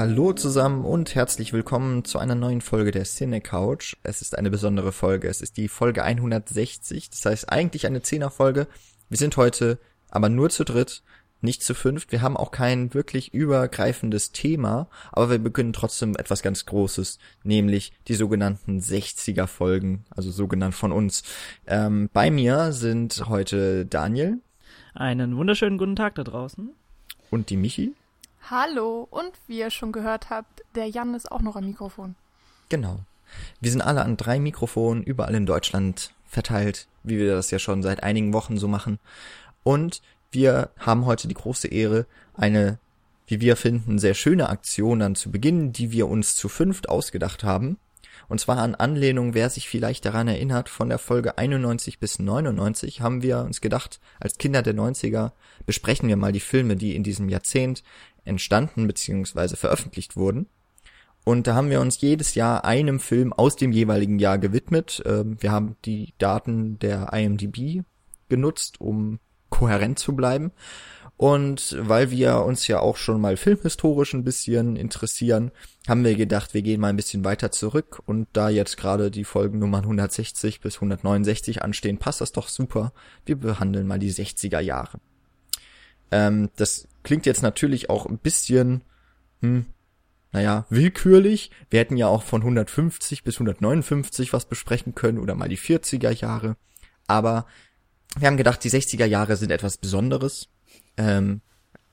Hallo 0.00 0.32
zusammen 0.32 0.86
und 0.86 1.14
herzlich 1.14 1.52
willkommen 1.52 2.06
zu 2.06 2.18
einer 2.18 2.34
neuen 2.34 2.62
Folge 2.62 2.90
der 2.90 3.04
Cine 3.04 3.42
Couch. 3.42 3.96
Es 4.02 4.22
ist 4.22 4.38
eine 4.38 4.50
besondere 4.50 4.92
Folge. 4.92 5.28
Es 5.28 5.42
ist 5.42 5.58
die 5.58 5.68
Folge 5.68 6.02
160. 6.02 7.10
Das 7.10 7.26
heißt 7.26 7.52
eigentlich 7.52 7.84
eine 7.84 8.00
Zehner-Folge. 8.00 8.66
Wir 9.10 9.18
sind 9.18 9.36
heute 9.36 9.78
aber 10.08 10.30
nur 10.30 10.48
zu 10.48 10.64
dritt, 10.64 11.02
nicht 11.42 11.62
zu 11.62 11.74
fünft. 11.74 12.12
Wir 12.12 12.22
haben 12.22 12.38
auch 12.38 12.50
kein 12.50 12.94
wirklich 12.94 13.34
übergreifendes 13.34 14.32
Thema, 14.32 14.88
aber 15.12 15.28
wir 15.28 15.38
beginnen 15.38 15.74
trotzdem 15.74 16.16
etwas 16.16 16.40
ganz 16.40 16.64
Großes, 16.64 17.18
nämlich 17.44 17.92
die 18.08 18.14
sogenannten 18.14 18.78
60er 18.78 19.46
Folgen, 19.46 20.06
also 20.08 20.30
sogenannt 20.30 20.74
von 20.74 20.92
uns. 20.92 21.24
Ähm, 21.66 22.08
bei 22.14 22.30
mir 22.30 22.72
sind 22.72 23.28
heute 23.28 23.84
Daniel. 23.84 24.38
Einen 24.94 25.36
wunderschönen 25.36 25.76
guten 25.76 25.94
Tag 25.94 26.14
da 26.14 26.24
draußen. 26.24 26.70
Und 27.30 27.50
die 27.50 27.58
Michi. 27.58 27.92
Hallo, 28.48 29.06
und 29.10 29.32
wie 29.46 29.58
ihr 29.58 29.70
schon 29.70 29.92
gehört 29.92 30.30
habt, 30.30 30.62
der 30.74 30.86
Jan 30.86 31.14
ist 31.14 31.30
auch 31.30 31.40
noch 31.40 31.56
am 31.56 31.66
Mikrofon. 31.66 32.16
Genau. 32.68 33.00
Wir 33.60 33.70
sind 33.70 33.82
alle 33.82 34.02
an 34.02 34.16
drei 34.16 34.40
Mikrofonen 34.40 35.02
überall 35.02 35.34
in 35.34 35.46
Deutschland 35.46 36.12
verteilt, 36.26 36.86
wie 37.02 37.18
wir 37.18 37.34
das 37.34 37.50
ja 37.50 37.58
schon 37.58 37.82
seit 37.82 38.02
einigen 38.02 38.32
Wochen 38.32 38.56
so 38.58 38.66
machen. 38.66 38.98
Und 39.62 40.02
wir 40.32 40.70
haben 40.78 41.06
heute 41.06 41.28
die 41.28 41.34
große 41.34 41.68
Ehre, 41.68 42.06
eine, 42.34 42.78
wie 43.26 43.40
wir 43.40 43.56
finden, 43.56 43.98
sehr 43.98 44.14
schöne 44.14 44.48
Aktion 44.48 45.00
dann 45.00 45.14
zu 45.14 45.30
beginnen, 45.30 45.72
die 45.72 45.92
wir 45.92 46.08
uns 46.08 46.34
zu 46.34 46.48
fünft 46.48 46.88
ausgedacht 46.88 47.44
haben. 47.44 47.78
Und 48.28 48.40
zwar 48.40 48.58
an 48.58 48.76
Anlehnung, 48.76 49.34
wer 49.34 49.50
sich 49.50 49.68
vielleicht 49.68 50.04
daran 50.04 50.28
erinnert, 50.28 50.68
von 50.68 50.88
der 50.88 50.98
Folge 50.98 51.36
91 51.36 51.98
bis 51.98 52.20
99 52.20 53.00
haben 53.00 53.22
wir 53.22 53.40
uns 53.40 53.60
gedacht, 53.60 53.98
als 54.20 54.38
Kinder 54.38 54.62
der 54.62 54.74
90er 54.74 55.32
besprechen 55.66 56.08
wir 56.08 56.16
mal 56.16 56.30
die 56.30 56.38
Filme, 56.38 56.76
die 56.76 56.94
in 56.94 57.02
diesem 57.02 57.28
Jahrzehnt 57.28 57.82
entstanden 58.24 58.86
bzw. 58.86 59.56
veröffentlicht 59.56 60.16
wurden. 60.16 60.46
Und 61.24 61.46
da 61.46 61.54
haben 61.54 61.70
wir 61.70 61.80
uns 61.80 62.00
jedes 62.00 62.34
Jahr 62.34 62.64
einem 62.64 62.98
Film 62.98 63.32
aus 63.32 63.56
dem 63.56 63.72
jeweiligen 63.72 64.18
Jahr 64.18 64.38
gewidmet. 64.38 65.02
Ähm, 65.04 65.36
wir 65.40 65.52
haben 65.52 65.76
die 65.84 66.14
Daten 66.18 66.78
der 66.78 67.12
IMDb 67.12 67.84
genutzt, 68.28 68.80
um 68.80 69.18
kohärent 69.50 69.98
zu 69.98 70.16
bleiben. 70.16 70.52
Und 71.16 71.76
weil 71.78 72.10
wir 72.10 72.44
uns 72.44 72.66
ja 72.66 72.80
auch 72.80 72.96
schon 72.96 73.20
mal 73.20 73.36
filmhistorisch 73.36 74.14
ein 74.14 74.24
bisschen 74.24 74.76
interessieren, 74.76 75.50
haben 75.86 76.02
wir 76.02 76.14
gedacht, 76.14 76.54
wir 76.54 76.62
gehen 76.62 76.80
mal 76.80 76.88
ein 76.88 76.96
bisschen 76.96 77.26
weiter 77.26 77.50
zurück. 77.50 78.00
Und 78.06 78.28
da 78.32 78.48
jetzt 78.48 78.78
gerade 78.78 79.10
die 79.10 79.24
Folgennummern 79.24 79.82
160 79.82 80.60
bis 80.60 80.76
169 80.76 81.60
anstehen, 81.60 81.98
passt 81.98 82.22
das 82.22 82.32
doch 82.32 82.48
super. 82.48 82.94
Wir 83.26 83.36
behandeln 83.36 83.86
mal 83.86 83.98
die 83.98 84.10
60er 84.10 84.60
Jahre. 84.60 84.98
Ähm, 86.10 86.48
das 86.56 86.88
klingt 87.02 87.26
jetzt 87.26 87.42
natürlich 87.42 87.90
auch 87.90 88.06
ein 88.06 88.18
bisschen, 88.18 88.82
hm, 89.40 89.66
naja, 90.32 90.66
willkürlich. 90.70 91.50
Wir 91.70 91.80
hätten 91.80 91.96
ja 91.96 92.06
auch 92.06 92.22
von 92.22 92.42
150 92.42 93.24
bis 93.24 93.36
159 93.36 94.32
was 94.32 94.44
besprechen 94.44 94.94
können 94.94 95.18
oder 95.18 95.34
mal 95.34 95.48
die 95.48 95.58
40er 95.58 96.12
Jahre. 96.12 96.56
Aber 97.06 97.46
wir 98.18 98.28
haben 98.28 98.36
gedacht, 98.36 98.62
die 98.62 98.70
60er 98.70 99.06
Jahre 99.06 99.36
sind 99.36 99.50
etwas 99.50 99.78
Besonderes 99.78 100.48
ähm, 100.96 101.40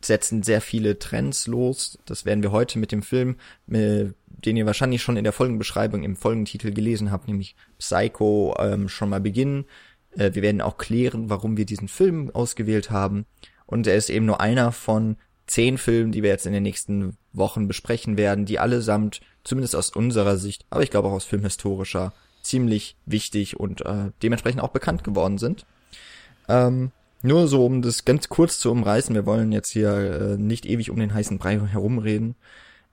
setzen 0.02 0.44
sehr 0.44 0.62
viele 0.62 1.00
Trends 1.00 1.48
los. 1.48 1.98
Das 2.06 2.26
werden 2.26 2.44
wir 2.44 2.52
heute 2.52 2.78
mit 2.78 2.92
dem 2.92 3.02
Film, 3.02 3.38
äh, 3.72 4.06
den 4.28 4.58
ihr 4.58 4.66
wahrscheinlich 4.66 5.02
schon 5.02 5.18
in 5.18 5.24
der 5.24 5.34
Folgenbeschreibung 5.34 6.04
im 6.04 6.16
Folgentitel 6.16 6.72
gelesen 6.72 7.12
habt, 7.12 7.28
nämlich 7.28 7.56
Psycho, 7.80 8.56
ähm, 8.60 8.90
schon 8.90 9.10
mal 9.10 9.22
beginnen. 9.22 9.66
Äh, 10.12 10.34
wir 10.34 10.44
werden 10.44 10.62
auch 10.62 10.78
klären, 10.78 11.30
warum 11.30 11.58
wir 11.58 11.66
diesen 11.66 11.88
Film 11.88 12.30
ausgewählt 12.32 12.92
haben. 12.92 13.26
Und 13.68 13.86
er 13.86 13.96
ist 13.96 14.10
eben 14.10 14.26
nur 14.26 14.42
einer 14.42 14.72
von 14.72 15.18
zehn 15.46 15.78
Filmen, 15.78 16.12
die 16.12 16.24
wir 16.24 16.30
jetzt 16.30 16.46
in 16.46 16.54
den 16.54 16.64
nächsten 16.64 17.16
Wochen 17.34 17.68
besprechen 17.68 18.18
werden, 18.18 18.46
die 18.46 18.60
allesamt, 18.60 19.22
zumindest 19.44 19.76
aus 19.76 19.92
unserer 19.92 20.38
Sicht, 20.38 20.66
aber 20.70 20.84
ich 20.84 20.90
glaube 20.90 21.08
auch 21.08 21.14
aus 21.14 21.26
filmhistorischer, 21.26 22.14
ziemlich 22.42 22.98
wichtig 23.06 23.60
und 23.60 23.86
äh, 23.86 24.12
dementsprechend 24.24 24.62
auch 24.62 24.70
bekannt 24.70 25.04
geworden 25.04 25.38
sind. 25.38 25.66
Ähm, 26.48 26.92
nur 27.22 27.48
so, 27.48 27.66
um 27.66 27.82
das 27.82 28.06
ganz 28.06 28.30
kurz 28.30 28.60
zu 28.60 28.72
umreißen, 28.72 29.16
wir 29.16 29.26
wollen 29.26 29.52
jetzt 29.52 29.70
hier 29.70 29.92
äh, 29.92 30.38
nicht 30.38 30.66
ewig 30.66 30.92
um 30.92 30.98
den 30.98 31.14
heißen 31.14 31.38
Brei 31.38 31.60
herumreden. 31.60 32.36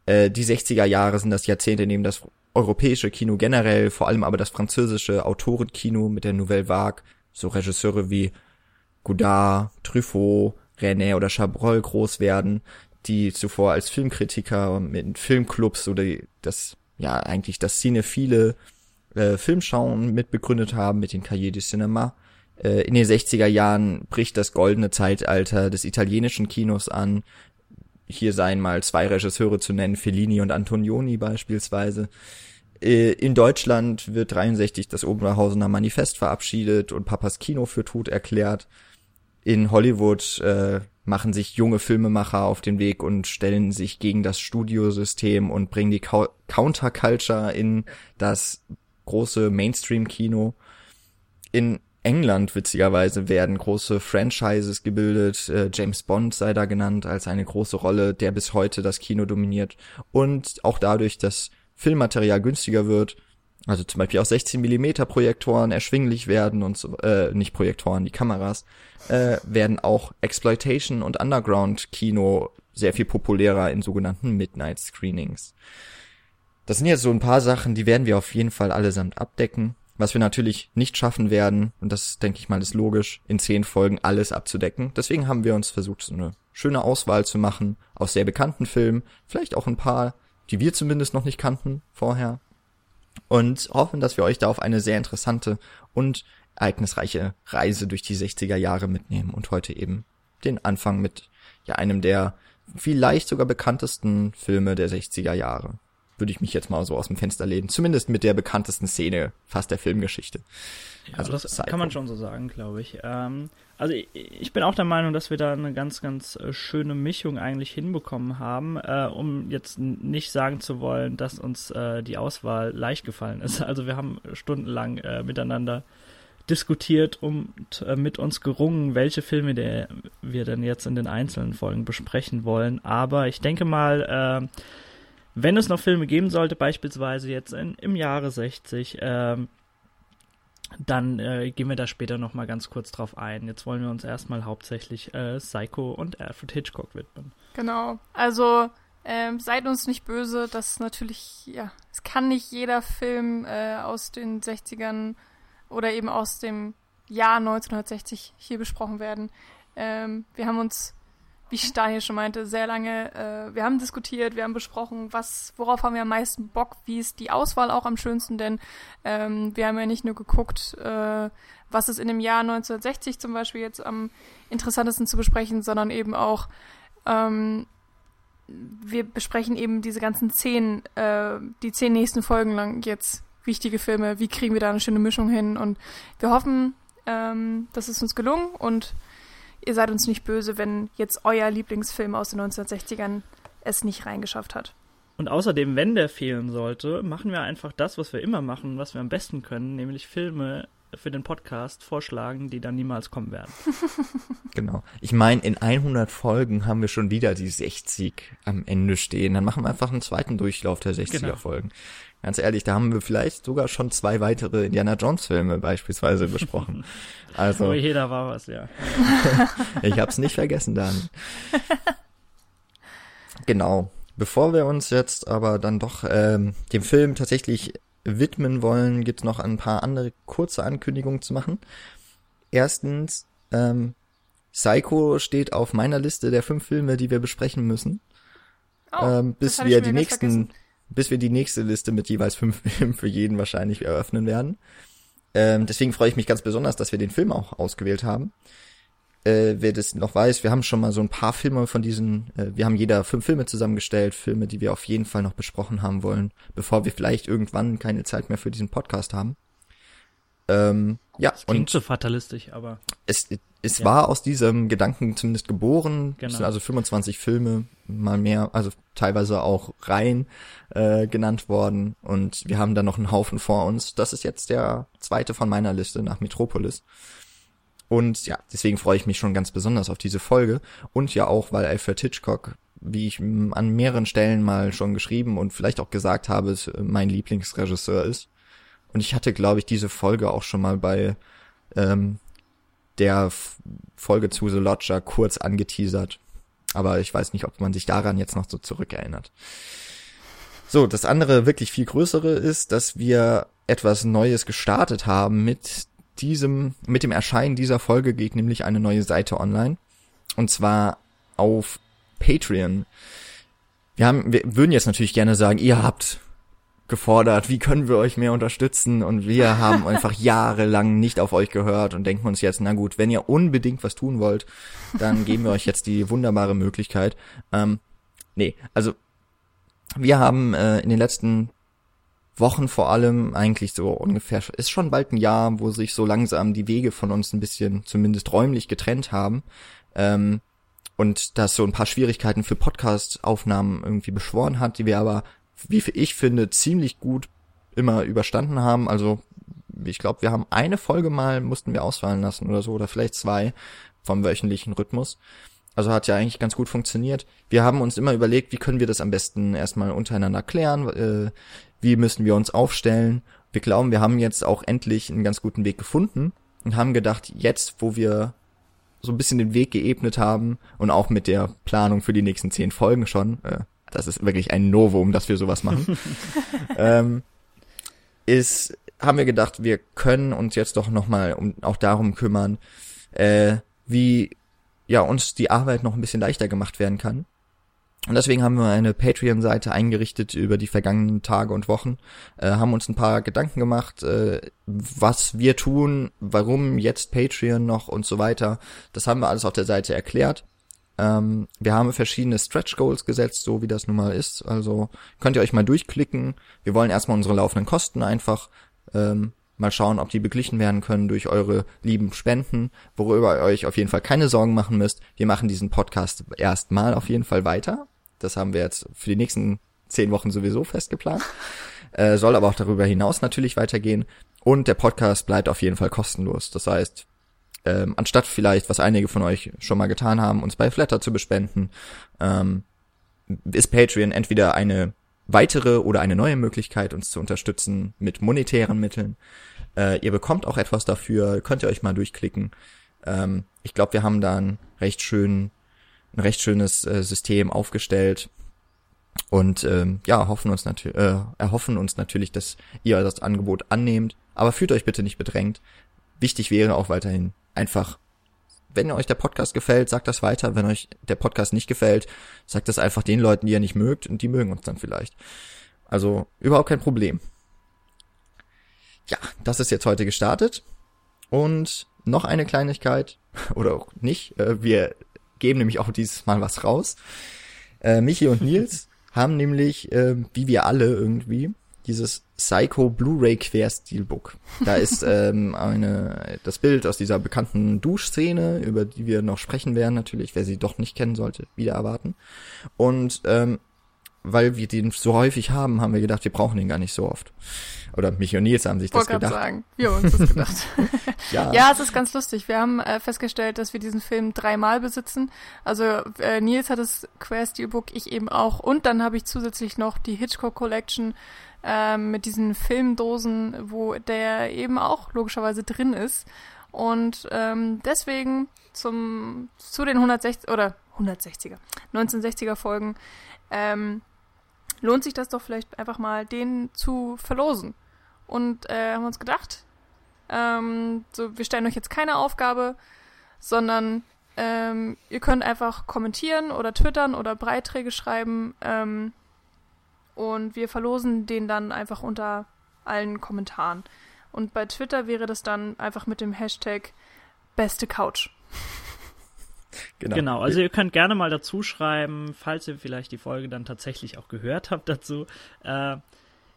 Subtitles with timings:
[0.07, 2.23] Äh, die 60er Jahre sind das Jahrzehnt, in dem das
[2.55, 7.03] europäische Kino generell, vor allem aber das französische Autorenkino mit der Nouvelle Vague,
[7.33, 8.33] so Regisseure wie
[9.03, 12.63] Godard, Truffaut, René oder Chabrol groß werden,
[13.07, 16.05] die zuvor als Filmkritiker mit Filmclubs oder
[16.43, 18.57] das, ja, eigentlich das Cinephile
[19.15, 22.15] äh, Filmschauen mitbegründet haben mit den Cahiers du Cinema
[22.63, 27.25] äh, in den 60er Jahren bricht das goldene Zeitalter des italienischen Kinos an.
[28.07, 32.09] Hier seien mal zwei Regisseure zu nennen, Fellini und Antonioni beispielsweise.
[32.81, 38.69] Äh, in Deutschland wird 63 das Oberhausener Manifest verabschiedet und Papas Kino für tot erklärt.
[39.45, 44.41] In Hollywood äh, machen sich junge Filmemacher auf den Weg und stellen sich gegen das
[44.41, 47.85] Studiosystem und bringen die Counterculture in
[48.17, 48.65] das
[49.05, 50.55] große Mainstream-Kino.
[51.53, 55.49] In England witzigerweise werden große Franchises gebildet.
[55.49, 59.25] Äh, James Bond sei da genannt als eine große Rolle, der bis heute das Kino
[59.25, 59.77] dominiert.
[60.11, 63.17] Und auch dadurch, dass Filmmaterial günstiger wird,
[63.67, 68.11] also zum Beispiel auch 16 Millimeter Projektoren erschwinglich werden und so, äh, nicht Projektoren, die
[68.11, 68.65] Kameras,
[69.09, 75.55] äh, werden auch Exploitation und Underground Kino sehr viel populärer in sogenannten Midnight Screenings.
[76.67, 79.77] Das sind jetzt so ein paar Sachen, die werden wir auf jeden Fall allesamt abdecken.
[79.97, 83.63] Was wir natürlich nicht schaffen werden, und das denke ich mal ist logisch, in zehn
[83.63, 84.93] Folgen alles abzudecken.
[84.97, 89.05] Deswegen haben wir uns versucht, so eine schöne Auswahl zu machen aus sehr bekannten Filmen,
[89.27, 90.15] vielleicht auch ein paar,
[90.51, 92.41] die wir zumindest noch nicht kannten vorher.
[93.29, 95.59] Und hoffen, dass wir euch da auf eine sehr interessante
[95.93, 96.25] und
[96.57, 100.05] ereignisreiche Reise durch die 60er Jahre mitnehmen und heute eben
[100.45, 101.31] den Anfang mit
[101.65, 102.35] ja einem der
[102.77, 105.79] vielleicht sogar bekanntesten Filme der 60er Jahre
[106.19, 107.69] würde ich mich jetzt mal so aus dem Fenster lehnen.
[107.69, 110.41] Zumindest mit der bekanntesten Szene fast der Filmgeschichte.
[111.07, 111.69] Ja, also das Psycho.
[111.69, 112.99] kann man schon so sagen, glaube ich.
[113.03, 116.95] Ähm, also ich, bin auch der Meinung, dass wir da eine ganz, ganz äh, schöne
[116.95, 122.17] Mischung eigentlich hinbekommen haben, äh, um jetzt nicht sagen zu wollen, dass uns äh, die
[122.17, 123.63] Auswahl leicht gefallen ist.
[123.63, 125.83] Also wir haben stundenlang äh, miteinander
[126.49, 129.89] diskutiert und äh, mit uns gerungen, welche Filme der,
[130.23, 132.85] wir denn jetzt in den einzelnen Folgen besprechen wollen.
[132.85, 134.03] Aber ich denke mal,
[134.43, 134.61] äh,
[135.35, 139.49] wenn es noch Filme geben sollte, beispielsweise jetzt in, im Jahre 60, ähm,
[140.79, 143.47] dann äh, gehen wir da später noch mal ganz kurz drauf ein.
[143.47, 147.33] Jetzt wollen wir uns erstmal hauptsächlich äh, Psycho und Alfred Hitchcock widmen.
[147.55, 147.99] Genau.
[148.13, 148.71] Also
[149.05, 153.77] ähm, seid uns nicht böse, das ist natürlich, ja, es kann nicht jeder Film äh,
[153.77, 155.15] aus den 60ern
[155.69, 156.75] oder eben aus dem
[157.09, 159.31] Jahr 1960 hier besprochen werden.
[159.77, 160.95] Ähm, wir haben uns
[161.51, 165.53] wie Stein hier schon meinte, sehr lange, äh, wir haben diskutiert, wir haben besprochen, was,
[165.57, 168.59] worauf haben wir am meisten Bock, wie ist die Auswahl auch am schönsten, denn
[169.05, 171.31] ähm, wir haben ja nicht nur geguckt, äh,
[171.71, 174.11] was ist in dem Jahr 1960 zum Beispiel jetzt am
[174.51, 176.49] interessantesten zu besprechen, sondern eben auch,
[177.07, 177.67] ähm,
[178.47, 184.19] wir besprechen eben diese ganzen zehn, äh, die zehn nächsten Folgen lang jetzt wichtige Filme,
[184.19, 185.57] wie kriegen wir da eine schöne Mischung hin?
[185.57, 185.79] Und
[186.19, 186.75] wir hoffen,
[187.07, 188.95] ähm, das ist uns gelungen und
[189.67, 193.23] ihr seid uns nicht böse, wenn jetzt euer Lieblingsfilm aus den 1960ern
[193.63, 194.75] es nicht reingeschafft hat.
[195.17, 198.95] Und außerdem, wenn der fehlen sollte, machen wir einfach das, was wir immer machen, was
[198.95, 203.53] wir am besten können, nämlich Filme für den Podcast vorschlagen, die dann niemals kommen werden.
[204.55, 204.83] genau.
[205.01, 208.15] Ich meine, in 100 Folgen haben wir schon wieder die 60
[208.45, 209.35] am Ende stehen.
[209.35, 211.37] Dann machen wir einfach einen zweiten Durchlauf der 60er genau.
[212.25, 216.85] Ganz ehrlich, da haben wir vielleicht sogar schon zwei weitere Indiana Jones Filme beispielsweise besprochen.
[217.37, 217.71] Also.
[217.71, 218.69] Oh, jeder war was, ja.
[219.83, 220.95] ich hab's nicht vergessen dann.
[223.47, 223.91] Genau.
[224.17, 227.75] Bevor wir uns jetzt aber dann doch ähm, dem Film tatsächlich
[228.05, 231.59] widmen wollen, gibt's noch ein paar andere kurze Ankündigungen zu machen.
[232.53, 233.95] Erstens, ähm,
[234.53, 238.01] Psycho steht auf meiner Liste der fünf Filme, die wir besprechen müssen.
[238.93, 242.63] Oh, ähm, bis wir die nächsten vergessen bis wir die nächste Liste mit jeweils fünf
[242.65, 244.59] Filmen für jeden wahrscheinlich eröffnen werden.
[245.35, 248.33] Ähm, deswegen freue ich mich ganz besonders, dass wir den Film auch ausgewählt haben.
[249.25, 252.31] Äh, wer das noch weiß, wir haben schon mal so ein paar Filme von diesen,
[252.37, 255.81] äh, wir haben jeder fünf Filme zusammengestellt, Filme, die wir auf jeden Fall noch besprochen
[255.81, 259.37] haben wollen, bevor wir vielleicht irgendwann keine Zeit mehr für diesen Podcast haben.
[260.47, 263.29] Ähm, ja, das klingt und so fatalistisch, aber es,
[263.63, 263.85] es ja.
[263.85, 266.17] war aus diesem Gedanken zumindest geboren.
[266.19, 266.31] Genau.
[266.31, 270.27] Es sind also 25 Filme, mal mehr, also teilweise auch Reihen
[270.71, 271.97] äh, genannt worden.
[272.03, 273.95] Und wir haben da noch einen Haufen vor uns.
[273.95, 276.83] Das ist jetzt der zweite von meiner Liste nach Metropolis.
[277.89, 280.61] Und ja, deswegen freue ich mich schon ganz besonders auf diese Folge.
[280.93, 285.53] Und ja auch, weil Alfred Hitchcock, wie ich an mehreren Stellen mal schon geschrieben und
[285.53, 288.29] vielleicht auch gesagt habe, mein Lieblingsregisseur ist.
[288.95, 291.17] Und ich hatte, glaube ich, diese Folge auch schon mal bei
[291.77, 292.19] ähm,
[292.99, 293.31] der
[293.97, 296.21] Folge zu The Lodger kurz angeteasert.
[296.73, 299.33] Aber ich weiß nicht, ob man sich daran jetzt noch so zurückerinnert.
[300.69, 305.87] So, das andere wirklich viel größere ist, dass wir etwas Neues gestartet haben mit
[306.19, 309.77] diesem, mit dem Erscheinen dieser Folge geht nämlich eine neue Seite online.
[310.37, 310.99] Und zwar
[311.37, 311.81] auf
[312.19, 312.87] Patreon.
[313.97, 316.21] Wir haben, wir würden jetzt natürlich gerne sagen, ihr habt
[316.89, 321.51] gefordert, wie können wir euch mehr unterstützen und wir haben einfach jahrelang nicht auf euch
[321.51, 324.47] gehört und denken uns jetzt, na gut, wenn ihr unbedingt was tun wollt,
[324.99, 327.17] dann geben wir euch jetzt die wunderbare Möglichkeit.
[327.53, 327.81] Ähm,
[328.35, 328.95] nee, also
[329.97, 331.51] wir haben äh, in den letzten
[332.37, 336.53] Wochen vor allem eigentlich so ungefähr, ist schon bald ein Jahr, wo sich so langsam
[336.53, 339.45] die Wege von uns ein bisschen zumindest räumlich getrennt haben.
[339.95, 340.41] Ähm,
[340.97, 345.25] und das so ein paar Schwierigkeiten für Podcast-Aufnahmen irgendwie beschworen hat, die wir aber
[345.69, 347.29] wie ich finde, ziemlich gut
[347.75, 348.89] immer überstanden haben.
[348.89, 349.21] Also
[349.85, 353.15] ich glaube, wir haben eine Folge mal, mussten wir ausfallen lassen oder so, oder vielleicht
[353.15, 353.53] zwei
[354.03, 355.19] vom wöchentlichen Rhythmus.
[355.77, 357.27] Also hat ja eigentlich ganz gut funktioniert.
[357.51, 361.31] Wir haben uns immer überlegt, wie können wir das am besten erstmal untereinander klären, äh,
[361.81, 363.23] wie müssen wir uns aufstellen.
[363.53, 366.33] Wir glauben, wir haben jetzt auch endlich einen ganz guten Weg gefunden
[366.65, 368.35] und haben gedacht, jetzt, wo wir
[369.03, 372.51] so ein bisschen den Weg geebnet haben und auch mit der Planung für die nächsten
[372.51, 373.61] zehn Folgen schon, äh,
[373.95, 375.99] das ist wirklich ein Novum, dass wir sowas machen,
[376.77, 377.23] ähm,
[378.27, 382.59] ist, haben wir gedacht, wir können uns jetzt doch nochmal um, auch darum kümmern,
[383.13, 384.31] äh, wie
[384.87, 387.27] ja uns die Arbeit noch ein bisschen leichter gemacht werden kann.
[388.07, 391.97] Und deswegen haben wir eine Patreon-Seite eingerichtet über die vergangenen Tage und Wochen,
[392.37, 397.89] äh, haben uns ein paar Gedanken gemacht, äh, was wir tun, warum jetzt Patreon noch
[397.89, 398.59] und so weiter.
[398.93, 400.45] Das haben wir alles auf der Seite erklärt.
[400.99, 404.43] Ähm, wir haben verschiedene Stretch Goals gesetzt, so wie das nun mal ist.
[404.43, 406.35] Also könnt ihr euch mal durchklicken.
[406.63, 408.49] Wir wollen erstmal unsere laufenden Kosten einfach
[408.93, 413.67] ähm, mal schauen, ob die beglichen werden können durch eure lieben Spenden, worüber ihr euch
[413.67, 415.01] auf jeden Fall keine Sorgen machen müsst.
[415.17, 417.87] Wir machen diesen Podcast erstmal auf jeden Fall weiter.
[418.19, 421.23] Das haben wir jetzt für die nächsten zehn Wochen sowieso festgeplant.
[421.97, 424.05] Äh, soll aber auch darüber hinaus natürlich weitergehen.
[424.43, 426.51] Und der Podcast bleibt auf jeden Fall kostenlos.
[426.51, 427.07] Das heißt,
[427.65, 431.13] ähm, anstatt vielleicht, was einige von euch schon mal getan haben, uns bei Flatter zu
[431.13, 431.71] bespenden,
[432.21, 432.65] ähm,
[433.51, 434.93] ist Patreon entweder eine
[435.27, 439.17] weitere oder eine neue Möglichkeit, uns zu unterstützen mit monetären Mitteln.
[439.77, 442.51] Äh, ihr bekommt auch etwas dafür, könnt ihr euch mal durchklicken.
[443.07, 445.51] Ähm, ich glaube, wir haben da ein recht schön,
[446.15, 448.29] ein recht schönes äh, System aufgestellt
[449.31, 454.17] und ähm, ja, hoffen uns natürlich, äh, erhoffen uns natürlich, dass ihr das Angebot annehmt.
[454.35, 455.61] Aber fühlt euch bitte nicht bedrängt.
[456.21, 457.99] Wichtig wäre auch weiterhin einfach
[458.75, 460.55] wenn euch der Podcast gefällt, sagt das weiter.
[460.55, 462.07] Wenn euch der Podcast nicht gefällt,
[462.47, 465.15] sagt das einfach den Leuten, die ihr nicht mögt und die mögen uns dann vielleicht.
[465.85, 467.21] Also überhaupt kein Problem.
[469.09, 470.65] Ja, das ist jetzt heute gestartet.
[471.31, 473.19] Und noch eine Kleinigkeit,
[473.55, 474.95] oder auch nicht, äh, wir
[475.39, 476.97] geben nämlich auch dieses Mal was raus.
[477.81, 481.53] Äh, Michi und Nils haben nämlich, äh, wie wir alle irgendwie,
[481.87, 484.37] dieses Psycho Blu-ray Quer-Steelbook.
[484.65, 489.75] Da ist ähm, eine das Bild aus dieser bekannten Duschszene, über die wir noch sprechen
[489.75, 492.15] werden natürlich, wer sie doch nicht kennen sollte, wieder erwarten.
[492.77, 493.61] Und ähm,
[494.25, 497.09] weil wir den so häufig haben, haben wir gedacht, wir brauchen den gar nicht so
[497.09, 497.33] oft.
[497.97, 499.33] Oder mich und Nils haben sich das gedacht.
[499.33, 500.57] sagen, wir haben uns das gedacht.
[501.31, 501.53] ja.
[501.53, 502.49] ja, es ist ganz lustig.
[502.49, 505.31] Wir haben äh, festgestellt, dass wir diesen Film dreimal besitzen.
[505.63, 505.85] Also
[506.19, 508.59] äh, Nils hat das Quer Steelbook, ich eben auch.
[508.59, 511.15] Und dann habe ich zusätzlich noch die Hitchcock Collection
[511.65, 516.27] äh, mit diesen Filmdosen, wo der eben auch logischerweise drin ist.
[516.71, 521.57] Und ähm, deswegen zum zu den 160 oder 160er,
[521.93, 522.97] 1960er Folgen
[523.51, 524.03] ähm,
[524.81, 527.75] lohnt sich das doch vielleicht einfach mal, den zu verlosen.
[528.27, 529.65] Und äh, haben uns gedacht,
[530.29, 532.77] ähm, so, wir stellen euch jetzt keine Aufgabe,
[533.39, 534.03] sondern
[534.37, 539.13] ähm, ihr könnt einfach kommentieren oder twittern oder Beiträge schreiben ähm,
[540.15, 542.47] und wir verlosen den dann einfach unter
[542.85, 543.85] allen Kommentaren.
[544.33, 546.93] Und bei Twitter wäre das dann einfach mit dem Hashtag
[547.57, 548.31] beste Couch.
[549.99, 550.15] Genau.
[550.15, 554.19] genau, also ihr könnt gerne mal dazu schreiben, falls ihr vielleicht die Folge dann tatsächlich
[554.19, 555.27] auch gehört habt dazu,
[555.63, 555.97] äh,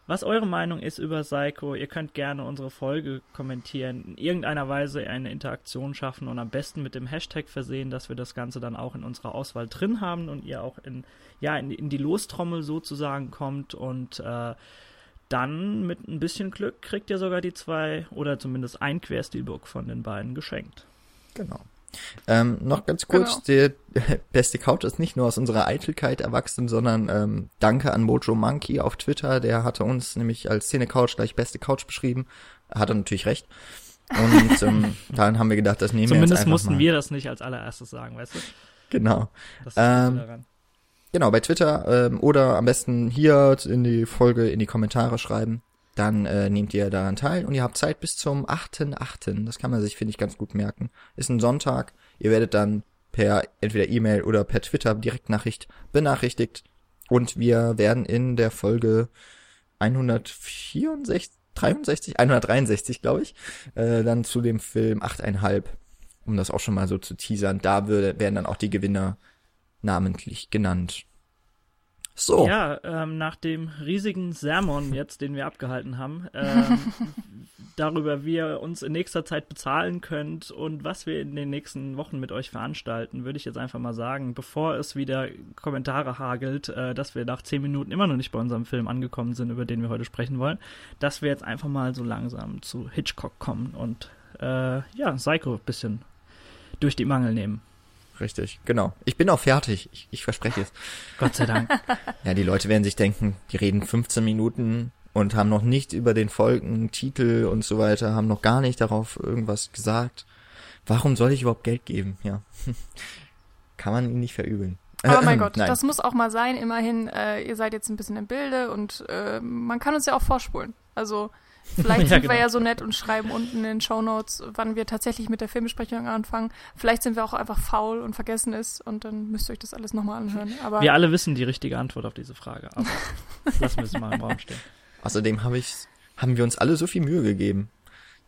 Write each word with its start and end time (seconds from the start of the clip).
was 0.08 0.24
eure 0.24 0.48
Meinung 0.48 0.80
ist 0.80 1.00
über 1.00 1.22
Psycho. 1.22 1.76
Ihr 1.76 1.88
könnt 1.88 2.14
gerne 2.14 2.46
unsere 2.46 2.70
Folge 2.70 3.22
kommentieren, 3.34 4.04
in 4.06 4.18
irgendeiner 4.18 4.70
Weise 4.70 5.06
eine 5.06 5.32
Interaktion 5.32 5.94
schaffen 5.94 6.30
und 6.30 6.40
am 6.40 6.50
besten 6.50 6.82
mit 6.82 6.96
dem 6.96 7.08
Hashtag 7.08 7.50
versehen, 7.50 7.90
dass 7.90 8.08
wir 8.08 8.16
das 8.16 8.34
Ganze 8.34 8.62
dann 8.62 8.78
auch 8.78 8.96
in 8.96 9.04
unserer 9.04 9.36
Auswahl 9.36 9.68
drin 9.68 10.00
haben 10.00 10.30
und 10.30 10.46
ihr 10.46 10.64
auch 10.64 10.78
in, 10.80 11.04
ja, 11.42 11.58
in, 11.58 11.72
in 11.72 11.90
die 11.90 11.98
Lostrommel 11.98 12.64
sozusagen 12.64 13.32
kommt 13.32 13.76
und 13.76 14.22
äh, 14.22 14.56
dann 15.30 15.86
mit 15.86 16.08
ein 16.08 16.20
bisschen 16.20 16.52
Glück 16.52 16.82
kriegt 16.82 17.10
ihr 17.10 17.18
sogar 17.18 17.42
die 17.42 17.54
zwei 17.54 18.08
oder 18.12 18.40
zumindest 18.40 18.82
ein 18.82 19.02
Querstilbook 19.02 19.68
von 19.68 19.88
den 19.88 20.04
beiden 20.04 20.36
geschenkt. 20.36 20.86
Genau. 21.34 21.60
Ähm, 22.28 22.58
noch 22.62 22.86
ganz 22.86 23.08
kurz, 23.08 23.44
genau. 23.44 23.70
der 23.94 24.20
beste 24.32 24.58
Couch 24.58 24.84
ist 24.84 25.00
nicht 25.00 25.16
nur 25.16 25.28
aus 25.28 25.38
unserer 25.38 25.68
Eitelkeit 25.68 26.22
erwachsen, 26.22 26.68
sondern 26.68 27.10
ähm, 27.10 27.50
danke 27.60 27.94
an 27.94 28.04
Mojo 28.04 28.36
Monkey 28.36 28.80
auf 28.80 28.98
Twitter, 28.98 29.40
der 29.40 29.64
hatte 29.64 29.84
uns 29.84 30.16
nämlich 30.16 30.50
als 30.50 30.68
Szene 30.68 30.88
Couch 30.88 31.16
gleich 31.16 31.36
beste 31.36 31.60
Couch 31.60 31.86
beschrieben. 31.88 32.28
Hat 32.74 32.90
er 32.90 32.96
natürlich 32.96 33.26
recht. 33.26 33.48
Und 34.10 34.62
ähm, 34.62 34.96
dann 35.10 35.40
haben 35.40 35.50
wir 35.50 35.58
gedacht, 35.58 35.82
das 35.82 35.94
nehmen 35.94 36.08
Zumindest 36.08 36.32
wir 36.32 36.36
jetzt 36.36 36.42
einfach 36.42 36.52
mussten 36.52 36.74
mal. 36.74 36.80
wir 36.80 36.94
das 36.94 37.12
nicht 37.12 37.30
als 37.30 37.42
allererstes 37.42 37.90
sagen, 37.90 38.18
weißt 38.18 38.36
du? 38.36 38.40
Genau. 38.90 39.30
Ähm, 39.76 40.46
genau, 41.12 41.32
bei 41.32 41.42
Twitter 41.42 42.08
ähm, 42.08 42.22
oder 42.22 42.56
am 42.56 42.66
besten 42.66 43.10
hier 43.10 43.58
in 43.66 43.84
die 43.84 44.06
Folge 44.06 44.50
in 44.50 44.60
die 44.60 44.66
Kommentare 44.66 45.18
schreiben 45.18 45.62
dann 45.98 46.26
äh, 46.26 46.50
nehmt 46.50 46.74
ihr 46.74 46.90
daran 46.90 47.16
teil 47.16 47.46
und 47.46 47.54
ihr 47.54 47.64
habt 47.64 47.78
Zeit 47.78 48.00
bis 48.00 48.18
zum 48.18 48.46
8.8. 48.46 49.46
Das 49.46 49.58
kann 49.58 49.72
man 49.72 49.82
sich, 49.82 49.96
finde 49.96 50.12
ich, 50.12 50.18
ganz 50.18 50.38
gut 50.38 50.54
merken. 50.54 50.90
Ist 51.16 51.30
ein 51.30 51.40
Sonntag. 51.40 51.94
Ihr 52.20 52.32
werdet 52.32 52.54
dann 52.54 52.84
per 53.12 53.44
entweder 53.62 53.90
E-Mail 53.90 54.22
oder 54.22 54.44
per 54.44 54.62
Twitter 54.62 54.94
Direktnachricht 54.94 55.68
benachrichtigt. 55.92 56.64
Und 57.10 57.38
wir 57.38 57.78
werden 57.78 58.06
in 58.06 58.36
der 58.36 58.52
Folge 58.52 59.10
164, 59.80 61.32
63, 61.56 62.20
163, 62.20 63.02
glaube 63.02 63.24
ich, 63.24 63.34
äh, 63.76 64.04
dann 64.04 64.24
zu 64.24 64.42
dem 64.42 64.60
Film 64.60 65.02
8,5, 65.02 65.64
um 66.26 66.38
das 66.38 66.52
auch 66.52 66.60
schon 66.60 66.76
mal 66.76 66.88
so 66.88 66.98
zu 66.98 67.16
teasern. 67.16 67.60
Da 67.60 67.88
würde, 67.88 68.20
werden 68.20 68.36
dann 68.36 68.46
auch 68.46 68.58
die 68.58 68.70
Gewinner 68.70 69.18
namentlich 69.82 70.50
genannt. 70.50 71.06
So. 72.20 72.48
Ja, 72.48 72.80
ähm, 72.84 73.20
nach 73.20 73.36
dem 73.36 73.70
riesigen 73.86 74.34
Sermon 74.34 74.92
jetzt, 74.92 75.22
den 75.22 75.36
wir 75.36 75.46
abgehalten 75.46 76.00
haben, 76.00 76.28
ähm, 76.34 76.80
darüber, 77.76 78.26
wie 78.26 78.38
ihr 78.38 78.60
uns 78.60 78.82
in 78.82 78.92
nächster 78.92 79.24
Zeit 79.24 79.48
bezahlen 79.48 80.02
könnt 80.02 80.50
und 80.50 80.84
was 80.84 81.06
wir 81.06 81.22
in 81.22 81.36
den 81.36 81.52
nächsten 81.52 81.96
Wochen 81.96 82.20
mit 82.20 82.32
euch 82.32 82.50
veranstalten, 82.50 83.24
würde 83.24 83.38
ich 83.38 83.46
jetzt 83.46 83.60
einfach 83.60 83.78
mal 83.78 83.94
sagen, 83.94 84.34
bevor 84.34 84.76
es 84.76 84.96
wieder 84.96 85.30
Kommentare 85.56 86.18
hagelt, 86.18 86.70
äh, 86.70 86.96
dass 86.96 87.14
wir 87.14 87.24
nach 87.24 87.44
zehn 87.44 87.62
Minuten 87.62 87.92
immer 87.92 88.08
noch 88.08 88.18
nicht 88.18 88.32
bei 88.32 88.40
unserem 88.40 88.66
Film 88.66 88.88
angekommen 88.88 89.36
sind, 89.36 89.52
über 89.52 89.66
den 89.66 89.84
wir 89.84 89.90
heute 89.90 90.06
sprechen 90.06 90.40
wollen, 90.40 90.58
dass 91.00 91.22
wir 91.22 91.30
jetzt 91.30 91.44
einfach 91.44 91.70
mal 91.70 91.94
so 91.94 92.04
langsam 92.04 92.64
zu 92.64 92.90
Hitchcock 92.90 93.38
kommen 93.38 93.76
und 93.78 94.10
äh, 94.40 94.78
ja, 94.98 95.12
Psycho 95.16 95.54
ein 95.54 95.62
bisschen 95.66 96.02
durch 96.80 96.96
die 96.96 97.06
Mangel 97.06 97.36
nehmen. 97.36 97.62
Richtig, 98.20 98.60
genau. 98.66 98.94
Ich 99.06 99.18
bin 99.18 99.30
auch 99.30 99.40
fertig. 99.40 99.90
Ich, 99.92 100.08
ich 100.12 100.24
verspreche 100.24 100.62
es. 100.62 100.72
Gott 101.20 101.36
sei 101.36 101.46
Dank. 101.46 101.70
Ja, 102.24 102.34
die 102.34 102.44
Leute 102.44 102.70
werden 102.70 102.84
sich 102.84 102.96
denken, 102.96 103.36
die 103.52 103.58
reden 103.58 103.84
15 103.84 104.24
Minuten 104.24 104.92
und 105.14 105.36
haben 105.36 105.50
noch 105.50 105.62
nicht 105.62 105.94
über 105.94 106.14
den 106.14 106.30
Folgen, 106.30 106.92
Titel 106.92 107.48
und 107.52 107.64
so 107.64 107.78
weiter, 107.78 108.14
haben 108.14 108.28
noch 108.28 108.42
gar 108.42 108.62
nicht 108.62 108.82
darauf 108.82 109.20
irgendwas 109.22 109.72
gesagt. 109.72 110.26
Warum 110.86 111.16
soll 111.16 111.32
ich 111.32 111.42
überhaupt 111.42 111.64
Geld 111.64 111.86
geben? 111.86 112.18
Ja. 112.24 112.42
Kann 113.78 113.94
man 113.94 114.06
ihnen 114.06 114.20
nicht 114.20 114.34
verübeln. 114.34 114.78
Aber 115.04 115.22
mein 115.22 115.40
Gott, 115.40 115.58
Nein. 115.58 115.68
das 115.68 115.84
muss 115.84 116.00
auch 116.00 116.14
mal 116.14 116.32
sein. 116.32 116.56
Immerhin, 116.58 117.08
äh, 117.08 117.42
ihr 117.42 117.56
seid 117.56 117.74
jetzt 117.74 117.90
ein 117.90 117.98
bisschen 117.98 118.18
im 118.18 118.28
Bilde 118.28 118.72
und 118.72 119.06
äh, 119.10 119.40
man 119.40 119.80
kann 119.80 119.96
uns 119.96 120.06
ja 120.06 120.16
auch 120.16 120.22
vorspulen. 120.22 120.74
Also 120.96 121.30
Vielleicht 121.76 122.02
ja, 122.04 122.08
sind 122.08 122.22
genau. 122.22 122.34
wir 122.34 122.40
ja 122.40 122.50
so 122.50 122.60
nett 122.60 122.82
und 122.82 122.96
schreiben 122.96 123.32
unten 123.32 123.58
in 123.58 123.64
den 123.64 123.82
Show 123.82 124.02
Notes, 124.02 124.44
wann 124.54 124.76
wir 124.76 124.86
tatsächlich 124.86 125.30
mit 125.30 125.42
der 125.42 125.50
Filmbesprechung 125.50 126.08
anfangen. 126.08 126.52
Vielleicht 126.76 127.04
sind 127.04 127.16
wir 127.16 127.24
auch 127.24 127.34
einfach 127.34 127.60
faul 127.60 128.00
und 128.00 128.16
vergessen 128.16 128.54
es 128.54 128.82
und 128.82 129.06
dann 129.06 129.32
müsst 129.32 129.50
ihr 129.50 129.54
euch 129.54 129.60
das 129.60 129.74
alles 129.74 129.94
nochmal 129.94 130.22
anhören. 130.22 130.54
Aber 130.64 130.82
wir 130.82 130.94
alle 130.94 131.12
wissen 131.12 131.36
die 131.36 131.44
richtige 131.44 131.78
Antwort 131.78 132.06
auf 132.06 132.14
diese 132.14 132.36
Frage, 132.36 132.70
aber 132.76 132.88
lassen 133.60 133.78
wir 133.78 133.84
es 133.84 133.94
mal 133.94 134.14
im 134.14 134.22
Raum 134.22 134.40
stehen. 134.40 134.60
Außerdem 135.04 135.44
hab 135.44 135.54
ich, 135.54 135.74
haben 136.18 136.38
wir 136.38 136.44
uns 136.44 136.58
alle 136.58 136.76
so 136.76 136.88
viel 136.88 137.02
Mühe 137.02 137.22
gegeben. 137.22 137.70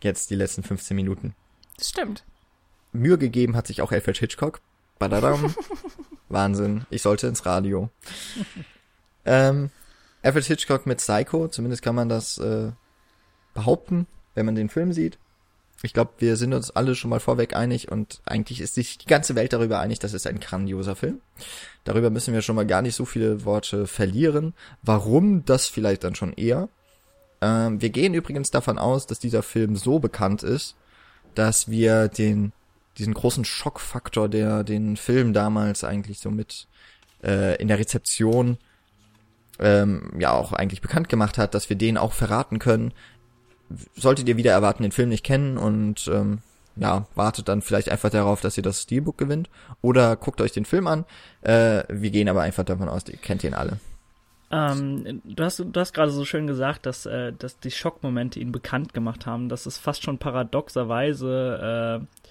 Jetzt 0.01 0.29
die 0.29 0.35
letzten 0.35 0.63
15 0.63 0.95
Minuten. 0.95 1.35
Das 1.77 1.89
stimmt. 1.89 2.23
Mühe 2.93 3.17
gegeben 3.17 3.55
hat 3.55 3.67
sich 3.67 3.81
auch 3.81 3.91
Alfred 3.91 4.17
Hitchcock. 4.17 4.61
Badadam. 4.97 5.53
Wahnsinn. 6.29 6.85
Ich 6.89 7.01
sollte 7.01 7.27
ins 7.27 7.45
Radio. 7.45 7.89
ähm, 9.25 9.71
Alfred 10.21 10.45
Hitchcock 10.45 10.85
mit 10.85 10.99
Psycho, 10.99 11.47
zumindest 11.47 11.81
kann 11.81 11.95
man 11.95 12.09
das 12.09 12.37
äh, 12.37 12.71
behaupten, 13.59 14.07
wenn 14.35 14.45
man 14.45 14.55
den 14.55 14.69
Film 14.69 14.93
sieht. 14.93 15.17
Ich 15.81 15.93
glaube, 15.93 16.11
wir 16.17 16.35
sind 16.35 16.53
uns 16.53 16.71
alle 16.71 16.95
schon 16.95 17.09
mal 17.09 17.21
vorweg 17.21 17.55
einig 17.55 17.89
und 17.89 18.21
eigentlich 18.25 18.59
ist 18.59 18.75
sich 18.75 18.97
die 18.97 19.07
ganze 19.07 19.35
Welt 19.35 19.53
darüber 19.53 19.79
einig, 19.79 19.99
dass 19.99 20.13
es 20.13 20.27
ein 20.27 20.39
grandioser 20.39 20.95
Film. 20.95 21.21
Darüber 21.85 22.09
müssen 22.09 22.33
wir 22.33 22.41
schon 22.41 22.57
mal 22.57 22.67
gar 22.67 22.81
nicht 22.81 22.95
so 22.95 23.05
viele 23.05 23.45
Worte 23.45 23.87
verlieren. 23.87 24.53
Warum, 24.81 25.45
das 25.45 25.67
vielleicht 25.67 26.03
dann 26.03 26.15
schon 26.15 26.33
eher. 26.33 26.67
Ähm, 27.41 27.81
wir 27.81 27.89
gehen 27.89 28.13
übrigens 28.13 28.51
davon 28.51 28.77
aus, 28.77 29.07
dass 29.07 29.19
dieser 29.19 29.41
Film 29.41 29.77
so 29.77 29.99
bekannt 29.99 30.43
ist, 30.43 30.75
dass 31.35 31.69
wir 31.69 32.09
den 32.09 32.51
diesen 32.97 33.13
großen 33.13 33.45
Schockfaktor, 33.45 34.27
der 34.27 34.65
den 34.65 34.97
Film 34.97 35.31
damals 35.31 35.85
eigentlich 35.85 36.19
so 36.19 36.29
mit 36.29 36.67
äh, 37.23 37.55
in 37.61 37.69
der 37.69 37.79
Rezeption 37.79 38.57
ähm, 39.59 40.11
ja 40.19 40.31
auch 40.33 40.51
eigentlich 40.51 40.81
bekannt 40.81 41.07
gemacht 41.07 41.37
hat, 41.37 41.53
dass 41.53 41.69
wir 41.69 41.77
den 41.77 41.97
auch 41.97 42.11
verraten 42.11 42.59
können 42.59 42.93
solltet 43.95 44.27
ihr 44.27 44.37
wieder 44.37 44.51
erwarten, 44.51 44.83
den 44.83 44.91
Film 44.91 45.09
nicht 45.09 45.23
kennen 45.23 45.57
und 45.57 46.09
ähm, 46.13 46.39
ja, 46.75 47.05
wartet 47.15 47.47
dann 47.47 47.61
vielleicht 47.61 47.89
einfach 47.89 48.09
darauf, 48.09 48.41
dass 48.41 48.57
ihr 48.57 48.63
das 48.63 48.83
Steelbook 48.83 49.17
gewinnt. 49.17 49.49
Oder 49.81 50.15
guckt 50.15 50.41
euch 50.41 50.51
den 50.51 50.65
Film 50.65 50.87
an. 50.87 51.05
Äh, 51.41 51.83
wir 51.89 52.09
gehen 52.11 52.29
aber 52.29 52.41
einfach 52.41 52.63
davon 52.63 52.89
aus, 52.89 53.07
ihr 53.07 53.17
kennt 53.17 53.43
ihn 53.43 53.53
alle. 53.53 53.79
Ähm, 54.51 55.21
du 55.23 55.43
hast, 55.43 55.59
du 55.59 55.79
hast 55.79 55.93
gerade 55.93 56.11
so 56.11 56.25
schön 56.25 56.47
gesagt, 56.47 56.85
dass, 56.85 57.05
äh, 57.05 57.33
dass 57.33 57.59
die 57.59 57.71
Schockmomente 57.71 58.39
ihn 58.39 58.51
bekannt 58.51 58.93
gemacht 58.93 59.25
haben. 59.25 59.49
Das 59.49 59.67
ist 59.67 59.77
fast 59.77 60.03
schon 60.03 60.17
paradoxerweise 60.17 62.01
äh, 62.01 62.23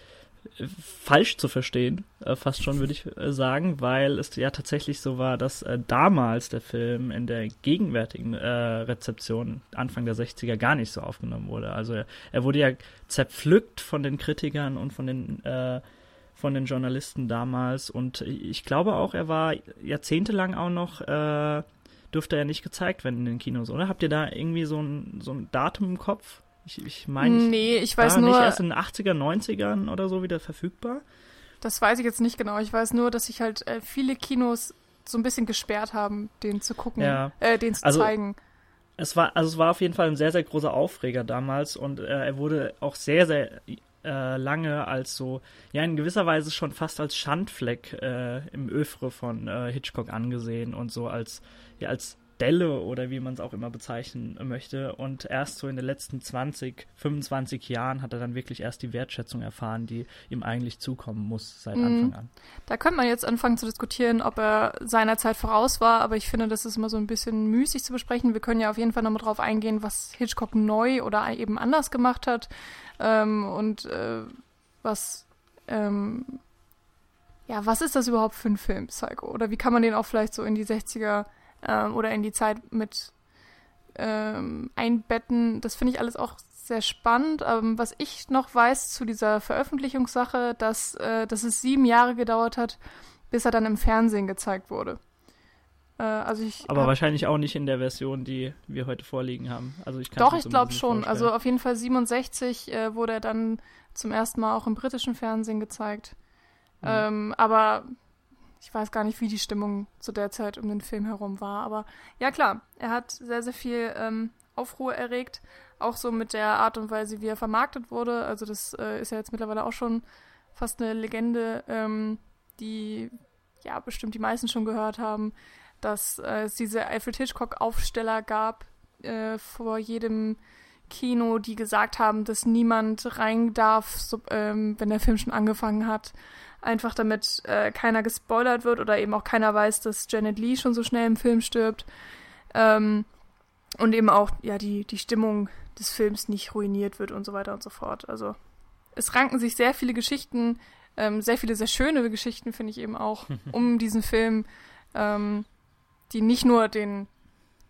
falsch 0.81 1.37
zu 1.37 1.49
verstehen, 1.49 2.05
äh, 2.25 2.37
fast 2.37 2.63
schon 2.63 2.79
würde 2.79 2.93
ich 2.93 3.07
äh, 3.17 3.33
sagen, 3.33 3.81
weil 3.81 4.19
es 4.19 4.35
ja 4.37 4.51
tatsächlich 4.51 5.01
so 5.01 5.19
war, 5.19 5.39
dass 5.39 5.63
äh, 5.63 5.79
damals 5.87 6.49
der 6.49 6.61
Film 6.61 7.11
in 7.11 7.27
der 7.27 7.49
gegenwärtigen 7.63 8.35
äh, 8.35 8.47
Rezeption 8.47 9.61
Anfang 9.75 10.05
der 10.05 10.15
60er 10.15 10.57
gar 10.57 10.75
nicht 10.75 10.91
so 10.91 11.01
aufgenommen 11.01 11.49
wurde. 11.49 11.73
Also 11.73 11.95
er, 11.95 12.07
er 12.33 12.45
wurde 12.45 12.59
ja 12.59 12.71
zerpflückt 13.09 13.81
von 13.81 14.03
den 14.03 14.19
Kritikern 14.19 14.77
und 14.77 14.93
von 14.93 15.07
den 15.07 15.45
äh, 15.45 15.81
von 16.35 16.55
den 16.55 16.67
Journalisten 16.67 17.27
damals 17.27 17.91
und 17.91 18.21
ich 18.21 18.65
glaube 18.65 18.95
auch, 18.95 19.13
er 19.13 19.27
war 19.27 19.55
jahrzehntelang 19.83 20.55
auch 20.55 20.71
noch 20.71 21.01
äh, 21.01 21.65
dürfte 22.15 22.37
er 22.37 22.45
nicht 22.45 22.63
gezeigt 22.63 23.05
werden 23.05 23.19
in 23.19 23.25
den 23.25 23.39
Kinos, 23.39 23.71
oder? 23.71 23.89
Habt 23.89 24.03
ihr 24.03 24.09
da 24.09 24.31
irgendwie 24.31 24.65
so 24.65 24.81
ein, 24.81 25.21
so 25.21 25.33
ein 25.33 25.49
Datum 25.53 25.91
im 25.91 25.99
Kopf? 25.99 26.43
Ich, 26.69 26.85
ich 26.85 27.09
meine, 27.09 27.35
nee, 27.35 27.79
ich 27.79 27.97
weiß 27.97 28.19
nur. 28.19 28.29
nicht 28.29 28.41
erst 28.41 28.61
in 28.61 28.69
den 28.69 28.79
80er, 28.79 29.13
90ern 29.13 29.91
oder 29.91 30.11
so 30.11 30.23
wieder 30.23 30.39
verfügbar? 30.39 31.01
Das 31.63 31.81
weiß 31.81 31.99
ich 31.99 32.05
jetzt 32.05 32.21
nicht 32.21 32.37
genau. 32.37 32.59
Ich 32.59 32.71
weiß 32.71 32.93
nur, 32.93 33.11
dass 33.11 33.27
sich 33.27 33.41
halt 33.41 33.67
äh, 33.67 33.81
viele 33.81 34.15
Kinos 34.17 34.75
so 35.07 35.17
ein 35.17 35.23
bisschen 35.23 35.47
gesperrt 35.47 35.95
haben, 35.95 36.29
den 36.43 36.61
zu 36.61 36.75
gucken, 36.75 37.03
ja. 37.03 37.33
äh, 37.41 37.59
den 37.59 37.73
zu 37.75 37.87
also, 37.87 38.01
zeigen. 38.01 38.37
Es 38.99 39.17
war, 39.17 39.35
also 39.35 39.49
es 39.49 39.57
war 39.57 39.71
auf 39.71 39.81
jeden 39.81 39.95
Fall 39.95 40.09
ein 40.09 40.17
sehr, 40.17 40.31
sehr 40.31 40.43
großer 40.43 40.73
Aufreger 40.73 41.25
damals 41.25 41.75
und 41.75 42.01
äh, 42.01 42.27
er 42.27 42.37
wurde 42.37 42.75
auch 42.81 42.97
sehr, 42.97 43.27
sehr 43.27 43.63
äh, 44.05 44.37
lange 44.37 44.87
als 44.87 45.17
so, 45.17 45.41
ja, 45.73 45.83
in 45.83 45.97
gewisser 45.97 46.27
Weise 46.27 46.51
schon 46.51 46.73
fast 46.73 47.01
als 47.01 47.17
Schandfleck 47.17 47.95
äh, 48.03 48.47
im 48.49 48.69
Öfre 48.69 49.11
von 49.11 49.49
äh, 49.49 49.73
Hitchcock 49.73 50.13
angesehen 50.13 50.75
und 50.75 50.93
so 50.93 51.09
als, 51.09 51.41
ja, 51.81 51.89
als 51.89 52.19
Delle 52.41 52.81
oder 52.81 53.11
wie 53.11 53.21
man 53.21 53.35
es 53.35 53.41
auch 53.41 53.53
immer 53.53 53.71
bezeichnen 53.71 54.39
möchte. 54.43 54.95
Und 54.95 55.25
erst 55.25 55.59
so 55.59 55.69
in 55.69 55.77
den 55.77 55.85
letzten 55.85 56.21
20, 56.21 56.87
25 56.97 57.69
Jahren 57.69 58.03
hat 58.03 58.13
er 58.13 58.21
dann 58.21 58.35
wirklich 58.35 58.61
erst 58.61 58.83
die 58.83 58.93
Wertschätzung 58.93 59.43
erfahren, 59.43 59.87
die 59.87 60.07
ihm 60.31 60.43
eigentlich 60.43 60.79
zukommen 60.79 61.21
muss 61.21 61.63
seit 61.63 61.77
mhm. 61.77 61.85
Anfang 61.85 62.15
an. 62.15 62.29
Da 62.67 62.77
könnte 62.77 62.97
man 62.97 63.07
jetzt 63.07 63.25
anfangen 63.25 63.59
zu 63.59 63.67
diskutieren, 63.67 64.23
ob 64.23 64.39
er 64.39 64.75
seiner 64.81 65.17
Zeit 65.17 65.37
voraus 65.37 65.81
war, 65.81 66.01
aber 66.01 66.17
ich 66.17 66.29
finde, 66.29 66.49
das 66.49 66.65
ist 66.65 66.77
immer 66.77 66.89
so 66.89 66.97
ein 66.97 67.07
bisschen 67.07 67.47
müßig 67.47 67.83
zu 67.83 67.93
besprechen. 67.93 68.35
Wir 68.35 68.41
können 68.41 68.61
ja 68.61 68.71
auf 68.71 68.79
jeden 68.79 68.93
Fall 68.93 69.03
nochmal 69.03 69.23
drauf 69.23 69.41
eingehen, 69.41 69.83
was 69.83 70.13
Hitchcock 70.17 70.55
neu 70.55 71.03
oder 71.03 71.29
eben 71.31 71.59
anders 71.59 71.91
gemacht 71.91 72.27
hat 72.27 72.49
ähm, 73.01 73.47
und 73.47 73.85
äh, 73.87 74.23
was 74.83 75.27
ähm, 75.67 76.25
ja, 77.49 77.65
was 77.65 77.81
ist 77.81 77.97
das 77.97 78.09
überhaupt 78.09 78.35
für 78.35 78.49
ein 78.49 78.59
Film, 78.59 78.89
Psycho? 78.89 79.27
Oder 79.27 79.51
wie 79.51 79.57
kann 79.57 79.73
man 79.73 79.83
den 79.83 79.95
auch 79.95 80.05
vielleicht 80.05 80.35
so 80.35 80.45
in 80.45 80.55
die 80.55 80.67
60er 80.67 81.25
ähm, 81.67 81.97
oder 81.97 82.11
in 82.11 82.23
die 82.23 82.33
Zeit 82.33 82.73
mit 82.73 83.13
ähm, 83.97 84.71
einbetten. 84.77 85.61
Das 85.61 85.75
finde 85.75 85.95
ich 85.95 86.01
alles 86.01 86.17
auch 86.17 86.37
sehr 86.53 86.83
spannend. 86.83 87.43
Ähm, 87.47 87.79
was 87.79 87.95
ich 87.99 88.29
noch 88.31 88.55
weiß 88.55 88.91
zu 88.91 89.05
dieser 89.05 89.41
Veröffentlichungssache, 89.41 90.55
dass, 90.59 90.95
äh, 90.97 91.27
dass 91.27 91.43
es 91.43 91.61
sieben 91.61 91.85
Jahre 91.85 92.15
gedauert 92.15 92.57
hat, 92.57 92.79
bis 93.31 93.45
er 93.45 93.51
dann 93.51 93.67
im 93.67 93.77
Fernsehen 93.77 94.27
gezeigt 94.27 94.71
wurde. 94.71 94.99
Äh, 95.99 96.03
also 96.03 96.45
ich 96.45 96.65
Aber 96.69 96.87
wahrscheinlich 96.87 97.27
auch 97.27 97.39
nicht 97.39 97.57
in 97.57 97.67
der 97.67 97.79
Version, 97.79 98.25
die 98.25 98.53
wir 98.67 98.87
heute 98.87 99.05
vorliegen 99.05 99.51
haben. 99.51 99.75
Also 99.85 99.99
ich 99.99 100.11
Doch, 100.11 100.35
ich 100.35 100.49
glaube 100.49 100.73
schon. 100.73 101.03
Vorstellen. 101.03 101.11
Also 101.11 101.33
auf 101.33 101.45
jeden 101.45 101.59
Fall 101.59 101.77
67 101.77 102.73
äh, 102.73 102.95
wurde 102.95 103.15
er 103.15 103.21
dann 103.21 103.61
zum 103.95 104.13
ersten 104.13 104.41
Mal 104.41 104.55
auch 104.55 104.67
im 104.67 104.75
britischen 104.75 105.15
Fernsehen 105.15 105.61
gezeigt. 105.61 106.15
Mhm. 106.83 106.89
Ähm, 106.89 107.35
aber 107.37 107.85
ich 108.61 108.73
weiß 108.73 108.91
gar 108.91 109.05
nicht, 109.05 109.21
wie 109.21 109.29
die 109.29 109.39
Stimmung 109.39 109.87
zu 110.01 110.13
der 110.13 110.31
Zeit 110.31 110.59
um 110.59 110.69
den 110.69 110.81
Film 110.81 111.07
herum 111.07 111.41
war. 111.41 111.65
Aber 111.65 111.85
ja 112.19 112.31
klar, 112.31 112.63
er 112.79 112.91
hat 112.91 113.11
sehr, 113.11 113.43
sehr 113.43 113.53
viel 113.53 113.93
ähm, 113.97 114.31
Aufruhr 114.57 114.95
erregt. 114.95 115.41
Auch 115.79 115.97
so 115.97 116.11
mit 116.11 116.33
der 116.33 116.47
Art 116.47 116.77
und 116.77 116.91
Weise, 116.91 117.21
wie 117.21 117.29
er 117.29 117.37
vermarktet 117.37 117.91
wurde. 117.91 118.25
Also 118.25 118.45
das 118.47 118.75
äh, 118.75 119.01
ist 119.01 119.13
ja 119.13 119.19
jetzt 119.19 119.33
mittlerweile 119.33 119.65
auch 119.65 119.73
schon 119.73 120.03
fast 120.55 120.83
eine 120.83 120.93
Legende, 120.93 121.63
ähm, 121.69 122.19
die 122.59 123.11
ja 123.63 123.79
bestimmt 123.79 124.15
die 124.15 124.19
meisten 124.19 124.49
schon 124.49 124.65
gehört 124.65 124.99
haben, 124.99 125.33
dass 125.81 126.19
äh, 126.19 126.43
es 126.43 126.57
diese 126.57 126.87
Alfred 126.87 127.17
Hitchcock-Aufsteller 127.17 128.23
gab 128.23 128.65
äh, 129.03 129.39
vor 129.39 129.79
jedem 129.79 130.37
Kino, 130.91 131.39
die 131.39 131.55
gesagt 131.55 131.99
haben, 131.99 132.25
dass 132.25 132.47
niemand 132.47 133.19
rein 133.19 133.55
darf, 133.55 133.97
so, 133.97 134.21
ähm, 134.31 134.75
wenn 134.79 134.89
der 134.89 135.01
Film 135.01 135.19
schon 135.19 135.33
angefangen 135.33 135.87
hat 135.87 136.13
einfach 136.61 136.95
damit 136.95 137.43
äh, 137.45 137.71
keiner 137.71 138.03
gespoilert 138.03 138.65
wird 138.65 138.81
oder 138.81 138.99
eben 138.99 139.15
auch 139.15 139.25
keiner 139.25 139.55
weiß, 139.55 139.81
dass 139.81 140.07
Janet 140.11 140.39
Lee 140.39 140.57
schon 140.57 140.75
so 140.75 140.83
schnell 140.83 141.07
im 141.07 141.17
Film 141.17 141.41
stirbt. 141.41 141.87
Ähm, 142.55 143.05
und 143.79 143.95
eben 143.95 144.09
auch, 144.09 144.31
ja, 144.43 144.59
die, 144.59 144.85
die 144.85 144.99
Stimmung 144.99 145.49
des 145.79 145.91
Films 145.91 146.29
nicht 146.29 146.55
ruiniert 146.55 146.99
wird 146.99 147.13
und 147.13 147.25
so 147.25 147.33
weiter 147.33 147.55
und 147.55 147.63
so 147.63 147.71
fort. 147.71 148.09
Also 148.09 148.35
es 148.95 149.15
ranken 149.15 149.39
sich 149.39 149.55
sehr 149.57 149.75
viele 149.75 149.95
Geschichten, 149.95 150.59
ähm, 150.97 151.23
sehr 151.23 151.39
viele 151.39 151.55
sehr 151.55 151.67
schöne 151.67 152.09
Geschichten, 152.11 152.53
finde 152.53 152.71
ich 152.71 152.79
eben 152.79 152.97
auch, 152.97 153.27
um 153.53 153.79
diesen 153.79 154.03
Film, 154.03 154.45
ähm, 154.95 155.45
die 156.13 156.23
nicht 156.23 156.45
nur 156.45 156.69
den, 156.69 157.07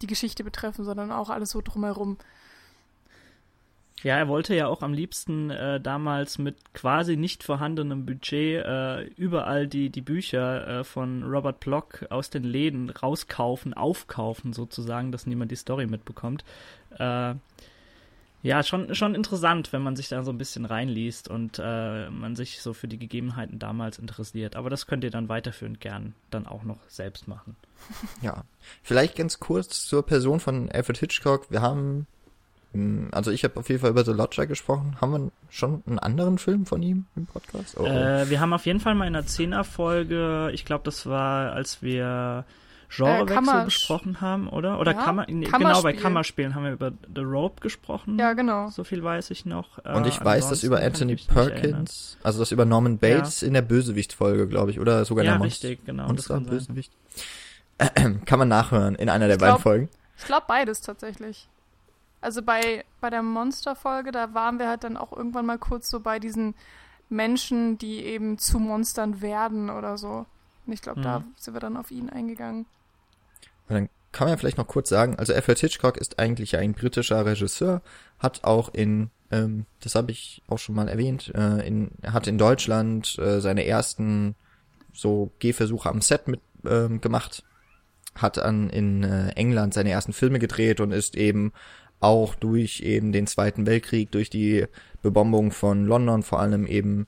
die 0.00 0.06
Geschichte 0.06 0.44
betreffen, 0.44 0.84
sondern 0.84 1.12
auch 1.12 1.28
alles 1.28 1.50
so 1.50 1.60
drumherum. 1.60 2.16
Ja, 4.02 4.16
er 4.16 4.28
wollte 4.28 4.54
ja 4.54 4.68
auch 4.68 4.82
am 4.82 4.92
liebsten 4.92 5.50
äh, 5.50 5.80
damals 5.80 6.38
mit 6.38 6.72
quasi 6.72 7.16
nicht 7.16 7.42
vorhandenem 7.42 8.06
Budget 8.06 8.64
äh, 8.64 9.02
überall 9.16 9.66
die, 9.66 9.90
die 9.90 10.02
Bücher 10.02 10.80
äh, 10.80 10.84
von 10.84 11.24
Robert 11.24 11.58
Block 11.60 12.06
aus 12.10 12.30
den 12.30 12.44
Läden 12.44 12.90
rauskaufen, 12.90 13.74
aufkaufen 13.74 14.52
sozusagen, 14.52 15.10
dass 15.10 15.26
niemand 15.26 15.50
die 15.50 15.56
Story 15.56 15.86
mitbekommt. 15.86 16.44
Äh, 16.98 17.34
ja, 18.40 18.62
schon, 18.62 18.94
schon 18.94 19.16
interessant, 19.16 19.72
wenn 19.72 19.82
man 19.82 19.96
sich 19.96 20.08
da 20.08 20.22
so 20.22 20.30
ein 20.30 20.38
bisschen 20.38 20.64
reinliest 20.64 21.26
und 21.26 21.60
äh, 21.60 22.08
man 22.08 22.36
sich 22.36 22.62
so 22.62 22.72
für 22.72 22.86
die 22.86 22.98
Gegebenheiten 22.98 23.58
damals 23.58 23.98
interessiert. 23.98 24.54
Aber 24.54 24.70
das 24.70 24.86
könnt 24.86 25.02
ihr 25.02 25.10
dann 25.10 25.28
weiterführend 25.28 25.80
gern 25.80 26.14
dann 26.30 26.46
auch 26.46 26.62
noch 26.62 26.78
selbst 26.88 27.26
machen. 27.26 27.56
Ja, 28.22 28.44
vielleicht 28.82 29.16
ganz 29.16 29.38
kurz 29.38 29.86
zur 29.86 30.04
Person 30.04 30.40
von 30.40 30.70
Alfred 30.70 30.98
Hitchcock. 30.98 31.50
Wir 31.50 31.62
haben 31.62 32.06
also 33.12 33.30
ich 33.30 33.44
habe 33.44 33.58
auf 33.58 33.68
jeden 33.68 33.80
Fall 33.80 33.90
über 33.90 34.04
The 34.04 34.12
Lodger 34.12 34.46
gesprochen. 34.46 34.96
Haben 35.00 35.12
wir 35.12 35.30
schon 35.48 35.82
einen 35.86 35.98
anderen 35.98 36.38
Film 36.38 36.66
von 36.66 36.82
ihm 36.82 37.06
im 37.16 37.26
Podcast? 37.26 37.76
Oh, 37.78 37.84
oh. 37.84 37.86
Äh, 37.86 38.28
wir 38.28 38.40
haben 38.40 38.52
auf 38.52 38.66
jeden 38.66 38.80
Fall 38.80 38.94
mal 38.94 39.06
in 39.06 39.16
einer 39.16 39.26
Zehner-Folge, 39.26 40.50
ich 40.52 40.64
glaube, 40.64 40.84
das 40.84 41.06
war, 41.06 41.52
als 41.52 41.82
wir 41.82 42.44
Genrewechsel 42.90 43.60
äh, 43.60 43.64
besprochen 43.64 44.20
haben, 44.20 44.48
oder? 44.48 44.80
Oder 44.80 44.92
ja, 44.92 45.02
Kammer, 45.02 45.26
nee, 45.28 45.46
genau, 45.46 45.82
bei 45.82 45.92
Kammerspielen 45.92 46.54
haben 46.54 46.64
wir 46.64 46.72
über 46.72 46.92
The 47.14 47.20
Rope 47.20 47.60
gesprochen. 47.60 48.18
Ja, 48.18 48.32
genau. 48.32 48.68
So 48.70 48.82
viel 48.82 49.02
weiß 49.02 49.30
ich 49.30 49.44
noch. 49.44 49.78
Und 49.84 50.06
ich 50.06 50.20
äh, 50.20 50.24
weiß 50.24 50.48
das 50.48 50.62
über 50.62 50.80
Anthony 50.80 51.16
Perkins, 51.16 52.16
also 52.22 52.38
das 52.38 52.50
über 52.50 52.64
Norman 52.64 52.98
Bates 52.98 53.42
ja. 53.42 53.48
in 53.48 53.54
der 53.54 53.62
Bösewicht-Folge, 53.62 54.48
glaube 54.48 54.70
ich, 54.70 54.80
oder 54.80 55.04
sogar 55.04 55.24
ja, 55.24 55.32
der 55.32 55.38
Monster. 55.38 55.68
richtig, 55.68 55.86
genau. 55.86 56.06
Monster 56.06 56.40
Bösewicht. 56.40 56.92
kann 58.24 58.38
man 58.38 58.48
nachhören 58.48 58.94
in 58.94 59.08
einer 59.08 59.28
der 59.28 59.36
glaub, 59.36 59.50
beiden 59.50 59.62
Folgen. 59.62 59.88
Ich 60.16 60.24
glaube 60.24 60.46
beides 60.48 60.80
tatsächlich. 60.80 61.48
Also 62.20 62.42
bei, 62.42 62.84
bei 63.00 63.10
der 63.10 63.22
Monster-Folge, 63.22 64.10
da 64.10 64.34
waren 64.34 64.58
wir 64.58 64.68
halt 64.68 64.84
dann 64.84 64.96
auch 64.96 65.12
irgendwann 65.12 65.46
mal 65.46 65.58
kurz 65.58 65.88
so 65.88 66.00
bei 66.00 66.18
diesen 66.18 66.54
Menschen, 67.08 67.78
die 67.78 68.04
eben 68.04 68.38
zu 68.38 68.58
Monstern 68.58 69.20
werden 69.20 69.70
oder 69.70 69.96
so. 69.98 70.26
Und 70.66 70.72
ich 70.72 70.82
glaube, 70.82 71.00
mhm. 71.00 71.04
da 71.04 71.24
sind 71.36 71.54
wir 71.54 71.60
dann 71.60 71.76
auf 71.76 71.90
ihn 71.90 72.10
eingegangen. 72.10 72.66
Und 73.68 73.74
dann 73.74 73.88
kann 74.12 74.26
man 74.26 74.32
ja 74.32 74.36
vielleicht 74.36 74.58
noch 74.58 74.66
kurz 74.66 74.88
sagen, 74.88 75.16
also 75.16 75.32
Alfred 75.32 75.58
Hitchcock 75.58 75.96
ist 75.96 76.18
eigentlich 76.18 76.56
ein 76.56 76.72
britischer 76.72 77.24
Regisseur, 77.24 77.82
hat 78.18 78.44
auch 78.44 78.72
in, 78.74 79.10
ähm, 79.30 79.66
das 79.80 79.94
habe 79.94 80.10
ich 80.12 80.42
auch 80.48 80.58
schon 80.58 80.74
mal 80.74 80.88
erwähnt, 80.88 81.32
äh, 81.34 81.66
in, 81.66 81.90
er 82.02 82.12
hat 82.14 82.26
in 82.26 82.38
Deutschland 82.38 83.18
äh, 83.18 83.40
seine 83.40 83.66
ersten 83.66 84.34
so 84.92 85.30
Gehversuche 85.38 85.88
am 85.88 86.00
Set 86.00 86.26
mit 86.26 86.40
ähm, 86.66 87.00
gemacht, 87.00 87.44
hat 88.14 88.38
an 88.38 88.70
in 88.70 89.04
äh, 89.04 89.28
England 89.30 89.74
seine 89.74 89.90
ersten 89.90 90.12
Filme 90.12 90.38
gedreht 90.38 90.80
und 90.80 90.90
ist 90.90 91.14
eben 91.14 91.52
auch 92.00 92.34
durch 92.34 92.80
eben 92.80 93.12
den 93.12 93.26
Zweiten 93.26 93.66
Weltkrieg, 93.66 94.10
durch 94.12 94.30
die 94.30 94.66
Bebombung 95.02 95.50
von 95.50 95.86
London, 95.86 96.22
vor 96.22 96.40
allem 96.40 96.66
eben 96.66 97.06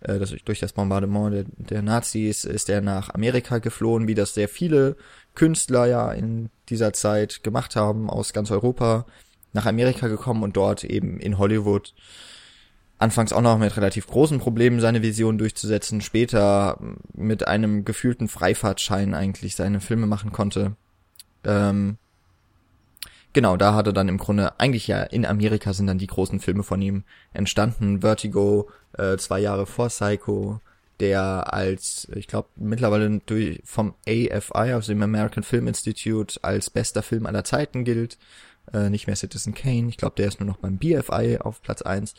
äh, 0.00 0.18
durch 0.44 0.60
das 0.60 0.72
Bombardement 0.72 1.34
der, 1.34 1.44
der 1.56 1.82
Nazis, 1.82 2.44
ist 2.44 2.68
er 2.68 2.80
nach 2.80 3.10
Amerika 3.14 3.58
geflohen, 3.58 4.08
wie 4.08 4.14
das 4.14 4.34
sehr 4.34 4.48
viele 4.48 4.96
Künstler 5.34 5.86
ja 5.86 6.12
in 6.12 6.50
dieser 6.68 6.92
Zeit 6.92 7.42
gemacht 7.42 7.76
haben, 7.76 8.10
aus 8.10 8.32
ganz 8.32 8.50
Europa 8.50 9.06
nach 9.52 9.66
Amerika 9.66 10.08
gekommen 10.08 10.42
und 10.42 10.56
dort 10.56 10.84
eben 10.84 11.20
in 11.20 11.38
Hollywood 11.38 11.94
anfangs 12.98 13.32
auch 13.32 13.40
noch 13.40 13.58
mit 13.58 13.76
relativ 13.76 14.06
großen 14.06 14.38
Problemen 14.38 14.80
seine 14.80 15.02
Vision 15.02 15.36
durchzusetzen, 15.36 16.00
später 16.00 16.78
mit 17.12 17.46
einem 17.46 17.84
gefühlten 17.84 18.28
Freifahrtschein 18.28 19.14
eigentlich 19.14 19.56
seine 19.56 19.80
Filme 19.80 20.06
machen 20.06 20.30
konnte. 20.32 20.76
Ähm, 21.44 21.98
Genau, 23.32 23.56
da 23.56 23.74
hat 23.74 23.86
er 23.86 23.92
dann 23.94 24.08
im 24.08 24.18
Grunde, 24.18 24.60
eigentlich 24.60 24.86
ja 24.86 25.02
in 25.02 25.24
Amerika 25.24 25.72
sind 25.72 25.86
dann 25.86 25.98
die 25.98 26.06
großen 26.06 26.40
Filme 26.40 26.62
von 26.62 26.82
ihm 26.82 27.04
entstanden. 27.32 28.00
Vertigo, 28.02 28.68
äh, 28.92 29.16
zwei 29.16 29.40
Jahre 29.40 29.64
vor 29.66 29.88
Psycho, 29.88 30.60
der 31.00 31.52
als, 31.52 32.08
ich 32.14 32.26
glaube, 32.26 32.48
mittlerweile 32.56 33.20
durch, 33.24 33.60
vom 33.64 33.94
AFI, 34.06 34.72
also 34.72 34.92
dem 34.92 35.02
American 35.02 35.42
Film 35.42 35.66
Institute, 35.66 36.38
als 36.42 36.68
bester 36.68 37.02
Film 37.02 37.26
aller 37.26 37.44
Zeiten 37.44 37.84
gilt. 37.84 38.18
Äh, 38.72 38.90
nicht 38.90 39.06
mehr 39.06 39.16
Citizen 39.16 39.54
Kane, 39.54 39.88
ich 39.88 39.96
glaube, 39.96 40.14
der 40.16 40.28
ist 40.28 40.38
nur 40.38 40.48
noch 40.48 40.58
beim 40.58 40.76
BFI 40.76 41.38
auf 41.40 41.62
Platz 41.62 41.82
eins. 41.82 42.14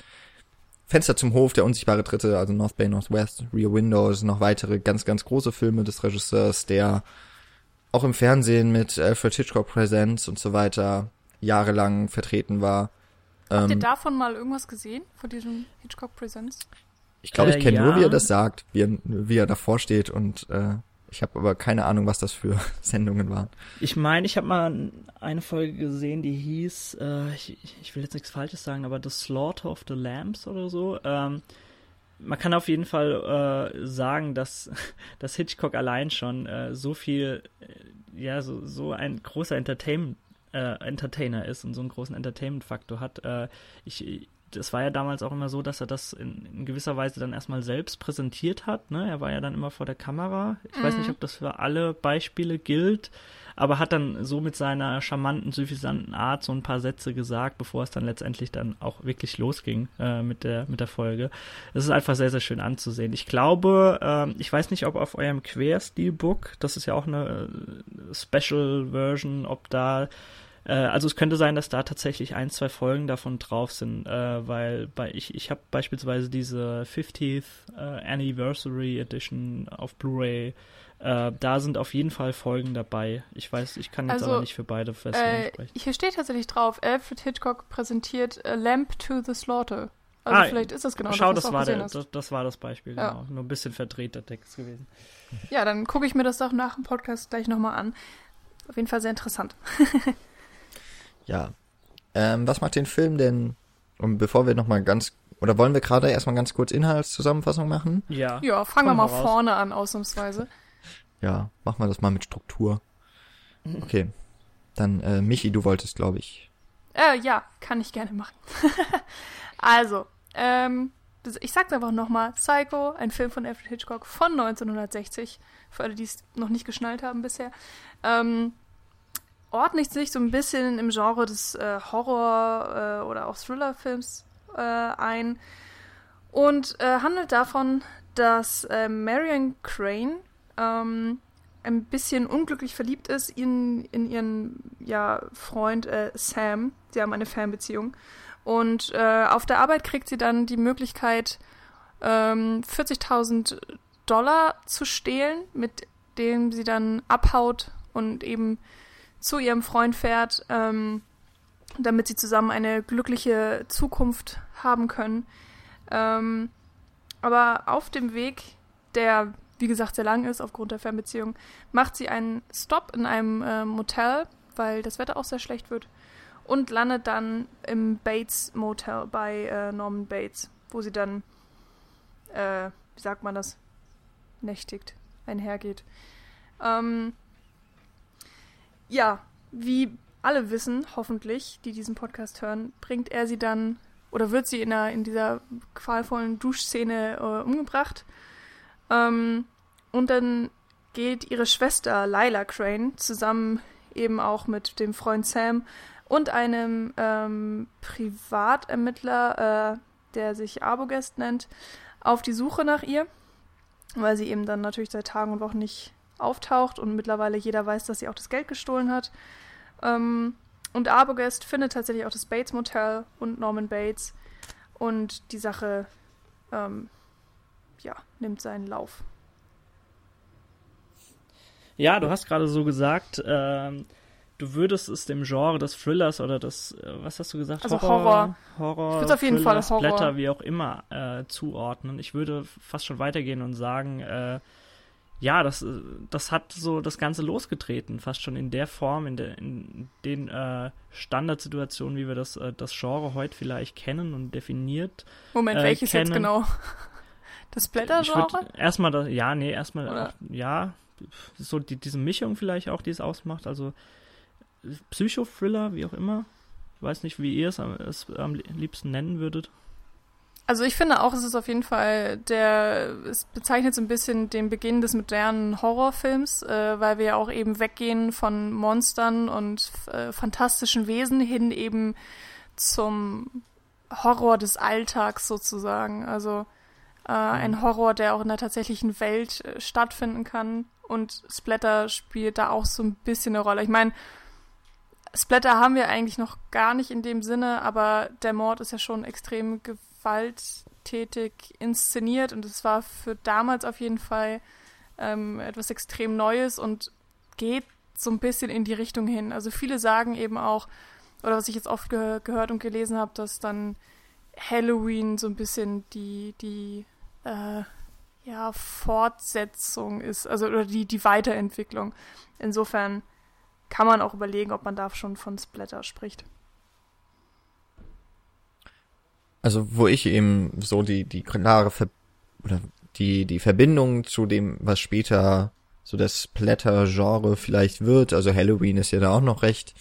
Fenster 0.85 1.15
zum 1.15 1.33
Hof, 1.33 1.53
der 1.53 1.63
unsichtbare 1.63 2.03
Dritte, 2.03 2.37
also 2.37 2.53
North 2.53 2.75
Bay, 2.75 2.89
Northwest, 2.89 3.45
Rear 3.53 3.71
Windows, 3.71 4.23
noch 4.23 4.39
weitere 4.39 4.79
ganz, 4.79 5.05
ganz 5.05 5.23
große 5.23 5.51
Filme 5.51 5.83
des 5.83 6.03
Regisseurs, 6.03 6.65
der 6.65 7.03
auch 7.93 8.03
im 8.03 8.13
Fernsehen 8.13 8.71
mit 8.71 8.99
Alfred 8.99 9.33
Hitchcock 9.35 9.67
Presents 9.67 10.27
und 10.27 10.37
so 10.39 10.51
weiter 10.51 11.09
jahrelang 11.39 12.09
vertreten 12.09 12.59
war. 12.59 12.89
Habt 13.49 13.69
ihr 13.69 13.75
ähm, 13.75 13.79
davon 13.79 14.17
mal 14.17 14.33
irgendwas 14.33 14.67
gesehen, 14.67 15.03
von 15.15 15.29
diesem 15.29 15.65
Hitchcock 15.81 16.15
Presents? 16.15 16.59
Ich 17.21 17.31
glaube, 17.31 17.51
ich 17.51 17.59
kenne 17.59 17.77
äh, 17.77 17.79
ja. 17.79 17.85
nur, 17.85 17.95
wie 17.95 18.03
er 18.03 18.09
das 18.09 18.27
sagt, 18.27 18.65
wie 18.73 18.81
er, 18.81 18.89
wie 19.03 19.37
er 19.37 19.45
davor 19.45 19.79
steht 19.79 20.09
und 20.09 20.49
äh, 20.49 20.75
ich 21.11 21.21
habe 21.21 21.37
aber 21.37 21.53
keine 21.53 21.85
Ahnung, 21.85 22.07
was 22.07 22.17
das 22.17 22.33
für 22.33 22.59
Sendungen 22.81 23.29
waren. 23.29 23.49
Ich 23.79 23.95
meine, 23.95 24.25
ich 24.25 24.37
habe 24.37 24.47
mal 24.47 24.91
eine 25.19 25.41
Folge 25.41 25.73
gesehen, 25.73 26.23
die 26.23 26.33
hieß, 26.33 26.97
äh, 26.99 27.35
ich, 27.35 27.57
ich, 27.81 27.95
will 27.95 28.01
jetzt 28.01 28.13
nichts 28.13 28.31
Falsches 28.31 28.63
sagen, 28.63 28.83
aber 28.83 28.99
The 29.01 29.11
Slaughter 29.11 29.69
of 29.69 29.85
the 29.87 29.93
Lambs 29.93 30.47
oder 30.47 30.69
so. 30.71 30.97
Ähm, 31.03 31.43
man 32.23 32.39
kann 32.39 32.53
auf 32.53 32.67
jeden 32.67 32.85
Fall 32.85 33.71
äh, 33.73 33.85
sagen, 33.85 34.33
dass, 34.33 34.69
dass 35.19 35.35
Hitchcock 35.35 35.75
allein 35.75 36.09
schon 36.09 36.45
äh, 36.45 36.75
so 36.75 36.93
viel, 36.93 37.43
äh, 37.59 38.21
ja, 38.21 38.41
so, 38.41 38.65
so 38.65 38.93
ein 38.93 39.21
großer 39.21 39.55
Entertainment, 39.55 40.17
äh, 40.53 40.79
Entertainer 40.85 41.45
ist 41.45 41.63
und 41.65 41.73
so 41.73 41.81
einen 41.81 41.89
großen 41.89 42.15
Entertainment-Faktor 42.15 42.99
hat. 42.99 43.23
Äh, 43.25 43.47
ich, 43.85 44.27
es 44.55 44.73
war 44.73 44.83
ja 44.83 44.89
damals 44.89 45.23
auch 45.23 45.31
immer 45.31 45.49
so, 45.49 45.61
dass 45.61 45.81
er 45.81 45.87
das 45.87 46.13
in, 46.13 46.45
in, 46.53 46.65
gewisser 46.65 46.97
Weise 46.97 47.19
dann 47.19 47.33
erstmal 47.33 47.63
selbst 47.63 47.99
präsentiert 47.99 48.65
hat. 48.65 48.91
Ne? 48.91 49.09
Er 49.09 49.19
war 49.21 49.31
ja 49.31 49.41
dann 49.41 49.53
immer 49.53 49.71
vor 49.71 49.85
der 49.85 49.95
Kamera. 49.95 50.57
Ich 50.71 50.77
mhm. 50.77 50.83
weiß 50.83 50.97
nicht, 50.97 51.07
mhm. 51.07 51.13
ob 51.13 51.19
das 51.19 51.35
für 51.35 51.59
alle 51.59 51.93
Beispiele 51.93 52.59
gilt, 52.59 53.11
aber 53.55 53.79
hat 53.79 53.93
dann 53.93 54.23
so 54.23 54.41
mit 54.41 54.55
seiner 54.55 55.01
charmanten, 55.01 55.51
suffisanten 55.51 56.13
Art 56.13 56.43
so 56.43 56.51
ein 56.51 56.63
paar 56.63 56.79
Sätze 56.79 57.13
gesagt, 57.13 57.57
bevor 57.57 57.83
es 57.83 57.91
dann 57.91 58.05
letztendlich 58.05 58.51
dann 58.51 58.75
auch 58.79 59.03
wirklich 59.03 59.37
losging 59.37 59.87
äh, 59.99 60.23
mit 60.23 60.43
der 60.43 60.65
mit 60.67 60.79
der 60.79 60.87
Folge. 60.87 61.29
Es 61.73 61.83
ist 61.83 61.91
einfach 61.91 62.15
sehr 62.15 62.29
sehr 62.29 62.39
schön 62.39 62.59
anzusehen. 62.59 63.13
Ich 63.13 63.25
glaube, 63.25 63.99
äh, 64.01 64.31
ich 64.39 64.51
weiß 64.51 64.71
nicht, 64.71 64.85
ob 64.85 64.95
auf 64.95 65.15
eurem 65.15 65.43
Querstilbook, 65.43 66.53
das 66.59 66.77
ist 66.77 66.85
ja 66.85 66.93
auch 66.93 67.07
eine 67.07 67.49
äh, 67.49 68.13
Special 68.13 68.87
Version, 68.91 69.45
ob 69.45 69.69
da 69.69 70.09
äh, 70.65 70.73
also 70.73 71.07
es 71.07 71.15
könnte 71.15 71.35
sein, 71.35 71.55
dass 71.55 71.69
da 71.69 71.83
tatsächlich 71.83 72.35
ein, 72.35 72.49
zwei 72.49 72.69
Folgen 72.69 73.07
davon 73.07 73.39
drauf 73.39 73.71
sind, 73.71 74.05
äh, 74.07 74.47
weil 74.47 74.87
bei 74.87 75.11
ich, 75.11 75.35
ich 75.35 75.51
habe 75.51 75.61
beispielsweise 75.71 76.29
diese 76.29 76.83
50th 76.83 77.43
äh, 77.75 77.79
Anniversary 77.79 78.99
Edition 78.99 79.67
auf 79.69 79.95
Blu-ray. 79.95 80.53
Äh, 80.99 81.31
da 81.37 81.59
sind 81.59 81.77
auf 81.77 81.93
jeden 81.93 82.11
Fall 82.11 82.31
Folgen 82.31 82.73
dabei. 82.73 83.23
Ich 83.33 83.51
weiß, 83.51 83.75
ich 83.77 83.91
kann 83.91 84.07
jetzt 84.07 84.21
also, 84.21 84.31
aber 84.31 84.41
nicht 84.41 84.53
für 84.53 84.63
beide 84.63 84.93
Versionen 84.93 85.27
äh, 85.27 85.47
sprechen. 85.49 85.71
Hier 85.77 85.93
steht 85.93 86.15
tatsächlich 86.15 86.47
drauf, 86.47 86.81
Alfred 86.81 87.19
Hitchcock 87.19 87.67
präsentiert 87.67 88.45
A 88.45 88.53
Lamp 88.53 88.97
to 88.99 89.21
the 89.21 89.33
Slaughter. 89.33 89.89
Also 90.25 90.39
ah, 90.39 90.45
vielleicht 90.45 90.71
ist 90.71 90.85
das 90.85 90.95
genau 90.95 91.11
schau, 91.11 91.33
das, 91.33 91.43
das 91.43 91.51
war 91.51 91.65
der, 91.65 91.79
das, 91.79 92.09
das, 92.09 92.31
war 92.31 92.45
das 92.45 92.55
Beispiel, 92.55 92.95
ja. 92.95 93.09
genau. 93.09 93.25
Nur 93.29 93.43
ein 93.43 93.49
bisschen 93.49 93.73
verdrehter 93.73 94.25
Text 94.25 94.55
gewesen. 94.55 94.87
Ja, 95.49 95.65
dann 95.65 95.85
gucke 95.85 96.05
ich 96.05 96.15
mir 96.15 96.23
das 96.23 96.37
doch 96.37 96.53
nach 96.53 96.75
dem 96.75 96.85
Podcast 96.85 97.29
gleich 97.29 97.49
nochmal 97.49 97.77
an. 97.77 97.93
Auf 98.69 98.77
jeden 98.77 98.87
Fall 98.87 99.01
sehr 99.01 99.09
interessant. 99.09 99.57
Ja. 101.25 101.51
Ähm, 102.13 102.47
was 102.47 102.61
macht 102.61 102.75
den 102.75 102.85
Film 102.85 103.17
denn, 103.17 103.55
und 103.97 104.17
bevor 104.17 104.45
wir 104.45 104.55
nochmal 104.55 104.83
ganz, 104.83 105.13
oder 105.41 105.57
wollen 105.57 105.73
wir 105.73 105.81
gerade 105.81 106.09
erstmal 106.09 106.35
ganz 106.35 106.53
kurz 106.53 106.71
Inhaltszusammenfassung 106.71 107.67
machen? 107.67 108.03
Ja. 108.09 108.39
Ja, 108.43 108.65
fangen 108.65 108.87
wir 108.87 108.93
mal 108.93 109.05
raus. 109.05 109.21
vorne 109.21 109.53
an, 109.53 109.71
ausnahmsweise. 109.71 110.47
Ja, 111.21 111.49
machen 111.63 111.79
wir 111.79 111.87
das 111.87 112.01
mal 112.01 112.11
mit 112.11 112.23
Struktur. 112.23 112.81
Okay. 113.81 114.09
Dann, 114.75 114.99
äh, 115.01 115.21
Michi, 115.21 115.51
du 115.51 115.63
wolltest, 115.63 115.95
glaube 115.95 116.19
ich. 116.19 116.49
Äh, 116.93 117.17
ja, 117.19 117.43
kann 117.59 117.81
ich 117.81 117.91
gerne 117.91 118.11
machen. 118.11 118.35
also, 119.57 120.05
ähm, 120.35 120.91
ich 121.39 121.51
sag's 121.51 121.71
einfach 121.71 121.91
nochmal. 121.91 122.33
Psycho, 122.33 122.91
ein 122.91 123.11
Film 123.11 123.31
von 123.31 123.45
Alfred 123.45 123.69
Hitchcock 123.69 124.05
von 124.05 124.31
1960. 124.33 125.39
Für 125.69 125.83
alle, 125.83 125.95
die 125.95 126.03
es 126.03 126.23
noch 126.35 126.49
nicht 126.49 126.65
geschnallt 126.65 127.03
haben 127.03 127.21
bisher. 127.21 127.51
Ähm, 128.03 128.53
ordnet 129.53 129.91
sich 129.91 130.11
so 130.11 130.19
ein 130.19 130.31
bisschen 130.31 130.79
im 130.79 130.89
Genre 130.89 131.25
des 131.25 131.55
äh, 131.55 131.79
Horror- 131.91 133.01
äh, 133.01 133.05
oder 133.05 133.27
auch 133.27 133.37
Thriller-Films 133.37 134.25
äh, 134.55 134.61
ein 134.61 135.39
und 136.31 136.75
äh, 136.79 136.99
handelt 136.99 137.31
davon, 137.31 137.83
dass 138.15 138.63
äh, 138.65 138.89
Marion 138.89 139.55
Crane 139.61 140.15
ähm, 140.57 141.19
ein 141.61 141.85
bisschen 141.85 142.25
unglücklich 142.25 142.75
verliebt 142.75 143.07
ist 143.07 143.29
in, 143.29 143.85
in 143.85 144.09
ihren 144.09 144.63
ja, 144.79 145.21
Freund 145.33 145.85
äh, 145.85 146.11
Sam. 146.15 146.73
Sie 146.89 147.01
haben 147.01 147.13
eine 147.13 147.25
Fernbeziehung. 147.25 147.95
Und 148.43 148.93
auf 148.93 149.45
der 149.45 149.59
Arbeit 149.59 149.85
kriegt 149.85 150.09
sie 150.09 150.17
dann 150.17 150.45
die 150.45 150.57
Möglichkeit, 150.57 151.39
ähm, 152.01 152.61
40.000 152.61 153.57
Dollar 154.05 154.55
zu 154.65 154.83
stehlen, 154.83 155.45
mit 155.53 155.87
denen 156.17 156.51
sie 156.51 156.65
dann 156.65 157.01
abhaut 157.07 157.71
und 157.93 158.21
eben 158.21 158.59
zu 159.23 159.39
ihrem 159.39 159.61
Freund 159.63 159.95
fährt, 159.95 160.45
ähm, 160.49 161.01
damit 161.79 162.07
sie 162.07 162.15
zusammen 162.15 162.51
eine 162.51 162.83
glückliche 162.83 163.65
Zukunft 163.69 164.41
haben 164.61 164.89
können. 164.89 165.25
Ähm, 165.89 166.49
aber 167.21 167.63
auf 167.67 167.89
dem 167.89 168.13
Weg, 168.13 168.43
der 168.95 169.33
wie 169.59 169.67
gesagt 169.67 169.95
sehr 169.95 170.03
lang 170.03 170.25
ist 170.25 170.41
aufgrund 170.41 170.71
der 170.71 170.79
Fernbeziehung, 170.79 171.35
macht 171.71 171.95
sie 171.95 172.09
einen 172.09 172.41
Stop 172.53 172.91
in 172.93 173.05
einem 173.05 173.41
äh, 173.41 173.63
Motel, 173.63 174.27
weil 174.57 174.81
das 174.81 174.99
Wetter 174.99 175.15
auch 175.15 175.23
sehr 175.23 175.39
schlecht 175.39 175.71
wird, 175.71 175.87
und 176.43 176.69
landet 176.69 177.07
dann 177.07 177.47
im 177.65 177.99
Bates 177.99 178.53
Motel 178.53 179.07
bei 179.07 179.45
äh, 179.45 179.71
Norman 179.71 180.05
Bates, 180.05 180.49
wo 180.69 180.81
sie 180.81 180.91
dann, 180.91 181.23
äh, 182.33 182.65
wie 182.95 183.01
sagt 183.01 183.23
man 183.23 183.35
das, 183.35 183.55
nächtigt, 184.41 184.95
einhergeht. 185.25 185.85
Ähm, 186.61 187.13
ja, 188.93 189.19
wie 189.51 189.97
alle 190.21 190.51
wissen, 190.51 190.85
hoffentlich, 190.95 191.59
die 191.65 191.71
diesen 191.73 191.95
Podcast 191.95 192.41
hören, 192.41 192.71
bringt 192.79 193.11
er 193.11 193.27
sie 193.27 193.37
dann 193.37 193.77
oder 194.11 194.31
wird 194.31 194.47
sie 194.47 194.61
in, 194.61 194.71
einer, 194.71 194.91
in 194.91 195.03
dieser 195.03 195.41
qualvollen 195.73 196.39
Duschszene 196.39 197.17
äh, 197.17 197.43
umgebracht. 197.43 198.05
Ähm, 198.89 199.45
und 199.91 200.09
dann 200.09 200.49
geht 200.93 201.31
ihre 201.31 201.45
Schwester 201.45 202.05
Lila 202.05 202.45
Crane 202.45 202.95
zusammen 202.95 203.59
eben 203.95 204.19
auch 204.19 204.47
mit 204.47 204.79
dem 204.79 204.93
Freund 204.93 205.25
Sam 205.25 205.65
und 206.05 206.29
einem 206.29 206.93
ähm, 206.97 207.67
Privatermittler, 207.81 209.73
äh, 209.73 209.77
der 210.13 210.35
sich 210.35 210.61
Abogest 210.61 211.17
nennt, 211.17 211.47
auf 211.99 212.21
die 212.21 212.33
Suche 212.33 212.63
nach 212.63 212.83
ihr, 212.83 213.07
weil 213.95 214.15
sie 214.15 214.29
eben 214.29 214.45
dann 214.45 214.61
natürlich 214.61 214.91
seit 214.91 215.07
Tagen 215.07 215.33
und 215.33 215.39
Wochen 215.39 215.57
nicht 215.57 215.93
auftaucht 216.23 216.79
und 216.79 216.95
mittlerweile 216.95 217.37
jeder 217.37 217.65
weiß, 217.65 217.85
dass 217.85 217.99
sie 217.99 218.07
auch 218.07 218.15
das 218.15 218.29
Geld 218.29 218.47
gestohlen 218.47 218.91
hat. 218.91 219.11
Ähm, 219.81 220.35
und 220.73 220.87
Arbogast 220.87 221.43
findet 221.43 221.73
tatsächlich 221.73 222.05
auch 222.05 222.11
das 222.11 222.25
Bates 222.25 222.53
Motel 222.53 223.05
und 223.19 223.39
Norman 223.39 223.67
Bates 223.67 224.13
und 224.73 225.31
die 225.31 225.37
Sache 225.37 225.85
ähm, 226.51 226.89
ja, 227.81 227.95
nimmt 228.19 228.41
seinen 228.41 228.67
Lauf. 228.67 229.03
Ja, 231.77 231.99
du 231.99 232.09
hast 232.09 232.27
gerade 232.27 232.47
so 232.47 232.63
gesagt, 232.63 233.21
ähm, 233.25 233.85
du 234.37 234.53
würdest 234.53 234.89
es 234.89 235.05
dem 235.05 235.23
Genre 235.23 235.57
des 235.59 235.77
Thrillers 235.77 236.21
oder 236.21 236.39
des, 236.39 236.73
äh, 236.73 236.93
was 237.03 237.19
hast 237.19 237.33
du 237.33 237.37
gesagt? 237.37 237.63
Also 237.63 237.81
Horror. 237.81 238.35
Horror, 238.57 238.75
Horror 238.77 239.05
ich 239.05 239.11
auf 239.11 239.23
jeden 239.23 239.39
Fall 239.39 239.55
das 239.55 239.69
Horror. 239.69 239.81
Blätter, 239.81 240.15
wie 240.15 240.29
auch 240.29 240.41
immer, 240.41 240.83
äh, 240.89 241.25
zuordnen. 241.27 241.99
Ich 241.99 242.13
würde 242.13 242.45
fast 242.59 242.85
schon 242.85 242.99
weitergehen 242.99 243.41
und 243.41 243.53
sagen, 243.53 244.01
äh, 244.01 244.39
ja, 245.23 245.41
das, 245.41 245.65
das 246.09 246.33
hat 246.33 246.51
so 246.51 246.81
das 246.81 246.97
Ganze 246.97 247.21
losgetreten, 247.21 248.01
fast 248.01 248.21
schon 248.21 248.35
in 248.35 248.51
der 248.51 248.67
Form, 248.67 249.07
in, 249.07 249.15
der, 249.15 249.37
in 249.37 249.87
den 250.03 250.27
äh, 250.27 250.69
Standardsituationen, 250.91 251.97
wie 251.97 252.09
wir 252.09 252.15
das, 252.15 252.35
äh, 252.35 252.51
das 252.51 252.77
Genre 252.77 253.13
heute 253.13 253.33
vielleicht 253.33 253.77
kennen 253.77 254.13
und 254.13 254.31
definiert. 254.31 255.05
Moment, 255.33 255.61
äh, 255.61 255.63
welches 255.63 255.91
kennen. 255.91 256.07
jetzt 256.07 256.13
genau? 256.13 256.43
Das 257.51 257.69
Blättergenre? 257.69 258.27
Erstmal, 258.57 258.91
das, 258.91 259.07
ja, 259.09 259.33
nee, 259.35 259.51
erstmal, 259.51 260.11
ja, 260.29 260.73
so 261.37 261.59
die, 261.59 261.77
diese 261.77 261.99
Mischung 261.99 262.35
vielleicht 262.35 262.67
auch, 262.67 262.81
die 262.81 262.89
es 262.89 262.99
ausmacht, 262.99 263.47
also 263.47 263.73
Psychothriller, 264.89 265.73
wie 265.73 265.85
auch 265.85 265.93
immer. 265.93 266.25
Ich 266.77 266.81
weiß 266.81 267.03
nicht, 267.03 267.19
wie 267.19 267.35
ihr 267.35 267.47
es, 267.47 267.59
es 267.59 268.09
am 268.09 268.33
liebsten 268.33 268.91
nennen 268.91 269.19
würdet. 269.19 269.49
Also 270.45 270.65
ich 270.65 270.75
finde 270.75 271.01
auch, 271.01 271.13
es 271.13 271.23
ist 271.23 271.35
auf 271.35 271.47
jeden 271.47 271.63
Fall 271.63 272.17
der, 272.17 272.89
es 273.09 273.23
bezeichnet 273.25 273.73
so 273.73 273.81
ein 273.81 273.87
bisschen 273.87 274.29
den 274.29 274.49
Beginn 274.49 274.81
des 274.81 274.93
modernen 274.93 275.61
Horrorfilms, 275.61 276.43
äh, 276.43 276.79
weil 276.79 276.97
wir 276.97 277.05
ja 277.05 277.15
auch 277.15 277.31
eben 277.31 277.59
weggehen 277.59 278.11
von 278.11 278.51
Monstern 278.51 279.29
und 279.29 279.71
äh, 279.87 280.11
fantastischen 280.11 280.85
Wesen 280.85 281.21
hin 281.21 281.51
eben 281.51 281.95
zum 282.57 283.43
Horror 284.03 284.37
des 284.37 284.57
Alltags 284.57 285.27
sozusagen. 285.27 286.05
Also 286.05 286.45
äh, 287.07 287.13
ein 287.13 287.51
mhm. 287.51 287.61
Horror, 287.61 287.93
der 287.93 288.13
auch 288.13 288.21
in 288.21 288.27
der 288.27 288.37
tatsächlichen 288.37 288.99
Welt 288.99 289.45
äh, 289.45 289.61
stattfinden 289.61 290.25
kann. 290.25 290.65
Und 290.81 291.23
Splatter 291.29 291.87
spielt 291.87 292.37
da 292.37 292.49
auch 292.49 292.65
so 292.65 292.83
ein 292.83 292.95
bisschen 292.95 293.35
eine 293.35 293.43
Rolle. 293.43 293.63
Ich 293.63 293.69
meine, 293.69 293.93
Splatter 295.13 295.59
haben 295.59 295.75
wir 295.75 295.87
eigentlich 295.87 296.17
noch 296.17 296.37
gar 296.51 296.73
nicht 296.73 296.91
in 296.91 297.01
dem 297.01 297.21
Sinne, 297.21 297.61
aber 297.61 298.09
der 298.23 298.33
Mord 298.33 298.59
ist 298.59 298.71
ja 298.71 298.79
schon 298.79 299.05
extrem 299.05 299.61
gewalttätig 300.03 301.33
inszeniert 301.59 302.33
und 302.33 302.45
es 302.45 302.63
war 302.63 302.81
für 302.81 303.15
damals 303.23 303.65
auf 303.65 303.79
jeden 303.79 303.97
Fall 303.97 304.41
ähm, 304.97 305.39
etwas 305.39 305.69
extrem 305.69 306.15
Neues 306.15 306.59
und 306.59 306.91
geht 307.37 307.65
so 307.95 308.09
ein 308.11 308.19
bisschen 308.19 308.49
in 308.49 308.63
die 308.63 308.73
Richtung 308.73 309.07
hin. 309.07 309.31
Also 309.31 309.49
viele 309.49 309.79
sagen 309.79 310.15
eben 310.15 310.37
auch, 310.37 310.67
oder 311.21 311.37
was 311.37 311.47
ich 311.47 311.55
jetzt 311.55 311.67
oft 311.67 311.89
ge 311.89 312.19
gehört 312.23 312.51
und 312.51 312.59
gelesen 312.59 312.97
habe, 312.97 313.11
dass 313.13 313.39
dann 313.39 313.75
Halloween 314.37 315.17
so 315.17 315.27
ein 315.27 315.35
bisschen 315.35 315.85
die, 315.91 316.33
die 316.41 316.85
äh, 317.23 317.63
ja, 318.25 318.51
Fortsetzung 318.51 320.01
ist, 320.01 320.27
also 320.27 320.47
oder 320.47 320.65
die, 320.65 320.85
die 320.85 321.03
Weiterentwicklung. 321.03 321.93
Insofern 322.39 323.03
kann 323.69 323.87
man 323.87 324.01
auch 324.01 324.13
überlegen, 324.13 324.51
ob 324.51 324.63
man 324.63 324.75
da 324.75 324.89
schon 324.89 325.15
von 325.15 325.37
Splatter 325.37 325.83
spricht. 325.83 326.25
Also, 329.43 329.67
wo 329.75 329.87
ich 329.87 330.07
eben 330.07 330.51
so 330.59 330.81
die, 330.81 331.03
die 331.03 331.21
klare 331.21 331.69
Ver 331.69 331.89
oder 332.43 332.59
die, 332.95 333.25
die 333.25 333.39
Verbindung 333.39 334.05
zu 334.05 334.25
dem, 334.25 334.57
was 334.59 334.79
später 334.79 335.51
so 335.83 335.97
das 335.97 336.23
Splatter-Genre 336.23 337.35
vielleicht 337.35 337.81
wird, 337.81 338.13
also 338.13 338.33
Halloween 338.33 338.77
ist 338.77 338.91
ja 338.91 338.99
da 338.99 339.11
auch 339.11 339.21
noch 339.21 339.43
recht 339.43 339.75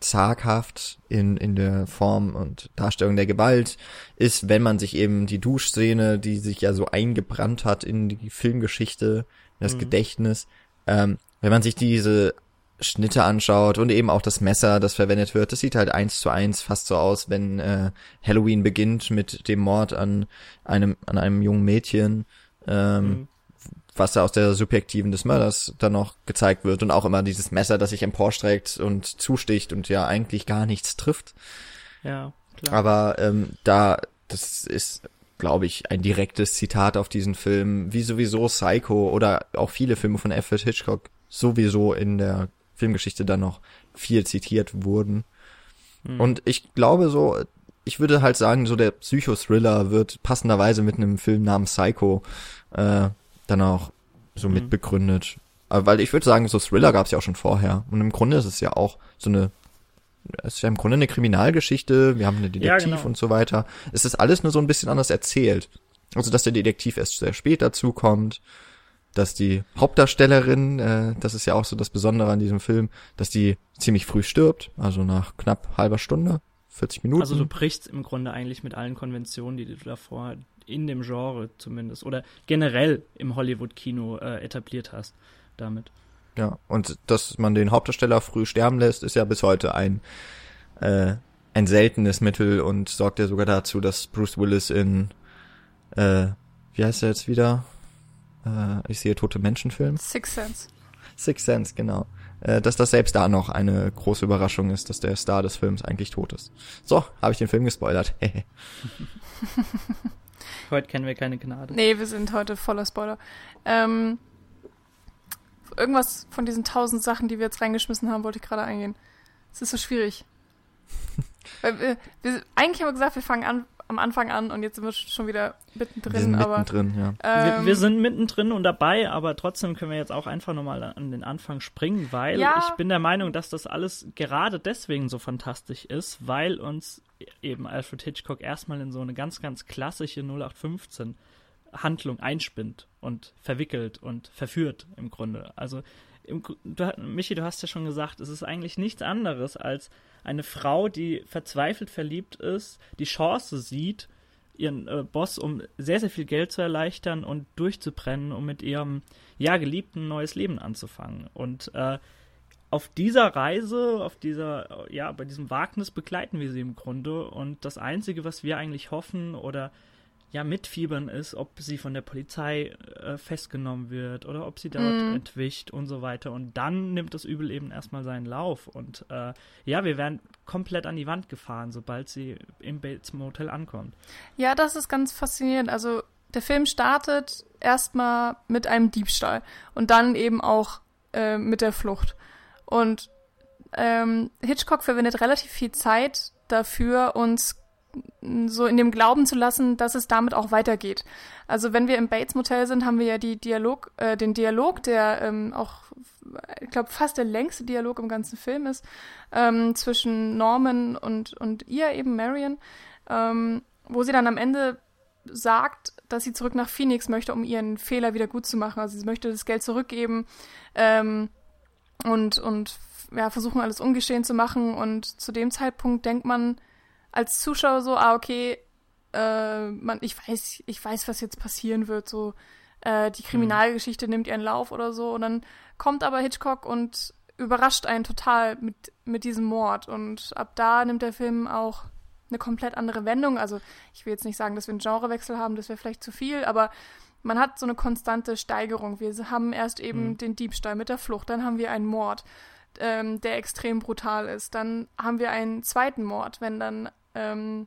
zaghaft 0.00 0.98
in, 1.08 1.36
in 1.36 1.56
der 1.56 1.86
Form 1.86 2.34
und 2.36 2.70
Darstellung 2.76 3.16
der 3.16 3.26
Gewalt 3.26 3.78
ist, 4.16 4.48
wenn 4.48 4.62
man 4.62 4.78
sich 4.78 4.96
eben 4.96 5.26
die 5.26 5.38
Duschszene, 5.38 6.18
die 6.18 6.36
sich 6.36 6.60
ja 6.60 6.74
so 6.74 6.86
eingebrannt 6.86 7.64
hat 7.64 7.84
in 7.84 8.08
die 8.08 8.30
Filmgeschichte, 8.30 9.24
das 9.60 9.74
mhm. 9.74 9.78
Gedächtnis, 9.78 10.46
ähm, 10.86 11.18
wenn 11.40 11.50
man 11.50 11.62
sich 11.62 11.74
diese 11.74 12.34
Schnitte 12.80 13.22
anschaut 13.22 13.78
und 13.78 13.90
eben 13.90 14.10
auch 14.10 14.22
das 14.22 14.40
Messer, 14.40 14.80
das 14.80 14.94
verwendet 14.94 15.34
wird, 15.34 15.52
das 15.52 15.60
sieht 15.60 15.74
halt 15.74 15.90
eins 15.90 16.20
zu 16.20 16.28
eins 16.28 16.60
fast 16.60 16.86
so 16.86 16.96
aus, 16.96 17.30
wenn 17.30 17.60
äh, 17.60 17.90
Halloween 18.22 18.62
beginnt 18.62 19.10
mit 19.10 19.48
dem 19.48 19.60
Mord 19.60 19.92
an 19.92 20.26
einem 20.64 20.96
an 21.06 21.18
einem 21.18 21.40
jungen 21.42 21.64
Mädchen. 21.64 22.26
Ähm, 22.66 23.08
mhm 23.08 23.28
was 23.96 24.12
da 24.12 24.24
aus 24.24 24.32
der 24.32 24.54
Subjektiven 24.54 25.12
des 25.12 25.24
Mörders 25.24 25.74
dann 25.78 25.92
noch 25.92 26.16
gezeigt 26.26 26.64
wird 26.64 26.82
und 26.82 26.90
auch 26.90 27.04
immer 27.04 27.22
dieses 27.22 27.50
Messer, 27.50 27.78
das 27.78 27.90
sich 27.90 28.02
emporstreckt 28.02 28.78
und 28.78 29.06
zusticht 29.06 29.72
und 29.72 29.88
ja 29.88 30.06
eigentlich 30.06 30.46
gar 30.46 30.66
nichts 30.66 30.96
trifft. 30.96 31.34
Ja, 32.02 32.32
klar. 32.56 32.74
Aber 32.74 33.18
ähm, 33.18 33.50
da, 33.62 33.98
das 34.28 34.64
ist, 34.64 35.08
glaube 35.38 35.66
ich, 35.66 35.90
ein 35.90 36.02
direktes 36.02 36.54
Zitat 36.54 36.96
auf 36.96 37.08
diesen 37.08 37.34
Film, 37.34 37.92
wie 37.92 38.02
sowieso 38.02 38.46
Psycho 38.46 39.10
oder 39.10 39.46
auch 39.54 39.70
viele 39.70 39.96
Filme 39.96 40.18
von 40.18 40.32
Alfred 40.32 40.62
Hitchcock 40.62 41.10
sowieso 41.28 41.94
in 41.94 42.18
der 42.18 42.48
Filmgeschichte 42.74 43.24
dann 43.24 43.40
noch 43.40 43.60
viel 43.94 44.26
zitiert 44.26 44.84
wurden. 44.84 45.24
Hm. 46.06 46.20
Und 46.20 46.42
ich 46.44 46.74
glaube 46.74 47.08
so, 47.08 47.36
ich 47.84 48.00
würde 48.00 48.22
halt 48.22 48.36
sagen, 48.36 48.66
so 48.66 48.76
der 48.76 48.90
Psychothriller 48.90 49.90
wird 49.90 50.22
passenderweise 50.22 50.82
mit 50.82 50.96
einem 50.96 51.18
Film 51.18 51.42
namens 51.42 51.72
Psycho 51.72 52.22
äh, 52.72 53.08
dann 53.46 53.60
auch 53.60 53.92
so 54.34 54.48
mhm. 54.48 54.54
mitbegründet. 54.54 55.36
Weil 55.68 56.00
ich 56.00 56.12
würde 56.12 56.24
sagen, 56.24 56.46
so 56.48 56.58
Thriller 56.58 56.92
gab 56.92 57.06
es 57.06 57.12
ja 57.12 57.18
auch 57.18 57.22
schon 57.22 57.34
vorher. 57.34 57.84
Und 57.90 58.00
im 58.00 58.10
Grunde 58.10 58.36
ist 58.36 58.44
es 58.44 58.60
ja 58.60 58.72
auch 58.74 58.98
so 59.18 59.28
eine, 59.28 59.50
es 60.42 60.56
ist 60.56 60.62
ja 60.62 60.68
im 60.68 60.76
Grunde 60.76 60.94
eine 60.94 61.06
Kriminalgeschichte, 61.06 62.18
wir 62.18 62.26
haben 62.26 62.38
eine 62.38 62.50
Detektiv 62.50 62.88
ja, 62.90 62.96
genau. 62.96 63.06
und 63.06 63.16
so 63.16 63.28
weiter. 63.30 63.66
Es 63.92 64.04
ist 64.04 64.14
alles 64.14 64.42
nur 64.42 64.52
so 64.52 64.58
ein 64.58 64.66
bisschen 64.66 64.88
anders 64.88 65.10
erzählt. 65.10 65.68
Also, 66.14 66.30
dass 66.30 66.44
der 66.44 66.52
Detektiv 66.52 66.96
erst 66.96 67.18
sehr 67.18 67.32
spät 67.32 67.60
dazukommt, 67.60 68.40
dass 69.14 69.34
die 69.34 69.62
Hauptdarstellerin, 69.76 70.78
äh, 70.78 71.14
das 71.20 71.34
ist 71.34 71.46
ja 71.46 71.54
auch 71.54 71.64
so 71.64 71.76
das 71.76 71.90
Besondere 71.90 72.30
an 72.30 72.38
diesem 72.38 72.60
Film, 72.60 72.90
dass 73.16 73.30
die 73.30 73.56
ziemlich 73.78 74.06
früh 74.06 74.22
stirbt, 74.22 74.70
also 74.76 75.04
nach 75.04 75.36
knapp 75.36 75.76
halber 75.76 75.98
Stunde, 75.98 76.40
40 76.68 77.04
Minuten. 77.04 77.22
Also 77.22 77.36
du 77.36 77.46
brichst 77.46 77.86
im 77.86 78.02
Grunde 78.02 78.32
eigentlich 78.32 78.62
mit 78.62 78.74
allen 78.74 78.94
Konventionen, 78.94 79.56
die 79.56 79.64
du 79.64 79.76
davor 79.76 80.36
in 80.66 80.86
dem 80.86 81.02
Genre 81.02 81.50
zumindest 81.58 82.04
oder 82.04 82.22
generell 82.46 83.02
im 83.14 83.36
Hollywood-Kino 83.36 84.18
äh, 84.18 84.42
etabliert 84.42 84.92
hast 84.92 85.14
damit. 85.56 85.90
Ja, 86.36 86.58
und 86.68 86.98
dass 87.06 87.38
man 87.38 87.54
den 87.54 87.70
Hauptdarsteller 87.70 88.20
früh 88.20 88.44
sterben 88.44 88.78
lässt, 88.78 89.04
ist 89.04 89.14
ja 89.14 89.24
bis 89.24 89.42
heute 89.42 89.74
ein, 89.74 90.00
äh, 90.80 91.14
ein 91.52 91.66
seltenes 91.66 92.20
Mittel 92.20 92.60
und 92.60 92.88
sorgt 92.88 93.20
ja 93.20 93.28
sogar 93.28 93.46
dazu, 93.46 93.80
dass 93.80 94.08
Bruce 94.08 94.36
Willis 94.36 94.70
in, 94.70 95.10
äh, 95.96 96.28
wie 96.74 96.84
heißt 96.84 97.04
er 97.04 97.10
jetzt 97.10 97.28
wieder? 97.28 97.64
Äh, 98.44 98.80
ich 98.88 99.00
sehe 99.00 99.14
tote 99.14 99.38
Menschenfilm. 99.38 99.96
Six 99.96 100.34
Sense. 100.34 100.68
Six 101.16 101.44
Sense, 101.44 101.74
genau. 101.74 102.06
Äh, 102.40 102.60
dass 102.60 102.76
das 102.76 102.90
selbst 102.90 103.14
da 103.14 103.28
noch 103.28 103.48
eine 103.48 103.90
große 103.90 104.24
Überraschung 104.24 104.70
ist, 104.70 104.90
dass 104.90 105.00
der 105.00 105.16
Star 105.16 105.42
des 105.42 105.56
Films 105.56 105.82
eigentlich 105.82 106.10
tot 106.10 106.32
ist. 106.32 106.52
So, 106.84 107.04
habe 107.22 107.32
ich 107.32 107.38
den 107.38 107.48
Film 107.48 107.64
gespoilert. 107.64 108.14
Heute 110.70 110.86
kennen 110.88 111.06
wir 111.06 111.14
keine 111.14 111.38
Gnade. 111.38 111.74
Nee, 111.74 111.98
wir 111.98 112.06
sind 112.06 112.32
heute 112.32 112.56
voller 112.56 112.86
Spoiler. 112.86 113.18
Ähm, 113.64 114.18
irgendwas 115.76 116.26
von 116.30 116.46
diesen 116.46 116.64
tausend 116.64 117.02
Sachen, 117.02 117.28
die 117.28 117.38
wir 117.38 117.46
jetzt 117.46 117.60
reingeschmissen 117.60 118.10
haben, 118.10 118.24
wollte 118.24 118.38
ich 118.38 118.44
gerade 118.44 118.62
eingehen. 118.62 118.94
Es 119.52 119.62
ist 119.62 119.70
so 119.70 119.76
schwierig. 119.76 120.24
Weil 121.62 121.78
wir, 121.78 121.96
wir, 122.22 122.42
eigentlich 122.54 122.80
haben 122.80 122.88
wir 122.88 122.92
gesagt, 122.92 123.14
wir 123.16 123.22
fangen 123.22 123.44
an 123.44 123.64
am 123.88 123.98
Anfang 123.98 124.30
an 124.30 124.50
und 124.50 124.62
jetzt 124.62 124.76
sind 124.76 124.84
wir 124.84 124.92
schon 124.92 125.26
wieder 125.26 125.54
mittendrin. 125.74 126.12
Wir 126.12 126.20
sind 126.20 126.34
aber, 126.36 126.58
mittendrin, 126.58 126.94
ja. 126.98 127.14
Ähm, 127.22 127.60
wir, 127.60 127.66
wir, 127.66 127.76
sind 127.76 128.00
mittendrin 128.00 128.52
und 128.52 128.62
dabei, 128.62 129.10
aber 129.10 129.36
trotzdem 129.36 129.74
können 129.74 129.90
wir 129.90 129.98
jetzt 129.98 130.12
auch 130.12 130.26
einfach 130.26 130.54
nochmal 130.54 130.82
an 130.82 131.10
den 131.10 131.22
Anfang 131.24 131.60
springen, 131.60 132.08
weil 132.10 132.40
ja. 132.40 132.64
ich 132.66 132.74
bin 132.76 132.88
der 132.88 132.98
Meinung, 132.98 133.32
dass 133.32 133.50
das 133.50 133.66
alles 133.66 134.06
gerade 134.14 134.58
deswegen 134.58 135.08
so 135.08 135.18
fantastisch 135.18 135.84
ist, 135.84 136.26
weil 136.26 136.58
uns 136.60 137.02
eben 137.42 137.66
Alfred 137.66 138.02
Hitchcock 138.02 138.40
erstmal 138.40 138.80
in 138.80 138.90
so 138.90 139.00
eine 139.00 139.14
ganz, 139.14 139.42
ganz 139.42 139.66
klassische 139.66 140.20
0815 140.20 141.16
Handlung 141.72 142.20
einspinnt 142.20 142.86
und 143.00 143.34
verwickelt 143.42 143.98
und 143.98 144.28
verführt 144.28 144.86
im 144.96 145.10
Grunde. 145.10 145.52
Also 145.56 145.82
im, 146.26 146.42
du, 146.64 146.92
Michi, 146.98 147.34
du 147.34 147.42
hast 147.42 147.62
ja 147.62 147.68
schon 147.68 147.84
gesagt, 147.84 148.20
es 148.20 148.28
ist 148.28 148.42
eigentlich 148.42 148.78
nichts 148.78 149.02
anderes 149.02 149.56
als 149.56 149.90
eine 150.22 150.42
Frau, 150.42 150.88
die 150.88 151.22
verzweifelt 151.26 151.90
verliebt 151.90 152.36
ist, 152.36 152.80
die 152.98 153.04
Chance 153.04 153.58
sieht, 153.58 154.08
ihren 154.56 154.88
äh, 154.88 155.04
Boss 155.04 155.38
um 155.38 155.62
sehr, 155.78 156.00
sehr 156.00 156.10
viel 156.10 156.24
Geld 156.24 156.52
zu 156.52 156.62
erleichtern 156.62 157.24
und 157.24 157.46
durchzubrennen, 157.56 158.32
um 158.32 158.44
mit 158.46 158.62
ihrem, 158.62 159.02
ja, 159.38 159.56
Geliebten 159.56 160.08
neues 160.08 160.34
Leben 160.34 160.58
anzufangen. 160.58 161.28
Und 161.34 161.70
äh, 161.74 161.98
auf 162.70 162.88
dieser 162.88 163.26
Reise, 163.26 164.02
auf 164.04 164.16
dieser, 164.16 164.90
ja, 164.92 165.12
bei 165.12 165.24
diesem 165.24 165.50
Wagnis 165.50 165.90
begleiten 165.90 166.40
wir 166.40 166.50
sie 166.50 166.60
im 166.60 166.74
Grunde. 166.74 167.28
Und 167.28 167.64
das 167.64 167.78
Einzige, 167.78 168.24
was 168.24 168.42
wir 168.42 168.56
eigentlich 168.56 168.90
hoffen 168.90 169.34
oder 169.34 169.70
ja 170.34 170.42
mitfiebern 170.42 171.08
ist, 171.08 171.36
ob 171.36 171.60
sie 171.60 171.78
von 171.78 171.94
der 171.94 172.00
Polizei 172.00 172.74
äh, 173.00 173.16
festgenommen 173.18 173.88
wird 173.90 174.26
oder 174.26 174.48
ob 174.48 174.58
sie 174.58 174.68
dort 174.68 174.84
mm. 174.84 175.14
entwischt 175.14 175.70
und 175.70 175.86
so 175.86 176.02
weiter. 176.02 176.32
Und 176.32 176.56
dann 176.56 176.92
nimmt 176.92 177.14
das 177.14 177.24
Übel 177.24 177.52
eben 177.52 177.70
erstmal 177.70 178.02
seinen 178.02 178.26
Lauf. 178.26 178.66
Und 178.66 179.06
äh, 179.10 179.32
ja, 179.64 179.84
wir 179.84 179.96
werden 179.96 180.18
komplett 180.44 180.86
an 180.86 180.96
die 180.96 181.06
Wand 181.06 181.28
gefahren, 181.28 181.70
sobald 181.70 182.08
sie 182.08 182.36
im 182.58 182.80
Bates 182.80 183.12
Motel 183.12 183.48
ankommt. 183.48 183.94
Ja, 184.36 184.56
das 184.56 184.74
ist 184.74 184.88
ganz 184.88 185.12
faszinierend. 185.12 185.70
Also 185.70 186.02
der 186.30 186.42
Film 186.42 186.66
startet 186.66 187.44
erstmal 187.60 188.34
mit 188.48 188.66
einem 188.66 188.90
Diebstahl 188.90 189.40
und 189.76 189.92
dann 189.92 190.16
eben 190.16 190.40
auch 190.40 190.80
äh, 191.12 191.38
mit 191.38 191.60
der 191.60 191.70
Flucht. 191.70 192.16
Und 192.64 193.08
ähm, 193.76 194.32
Hitchcock 194.42 194.82
verwendet 194.82 195.20
relativ 195.20 195.52
viel 195.52 195.70
Zeit 195.70 196.32
dafür, 196.48 197.14
uns 197.14 197.63
so 198.46 198.66
in 198.66 198.76
dem 198.76 198.90
Glauben 198.90 199.26
zu 199.26 199.34
lassen, 199.34 199.76
dass 199.76 199.94
es 199.94 200.08
damit 200.08 200.34
auch 200.34 200.50
weitergeht. 200.50 201.04
Also 201.46 201.72
wenn 201.72 201.88
wir 201.88 201.96
im 201.96 202.08
Bates 202.08 202.34
Motel 202.34 202.66
sind, 202.66 202.84
haben 202.84 202.98
wir 202.98 203.06
ja 203.06 203.18
die 203.18 203.36
Dialog, 203.36 203.92
äh, 203.96 204.16
den 204.16 204.34
Dialog, 204.34 204.82
der 204.82 205.22
ähm, 205.22 205.52
auch, 205.52 205.82
ich 206.60 206.70
glaube, 206.70 206.90
fast 206.90 207.18
der 207.18 207.24
längste 207.24 207.64
Dialog 207.64 207.98
im 207.98 208.08
ganzen 208.08 208.36
Film 208.36 208.66
ist, 208.66 208.84
ähm, 209.32 209.74
zwischen 209.74 210.36
Norman 210.36 210.96
und, 210.96 211.34
und 211.34 211.66
ihr 211.68 211.92
eben, 211.92 212.16
Marion, 212.16 212.58
ähm, 213.08 213.62
wo 213.88 214.02
sie 214.02 214.12
dann 214.12 214.26
am 214.26 214.38
Ende 214.38 214.78
sagt, 215.24 215.92
dass 216.08 216.24
sie 216.24 216.32
zurück 216.32 216.54
nach 216.54 216.68
Phoenix 216.68 217.08
möchte, 217.08 217.32
um 217.32 217.44
ihren 217.44 217.78
Fehler 217.78 218.14
wieder 218.14 218.26
gut 218.26 218.46
zu 218.46 218.56
machen. 218.56 218.80
Also 218.80 218.98
sie 218.98 219.04
möchte 219.04 219.30
das 219.30 219.44
Geld 219.44 219.62
zurückgeben 219.62 220.26
ähm, 220.74 221.28
und, 222.04 222.38
und 222.38 222.78
ja, 223.14 223.30
versuchen 223.30 223.60
alles 223.60 223.80
ungeschehen 223.80 224.24
zu 224.24 224.34
machen. 224.34 224.74
Und 224.74 225.06
zu 225.20 225.32
dem 225.32 225.50
Zeitpunkt 225.50 226.04
denkt 226.04 226.24
man, 226.24 226.56
als 227.14 227.40
Zuschauer 227.40 227.80
so, 227.80 227.96
ah, 227.96 228.14
okay, 228.14 228.58
äh, 229.12 229.68
man, 229.68 229.98
ich 230.00 230.16
weiß, 230.16 230.64
ich 230.66 230.84
weiß, 230.84 231.06
was 231.06 231.20
jetzt 231.20 231.38
passieren 231.38 231.86
wird, 231.86 232.08
so, 232.08 232.34
äh, 232.80 233.10
die 233.10 233.22
Kriminalgeschichte 233.22 234.06
mhm. 234.06 234.10
nimmt 234.10 234.26
ihren 234.26 234.40
Lauf 234.40 234.72
oder 234.72 234.92
so. 234.92 235.14
Und 235.14 235.20
dann 235.20 235.46
kommt 235.78 236.02
aber 236.02 236.18
Hitchcock 236.18 236.66
und 236.66 237.14
überrascht 237.36 237.86
einen 237.86 238.04
total 238.04 238.56
mit, 238.56 238.92
mit 239.04 239.24
diesem 239.24 239.44
Mord. 239.44 239.88
Und 239.88 240.32
ab 240.36 240.56
da 240.56 240.84
nimmt 240.84 241.02
der 241.02 241.12
Film 241.12 241.46
auch 241.46 241.84
eine 242.30 242.38
komplett 242.38 242.76
andere 242.76 243.04
Wendung. 243.04 243.38
Also 243.38 243.60
ich 243.92 244.06
will 244.06 244.12
jetzt 244.12 244.24
nicht 244.24 244.36
sagen, 244.36 244.56
dass 244.56 244.66
wir 244.66 244.72
einen 244.72 244.80
Genrewechsel 244.80 245.38
haben, 245.38 245.56
das 245.56 245.68
wäre 245.68 245.76
vielleicht 245.76 246.02
zu 246.02 246.10
viel, 246.10 246.44
aber 246.44 246.70
man 247.22 247.38
hat 247.38 247.58
so 247.58 247.66
eine 247.66 247.74
konstante 247.74 248.36
Steigerung. 248.36 249.00
Wir 249.00 249.12
haben 249.30 249.52
erst 249.52 249.80
eben 249.80 250.08
mhm. 250.08 250.18
den 250.18 250.36
Diebstahl 250.36 250.74
mit 250.74 250.88
der 250.88 250.98
Flucht, 250.98 251.30
dann 251.30 251.44
haben 251.44 251.58
wir 251.58 251.70
einen 251.70 251.86
Mord, 251.86 252.24
ähm, 252.80 253.20
der 253.20 253.36
extrem 253.36 253.78
brutal 253.78 254.28
ist. 254.28 254.54
Dann 254.54 254.88
haben 255.00 255.18
wir 255.18 255.30
einen 255.30 255.62
zweiten 255.62 256.02
Mord, 256.02 256.40
wenn 256.40 256.58
dann 256.60 256.90
ähm, 257.14 257.66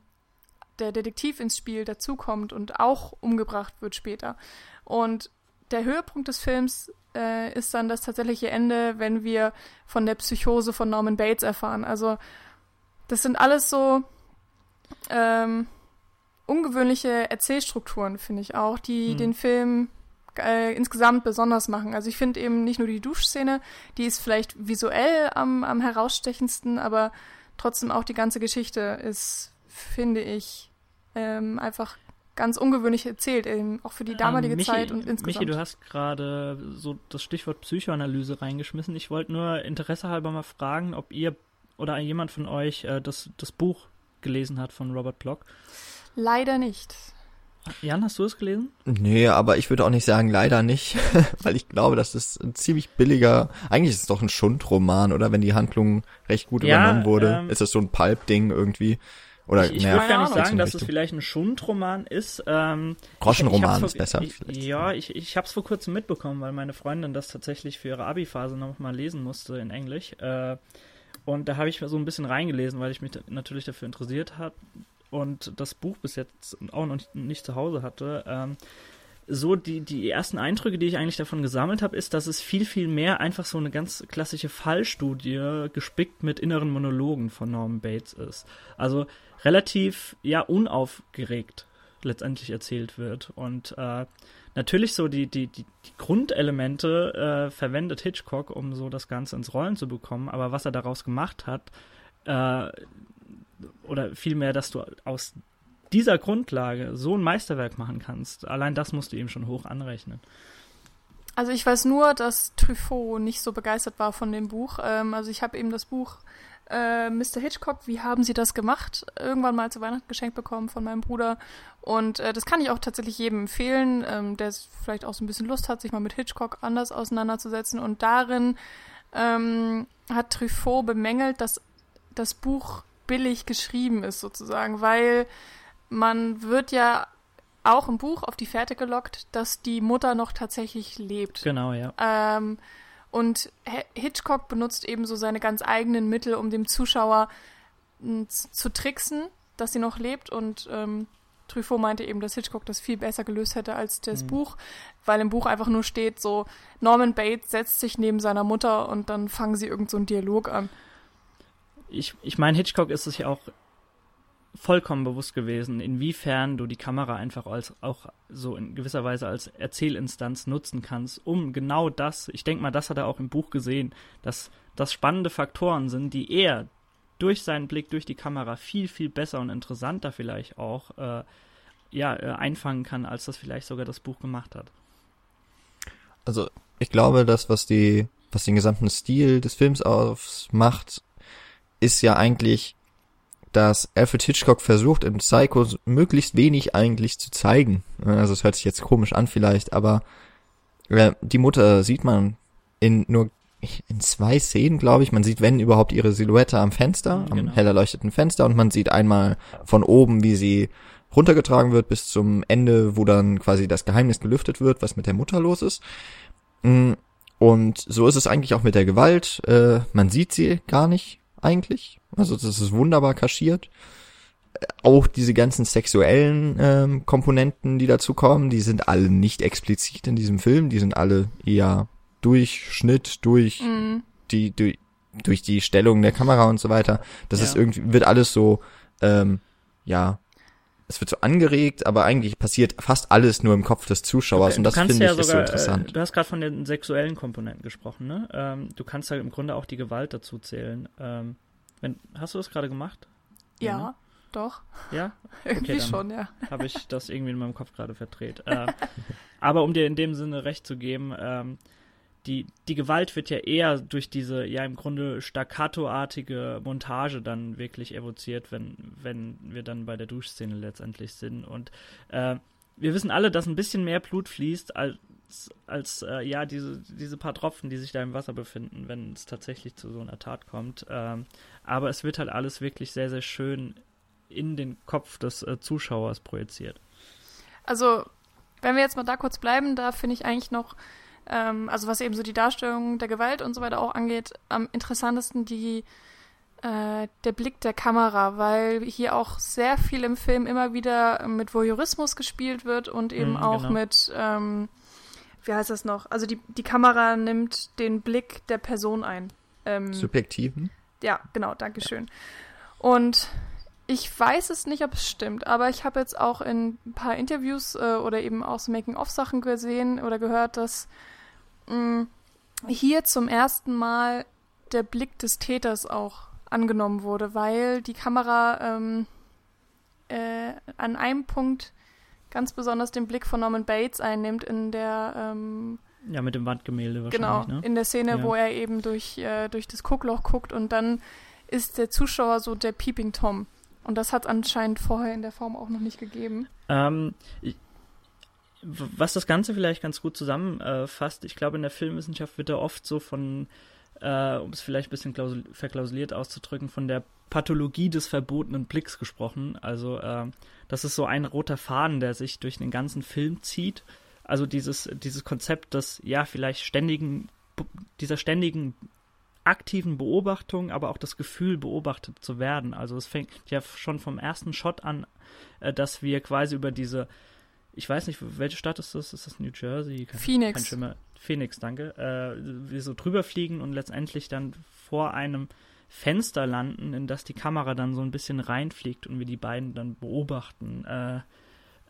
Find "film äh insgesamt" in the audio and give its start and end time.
19.34-21.24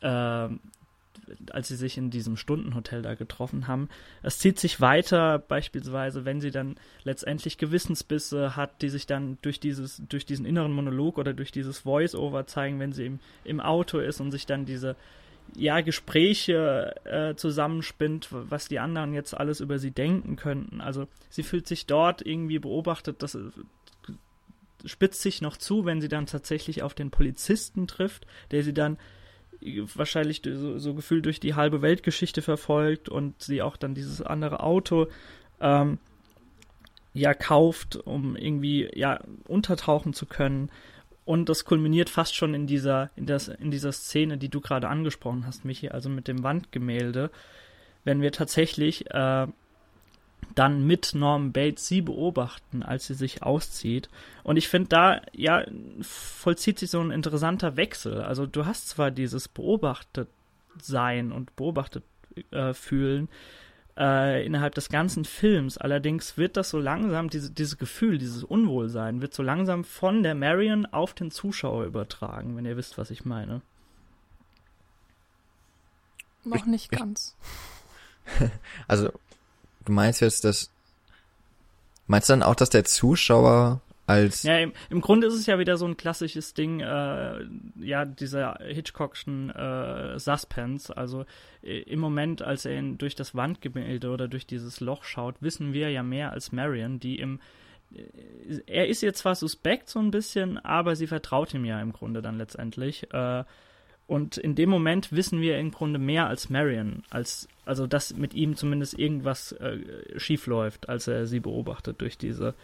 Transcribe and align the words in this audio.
äh, 0.03 0.51
als 1.51 1.68
sie 1.68 1.76
sich 1.76 1.99
in 1.99 2.11
diesem 2.11 2.36
Stundenhotel 2.36 3.03
da 3.03 3.14
getroffen 3.14 3.66
haben. 3.66 3.89
Es 4.22 4.39
zieht 4.39 4.59
sich 4.59 4.80
weiter, 4.80 5.39
beispielsweise, 5.39 6.24
wenn 6.24 6.41
sie 6.41 6.51
dann 6.51 6.76
letztendlich 7.03 7.59
Gewissensbisse 7.59 8.57
hat, 8.57 8.82
die 8.82 8.89
sich 8.89 9.07
dann 9.07 9.39
durch 9.43 9.59
dieses, 9.59 10.03
durch 10.09 10.26
diesen 10.26 10.47
inneren 10.47 10.72
Monolog 10.72 11.18
oder 11.18 11.32
durch 11.32 11.51
dieses 11.51 11.80
Voice-Over 11.80 12.47
zeigen, 12.47 12.78
wenn 12.78 12.93
sie 12.93 13.07
im, 13.07 13.20
im 13.45 13.61
Auto 13.61 13.99
ist 13.99 14.20
und 14.20 14.30
sich 14.30 14.47
dann 14.47 14.64
diese 14.64 14.97
ja, 15.57 15.80
Gespräche 15.80 16.94
äh, 17.05 17.34
zusammenspinnt, 17.34 18.28
was 18.30 18.68
die 18.68 18.78
anderen 18.78 19.14
jetzt 19.14 19.34
alles 19.34 19.61
über 19.61 19.78
sie 19.78 19.90
denken 19.90 20.36
könnten. 20.36 20.80
Also 20.80 21.09
sie 21.30 21.42
fühlt 21.42 21.66
sich 21.66 21.86
dort 21.86 22.24
irgendwie 22.24 22.59
beobachtet, 22.59 23.22
das 23.22 23.34
äh, 23.34 23.51
spitzt 24.84 25.22
sich 25.22 25.42
noch 25.42 25.57
zu, 25.57 25.84
wenn 25.84 26.01
sie 26.01 26.09
dann 26.09 26.26
tatsächlich 26.26 26.82
auf 26.82 26.94
den 26.94 27.11
Polizisten 27.11 27.86
trifft, 27.86 28.26
der 28.51 28.62
sie 28.62 28.74
dann 28.74 28.99
äh, 29.61 29.82
wahrscheinlich 29.94 30.42
so, 30.44 30.78
so 30.78 30.94
gefühlt 30.94 31.24
durch 31.24 31.40
die 31.40 31.55
halbe 31.55 31.82
Weltgeschichte 31.82 32.42
verfolgt 32.42 33.09
und 33.09 33.42
sie 33.42 33.62
auch 33.62 33.76
dann 33.76 33.94
dieses 33.94 34.22
andere 34.22 34.61
Auto 34.61 35.09
ähm, 35.61 35.99
ja 37.14 37.34
kauft, 37.34 37.96
um 37.96 38.36
irgendwie 38.36 38.88
ja 38.94 39.20
untertauchen 39.46 40.12
zu 40.12 40.26
können. 40.26 40.70
Und 41.28 41.50
das 41.50 41.66
kulminiert 41.66 42.08
fast 42.08 42.34
schon 42.34 42.54
in 42.54 42.66
dieser, 42.66 43.10
in, 43.14 43.26
das, 43.26 43.48
in 43.48 43.70
dieser 43.70 43.92
Szene, 43.92 44.38
die 44.38 44.48
du 44.48 44.62
gerade 44.62 44.88
angesprochen 44.88 45.44
hast, 45.46 45.62
Michi, 45.62 45.90
also 45.90 46.08
mit 46.08 46.26
dem 46.26 46.42
Wandgemälde, 46.42 47.30
wenn 48.02 48.22
wir 48.22 48.32
tatsächlich 48.32 49.10
äh, 49.10 49.46
dann 50.54 50.86
mit 50.86 51.14
Norm 51.14 51.52
Bates 51.52 51.86
sie 51.86 52.00
beobachten, 52.00 52.82
als 52.82 53.08
sie 53.08 53.12
sich 53.12 53.42
auszieht. 53.42 54.08
Und 54.42 54.56
ich 54.56 54.68
finde, 54.68 54.88
da 54.88 55.20
ja 55.34 55.66
vollzieht 56.00 56.78
sich 56.78 56.88
so 56.88 56.98
ein 56.98 57.10
interessanter 57.10 57.76
Wechsel. 57.76 58.22
Also 58.22 58.46
du 58.46 58.64
hast 58.64 58.88
zwar 58.88 59.10
dieses 59.10 59.48
beobachtet 59.48 60.30
sein 60.80 61.30
und 61.30 61.54
beobachtet 61.56 62.04
äh, 62.52 62.72
fühlen, 62.72 63.28
äh, 63.99 64.46
innerhalb 64.46 64.74
des 64.74 64.88
ganzen 64.88 65.24
Films. 65.24 65.76
Allerdings 65.76 66.36
wird 66.36 66.57
das 66.57 66.70
so 66.70 66.78
langsam, 66.78 67.28
diese, 67.28 67.51
dieses 67.51 67.78
Gefühl, 67.78 68.18
dieses 68.18 68.44
Unwohlsein, 68.44 69.20
wird 69.20 69.34
so 69.34 69.42
langsam 69.42 69.84
von 69.84 70.22
der 70.22 70.34
Marion 70.34 70.86
auf 70.86 71.14
den 71.14 71.30
Zuschauer 71.30 71.84
übertragen, 71.84 72.57
wenn 72.57 72.64
ihr 72.64 72.76
wisst, 72.76 72.96
was 72.96 73.11
ich 73.11 73.24
meine. 73.24 73.61
Noch 76.44 76.64
nicht 76.64 76.90
ganz. 76.90 77.36
also, 78.88 79.11
du 79.84 79.92
meinst 79.92 80.20
jetzt, 80.20 80.44
dass. 80.44 80.70
Meinst 82.07 82.28
du 82.28 82.32
dann 82.32 82.42
auch, 82.42 82.55
dass 82.55 82.70
der 82.70 82.84
Zuschauer 82.84 83.82
als. 84.09 84.42
Ja, 84.42 84.59
im, 84.59 84.72
im 84.90 85.00
Grunde 85.00 85.26
ist 85.26 85.34
es 85.34 85.46
ja 85.46 85.59
wieder 85.59 85.76
so 85.76 85.86
ein 85.86 85.96
klassisches 85.96 86.54
Ding, 86.54 86.80
äh, 86.80 87.44
ja, 87.80 88.04
dieser 88.04 88.59
Hitchcockschen 88.61 89.50
äh, 89.50 90.18
Suspense. 90.18 90.96
Also 90.96 91.24
äh, 91.62 91.80
im 91.80 92.00
Moment, 92.00 92.42
als 92.42 92.64
er 92.64 92.78
ihn 92.78 92.98
durch 92.98 93.14
das 93.14 93.34
Wandgemälde 93.34 94.11
oder 94.11 94.28
durch 94.28 94.46
dieses 94.46 94.80
Loch 94.80 95.04
schaut, 95.04 95.36
wissen 95.40 95.72
wir 95.72 95.90
ja 95.90 96.02
mehr 96.02 96.32
als 96.32 96.52
Marion, 96.52 97.00
die 97.00 97.18
im 97.18 97.40
äh, 97.94 98.61
er 98.66 98.88
ist 98.88 99.02
jetzt 99.02 99.18
zwar 99.18 99.34
suspekt 99.34 99.88
so 99.88 99.98
ein 99.98 100.11
bisschen, 100.11 100.59
aber 100.59 100.96
sie 100.96 101.06
vertraut 101.06 101.52
ihm 101.54 101.64
ja 101.64 101.80
im 101.80 101.92
Grunde 101.92 102.22
dann 102.22 102.38
letztendlich. 102.38 103.12
Äh, 103.12 103.44
und 104.06 104.38
in 104.38 104.54
dem 104.54 104.70
Moment 104.70 105.12
wissen 105.12 105.42
wir 105.42 105.59
im 105.59 105.70
Grunde 105.70 105.98
mehr 105.98 106.28
als 106.28 106.48
Marion, 106.48 107.02
als 107.11 107.46
also 107.66 107.86
dass 107.86 108.16
mit 108.16 108.32
ihm 108.32 108.56
zumindest 108.56 108.98
irgendwas 108.98 109.52
äh, 109.52 109.78
schief 110.18 110.46
läuft, 110.46 110.88
als 110.88 111.09
er 111.09 111.26
sie 111.26 111.40
beobachtet 111.40 112.00
durch 112.00 112.16
diese 112.16 112.54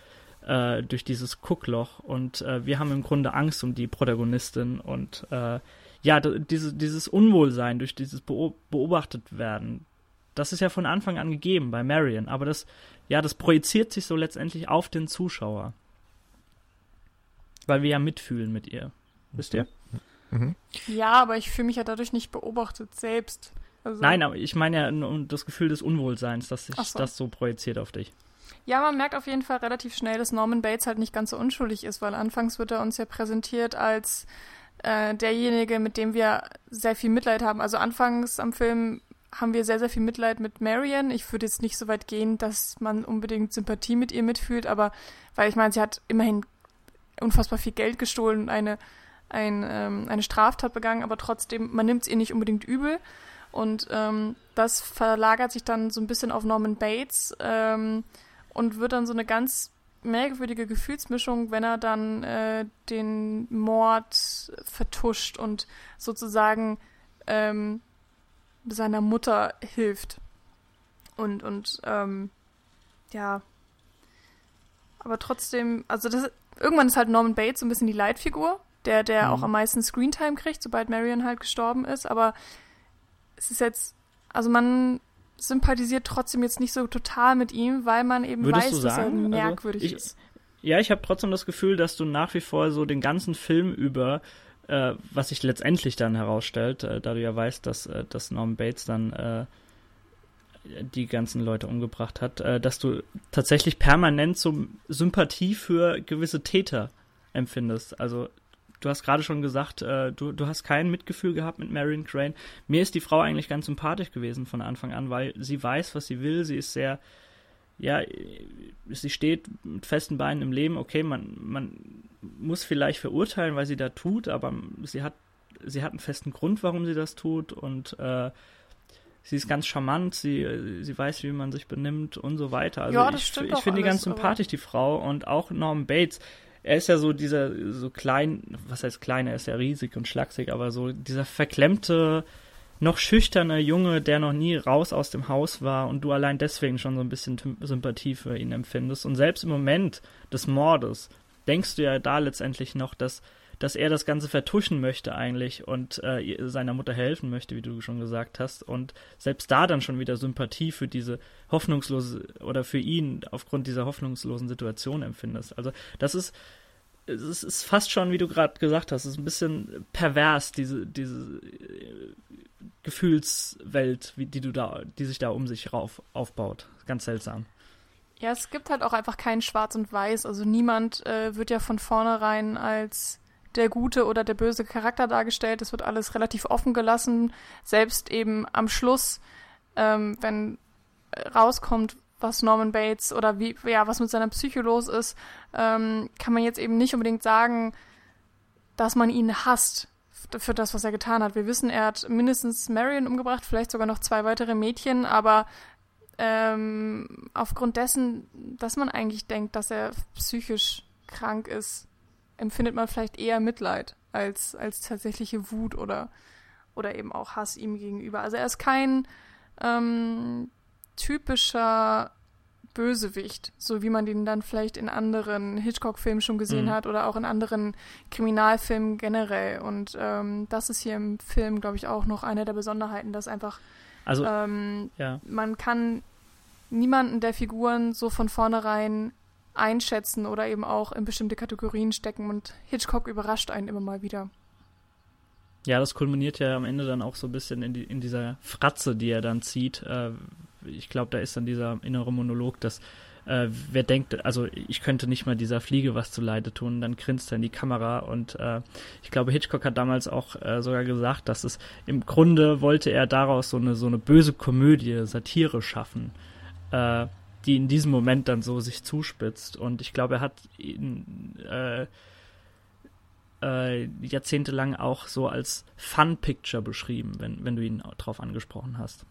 äh, 0.46 0.82
durch 0.82 1.04
dieses 1.04 1.40
Guckloch 1.40 1.98
und 2.00 2.42
äh, 2.42 2.66
wir 2.66 2.78
haben 2.78 2.92
im 2.92 3.02
Grunde 3.02 3.34
Angst 3.34 3.64
um 3.64 3.74
die 3.74 3.86
Protagonistin 3.86 4.80
und 4.80 5.26
äh, 5.30 5.60
ja, 6.02 6.20
diese, 6.20 6.74
dieses 6.74 7.08
Unwohlsein 7.08 7.78
durch 7.78 7.94
dieses 7.94 8.20
beobachtet 8.20 9.36
werden, 9.36 9.86
das 10.34 10.52
ist 10.52 10.60
ja 10.60 10.68
von 10.68 10.86
Anfang 10.86 11.18
an 11.18 11.30
gegeben 11.30 11.70
bei 11.70 11.82
Marion, 11.82 12.28
aber 12.28 12.44
das, 12.44 12.66
ja, 13.08 13.22
das 13.22 13.34
projiziert 13.34 13.92
sich 13.92 14.04
so 14.04 14.16
letztendlich 14.16 14.68
auf 14.68 14.88
den 14.88 15.08
Zuschauer. 15.08 15.72
Weil 17.66 17.82
wir 17.82 17.90
ja 17.90 17.98
mitfühlen 17.98 18.52
mit 18.52 18.66
ihr. 18.66 18.90
Wisst 19.32 19.54
ihr? 19.54 19.66
Mhm. 20.30 20.54
Ja, 20.86 21.12
aber 21.12 21.38
ich 21.38 21.50
fühle 21.50 21.66
mich 21.66 21.76
ja 21.76 21.84
dadurch 21.84 22.12
nicht 22.12 22.30
beobachtet 22.30 22.94
selbst. 22.94 23.52
Also 23.84 24.02
Nein, 24.02 24.22
aber 24.22 24.36
ich 24.36 24.54
meine 24.54 24.76
ja 24.76 25.18
das 25.26 25.46
Gefühl 25.46 25.68
des 25.68 25.80
Unwohlseins, 25.80 26.48
dass 26.48 26.66
sich 26.66 26.76
so. 26.76 26.98
das 26.98 27.16
so 27.16 27.28
projiziert 27.28 27.78
auf 27.78 27.92
dich. 27.92 28.12
Ja, 28.66 28.80
man 28.80 28.96
merkt 28.96 29.14
auf 29.14 29.26
jeden 29.26 29.42
Fall 29.42 29.58
relativ 29.58 29.94
schnell, 29.94 30.18
dass 30.18 30.32
Norman 30.32 30.62
Bates 30.62 30.86
halt 30.86 30.98
nicht 30.98 31.12
ganz 31.12 31.30
so 31.30 31.38
unschuldig 31.38 31.84
ist, 31.84 32.00
weil 32.00 32.14
anfangs 32.14 32.58
wird 32.58 32.70
er 32.70 32.80
uns 32.80 32.96
ja 32.96 33.04
präsentiert 33.04 33.74
als 33.74 34.26
äh, 34.82 35.14
derjenige, 35.14 35.78
mit 35.78 35.96
dem 35.96 36.14
wir 36.14 36.42
sehr 36.70 36.96
viel 36.96 37.10
Mitleid 37.10 37.42
haben. 37.42 37.60
Also 37.60 37.76
anfangs 37.76 38.40
am 38.40 38.52
Film 38.52 39.00
haben 39.34 39.52
wir 39.52 39.64
sehr, 39.64 39.78
sehr 39.78 39.90
viel 39.90 40.02
Mitleid 40.02 40.40
mit 40.40 40.60
Marion. 40.60 41.10
Ich 41.10 41.30
würde 41.32 41.46
jetzt 41.46 41.62
nicht 41.62 41.76
so 41.76 41.88
weit 41.88 42.06
gehen, 42.06 42.38
dass 42.38 42.80
man 42.80 43.04
unbedingt 43.04 43.52
Sympathie 43.52 43.96
mit 43.96 44.12
ihr 44.12 44.22
mitfühlt, 44.22 44.66
aber 44.66 44.92
weil 45.34 45.48
ich 45.48 45.56
meine, 45.56 45.72
sie 45.72 45.80
hat 45.80 46.00
immerhin 46.08 46.46
unfassbar 47.20 47.58
viel 47.58 47.72
Geld 47.72 47.98
gestohlen 47.98 48.42
und 48.42 48.48
eine, 48.48 48.78
ein, 49.28 49.66
ähm, 49.68 50.06
eine 50.08 50.22
Straftat 50.22 50.72
begangen, 50.72 51.02
aber 51.02 51.16
trotzdem, 51.16 51.74
man 51.74 51.86
nimmt 51.86 52.02
es 52.02 52.08
ihr 52.08 52.16
nicht 52.16 52.32
unbedingt 52.32 52.64
übel. 52.64 52.98
Und 53.52 53.86
ähm, 53.90 54.34
das 54.56 54.80
verlagert 54.80 55.52
sich 55.52 55.62
dann 55.62 55.90
so 55.90 56.00
ein 56.00 56.08
bisschen 56.08 56.32
auf 56.32 56.42
Norman 56.42 56.74
Bates. 56.74 57.34
Ähm, 57.38 58.02
und 58.54 58.78
wird 58.78 58.92
dann 58.92 59.06
so 59.06 59.12
eine 59.12 59.26
ganz 59.26 59.70
merkwürdige 60.02 60.66
Gefühlsmischung, 60.66 61.50
wenn 61.50 61.64
er 61.64 61.78
dann 61.78 62.22
äh, 62.24 62.66
den 62.88 63.46
Mord 63.50 64.52
vertuscht 64.64 65.38
und 65.38 65.66
sozusagen 65.98 66.78
ähm, 67.26 67.80
seiner 68.66 69.00
Mutter 69.00 69.54
hilft. 69.60 70.18
Und, 71.16 71.42
und 71.42 71.80
ähm, 71.84 72.30
ja. 73.12 73.42
Aber 74.98 75.18
trotzdem, 75.18 75.84
also 75.88 76.08
das, 76.08 76.30
irgendwann 76.60 76.88
ist 76.88 76.96
halt 76.96 77.08
Norman 77.08 77.34
Bates 77.34 77.60
so 77.60 77.66
ein 77.66 77.68
bisschen 77.68 77.86
die 77.86 77.92
Leitfigur, 77.92 78.60
der, 78.84 79.02
der 79.04 79.26
mhm. 79.26 79.30
auch 79.30 79.42
am 79.42 79.52
meisten 79.52 79.82
Screentime 79.82 80.34
kriegt, 80.34 80.62
sobald 80.62 80.88
Marion 80.88 81.24
halt 81.24 81.40
gestorben 81.40 81.84
ist. 81.84 82.10
Aber 82.10 82.34
es 83.36 83.50
ist 83.50 83.60
jetzt, 83.60 83.94
also 84.32 84.50
man 84.50 85.00
sympathisiert 85.36 86.04
trotzdem 86.04 86.42
jetzt 86.42 86.60
nicht 86.60 86.72
so 86.72 86.86
total 86.86 87.36
mit 87.36 87.52
ihm, 87.52 87.84
weil 87.84 88.04
man 88.04 88.24
eben 88.24 88.44
Würdest 88.44 88.72
weiß, 88.72 88.80
dass 88.80 88.98
er 88.98 89.04
also 89.04 89.16
merkwürdig 89.16 89.82
also 89.82 89.96
ich, 89.96 90.02
ist. 90.02 90.16
Ja, 90.62 90.78
ich 90.78 90.90
habe 90.90 91.02
trotzdem 91.02 91.30
das 91.30 91.44
Gefühl, 91.44 91.76
dass 91.76 91.96
du 91.96 92.04
nach 92.04 92.32
wie 92.34 92.40
vor 92.40 92.70
so 92.70 92.84
den 92.84 93.00
ganzen 93.00 93.34
Film 93.34 93.72
über, 93.74 94.22
äh, 94.66 94.94
was 95.10 95.28
sich 95.28 95.42
letztendlich 95.42 95.96
dann 95.96 96.14
herausstellt, 96.14 96.84
äh, 96.84 97.00
da 97.00 97.14
du 97.14 97.20
ja 97.20 97.34
weißt, 97.34 97.66
dass, 97.66 97.86
äh, 97.86 98.04
dass 98.08 98.30
Norman 98.30 98.56
Bates 98.56 98.84
dann 98.86 99.12
äh, 99.12 99.44
die 100.64 101.06
ganzen 101.06 101.42
Leute 101.42 101.66
umgebracht 101.66 102.20
hat, 102.20 102.40
äh, 102.40 102.60
dass 102.60 102.78
du 102.78 103.02
tatsächlich 103.30 103.78
permanent 103.78 104.38
so 104.38 104.66
Sympathie 104.88 105.54
für 105.54 106.00
gewisse 106.00 106.42
Täter 106.42 106.90
empfindest. 107.34 108.00
Also 108.00 108.28
du 108.84 108.90
hast 108.90 109.02
gerade 109.02 109.22
schon 109.22 109.42
gesagt, 109.42 109.82
äh, 109.82 110.12
du, 110.12 110.32
du 110.32 110.46
hast 110.46 110.62
kein 110.62 110.90
Mitgefühl 110.90 111.34
gehabt 111.34 111.58
mit 111.58 111.70
Marion 111.70 112.04
Crane. 112.04 112.34
Mir 112.68 112.82
ist 112.82 112.94
die 112.94 113.00
Frau 113.00 113.20
eigentlich 113.20 113.48
ganz 113.48 113.66
sympathisch 113.66 114.10
gewesen 114.10 114.46
von 114.46 114.60
Anfang 114.60 114.92
an, 114.92 115.10
weil 115.10 115.34
sie 115.36 115.62
weiß, 115.62 115.94
was 115.94 116.06
sie 116.06 116.20
will. 116.20 116.44
Sie 116.44 116.56
ist 116.56 116.72
sehr 116.72 116.98
ja, 117.78 118.02
sie 118.88 119.10
steht 119.10 119.48
mit 119.64 119.86
festen 119.86 120.16
Beinen 120.16 120.42
im 120.42 120.52
Leben, 120.52 120.76
okay, 120.76 121.02
man, 121.02 121.36
man 121.40 121.72
muss 122.20 122.64
vielleicht 122.64 123.00
verurteilen, 123.00 123.56
weil 123.56 123.66
sie 123.66 123.76
da 123.76 123.88
tut, 123.88 124.28
aber 124.28 124.54
sie 124.84 125.02
hat, 125.02 125.14
sie 125.64 125.82
hat 125.82 125.90
einen 125.90 125.98
festen 125.98 126.30
Grund, 126.30 126.62
warum 126.62 126.86
sie 126.86 126.94
das 126.94 127.14
tut 127.14 127.52
und 127.52 127.98
äh, 127.98 128.30
sie 129.22 129.36
ist 129.36 129.48
ganz 129.48 129.66
charmant, 129.66 130.14
sie, 130.14 130.82
sie 130.82 130.96
weiß, 130.96 131.24
wie 131.24 131.32
man 131.32 131.50
sich 131.50 131.66
benimmt 131.66 132.16
und 132.16 132.38
so 132.38 132.52
weiter. 132.52 132.84
Also 132.84 132.98
ja, 132.98 133.12
ich, 133.12 133.32
ich 133.36 133.58
finde 133.58 133.80
die 133.80 133.86
ganz 133.86 134.02
sympathisch, 134.02 134.46
die 134.46 134.56
Frau, 134.56 134.96
und 134.96 135.26
auch 135.26 135.50
Norman 135.50 135.86
Bates. 135.86 136.20
Er 136.64 136.76
ist 136.76 136.88
ja 136.88 136.96
so 136.96 137.12
dieser, 137.12 137.72
so 137.72 137.90
klein, 137.90 138.42
was 138.66 138.82
heißt 138.82 139.00
klein, 139.00 139.26
er 139.26 139.36
ist 139.36 139.46
ja 139.46 139.54
riesig 139.54 139.96
und 139.96 140.08
schlaksig, 140.08 140.52
aber 140.52 140.72
so 140.72 140.92
dieser 140.92 141.24
verklemmte, 141.24 142.24
noch 142.80 142.98
schüchterner 142.98 143.58
Junge, 143.58 144.00
der 144.00 144.18
noch 144.18 144.32
nie 144.32 144.56
raus 144.56 144.92
aus 144.92 145.10
dem 145.10 145.28
Haus 145.28 145.62
war 145.62 145.88
und 145.88 146.00
du 146.00 146.12
allein 146.12 146.38
deswegen 146.38 146.78
schon 146.78 146.96
so 146.96 147.00
ein 147.00 147.08
bisschen 147.08 147.40
Sympathie 147.60 148.14
für 148.14 148.36
ihn 148.36 148.52
empfindest. 148.52 149.06
Und 149.06 149.14
selbst 149.14 149.44
im 149.44 149.50
Moment 149.50 150.02
des 150.32 150.46
Mordes 150.46 151.08
denkst 151.46 151.76
du 151.76 151.82
ja 151.82 151.98
da 151.98 152.18
letztendlich 152.18 152.74
noch, 152.74 152.94
dass, 152.94 153.22
dass 153.64 153.76
er 153.76 153.88
das 153.88 154.04
Ganze 154.04 154.28
vertuschen 154.28 154.78
möchte 154.78 155.14
eigentlich 155.14 155.66
und 155.66 155.98
äh, 156.04 156.36
seiner 156.48 156.74
Mutter 156.74 156.92
helfen 156.92 157.30
möchte, 157.30 157.56
wie 157.56 157.62
du 157.62 157.80
schon 157.80 157.98
gesagt 157.98 158.38
hast. 158.38 158.62
Und 158.62 158.92
selbst 159.16 159.50
da 159.50 159.66
dann 159.66 159.80
schon 159.80 159.98
wieder 159.98 160.18
Sympathie 160.18 160.70
für 160.70 160.86
diese 160.86 161.18
hoffnungslose 161.50 162.26
oder 162.40 162.62
für 162.62 162.76
ihn 162.76 163.22
aufgrund 163.30 163.66
dieser 163.66 163.86
hoffnungslosen 163.86 164.48
Situation 164.48 165.00
empfindest. 165.00 165.56
Also 165.56 165.72
das 165.98 166.14
ist 166.14 166.34
es 167.06 167.42
ist 167.42 167.62
fast 167.62 167.90
schon, 167.90 168.10
wie 168.10 168.18
du 168.18 168.28
gerade 168.28 168.58
gesagt 168.60 168.92
hast, 168.92 169.06
es 169.06 169.12
ist 169.12 169.18
ein 169.18 169.24
bisschen 169.24 169.86
pervers, 169.94 170.52
diese, 170.52 170.84
diese 170.86 171.40
Gefühlswelt, 172.82 174.12
wie, 174.16 174.26
die 174.26 174.42
du 174.42 174.52
da, 174.52 174.82
die 174.98 175.06
sich 175.06 175.18
da 175.18 175.30
um 175.30 175.46
sich 175.46 175.72
rauf 175.72 176.02
aufbaut. 176.12 176.68
Ganz 176.84 177.06
seltsam. 177.06 177.46
Ja, 178.18 178.30
es 178.30 178.50
gibt 178.50 178.68
halt 178.68 178.82
auch 178.82 178.92
einfach 178.92 179.16
kein 179.16 179.40
Schwarz 179.40 179.74
und 179.74 179.90
Weiß. 179.90 180.26
Also 180.26 180.44
niemand 180.44 181.04
äh, 181.06 181.34
wird 181.34 181.48
ja 181.48 181.60
von 181.60 181.78
vornherein 181.78 182.58
als 182.58 183.20
der 183.56 183.68
gute 183.68 184.06
oder 184.06 184.24
der 184.24 184.34
böse 184.34 184.64
Charakter 184.64 185.06
dargestellt. 185.06 185.62
Es 185.62 185.72
wird 185.72 185.82
alles 185.82 186.14
relativ 186.14 186.44
offen 186.46 186.74
gelassen. 186.74 187.32
Selbst 187.62 188.10
eben 188.10 188.46
am 188.52 188.68
Schluss, 188.68 189.20
ähm, 189.76 190.16
wenn 190.20 190.58
rauskommt, 191.34 191.96
was 192.20 192.42
Norman 192.42 192.72
Bates 192.72 193.12
oder 193.12 193.38
wie, 193.38 193.56
ja, 193.64 193.86
was 193.86 194.00
mit 194.00 194.10
seiner 194.10 194.28
Psyche 194.28 194.60
los 194.60 194.88
ist, 194.88 195.16
ähm, 195.52 196.08
kann 196.18 196.32
man 196.32 196.42
jetzt 196.42 196.58
eben 196.58 196.78
nicht 196.78 196.94
unbedingt 196.94 197.22
sagen, 197.22 197.74
dass 198.76 198.96
man 198.96 199.10
ihn 199.10 199.44
hasst 199.44 199.88
für 200.38 200.54
das, 200.54 200.74
was 200.74 200.84
er 200.84 200.92
getan 200.92 201.22
hat. 201.22 201.34
Wir 201.34 201.46
wissen, 201.46 201.70
er 201.70 201.86
hat 201.86 202.08
mindestens 202.08 202.68
Marion 202.68 203.06
umgebracht, 203.06 203.44
vielleicht 203.44 203.70
sogar 203.70 203.86
noch 203.86 203.98
zwei 203.98 204.24
weitere 204.24 204.54
Mädchen, 204.54 205.04
aber 205.04 205.46
ähm, 206.16 207.28
aufgrund 207.34 207.76
dessen, 207.76 208.28
dass 208.58 208.76
man 208.76 208.88
eigentlich 208.88 209.26
denkt, 209.26 209.54
dass 209.56 209.70
er 209.70 209.90
psychisch 210.14 210.82
krank 211.06 211.48
ist, 211.48 211.88
empfindet 212.36 212.74
man 212.74 212.88
vielleicht 212.88 213.18
eher 213.18 213.40
Mitleid 213.40 213.96
als, 214.12 214.54
als 214.54 214.80
tatsächliche 214.80 215.50
Wut 215.50 215.74
oder, 215.74 216.10
oder 216.74 216.94
eben 216.94 217.12
auch 217.12 217.36
Hass 217.36 217.56
ihm 217.56 217.78
gegenüber. 217.78 218.20
Also 218.20 218.36
er 218.36 218.46
ist 218.46 218.58
kein 218.58 219.06
ähm, 219.60 220.50
typischer 220.96 222.10
Bösewicht, 222.74 223.52
so 223.56 223.82
wie 223.82 223.90
man 223.90 224.04
den 224.04 224.24
dann 224.24 224.42
vielleicht 224.42 224.76
in 224.76 224.88
anderen 224.88 225.56
Hitchcock-Filmen 225.56 226.20
schon 226.20 226.38
gesehen 226.38 226.66
mhm. 226.66 226.70
hat 226.70 226.86
oder 226.86 227.06
auch 227.06 227.14
in 227.16 227.24
anderen 227.24 227.76
Kriminalfilmen 228.10 228.98
generell. 228.98 229.60
Und 229.60 229.96
ähm, 229.98 230.48
das 230.48 230.70
ist 230.70 230.80
hier 230.80 230.96
im 230.96 231.18
Film, 231.20 231.60
glaube 231.60 231.76
ich, 231.76 231.86
auch 231.86 232.04
noch 232.04 232.24
eine 232.24 232.44
der 232.44 232.52
Besonderheiten, 232.52 233.12
dass 233.12 233.28
einfach 233.28 233.60
also, 234.04 234.24
ähm, 234.26 234.90
ja. 234.98 235.20
man 235.24 235.56
kann 235.56 236.02
niemanden 236.70 237.20
der 237.20 237.32
Figuren 237.32 237.92
so 237.92 238.10
von 238.10 238.28
vornherein 238.28 239.12
einschätzen 239.54 240.26
oder 240.26 240.46
eben 240.46 240.64
auch 240.64 240.92
in 240.92 241.04
bestimmte 241.04 241.36
Kategorien 241.36 241.92
stecken 241.92 242.28
und 242.28 242.54
Hitchcock 242.66 243.08
überrascht 243.08 243.50
einen 243.50 243.68
immer 243.68 243.80
mal 243.80 244.02
wieder. 244.02 244.30
Ja, 245.66 245.78
das 245.78 245.94
kulminiert 245.94 246.40
ja 246.40 246.56
am 246.56 246.64
Ende 246.64 246.86
dann 246.86 247.00
auch 247.00 247.14
so 247.14 247.26
ein 247.26 247.32
bisschen 247.32 247.62
in, 247.62 247.72
die, 247.72 247.84
in 247.84 248.00
dieser 248.00 248.36
Fratze, 248.40 248.94
die 248.94 249.10
er 249.10 249.22
dann 249.22 249.40
zieht, 249.40 249.82
äh, 249.82 250.10
ich 250.66 250.88
glaube, 250.88 251.10
da 251.10 251.18
ist 251.18 251.36
dann 251.36 251.46
dieser 251.46 251.78
innere 251.82 252.12
Monolog, 252.12 252.60
dass 252.60 252.80
äh, 253.26 253.48
wer 253.70 253.82
denkt, 253.82 254.24
also 254.24 254.46
ich 254.52 254.82
könnte 254.82 255.06
nicht 255.06 255.24
mal 255.24 255.36
dieser 255.36 255.60
Fliege 255.60 255.94
was 255.94 256.10
zu 256.10 256.20
Leide 256.20 256.52
tun, 256.52 256.80
dann 256.80 256.96
grinst 256.96 257.32
er 257.32 257.36
in 257.36 257.42
die 257.42 257.48
Kamera 257.48 258.00
und 258.00 258.38
äh, 258.38 258.60
ich 259.02 259.10
glaube, 259.10 259.32
Hitchcock 259.32 259.64
hat 259.64 259.78
damals 259.78 260.08
auch 260.08 260.40
äh, 260.42 260.62
sogar 260.62 260.84
gesagt, 260.84 261.28
dass 261.28 261.44
es 261.44 261.58
im 261.86 262.04
Grunde 262.04 262.60
wollte 262.60 262.90
er 262.90 263.06
daraus 263.06 263.50
so 263.50 263.56
eine 263.56 263.74
so 263.74 263.86
eine 263.86 263.98
böse 263.98 264.34
Komödie, 264.34 265.06
Satire 265.06 265.62
schaffen, 265.62 266.10
äh, 266.70 267.06
die 267.46 267.56
in 267.56 267.68
diesem 267.68 267.90
Moment 267.90 268.28
dann 268.28 268.42
so 268.42 268.60
sich 268.60 268.82
zuspitzt 268.82 269.56
und 269.56 269.80
ich 269.80 269.92
glaube, 269.92 270.16
er 270.16 270.20
hat 270.20 270.34
ihn 270.58 271.36
äh, 271.48 271.86
äh, 273.42 273.88
jahrzehntelang 274.02 274.74
auch 274.74 275.06
so 275.06 275.28
als 275.28 275.64
Fun 275.76 276.16
Picture 276.16 276.62
beschrieben, 276.62 277.12
wenn, 277.18 277.44
wenn 277.44 277.56
du 277.56 277.62
ihn 277.62 277.82
drauf 277.98 278.20
angesprochen 278.20 278.78
hast 278.78 279.06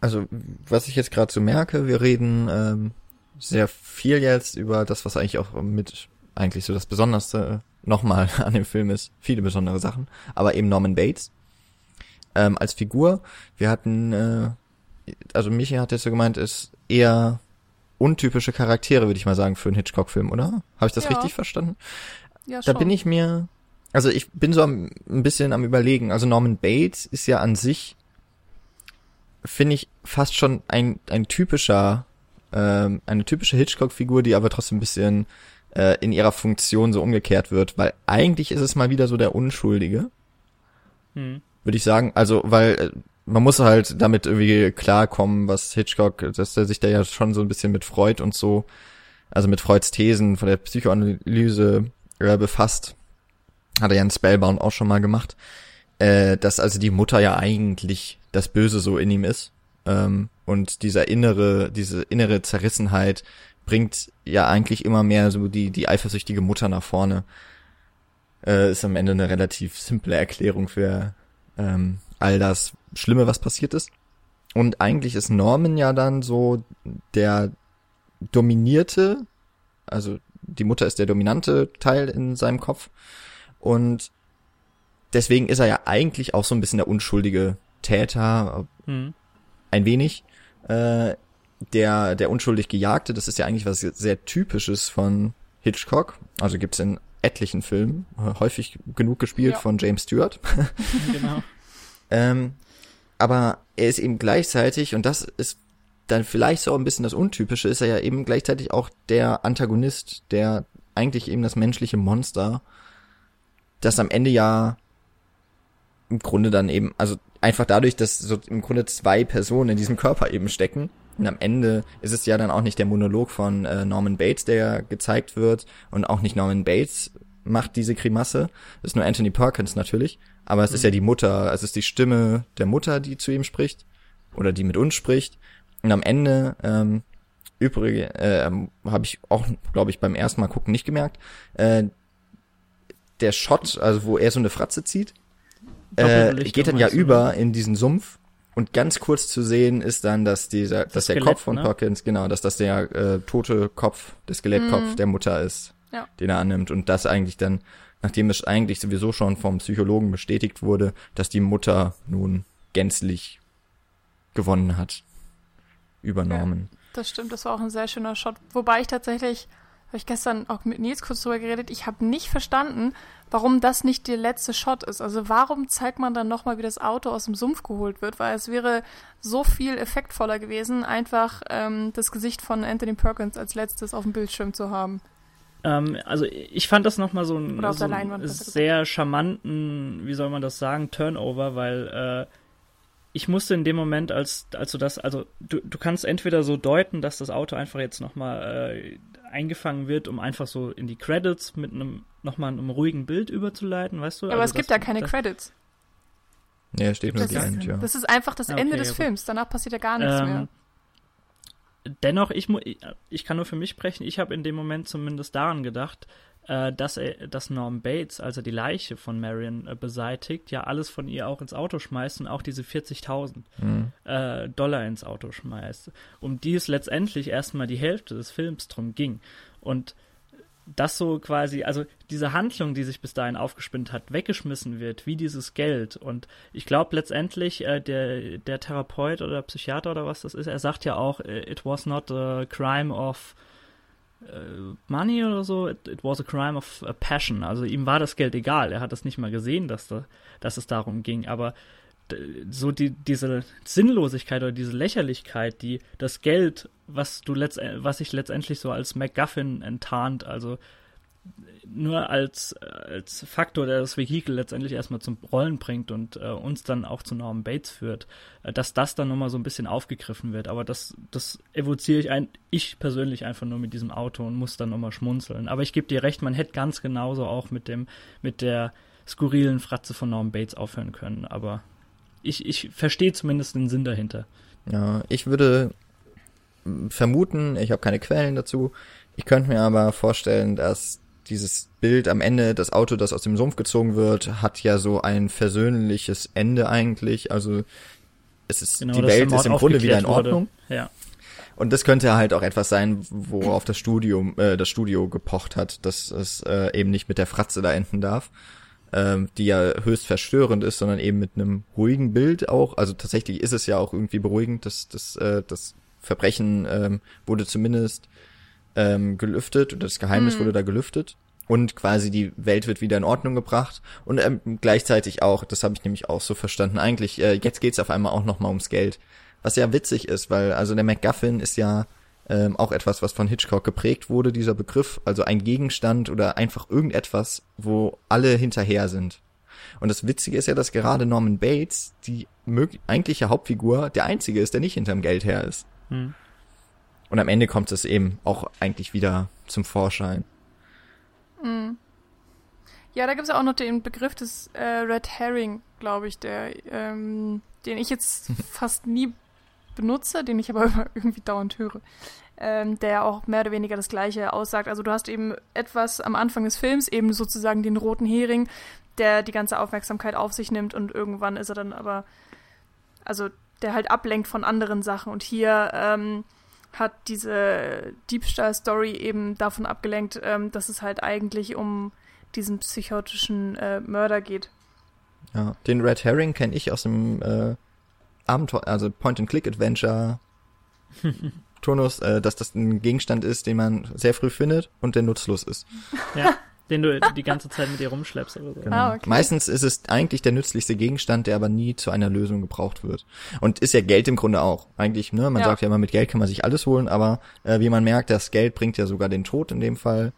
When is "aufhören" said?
280.54-280.92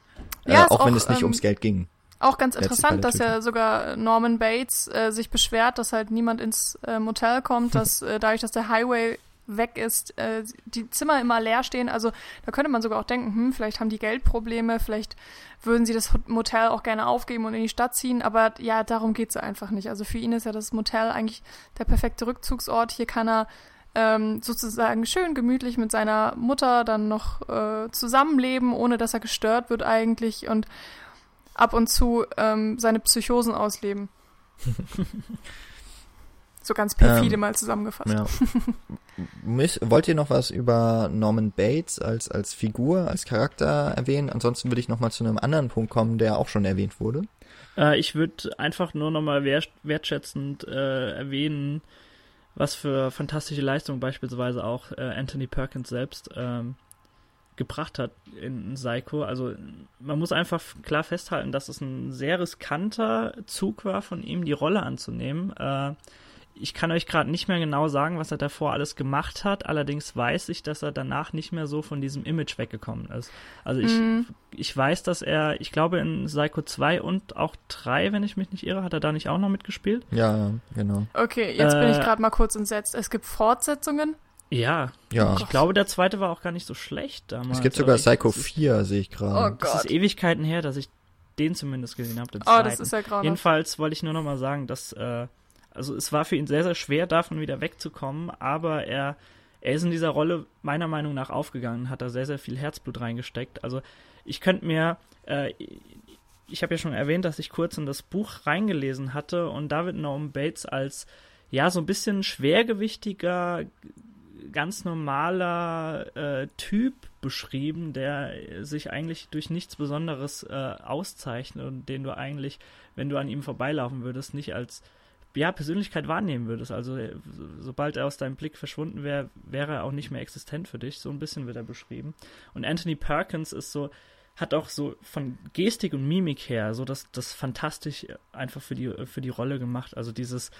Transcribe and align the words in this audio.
Äh, 0.45 0.55
ja, 0.55 0.67
auch, 0.67 0.81
auch 0.81 0.87
wenn 0.87 0.95
es 0.95 1.09
nicht 1.09 1.21
ähm, 1.21 1.27
ums 1.27 1.41
Geld 1.41 1.61
ging. 1.61 1.89
Auch 2.21 2.37
ganz 2.37 2.55
interessant, 2.55 3.03
dass 3.03 3.19
ja 3.19 3.41
sogar 3.41 3.97
Norman 3.97 4.39
Bates 4.39 4.89
äh, 4.89 5.11
sich 5.11 5.31
beschwert, 5.31 5.79
dass 5.79 5.95
halt 5.95 6.11
niemand 6.11 6.41
ins 6.41 6.79
äh, 6.87 6.99
Motel 6.99 7.41
kommt, 7.41 7.75
dass 7.75 8.03
äh, 8.03 8.21
dadurch, 8.21 8.43
dass 8.43 8.53
der 8.53 8.69
Highway 8.69 9.19
weg 9.47 9.79
ist, 9.79 10.17
äh, 10.19 10.45
die 10.67 10.89
Zimmer 10.91 11.21
immer 11.21 11.41
leer 11.41 11.63
stehen. 11.63 11.89
Also 11.89 12.13
da 12.45 12.53
könnte 12.53 12.71
man 12.71 12.83
sogar 12.83 13.01
auch 13.01 13.05
denken, 13.05 13.35
hm, 13.35 13.53
vielleicht 13.53 13.81
haben 13.81 13.89
die 13.89 13.99
Geldprobleme, 13.99 14.81
vielleicht 14.81 15.17
würden 15.63 15.87
sie 15.87 15.95
das 15.95 16.13
Motel 16.27 16.69
auch 16.69 16.83
gerne 16.83 17.07
aufgeben 17.07 17.47
und 17.47 17.55
in 17.55 17.63
die 17.63 17.69
Stadt 17.69 17.97
ziehen. 17.97 18.23
Aber 18.23 18.53
ja, 18.59 18.85
darum 18.85 19.15
geht's 19.15 19.35
ja 19.35 19.43
einfach 19.43 19.71
nicht. 19.71 19.89
Also 19.89 20.05
für 20.05 20.19
ihn 20.19 20.33
ist 20.33 20.45
ja 20.45 20.53
das 20.53 20.73
Motel 20.73 21.11
eigentlich 21.11 21.43
der 21.79 21.85
perfekte 21.85 22.27
Rückzugsort. 22.27 22.93
Hier 22.93 23.07
kann 23.07 23.29
er 23.29 23.49
ähm, 23.95 24.41
sozusagen 24.43 25.05
schön 25.05 25.35
gemütlich 25.35 25.77
mit 25.77 25.91
seiner 25.91 26.35
Mutter 26.37 26.85
dann 26.85 27.09
noch 27.09 27.49
äh, 27.49 27.91
zusammenleben, 27.91 28.73
ohne 28.73 28.99
dass 28.99 29.15
er 29.15 29.21
gestört 29.21 29.71
wird 29.71 29.83
eigentlich 29.83 30.49
und 30.49 30.67
ab 31.61 31.75
und 31.75 31.89
zu 31.89 32.25
ähm, 32.37 32.79
seine 32.79 33.01
Psychosen 33.01 33.55
ausleben. 33.55 34.09
So 36.63 36.75
ganz 36.75 36.95
perfide 36.95 37.35
ähm, 37.35 37.41
mal 37.41 37.55
zusammengefasst. 37.55 38.13
Ja. 38.13 38.27
wollt 39.91 40.09
ihr 40.09 40.15
noch 40.15 40.29
was 40.29 40.51
über 40.51 41.09
Norman 41.11 41.53
Bates 41.53 41.99
als, 41.99 42.31
als 42.31 42.53
Figur, 42.53 43.09
als 43.09 43.25
Charakter 43.25 43.95
erwähnen? 43.97 44.29
Ansonsten 44.29 44.71
würde 44.71 44.81
ich 44.81 44.89
noch 44.89 45.01
mal 45.01 45.11
zu 45.11 45.25
einem 45.25 45.39
anderen 45.39 45.69
Punkt 45.69 45.91
kommen, 45.91 46.19
der 46.19 46.39
auch 46.39 46.49
schon 46.49 46.67
erwähnt 46.67 47.01
wurde. 47.01 47.23
Äh, 47.79 47.99
ich 47.99 48.15
würde 48.15 48.59
einfach 48.59 48.93
nur 48.93 49.11
noch 49.11 49.23
mal 49.23 49.43
wertschätzend 49.83 50.69
äh, 50.69 51.13
erwähnen, 51.13 51.81
was 52.55 52.75
für 52.75 53.11
fantastische 53.11 53.63
Leistungen 53.63 53.99
beispielsweise 53.99 54.63
auch 54.63 54.93
äh, 54.93 55.01
Anthony 55.01 55.47
Perkins 55.47 55.89
selbst 55.89 56.29
ähm, 56.37 56.75
gebracht 57.61 57.99
hat 57.99 58.13
in 58.41 58.73
Psycho. 58.73 59.23
Also 59.23 59.53
man 59.99 60.19
muss 60.19 60.33
einfach 60.33 60.63
klar 60.83 61.05
festhalten, 61.05 61.53
dass 61.53 61.69
es 61.69 61.83
ein 61.83 62.11
sehr 62.11 62.41
riskanter 62.41 63.35
Zug 63.45 63.85
war 63.85 64.01
von 64.01 64.23
ihm, 64.23 64.47
die 64.47 64.53
Rolle 64.53 64.83
anzunehmen. 64.83 65.55
Äh, 65.59 65.93
ich 66.55 66.73
kann 66.73 66.91
euch 66.91 67.07
gerade 67.07 67.31
nicht 67.31 67.49
mehr 67.49 67.59
genau 67.59 67.89
sagen, 67.89 68.19
was 68.19 68.31
er 68.31 68.39
davor 68.39 68.73
alles 68.73 68.97
gemacht 68.97 69.45
hat. 69.45 69.67
Allerdings 69.67 70.17
weiß 70.17 70.49
ich, 70.49 70.63
dass 70.63 70.83
er 70.83 70.91
danach 70.91 71.35
nicht 71.35 71.53
mehr 71.53 71.67
so 71.67 71.83
von 71.83 72.01
diesem 72.01 72.25
Image 72.25 72.57
weggekommen 72.57 73.11
ist. 73.11 73.31
Also 73.63 73.83
ich, 73.83 73.93
mm. 73.93 74.21
ich 74.57 74.75
weiß, 74.75 75.03
dass 75.03 75.21
er, 75.21 75.61
ich 75.61 75.71
glaube 75.71 75.99
in 75.99 76.25
Psycho 76.27 76.63
2 76.63 77.03
und 77.03 77.37
auch 77.37 77.57
3, 77.69 78.13
wenn 78.13 78.23
ich 78.23 78.39
mich 78.39 78.53
nicht 78.53 78.67
irre, 78.67 78.83
hat 78.83 78.95
er 78.95 79.01
da 79.01 79.13
nicht 79.13 79.29
auch 79.29 79.39
noch 79.39 79.51
mitgespielt? 79.51 80.07
Ja, 80.11 80.53
genau. 80.75 81.07
Okay, 81.13 81.55
jetzt 81.55 81.75
äh, 81.75 81.81
bin 81.81 81.91
ich 81.91 81.99
äh, 81.99 82.03
gerade 82.03 82.23
mal 82.23 82.31
kurz 82.31 82.57
entsetzt. 82.57 82.95
Es 82.95 83.11
gibt 83.11 83.27
Fortsetzungen? 83.27 84.17
Ja. 84.51 84.93
Ja. 85.13 85.37
Ich 85.39 85.49
glaube, 85.49 85.75
der 85.75 85.87
zweite 85.87 86.21
war 86.21 86.31
auch 86.31 86.43
gar 86.43 86.53
nicht 86.53 86.67
so 86.67 86.75
schlecht 86.75 87.31
damals. 87.33 87.59
Es 87.59 87.63
gibt 87.63 87.77
sogar 87.77 87.97
Psycho 87.97 88.33
4, 88.33 88.85
sehe 88.85 89.01
ich 89.01 89.11
gerade. 89.11 89.55
Oh 89.55 89.57
Gott. 89.57 89.75
Es 89.75 89.85
ist 89.85 89.91
Ewigkeiten 89.91 90.45
her, 90.45 90.61
dass 90.61 90.77
ich 90.77 90.89
den 91.39 91.55
zumindest 91.55 91.97
gesehen 91.97 92.19
habe. 92.21 92.31
Oh, 92.47 92.63
das 92.63 92.81
ist 92.81 92.93
ja 92.93 93.01
gerade. 93.01 93.25
Jedenfalls 93.25 93.79
wollte 93.79 93.95
ich 93.95 94.03
nur 94.03 94.13
noch 94.13 94.25
mal 94.25 94.39
sagen, 94.39 94.67
dass 94.67 94.93
äh, 94.93 95.29
also 95.73 95.95
es 95.95 96.13
war 96.13 96.25
für 96.25 96.37
ihn 96.37 96.47
sehr, 96.47 96.65
sehr 96.65 96.75
schwer, 96.75 97.07
davon 97.07 97.41
wieder 97.41 97.61
wegzukommen, 97.61 98.31
aber 98.31 98.87
er, 98.87 99.17
er 99.61 99.75
ist 99.75 99.85
in 99.85 99.91
dieser 99.91 100.11
Rolle 100.11 100.47
meiner 100.63 100.89
Meinung 100.89 101.15
nach 101.15 101.31
aufgegangen, 101.31 101.89
hat 101.89 102.03
da 102.03 102.09
sehr, 102.09 102.27
sehr 102.27 102.39
viel 102.39 102.59
Herzblut 102.59 103.01
reingesteckt. 103.01 103.63
Also 103.63 103.81
ich 104.25 104.41
könnte 104.41 104.67
mir, 104.67 104.97
äh, 105.27 105.55
ich 106.49 106.63
habe 106.63 106.75
ja 106.75 106.79
schon 106.79 106.93
erwähnt, 106.93 107.25
dass 107.25 107.39
ich 107.39 107.51
kurz 107.51 107.79
in 107.79 107.87
das 107.87 108.03
Buch 108.03 108.47
reingelesen 108.47 109.15
hatte 109.15 109.49
und 109.49 109.69
David 109.69 109.97
Norman 109.97 110.33
Bates 110.33 110.67
als 110.67 111.07
ja 111.51 111.71
so 111.71 111.81
ein 111.81 111.87
bisschen 111.87 112.23
schwergewichtiger, 112.23 113.65
ganz 114.53 114.85
normaler 114.85 116.17
äh, 116.17 116.47
Typ 116.57 116.95
beschrieben, 117.21 117.93
der 117.93 118.65
sich 118.65 118.91
eigentlich 118.91 119.29
durch 119.31 119.51
nichts 119.51 119.77
Besonderes 119.77 120.43
äh, 120.43 120.55
auszeichnet 120.55 121.67
und 121.67 121.89
den 121.89 122.03
du 122.03 122.17
eigentlich, 122.17 122.59
wenn 122.95 123.09
du 123.09 123.17
an 123.17 123.29
ihm 123.29 123.43
vorbeilaufen 123.43 124.03
würdest, 124.03 124.35
nicht 124.35 124.55
als 124.55 124.83
ja, 125.35 125.53
Persönlichkeit 125.53 126.09
wahrnehmen 126.09 126.47
würdest. 126.47 126.73
Also 126.73 126.97
äh, 126.97 127.15
sobald 127.59 127.97
er 127.97 128.07
aus 128.07 128.17
deinem 128.17 128.37
Blick 128.37 128.57
verschwunden 128.57 129.03
wäre, 129.03 129.31
wäre 129.35 129.75
er 129.75 129.85
auch 129.85 129.93
nicht 129.93 130.11
mehr 130.11 130.23
existent 130.23 130.69
für 130.69 130.79
dich. 130.79 130.99
So 130.99 131.11
ein 131.11 131.19
bisschen 131.19 131.47
wird 131.47 131.57
er 131.57 131.63
beschrieben. 131.63 132.15
Und 132.55 132.65
Anthony 132.65 132.97
Perkins 132.97 133.53
ist 133.53 133.73
so, 133.73 133.91
hat 134.37 134.55
auch 134.55 134.69
so 134.69 134.97
von 135.03 135.39
Gestik 135.53 135.93
und 135.93 136.07
Mimik 136.07 136.41
her 136.49 136.75
so 136.75 136.85
das, 136.85 137.11
das 137.13 137.33
fantastisch 137.33 138.07
einfach 138.33 138.63
für 138.63 138.75
die, 138.75 138.93
für 139.07 139.21
die 139.21 139.29
Rolle 139.29 139.59
gemacht. 139.59 139.97
Also 139.97 140.13
dieses, 140.13 140.51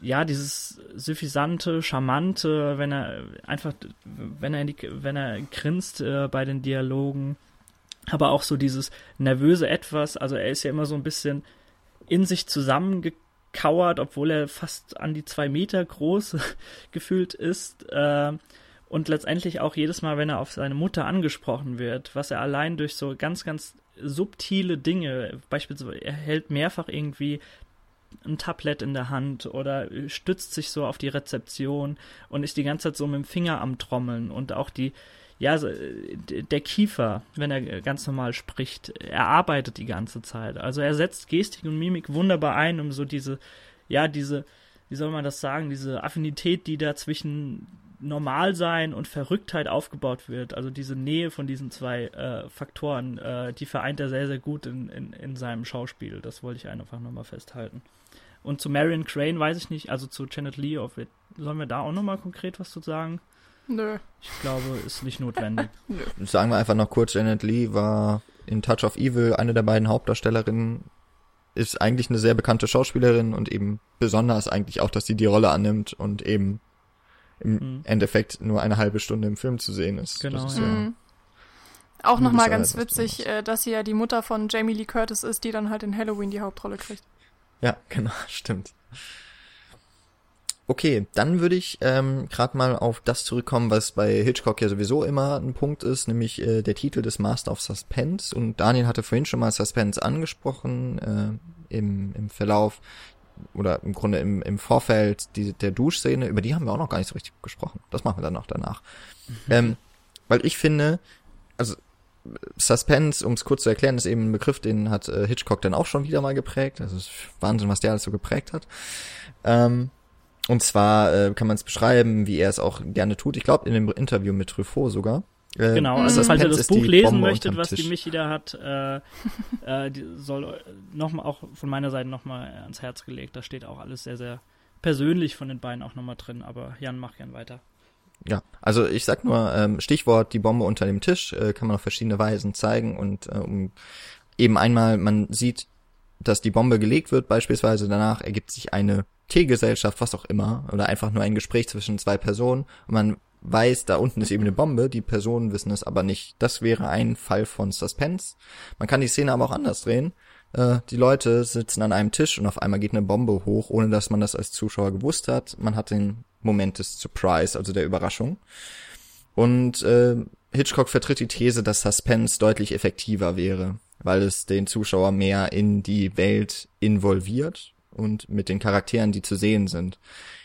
ja, 0.00 0.24
dieses 0.24 0.80
suffisante, 0.94 1.82
charmante, 1.82 2.78
wenn 2.78 2.92
er 2.92 3.24
einfach, 3.46 3.72
wenn 4.04 4.54
er, 4.54 4.64
die, 4.64 4.76
wenn 4.90 5.16
er 5.16 5.40
grinst 5.40 6.00
äh, 6.00 6.28
bei 6.28 6.44
den 6.44 6.62
Dialogen, 6.62 7.36
aber 8.10 8.30
auch 8.30 8.42
so 8.42 8.56
dieses 8.56 8.90
nervöse 9.18 9.68
Etwas, 9.68 10.16
also 10.16 10.36
er 10.36 10.48
ist 10.48 10.62
ja 10.62 10.70
immer 10.70 10.86
so 10.86 10.94
ein 10.94 11.02
bisschen 11.02 11.44
in 12.08 12.24
sich 12.24 12.46
zusammengekauert 12.46 13.22
kauert, 13.52 13.98
obwohl 14.00 14.30
er 14.30 14.48
fast 14.48 14.98
an 15.00 15.14
die 15.14 15.24
zwei 15.24 15.48
Meter 15.48 15.84
groß 15.84 16.36
gefühlt 16.92 17.34
ist. 17.34 17.90
Äh, 17.90 18.32
und 18.88 19.08
letztendlich 19.08 19.60
auch 19.60 19.76
jedes 19.76 20.00
Mal, 20.00 20.16
wenn 20.16 20.30
er 20.30 20.38
auf 20.38 20.52
seine 20.52 20.74
Mutter 20.74 21.04
angesprochen 21.04 21.78
wird, 21.78 22.14
was 22.16 22.30
er 22.30 22.40
allein 22.40 22.76
durch 22.76 22.94
so 22.94 23.14
ganz, 23.16 23.44
ganz 23.44 23.74
subtile 24.00 24.78
Dinge, 24.78 25.40
beispielsweise 25.50 25.98
er 25.98 26.12
hält 26.12 26.50
mehrfach 26.50 26.88
irgendwie 26.88 27.40
ein 28.24 28.38
Tablett 28.38 28.82
in 28.82 28.94
der 28.94 29.10
Hand 29.10 29.46
oder 29.46 29.88
stützt 30.08 30.54
sich 30.54 30.70
so 30.70 30.86
auf 30.86 30.98
die 30.98 31.08
Rezeption 31.08 31.98
und 32.28 32.42
ist 32.42 32.56
die 32.56 32.64
ganze 32.64 32.88
Zeit 32.88 32.96
so 32.96 33.06
mit 33.06 33.16
dem 33.16 33.24
Finger 33.24 33.60
am 33.60 33.78
Trommeln 33.78 34.30
und 34.30 34.52
auch 34.52 34.70
die, 34.70 34.92
ja, 35.38 35.56
der 35.56 36.60
Kiefer, 36.60 37.22
wenn 37.36 37.50
er 37.50 37.80
ganz 37.80 38.06
normal 38.06 38.32
spricht, 38.32 38.88
er 39.00 39.26
arbeitet 39.26 39.76
die 39.78 39.86
ganze 39.86 40.20
Zeit. 40.22 40.58
Also 40.58 40.80
er 40.80 40.94
setzt 40.94 41.28
Gestik 41.28 41.64
und 41.64 41.78
Mimik 41.78 42.12
wunderbar 42.12 42.56
ein, 42.56 42.80
um 42.80 42.92
so 42.92 43.04
diese, 43.04 43.38
ja, 43.88 44.08
diese, 44.08 44.44
wie 44.88 44.96
soll 44.96 45.10
man 45.10 45.24
das 45.24 45.40
sagen, 45.40 45.70
diese 45.70 46.02
Affinität, 46.02 46.66
die 46.66 46.76
da 46.76 46.96
zwischen 46.96 47.66
Normalsein 48.00 48.94
und 48.94 49.08
Verrücktheit 49.08 49.68
aufgebaut 49.68 50.28
wird. 50.28 50.54
Also 50.54 50.70
diese 50.70 50.96
Nähe 50.96 51.30
von 51.30 51.46
diesen 51.46 51.70
zwei 51.70 52.04
äh, 52.04 52.48
Faktoren, 52.48 53.18
äh, 53.18 53.52
die 53.52 53.66
vereint 53.66 54.00
er 54.00 54.08
sehr, 54.08 54.26
sehr 54.26 54.38
gut 54.38 54.66
in, 54.66 54.88
in, 54.88 55.12
in 55.12 55.36
seinem 55.36 55.64
Schauspiel. 55.64 56.20
Das 56.20 56.42
wollte 56.42 56.58
ich 56.58 56.68
einfach 56.68 57.00
nochmal 57.00 57.24
festhalten. 57.24 57.82
Und 58.42 58.60
zu 58.60 58.70
Marion 58.70 59.04
Crane 59.04 59.38
weiß 59.38 59.56
ich 59.56 59.70
nicht, 59.70 59.90
also 59.90 60.06
zu 60.06 60.26
Janet 60.26 60.56
Lee, 60.56 60.78
sollen 61.36 61.58
wir 61.58 61.66
da 61.66 61.80
auch 61.80 61.92
nochmal 61.92 62.18
konkret 62.18 62.60
was 62.60 62.70
zu 62.70 62.80
sagen? 62.80 63.20
Nö. 63.66 63.98
Ich 64.22 64.30
glaube, 64.40 64.64
ist 64.86 65.02
nicht 65.02 65.20
notwendig. 65.20 65.68
Nö. 65.88 65.98
Sagen 66.24 66.50
wir 66.50 66.56
einfach 66.56 66.74
noch 66.74 66.88
kurz, 66.88 67.14
Janet 67.14 67.42
Lee 67.42 67.72
war 67.72 68.22
in 68.46 68.62
Touch 68.62 68.84
of 68.84 68.96
Evil 68.96 69.34
eine 69.34 69.52
der 69.52 69.62
beiden 69.62 69.88
Hauptdarstellerinnen, 69.88 70.84
ist 71.54 71.80
eigentlich 71.80 72.08
eine 72.08 72.18
sehr 72.18 72.34
bekannte 72.34 72.66
Schauspielerin 72.66 73.34
und 73.34 73.50
eben 73.50 73.80
besonders 73.98 74.48
eigentlich 74.48 74.80
auch, 74.80 74.90
dass 74.90 75.06
sie 75.06 75.16
die 75.16 75.26
Rolle 75.26 75.50
annimmt 75.50 75.92
und 75.92 76.22
eben 76.22 76.60
im 77.40 77.52
mhm. 77.54 77.80
Endeffekt 77.84 78.40
nur 78.40 78.62
eine 78.62 78.76
halbe 78.76 79.00
Stunde 79.00 79.28
im 79.28 79.36
Film 79.36 79.58
zu 79.58 79.72
sehen 79.72 79.98
ist. 79.98 80.20
Genau. 80.20 80.46
Ist 80.46 80.58
ja. 80.58 80.64
mhm. 80.64 80.94
Auch 82.02 82.20
nochmal 82.20 82.48
ganz 82.48 82.76
witzig, 82.76 83.26
äh, 83.26 83.42
dass 83.42 83.64
sie 83.64 83.72
ja 83.72 83.82
die 83.82 83.94
Mutter 83.94 84.22
von 84.22 84.48
Jamie 84.48 84.72
Lee 84.72 84.84
Curtis 84.84 85.24
ist, 85.24 85.44
die 85.44 85.50
dann 85.50 85.68
halt 85.68 85.82
in 85.82 85.96
Halloween 85.96 86.30
die 86.30 86.40
Hauptrolle 86.40 86.76
kriegt. 86.76 87.02
Ja, 87.60 87.76
genau, 87.88 88.12
stimmt. 88.28 88.72
Okay, 90.70 91.06
dann 91.14 91.40
würde 91.40 91.56
ich 91.56 91.78
ähm, 91.80 92.28
gerade 92.28 92.56
mal 92.56 92.76
auf 92.76 93.00
das 93.00 93.24
zurückkommen, 93.24 93.70
was 93.70 93.92
bei 93.92 94.22
Hitchcock 94.22 94.60
ja 94.60 94.68
sowieso 94.68 95.02
immer 95.02 95.40
ein 95.40 95.54
Punkt 95.54 95.82
ist, 95.82 96.08
nämlich 96.08 96.42
äh, 96.42 96.60
der 96.60 96.74
Titel 96.74 97.00
des 97.00 97.18
Master 97.18 97.52
of 97.52 97.62
Suspense. 97.62 98.36
Und 98.36 98.60
Daniel 98.60 98.86
hatte 98.86 99.02
vorhin 99.02 99.24
schon 99.24 99.40
mal 99.40 99.50
Suspense 99.50 100.02
angesprochen 100.02 100.98
äh, 101.70 101.74
im, 101.74 102.12
im 102.14 102.28
Verlauf 102.28 102.82
oder 103.54 103.82
im 103.82 103.94
Grunde 103.94 104.18
im, 104.18 104.42
im 104.42 104.58
Vorfeld 104.58 105.34
die, 105.36 105.54
der 105.54 105.70
Duschszene. 105.70 106.26
Über 106.26 106.42
die 106.42 106.54
haben 106.54 106.66
wir 106.66 106.72
auch 106.72 106.78
noch 106.78 106.90
gar 106.90 106.98
nicht 106.98 107.08
so 107.08 107.14
richtig 107.14 107.32
gesprochen. 107.40 107.80
Das 107.90 108.04
machen 108.04 108.18
wir 108.18 108.22
dann 108.22 108.34
noch 108.34 108.46
danach. 108.46 108.82
Mhm. 109.26 109.34
Ähm, 109.48 109.76
weil 110.28 110.44
ich 110.44 110.58
finde, 110.58 110.98
also 111.56 111.76
Suspense, 112.56 113.26
um 113.26 113.34
es 113.34 113.44
kurz 113.44 113.62
zu 113.62 113.68
erklären, 113.68 113.96
ist 113.96 114.06
eben 114.06 114.28
ein 114.28 114.32
Begriff, 114.32 114.60
den 114.60 114.90
hat 114.90 115.08
äh, 115.08 115.26
Hitchcock 115.26 115.62
dann 115.62 115.74
auch 115.74 115.86
schon 115.86 116.04
wieder 116.04 116.20
mal 116.20 116.34
geprägt. 116.34 116.80
Also 116.80 116.96
ist 116.96 117.10
Wahnsinn, 117.40 117.68
was 117.68 117.80
der 117.80 117.90
alles 117.90 118.02
so 118.02 118.10
geprägt 118.10 118.52
hat. 118.52 118.66
Ähm, 119.44 119.90
und 120.48 120.62
zwar 120.62 121.14
äh, 121.14 121.34
kann 121.34 121.46
man 121.46 121.56
es 121.56 121.64
beschreiben, 121.64 122.26
wie 122.26 122.38
er 122.38 122.48
es 122.48 122.58
auch 122.58 122.80
gerne 122.84 123.16
tut. 123.16 123.36
Ich 123.36 123.44
glaube, 123.44 123.68
in 123.68 123.74
dem 123.74 123.90
Interview 123.92 124.32
mit 124.32 124.48
Truffaut 124.48 124.90
sogar. 124.90 125.22
Äh, 125.56 125.74
genau, 125.74 125.98
also 125.98 126.22
falls 126.22 126.42
ihr 126.42 126.48
das 126.48 126.66
Buch 126.66 126.84
lesen 126.84 127.20
möchtet, 127.20 127.56
was 127.56 127.70
die 127.70 127.88
Michi 127.88 128.10
da 128.10 128.28
hat, 128.28 128.54
äh, 128.54 128.96
äh, 129.66 129.90
soll 130.16 130.60
nochmal 130.92 131.26
auch 131.26 131.42
von 131.54 131.68
meiner 131.68 131.90
Seite 131.90 132.08
nochmal 132.08 132.48
ans 132.62 132.82
Herz 132.82 133.04
gelegt. 133.04 133.36
Da 133.36 133.42
steht 133.42 133.64
auch 133.64 133.78
alles 133.78 134.04
sehr, 134.04 134.16
sehr 134.16 134.40
persönlich 134.82 135.36
von 135.36 135.48
den 135.48 135.58
beiden 135.60 135.82
auch 135.82 135.94
nochmal 135.94 136.16
drin. 136.16 136.42
Aber 136.42 136.76
Jan, 136.80 136.98
mach 136.98 137.16
gern 137.16 137.32
weiter. 137.32 137.60
Ja, 138.26 138.42
also 138.60 138.86
ich 138.86 139.04
sag 139.04 139.24
nur, 139.24 139.54
ähm, 139.54 139.80
Stichwort 139.80 140.32
die 140.32 140.38
Bombe 140.38 140.64
unter 140.64 140.86
dem 140.86 141.00
Tisch 141.00 141.32
äh, 141.32 141.52
kann 141.52 141.68
man 141.68 141.76
auf 141.76 141.82
verschiedene 141.82 142.18
Weisen 142.18 142.54
zeigen 142.54 142.96
und 142.96 143.26
äh, 143.28 143.38
um 143.38 143.72
eben 144.36 144.58
einmal, 144.58 144.98
man 144.98 145.28
sieht, 145.30 145.66
dass 146.20 146.40
die 146.40 146.50
Bombe 146.50 146.78
gelegt 146.78 147.12
wird, 147.12 147.28
beispielsweise 147.28 147.88
danach 147.88 148.20
ergibt 148.20 148.50
sich 148.50 148.72
eine 148.74 149.04
Teegesellschaft, 149.28 150.00
was 150.00 150.14
auch 150.14 150.24
immer, 150.24 150.68
oder 150.72 150.86
einfach 150.86 151.10
nur 151.12 151.22
ein 151.22 151.34
Gespräch 151.34 151.68
zwischen 151.68 151.98
zwei 151.98 152.16
Personen 152.16 152.64
und 152.86 152.94
man 152.94 153.16
weiß, 153.40 153.84
da 153.84 153.96
unten 153.96 154.20
ist 154.20 154.30
eben 154.30 154.42
eine 154.42 154.52
Bombe, 154.52 154.88
die 154.88 155.00
Personen 155.00 155.52
wissen 155.52 155.70
es 155.70 155.84
aber 155.84 156.02
nicht. 156.02 156.36
Das 156.38 156.62
wäre 156.62 156.88
ein 156.88 157.16
Fall 157.16 157.46
von 157.46 157.72
Suspense. 157.72 158.34
Man 158.78 158.88
kann 158.88 159.00
die 159.00 159.08
Szene 159.08 159.32
aber 159.32 159.44
auch 159.44 159.52
anders 159.52 159.82
drehen. 159.82 160.12
Äh, 160.52 160.78
die 160.90 160.96
Leute 160.96 161.44
sitzen 161.44 161.82
an 161.82 161.92
einem 161.92 162.10
Tisch 162.10 162.38
und 162.38 162.46
auf 162.46 162.60
einmal 162.60 162.80
geht 162.80 162.92
eine 162.92 163.02
Bombe 163.02 163.44
hoch, 163.44 163.70
ohne 163.70 163.90
dass 163.90 164.10
man 164.10 164.20
das 164.20 164.34
als 164.34 164.50
Zuschauer 164.50 164.92
gewusst 164.92 165.28
hat. 165.28 165.56
Man 165.58 165.76
hat 165.76 165.90
den 165.90 166.24
Moment 166.42 166.78
des 166.78 167.00
Surprise, 167.00 167.58
also 167.58 167.72
der 167.72 167.84
Überraschung. 167.84 168.38
Und 169.34 169.82
äh, 169.82 170.16
Hitchcock 170.52 170.88
vertritt 170.88 171.20
die 171.20 171.28
These, 171.28 171.62
dass 171.62 171.82
Suspense 171.82 172.38
deutlich 172.38 172.72
effektiver 172.72 173.36
wäre, 173.36 173.78
weil 174.02 174.22
es 174.22 174.46
den 174.46 174.66
Zuschauer 174.66 175.12
mehr 175.12 175.52
in 175.52 175.82
die 175.82 176.16
Welt 176.16 176.68
involviert 176.80 177.72
und 177.90 178.28
mit 178.28 178.48
den 178.48 178.58
Charakteren, 178.58 179.12
die 179.12 179.22
zu 179.22 179.36
sehen 179.36 179.66
sind. 179.66 179.98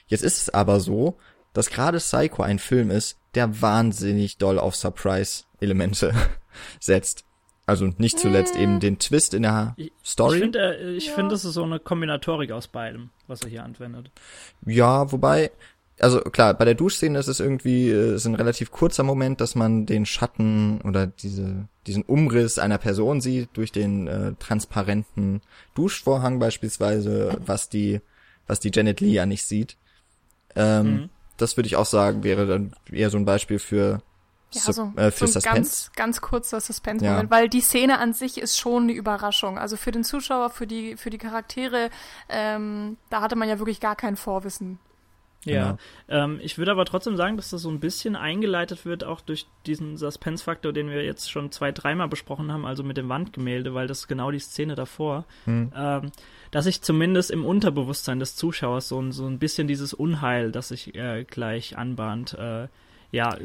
Jetzt 0.07 0.23
ist 0.23 0.41
es 0.41 0.49
aber 0.49 0.79
so, 0.79 1.17
dass 1.53 1.69
gerade 1.69 1.99
Psycho 1.99 2.43
ein 2.43 2.59
Film 2.59 2.91
ist, 2.91 3.17
der 3.35 3.61
wahnsinnig 3.61 4.37
doll 4.37 4.59
auf 4.59 4.75
Surprise-Elemente 4.75 6.13
setzt. 6.79 7.25
Also 7.65 7.89
nicht 7.97 8.19
zuletzt 8.19 8.57
eben 8.57 8.81
den 8.81 8.99
Twist 8.99 9.33
in 9.33 9.43
der 9.43 9.77
Story. 10.03 10.35
Ich 10.35 10.41
finde, 10.41 10.77
äh, 10.77 10.95
ich 10.95 11.07
ja. 11.07 11.13
finde, 11.13 11.31
das 11.31 11.45
ist 11.45 11.53
so 11.53 11.63
eine 11.63 11.79
Kombinatorik 11.79 12.51
aus 12.51 12.67
beidem, 12.67 13.09
was 13.27 13.41
er 13.41 13.49
hier 13.49 13.63
anwendet. 13.63 14.11
Ja, 14.65 15.09
wobei, 15.13 15.49
also 16.03 16.19
klar, 16.19 16.53
bei 16.53 16.65
der 16.65 16.75
Duschszene 16.75 17.17
ist 17.17 17.27
es 17.27 17.39
irgendwie 17.39 17.89
äh, 17.89 18.15
ist 18.15 18.25
ein 18.25 18.35
relativ 18.35 18.71
kurzer 18.71 19.03
Moment, 19.03 19.39
dass 19.41 19.55
man 19.55 19.85
den 19.85 20.05
Schatten 20.05 20.81
oder 20.81 21.07
diese 21.07 21.67
diesen 21.87 22.03
Umriss 22.03 22.59
einer 22.59 22.77
Person 22.77 23.21
sieht 23.21 23.49
durch 23.53 23.71
den 23.71 24.07
äh, 24.07 24.33
transparenten 24.37 25.41
Duschvorhang 25.73 26.39
beispielsweise, 26.39 27.39
was 27.45 27.69
die 27.69 28.01
was 28.47 28.59
die 28.59 28.71
Janet 28.73 28.99
Lee 28.99 29.13
ja 29.13 29.25
nicht 29.25 29.45
sieht. 29.45 29.77
Ähm, 30.55 30.85
mhm. 30.85 31.09
Das 31.37 31.57
würde 31.57 31.67
ich 31.67 31.77
auch 31.77 31.85
sagen, 31.85 32.23
wäre 32.23 32.45
dann 32.45 32.75
eher 32.91 33.09
so 33.09 33.17
ein 33.17 33.25
Beispiel 33.25 33.57
für 33.57 34.01
ja, 34.51 34.61
so, 34.61 34.93
äh, 34.97 35.09
für 35.09 35.25
so 35.25 35.39
ein 35.39 35.41
Suspense. 35.41 35.43
ganz, 35.43 35.91
ganz 35.95 36.21
kurzer 36.21 36.59
Suspense-Moment, 36.59 37.31
ja. 37.31 37.35
weil 37.35 37.49
die 37.49 37.61
Szene 37.61 37.97
an 37.97 38.13
sich 38.13 38.37
ist 38.37 38.59
schon 38.59 38.83
eine 38.83 38.91
Überraschung. 38.91 39.57
Also 39.57 39.77
für 39.77 39.91
den 39.91 40.03
Zuschauer, 40.03 40.51
für 40.51 40.67
die, 40.67 40.95
für 40.95 41.09
die 41.09 41.17
Charaktere, 41.17 41.89
ähm, 42.29 42.97
da 43.09 43.21
hatte 43.21 43.35
man 43.35 43.49
ja 43.49 43.57
wirklich 43.57 43.79
gar 43.79 43.95
kein 43.95 44.15
Vorwissen. 44.15 44.77
Ja, 45.45 45.77
genau. 46.07 46.23
ähm, 46.23 46.39
ich 46.41 46.57
würde 46.57 46.71
aber 46.71 46.85
trotzdem 46.85 47.17
sagen, 47.17 47.37
dass 47.37 47.49
das 47.49 47.61
so 47.61 47.69
ein 47.69 47.79
bisschen 47.79 48.15
eingeleitet 48.15 48.85
wird, 48.85 49.03
auch 49.03 49.21
durch 49.21 49.45
diesen 49.65 49.97
Suspense-Faktor, 49.97 50.73
den 50.73 50.89
wir 50.89 51.03
jetzt 51.03 51.29
schon 51.29 51.51
zwei, 51.51 51.71
dreimal 51.71 52.07
besprochen 52.07 52.51
haben, 52.51 52.65
also 52.65 52.83
mit 52.83 52.97
dem 52.97 53.09
Wandgemälde, 53.09 53.73
weil 53.73 53.87
das 53.87 53.99
ist 53.99 54.07
genau 54.07 54.31
die 54.31 54.39
Szene 54.39 54.75
davor. 54.75 55.25
Hm. 55.45 55.71
Ähm, 55.75 56.11
dass 56.51 56.65
ich 56.65 56.81
zumindest 56.81 57.31
im 57.31 57.45
Unterbewusstsein 57.45 58.19
des 58.19 58.35
Zuschauers 58.35 58.87
so, 58.87 59.11
so 59.11 59.25
ein 59.25 59.39
bisschen 59.39 59.67
dieses 59.67 59.93
Unheil, 59.93 60.51
das 60.51 60.69
sich 60.69 60.95
äh, 60.95 61.23
gleich 61.23 61.77
anbahnt, 61.77 62.33
äh, 62.35 62.67
ja, 63.13 63.37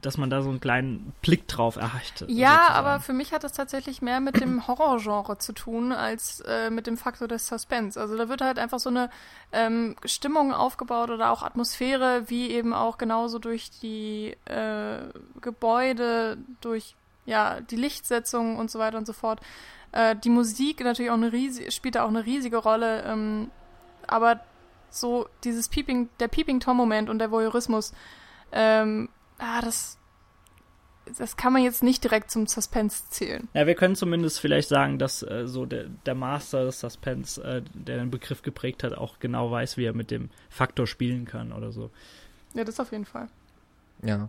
dass 0.00 0.16
man 0.16 0.30
da 0.30 0.40
so 0.40 0.48
einen 0.48 0.60
kleinen 0.60 1.12
Blick 1.20 1.46
drauf 1.46 1.76
erreicht. 1.76 2.22
Ja, 2.22 2.26
sozusagen. 2.26 2.74
aber 2.74 3.00
für 3.00 3.12
mich 3.12 3.34
hat 3.34 3.44
das 3.44 3.52
tatsächlich 3.52 4.00
mehr 4.00 4.18
mit 4.20 4.40
dem 4.40 4.66
Horrorgenre 4.66 5.36
zu 5.36 5.52
tun, 5.52 5.92
als 5.92 6.40
äh, 6.40 6.70
mit 6.70 6.86
dem 6.86 6.96
Faktor 6.96 7.28
des 7.28 7.46
Suspense. 7.46 8.00
Also 8.00 8.16
da 8.16 8.30
wird 8.30 8.40
halt 8.40 8.58
einfach 8.58 8.78
so 8.78 8.88
eine 8.88 9.10
ähm, 9.52 9.94
Stimmung 10.06 10.54
aufgebaut 10.54 11.10
oder 11.10 11.32
auch 11.32 11.42
Atmosphäre, 11.42 12.30
wie 12.30 12.50
eben 12.50 12.72
auch 12.72 12.96
genauso 12.96 13.38
durch 13.38 13.70
die 13.82 14.34
äh, 14.46 15.02
Gebäude, 15.42 16.38
durch 16.62 16.96
ja, 17.26 17.60
die 17.60 17.76
Lichtsetzung 17.76 18.56
und 18.56 18.70
so 18.70 18.78
weiter 18.78 18.96
und 18.96 19.06
so 19.06 19.12
fort. 19.12 19.40
Äh, 19.92 20.16
die 20.16 20.30
Musik 20.30 20.82
natürlich 20.82 21.10
auch 21.10 21.14
eine 21.14 21.30
riesige, 21.30 21.70
spielt 21.70 21.96
da 21.96 22.04
auch 22.04 22.08
eine 22.08 22.24
riesige 22.24 22.56
Rolle, 22.56 23.02
ähm, 23.02 23.50
aber 24.06 24.40
so 24.88 25.28
dieses 25.44 25.68
Peeping, 25.68 26.08
der 26.20 26.28
Peeping-Tom-Moment 26.28 27.10
und 27.10 27.18
der 27.18 27.30
Voyeurismus, 27.30 27.92
ähm, 28.54 29.08
ah, 29.38 29.60
das, 29.60 29.98
das 31.18 31.36
kann 31.36 31.52
man 31.52 31.62
jetzt 31.62 31.82
nicht 31.82 32.02
direkt 32.04 32.30
zum 32.30 32.46
Suspense 32.46 33.02
zählen. 33.10 33.48
Ja, 33.52 33.66
wir 33.66 33.74
können 33.74 33.96
zumindest 33.96 34.40
vielleicht 34.40 34.68
sagen, 34.68 34.98
dass 34.98 35.22
äh, 35.22 35.46
so 35.46 35.66
der, 35.66 35.86
der 36.06 36.14
Master 36.14 36.64
des 36.64 36.80
Suspense, 36.80 37.42
äh, 37.42 37.62
der 37.74 37.98
den 37.98 38.10
Begriff 38.10 38.42
geprägt 38.42 38.84
hat, 38.84 38.94
auch 38.94 39.18
genau 39.18 39.50
weiß, 39.50 39.76
wie 39.76 39.84
er 39.84 39.92
mit 39.92 40.10
dem 40.10 40.30
Faktor 40.48 40.86
spielen 40.86 41.24
kann 41.24 41.52
oder 41.52 41.72
so. 41.72 41.90
Ja, 42.54 42.64
das 42.64 42.78
auf 42.78 42.92
jeden 42.92 43.04
Fall. 43.04 43.28
Ja. 44.02 44.28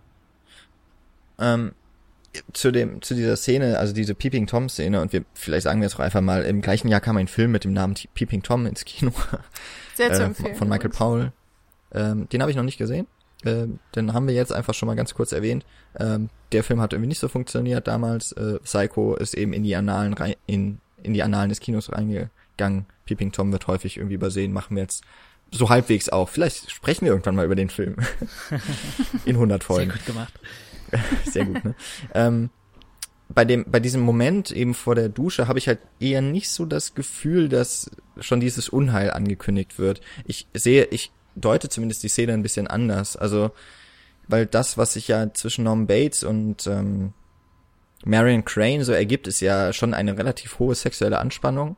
Ähm, 1.38 1.72
zu 2.52 2.70
dem 2.70 3.00
zu 3.00 3.14
dieser 3.14 3.36
Szene, 3.36 3.78
also 3.78 3.94
diese 3.94 4.14
Peeping 4.14 4.46
Tom 4.46 4.68
Szene 4.68 5.00
und 5.00 5.12
wir 5.12 5.24
vielleicht 5.32 5.64
sagen 5.64 5.80
wir 5.80 5.86
jetzt 5.86 5.94
auch 5.94 6.00
einfach 6.00 6.20
mal 6.20 6.42
im 6.42 6.60
gleichen 6.60 6.88
Jahr 6.88 7.00
kam 7.00 7.16
ein 7.16 7.28
Film 7.28 7.52
mit 7.52 7.64
dem 7.64 7.72
Namen 7.72 7.94
Peeping 8.14 8.42
Tom 8.42 8.66
ins 8.66 8.84
Kino. 8.84 9.12
Sehr 9.94 10.12
zu 10.12 10.22
äh, 10.22 10.26
empfehlen. 10.26 10.56
Von 10.56 10.68
Michael 10.68 10.90
Powell. 10.90 11.32
Ähm, 11.92 12.28
den 12.28 12.42
habe 12.42 12.50
ich 12.50 12.56
noch 12.56 12.64
nicht 12.64 12.78
gesehen. 12.78 13.06
Äh, 13.44 13.66
den 13.94 14.12
haben 14.12 14.26
wir 14.26 14.34
jetzt 14.34 14.52
einfach 14.52 14.74
schon 14.74 14.86
mal 14.86 14.96
ganz 14.96 15.14
kurz 15.14 15.32
erwähnt. 15.32 15.64
Ähm, 15.98 16.30
der 16.52 16.64
Film 16.64 16.80
hat 16.80 16.92
irgendwie 16.92 17.08
nicht 17.08 17.20
so 17.20 17.28
funktioniert 17.28 17.86
damals. 17.86 18.32
Äh, 18.32 18.58
Psycho 18.60 19.14
ist 19.14 19.34
eben 19.34 19.52
in 19.52 19.62
die 19.62 19.76
Annalen 19.76 20.14
rein, 20.14 20.34
in, 20.46 20.80
in 21.02 21.14
die 21.14 21.22
Annalen 21.22 21.48
des 21.48 21.60
Kinos 21.60 21.92
reingegangen. 21.92 22.86
Peeping 23.04 23.32
Tom 23.32 23.52
wird 23.52 23.66
häufig 23.66 23.96
irgendwie 23.96 24.14
übersehen, 24.14 24.52
machen 24.52 24.76
wir 24.76 24.82
jetzt 24.82 25.04
so 25.50 25.68
halbwegs 25.68 26.08
auch. 26.08 26.28
Vielleicht 26.28 26.70
sprechen 26.70 27.04
wir 27.04 27.12
irgendwann 27.12 27.36
mal 27.36 27.44
über 27.44 27.54
den 27.54 27.70
Film. 27.70 27.96
in 29.24 29.36
100 29.36 29.62
Folgen. 29.62 29.90
Sehr 29.90 29.98
gut 29.98 30.06
gemacht. 30.06 30.34
Sehr 31.24 31.44
gut, 31.44 31.64
ne? 31.64 31.74
ähm, 32.14 32.50
bei 33.28 33.44
dem, 33.44 33.64
bei 33.66 33.80
diesem 33.80 34.02
Moment 34.02 34.52
eben 34.52 34.74
vor 34.74 34.94
der 34.94 35.08
Dusche 35.08 35.48
habe 35.48 35.58
ich 35.58 35.66
halt 35.66 35.80
eher 35.98 36.22
nicht 36.22 36.48
so 36.50 36.64
das 36.64 36.94
Gefühl, 36.94 37.48
dass 37.48 37.90
schon 38.20 38.40
dieses 38.40 38.68
Unheil 38.68 39.10
angekündigt 39.10 39.78
wird. 39.78 40.00
Ich 40.24 40.46
sehe, 40.54 40.84
ich 40.86 41.10
deute 41.36 41.68
zumindest 41.68 42.02
die 42.02 42.08
Szene 42.08 42.32
ein 42.32 42.42
bisschen 42.42 42.66
anders. 42.66 43.16
Also, 43.16 43.50
weil 44.28 44.46
das, 44.46 44.76
was 44.76 44.94
sich 44.94 45.08
ja 45.08 45.32
zwischen 45.32 45.64
Norman 45.64 45.86
Bates 45.86 46.24
und 46.24 46.66
ähm, 46.66 47.12
Marion 48.04 48.44
Crane 48.44 48.84
so 48.84 48.92
ergibt, 48.92 49.26
ist 49.26 49.40
ja 49.40 49.72
schon 49.72 49.94
eine 49.94 50.18
relativ 50.18 50.58
hohe 50.58 50.74
sexuelle 50.74 51.18
Anspannung. 51.18 51.76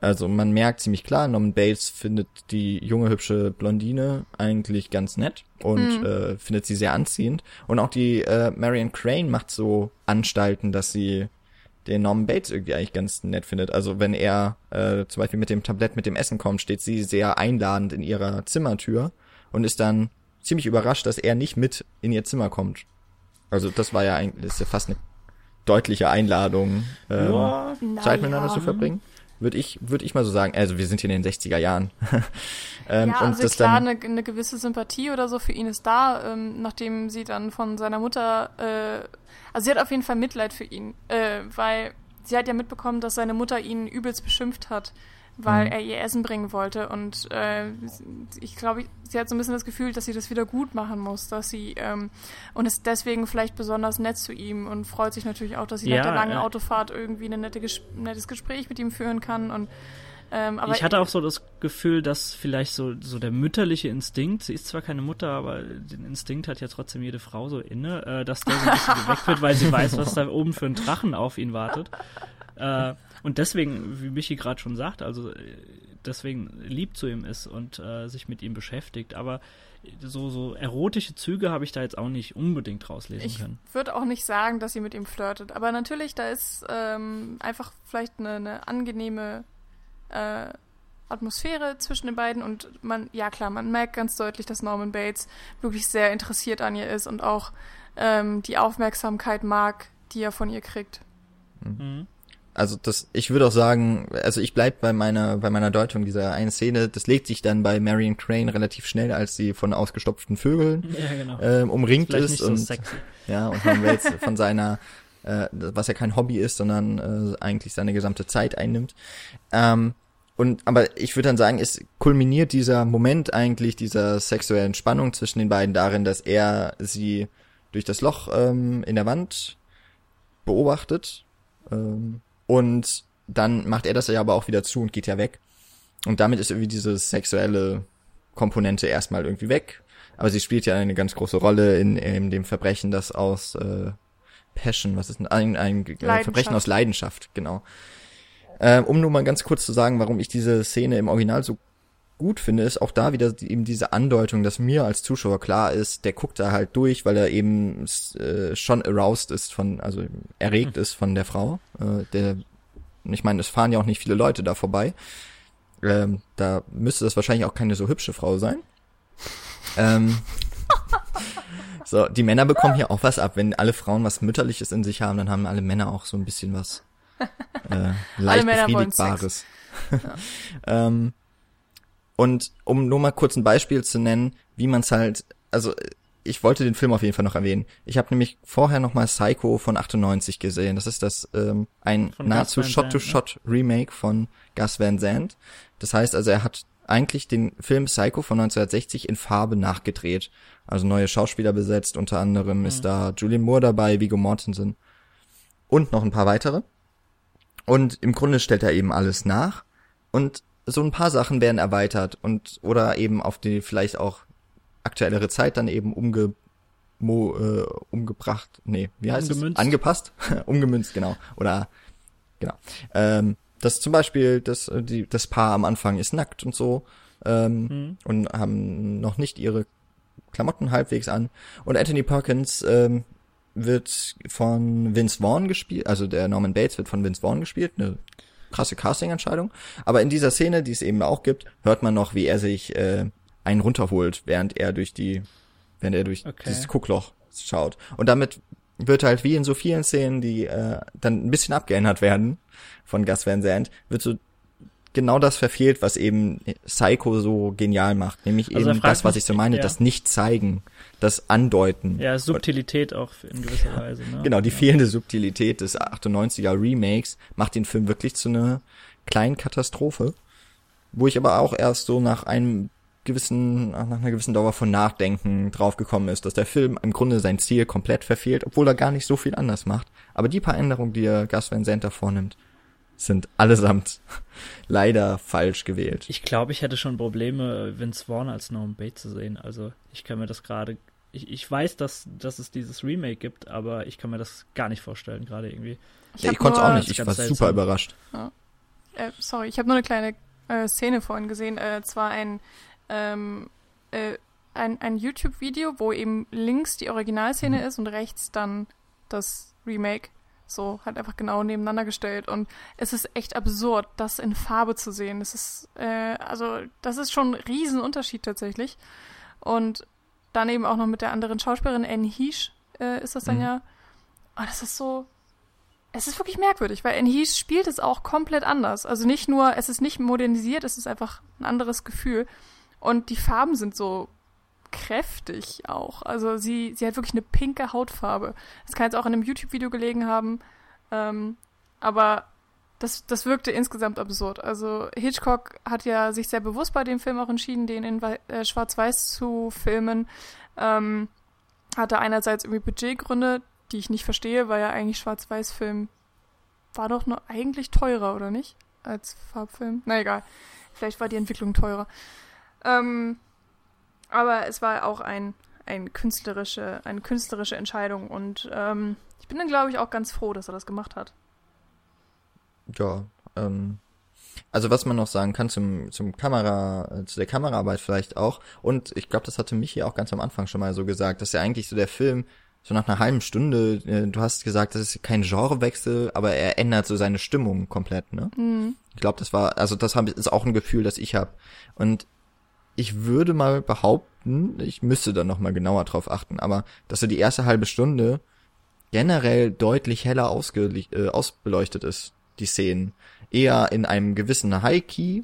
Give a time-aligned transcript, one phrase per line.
[0.00, 5.44] Also man merkt ziemlich klar, Norman Bates findet die junge hübsche Blondine eigentlich ganz nett
[5.62, 6.06] und mhm.
[6.06, 7.42] äh, findet sie sehr anziehend.
[7.66, 11.28] Und auch die äh, Marion Crane macht so Anstalten, dass sie
[11.86, 13.70] den Norman Bates irgendwie eigentlich ganz nett findet.
[13.70, 17.02] Also wenn er äh, zum Beispiel mit dem Tablett mit dem Essen kommt, steht sie
[17.02, 19.12] sehr einladend in ihrer Zimmertür
[19.52, 20.10] und ist dann
[20.40, 22.86] ziemlich überrascht, dass er nicht mit in ihr Zimmer kommt.
[23.50, 24.96] Also das war ja eigentlich ist ja fast eine
[25.64, 28.54] deutliche Einladung, ähm, ja, Zeit miteinander ja.
[28.54, 29.00] zu verbringen.
[29.40, 30.54] Würde ich, würde ich mal so sagen.
[30.56, 31.90] Also wir sind hier in den 60er Jahren.
[32.88, 36.62] ähm, ja, also klar, eine, eine gewisse Sympathie oder so für ihn ist da, ähm,
[36.62, 39.08] nachdem sie dann von seiner Mutter äh,
[39.54, 41.94] also sie hat auf jeden Fall Mitleid für ihn, äh, weil
[42.24, 44.92] sie hat ja mitbekommen, dass seine Mutter ihn übelst beschimpft hat,
[45.36, 45.72] weil mhm.
[45.72, 46.88] er ihr Essen bringen wollte.
[46.88, 47.70] Und äh,
[48.40, 50.98] ich glaube, sie hat so ein bisschen das Gefühl, dass sie das wieder gut machen
[50.98, 52.10] muss, dass sie ähm,
[52.52, 55.90] und ist deswegen vielleicht besonders nett zu ihm und freut sich natürlich auch, dass sie
[55.90, 56.40] ja, nach der langen ja.
[56.40, 59.68] Autofahrt irgendwie ein nette Ges nettes Gespräch mit ihm führen kann und
[60.36, 64.54] ähm, ich hatte auch so das Gefühl, dass vielleicht so, so der mütterliche Instinkt, sie
[64.54, 68.24] ist zwar keine Mutter, aber den Instinkt hat ja trotzdem jede Frau so inne, äh,
[68.24, 70.74] dass der so ein bisschen geweckt wird, weil sie weiß, was da oben für ein
[70.74, 71.88] Drachen auf ihn wartet.
[72.56, 75.36] Äh, und deswegen, wie Michi gerade schon sagt, also äh,
[76.04, 79.14] deswegen lieb zu ihm ist und äh, sich mit ihm beschäftigt.
[79.14, 79.40] Aber
[80.00, 83.58] so, so erotische Züge habe ich da jetzt auch nicht unbedingt rauslesen ich können.
[83.68, 85.52] Ich würde auch nicht sagen, dass sie mit ihm flirtet.
[85.52, 89.44] Aber natürlich, da ist ähm, einfach vielleicht eine, eine angenehme
[90.14, 90.52] äh,
[91.08, 95.28] Atmosphäre zwischen den beiden und man, ja klar, man merkt ganz deutlich, dass Norman Bates
[95.60, 97.52] wirklich sehr interessiert an ihr ist und auch
[97.96, 101.00] ähm, die Aufmerksamkeit mag, die er von ihr kriegt.
[101.60, 102.06] Mhm.
[102.52, 106.32] also das, ich würde auch sagen, also ich bleib bei meiner, bei meiner Deutung dieser
[106.32, 106.88] einen Szene.
[106.88, 111.16] Das legt sich dann bei Marion Crane relativ schnell, als sie von ausgestopften Vögeln ja,
[111.16, 111.40] genau.
[111.40, 112.96] ähm, umringt ist, ist so und sexy.
[113.26, 114.78] ja und man jetzt von seiner,
[115.22, 118.94] äh, was ja kein Hobby ist, sondern äh, eigentlich seine gesamte Zeit einnimmt.
[119.52, 119.94] Ähm,
[120.36, 125.38] und aber ich würde dann sagen, es kulminiert dieser Moment eigentlich dieser sexuellen Spannung zwischen
[125.38, 127.28] den beiden darin, dass er sie
[127.72, 129.56] durch das Loch ähm, in der Wand
[130.44, 131.24] beobachtet
[131.70, 135.38] ähm, und dann macht er das ja aber auch wieder zu und geht ja weg.
[136.06, 137.84] Und damit ist irgendwie diese sexuelle
[138.34, 139.82] Komponente erstmal irgendwie weg.
[140.16, 143.92] Aber sie spielt ja eine ganz große Rolle in, in dem Verbrechen, das aus äh,
[144.54, 147.62] Passion, was ist denn ein, ein äh, Verbrechen aus Leidenschaft, genau.
[148.64, 151.58] Äh, um nur mal ganz kurz zu sagen, warum ich diese Szene im Original so
[152.16, 156.06] gut finde, ist auch da wieder eben diese Andeutung, dass mir als Zuschauer klar ist,
[156.06, 157.84] der guckt da halt durch, weil er eben
[158.18, 160.04] äh, schon aroused ist von, also
[160.38, 161.58] erregt ist von der Frau.
[161.78, 162.36] Äh, der,
[163.04, 164.94] ich meine, es fahren ja auch nicht viele Leute da vorbei.
[165.82, 168.56] Ähm, da müsste das wahrscheinlich auch keine so hübsche Frau sein.
[169.76, 170.16] ähm,
[171.84, 173.32] so, die Männer bekommen hier auch was ab.
[173.34, 176.24] Wenn alle Frauen was Mütterliches in sich haben, dann haben alle Männer auch so ein
[176.24, 176.82] bisschen was
[177.70, 179.44] äh, leicht befriedigbares.
[179.90, 179.98] Ja.
[180.86, 181.12] ähm,
[182.16, 185.74] und um nur mal kurz ein Beispiel zu nennen, wie man es halt, also
[186.22, 187.66] ich wollte den Film auf jeden Fall noch erwähnen.
[187.84, 190.76] Ich habe nämlich vorher noch mal Psycho von 98 gesehen.
[190.76, 193.52] Das ist das ähm, ein von nahezu Shot-to-Shot ne?
[193.52, 195.36] Remake von Gus Van Sant.
[195.78, 200.30] Das heißt also, er hat eigentlich den Film Psycho von 1960 in Farbe nachgedreht.
[200.66, 202.66] Also neue Schauspieler besetzt, unter anderem mhm.
[202.66, 204.76] ist da Julian Moore dabei, Viggo Mortensen
[205.68, 206.62] und noch ein paar weitere.
[207.66, 209.64] Und im Grunde stellt er eben alles nach
[210.10, 214.20] und so ein paar Sachen werden erweitert und oder eben auf die vielleicht auch
[214.82, 216.34] aktuellere Zeit dann eben umge
[216.98, 219.58] mo, äh, umgebracht, nee, wie heißt Umgemünzt.
[219.58, 219.64] es?
[219.64, 220.12] Angepasst,
[220.46, 221.16] umgemünzt, genau.
[221.36, 221.68] Oder
[222.40, 222.54] genau.
[222.94, 226.84] Ähm, das zum Beispiel, das, äh, die, das Paar am Anfang ist nackt und so
[227.24, 227.96] ähm, mhm.
[228.04, 229.66] und haben noch nicht ihre
[230.32, 231.30] Klamotten halbwegs an.
[231.64, 233.04] Und Anthony Perkins ähm,
[233.54, 237.98] wird von Vince Vaughn gespielt, also der Norman Bates wird von Vince Vaughn gespielt, eine
[238.50, 239.52] krasse Casting-Entscheidung.
[239.84, 242.74] Aber in dieser Szene, die es eben auch gibt, hört man noch, wie er sich
[242.76, 243.06] äh,
[243.42, 245.22] einen runterholt, während er durch die,
[245.80, 246.44] während er durch okay.
[246.46, 247.76] dieses Guckloch schaut.
[247.96, 248.40] Und damit
[248.78, 252.38] wird halt wie in so vielen Szenen, die äh, dann ein bisschen abgeändert werden
[252.84, 254.14] von Gus Van Sant, wird so
[254.94, 259.24] genau das verfehlt, was eben Psycho so genial macht, nämlich also eben das, was ich
[259.24, 259.62] so meine, ja.
[259.62, 260.62] das Nicht-Zeigen,
[261.00, 261.98] das Andeuten.
[261.98, 264.02] Ja, Subtilität auch in gewisser Weise.
[264.02, 264.22] Ne?
[264.22, 268.62] Genau, die fehlende Subtilität des 98er Remakes macht den Film wirklich zu einer
[269.06, 270.14] kleinen Katastrophe,
[270.92, 272.70] wo ich aber auch erst so nach einem
[273.04, 277.38] gewissen, nach einer gewissen Dauer von Nachdenken draufgekommen ist, dass der Film im Grunde sein
[277.38, 279.88] Ziel komplett verfehlt, obwohl er gar nicht so viel anders macht.
[280.14, 282.36] Aber die paar Änderungen, die er Gus Van Sant vornimmt,
[282.96, 284.00] sind allesamt
[284.68, 286.06] leider falsch gewählt.
[286.08, 289.36] Ich glaube, ich hätte schon Probleme, Vince Vaughn als Norman Bates zu sehen.
[289.36, 290.76] Also ich kann mir das gerade,
[291.12, 294.68] ich, ich weiß, dass, dass es dieses Remake gibt, aber ich kann mir das gar
[294.68, 295.78] nicht vorstellen, gerade irgendwie.
[296.16, 297.36] Ich, ich konnte es auch nicht, ich war seltsam.
[297.36, 297.94] super überrascht.
[298.12, 298.30] Ja.
[298.94, 300.14] Äh, sorry, ich habe nur eine kleine
[300.48, 302.40] äh, Szene vorhin gesehen, äh, zwar ein,
[302.88, 303.50] ähm,
[303.90, 304.18] äh,
[304.54, 307.66] ein, ein YouTube-Video, wo eben links die Originalszene mhm.
[307.66, 308.66] ist und rechts dann
[309.08, 310.10] das Remake.
[310.46, 312.28] So, halt einfach genau nebeneinander gestellt.
[312.28, 315.20] Und es ist echt absurd, das in Farbe zu sehen.
[315.20, 318.76] Das ist, äh, also, das ist schon ein Riesenunterschied tatsächlich.
[319.40, 319.86] Und
[320.32, 323.42] dann eben auch noch mit der anderen Schauspielerin, Anne Heesh, äh, ist das dann mhm.
[323.42, 323.62] ja.
[324.36, 325.06] Oh, das ist so.
[325.92, 328.84] Es ist wirklich merkwürdig, weil Anne Heesh spielt es auch komplett anders.
[328.84, 332.26] Also nicht nur, es ist nicht modernisiert, es ist einfach ein anderes Gefühl.
[332.80, 334.08] Und die Farben sind so
[334.74, 336.02] kräftig auch.
[336.02, 338.34] Also sie, sie hat wirklich eine pinke Hautfarbe.
[338.66, 340.40] Das kann jetzt auch in einem YouTube-Video gelegen haben.
[340.90, 341.36] Ähm,
[341.80, 342.26] aber
[342.78, 344.42] das, das wirkte insgesamt absurd.
[344.42, 348.44] Also Hitchcock hat ja sich sehr bewusst bei dem Film auch entschieden, den in äh,
[348.44, 350.08] Schwarz-Weiß zu filmen.
[350.56, 351.08] Ähm,
[351.76, 355.88] hatte einerseits irgendwie Budgetgründe, die ich nicht verstehe, weil ja eigentlich Schwarz-Weiß-Film
[356.74, 358.56] war doch nur eigentlich teurer, oder nicht?
[358.82, 359.82] Als Farbfilm.
[359.86, 360.22] Na egal.
[360.72, 361.86] Vielleicht war die Entwicklung teurer.
[362.64, 363.18] Ähm,
[364.14, 365.34] aber es war auch ein,
[365.66, 370.32] ein künstlerische, eine künstlerische Entscheidung und ähm, ich bin dann, glaube ich, auch ganz froh,
[370.32, 371.12] dass er das gemacht hat.
[372.78, 373.04] Ja,
[373.36, 373.78] ähm,
[374.52, 378.40] also was man noch sagen kann zum, zum Kamera, äh, zu der Kameraarbeit vielleicht auch,
[378.62, 381.20] und ich glaube, das hatte mich hier auch ganz am Anfang schon mal so gesagt,
[381.22, 382.24] dass ja eigentlich so der Film
[382.62, 386.58] so nach einer halben Stunde, äh, du hast gesagt, das ist kein Genrewechsel, aber er
[386.58, 388.30] ändert so seine Stimmung komplett, ne?
[388.36, 388.76] Mhm.
[388.94, 391.30] Ich glaube, das war, also das hab, ist auch ein Gefühl, das ich habe.
[391.74, 392.06] Und
[392.76, 397.06] ich würde mal behaupten, ich müsste da noch mal genauer drauf achten, aber dass so
[397.06, 398.20] die erste halbe Stunde
[398.90, 402.12] generell deutlich heller ausge äh, ausbeleuchtet ist.
[402.38, 402.92] die Szenen.
[403.30, 405.22] Eher in einem gewissen High-Key,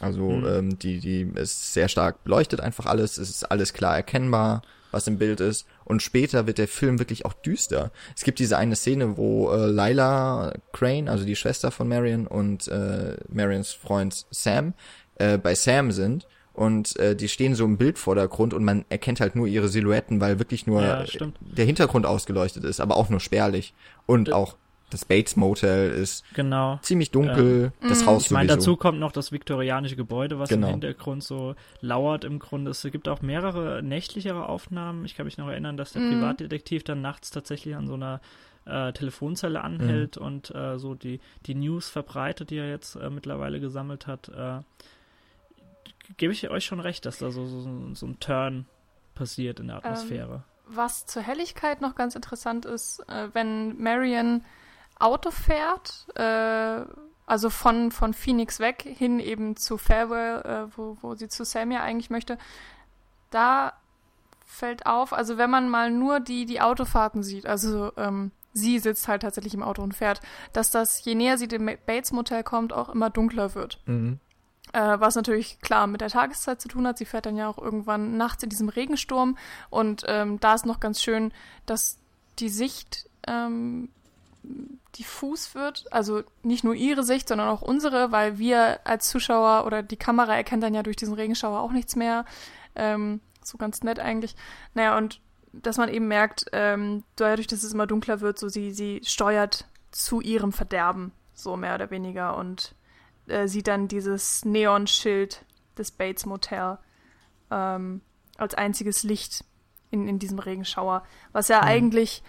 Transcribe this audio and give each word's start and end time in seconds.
also 0.00 0.30
mhm. 0.30 0.46
ähm, 0.46 0.78
die, 0.78 1.00
die 1.00 1.22
ist 1.34 1.72
sehr 1.72 1.88
stark 1.88 2.24
beleuchtet 2.24 2.60
einfach 2.60 2.86
alles, 2.86 3.18
es 3.18 3.30
ist 3.30 3.44
alles 3.44 3.72
klar 3.72 3.96
erkennbar, 3.96 4.62
was 4.90 5.06
im 5.06 5.18
Bild 5.18 5.40
ist. 5.40 5.66
Und 5.84 6.02
später 6.02 6.46
wird 6.46 6.58
der 6.58 6.68
Film 6.68 6.98
wirklich 6.98 7.24
auch 7.24 7.32
düster. 7.32 7.92
Es 8.14 8.24
gibt 8.24 8.38
diese 8.38 8.58
eine 8.58 8.76
Szene, 8.76 9.16
wo 9.16 9.50
äh, 9.50 9.66
Lila 9.70 10.54
Crane, 10.72 11.08
also 11.08 11.24
die 11.24 11.36
Schwester 11.36 11.70
von 11.70 11.88
Marion 11.88 12.26
und 12.26 12.68
äh, 12.68 13.16
Marions 13.28 13.72
Freund 13.72 14.26
Sam, 14.30 14.74
äh, 15.16 15.38
bei 15.38 15.54
Sam 15.54 15.92
sind 15.92 16.26
und 16.56 16.98
äh, 16.98 17.14
die 17.14 17.28
stehen 17.28 17.54
so 17.54 17.64
im 17.64 17.76
Bildvordergrund 17.76 18.54
und 18.54 18.64
man 18.64 18.84
erkennt 18.88 19.20
halt 19.20 19.36
nur 19.36 19.46
ihre 19.46 19.68
Silhouetten, 19.68 20.20
weil 20.20 20.38
wirklich 20.38 20.66
nur 20.66 20.82
ja, 20.82 21.04
der 21.40 21.64
Hintergrund 21.64 22.06
ausgeleuchtet 22.06 22.64
ist, 22.64 22.80
aber 22.80 22.96
auch 22.96 23.10
nur 23.10 23.20
spärlich 23.20 23.74
und 24.06 24.32
auch 24.32 24.56
das 24.90 25.04
Bates 25.04 25.36
Motel 25.36 25.90
ist 25.90 26.24
genau. 26.34 26.78
ziemlich 26.82 27.10
dunkel, 27.10 27.72
ähm, 27.82 27.88
das 27.88 28.06
Haus 28.06 28.26
Ich 28.26 28.30
meine, 28.30 28.48
dazu 28.48 28.76
kommt 28.76 29.00
noch 29.00 29.12
das 29.12 29.32
viktorianische 29.32 29.96
Gebäude, 29.96 30.38
was 30.38 30.48
genau. 30.48 30.68
im 30.68 30.74
Hintergrund 30.74 31.24
so 31.24 31.54
lauert 31.80 32.24
im 32.24 32.38
Grunde. 32.38 32.70
Es 32.70 32.82
gibt 32.82 33.08
auch 33.08 33.20
mehrere 33.20 33.82
nächtlichere 33.82 34.48
Aufnahmen. 34.48 35.04
Ich 35.04 35.16
kann 35.16 35.26
mich 35.26 35.38
noch 35.38 35.48
erinnern, 35.48 35.76
dass 35.76 35.92
der 35.92 36.02
mm. 36.02 36.12
Privatdetektiv 36.12 36.84
dann 36.84 37.02
nachts 37.02 37.30
tatsächlich 37.30 37.74
an 37.74 37.88
so 37.88 37.94
einer 37.94 38.20
äh, 38.64 38.92
Telefonzelle 38.92 39.60
anhält 39.62 40.20
mm. 40.20 40.22
und 40.22 40.54
äh, 40.54 40.78
so 40.78 40.94
die, 40.94 41.20
die 41.46 41.56
News 41.56 41.88
verbreitet, 41.88 42.50
die 42.50 42.58
er 42.58 42.68
jetzt 42.68 42.94
äh, 42.94 43.10
mittlerweile 43.10 43.58
gesammelt 43.58 44.06
hat. 44.06 44.30
Gebe 46.16 46.32
ich 46.32 46.48
euch 46.48 46.64
schon 46.64 46.80
recht, 46.80 47.06
dass 47.06 47.18
da 47.18 47.30
so, 47.30 47.46
so, 47.46 47.94
so 47.94 48.06
ein 48.06 48.20
Turn 48.20 48.66
passiert 49.14 49.60
in 49.60 49.68
der 49.68 49.76
Atmosphäre. 49.76 50.34
Ähm, 50.34 50.42
was 50.66 51.06
zur 51.06 51.22
Helligkeit 51.22 51.80
noch 51.80 51.94
ganz 51.94 52.14
interessant 52.14 52.64
ist, 52.64 53.00
äh, 53.08 53.28
wenn 53.32 53.80
Marion 53.80 54.44
Auto 54.98 55.30
fährt, 55.30 56.06
äh, 56.16 56.84
also 57.26 57.50
von, 57.50 57.90
von 57.90 58.14
Phoenix 58.14 58.60
weg 58.60 58.82
hin 58.82 59.20
eben 59.20 59.56
zu 59.56 59.78
Farewell, 59.78 60.42
äh, 60.42 60.76
wo, 60.76 60.96
wo 61.00 61.14
sie 61.14 61.28
zu 61.28 61.44
Sam 61.44 61.70
ja 61.70 61.82
eigentlich 61.82 62.10
möchte, 62.10 62.38
da 63.30 63.74
fällt 64.44 64.86
auf, 64.86 65.12
also 65.12 65.38
wenn 65.38 65.50
man 65.50 65.68
mal 65.68 65.90
nur 65.90 66.20
die, 66.20 66.46
die 66.46 66.60
Autofahrten 66.60 67.22
sieht, 67.22 67.46
also 67.46 67.92
ähm, 67.96 68.30
sie 68.52 68.78
sitzt 68.78 69.08
halt 69.08 69.22
tatsächlich 69.22 69.54
im 69.54 69.62
Auto 69.62 69.82
und 69.82 69.94
fährt, 69.94 70.20
dass 70.52 70.70
das, 70.70 71.04
je 71.04 71.14
näher 71.14 71.36
sie 71.36 71.48
dem 71.48 71.66
Bates 71.86 72.12
Motel 72.12 72.42
kommt, 72.42 72.72
auch 72.72 72.88
immer 72.88 73.10
dunkler 73.10 73.54
wird. 73.54 73.80
Mhm. 73.86 74.20
Äh, 74.76 75.00
was 75.00 75.14
natürlich 75.14 75.58
klar 75.62 75.86
mit 75.86 76.02
der 76.02 76.10
Tageszeit 76.10 76.60
zu 76.60 76.68
tun 76.68 76.86
hat. 76.86 76.98
Sie 76.98 77.06
fährt 77.06 77.24
dann 77.24 77.38
ja 77.38 77.48
auch 77.48 77.56
irgendwann 77.56 78.18
nachts 78.18 78.42
in 78.42 78.50
diesem 78.50 78.68
Regensturm. 78.68 79.38
Und 79.70 80.04
ähm, 80.06 80.38
da 80.38 80.52
ist 80.52 80.66
noch 80.66 80.80
ganz 80.80 81.00
schön, 81.00 81.32
dass 81.64 81.98
die 82.38 82.50
Sicht 82.50 83.08
ähm, 83.26 83.88
diffus 84.98 85.54
wird. 85.54 85.90
Also 85.90 86.24
nicht 86.42 86.62
nur 86.62 86.74
ihre 86.74 87.04
Sicht, 87.04 87.26
sondern 87.26 87.48
auch 87.48 87.62
unsere, 87.62 88.12
weil 88.12 88.36
wir 88.36 88.80
als 88.84 89.08
Zuschauer 89.08 89.64
oder 89.64 89.82
die 89.82 89.96
Kamera 89.96 90.36
erkennt 90.36 90.62
dann 90.62 90.74
ja 90.74 90.82
durch 90.82 90.96
diesen 90.96 91.14
Regenschauer 91.14 91.60
auch 91.60 91.72
nichts 91.72 91.96
mehr. 91.96 92.26
Ähm, 92.74 93.20
so 93.42 93.56
ganz 93.56 93.82
nett 93.82 93.98
eigentlich. 93.98 94.36
Naja, 94.74 94.98
und 94.98 95.22
dass 95.54 95.78
man 95.78 95.88
eben 95.88 96.06
merkt, 96.06 96.44
ähm, 96.52 97.02
dadurch, 97.16 97.46
dass 97.46 97.62
es 97.62 97.72
immer 97.72 97.86
dunkler 97.86 98.20
wird, 98.20 98.38
so 98.38 98.50
sie, 98.50 98.72
sie 98.72 99.00
steuert 99.06 99.64
zu 99.90 100.20
ihrem 100.20 100.52
Verderben, 100.52 101.12
so 101.32 101.56
mehr 101.56 101.76
oder 101.76 101.90
weniger. 101.90 102.36
Und 102.36 102.74
äh, 103.28 103.48
sieht 103.48 103.68
dann 103.68 103.88
dieses 103.88 104.44
Neonschild 104.44 105.44
des 105.76 105.90
Bates 105.90 106.26
Motel 106.26 106.78
ähm, 107.50 108.00
als 108.38 108.54
einziges 108.54 109.02
Licht 109.02 109.44
in, 109.90 110.08
in 110.08 110.18
diesem 110.18 110.38
Regenschauer, 110.38 111.04
was 111.32 111.48
ja 111.48 111.58
mhm. 111.58 111.68
eigentlich 111.68 112.22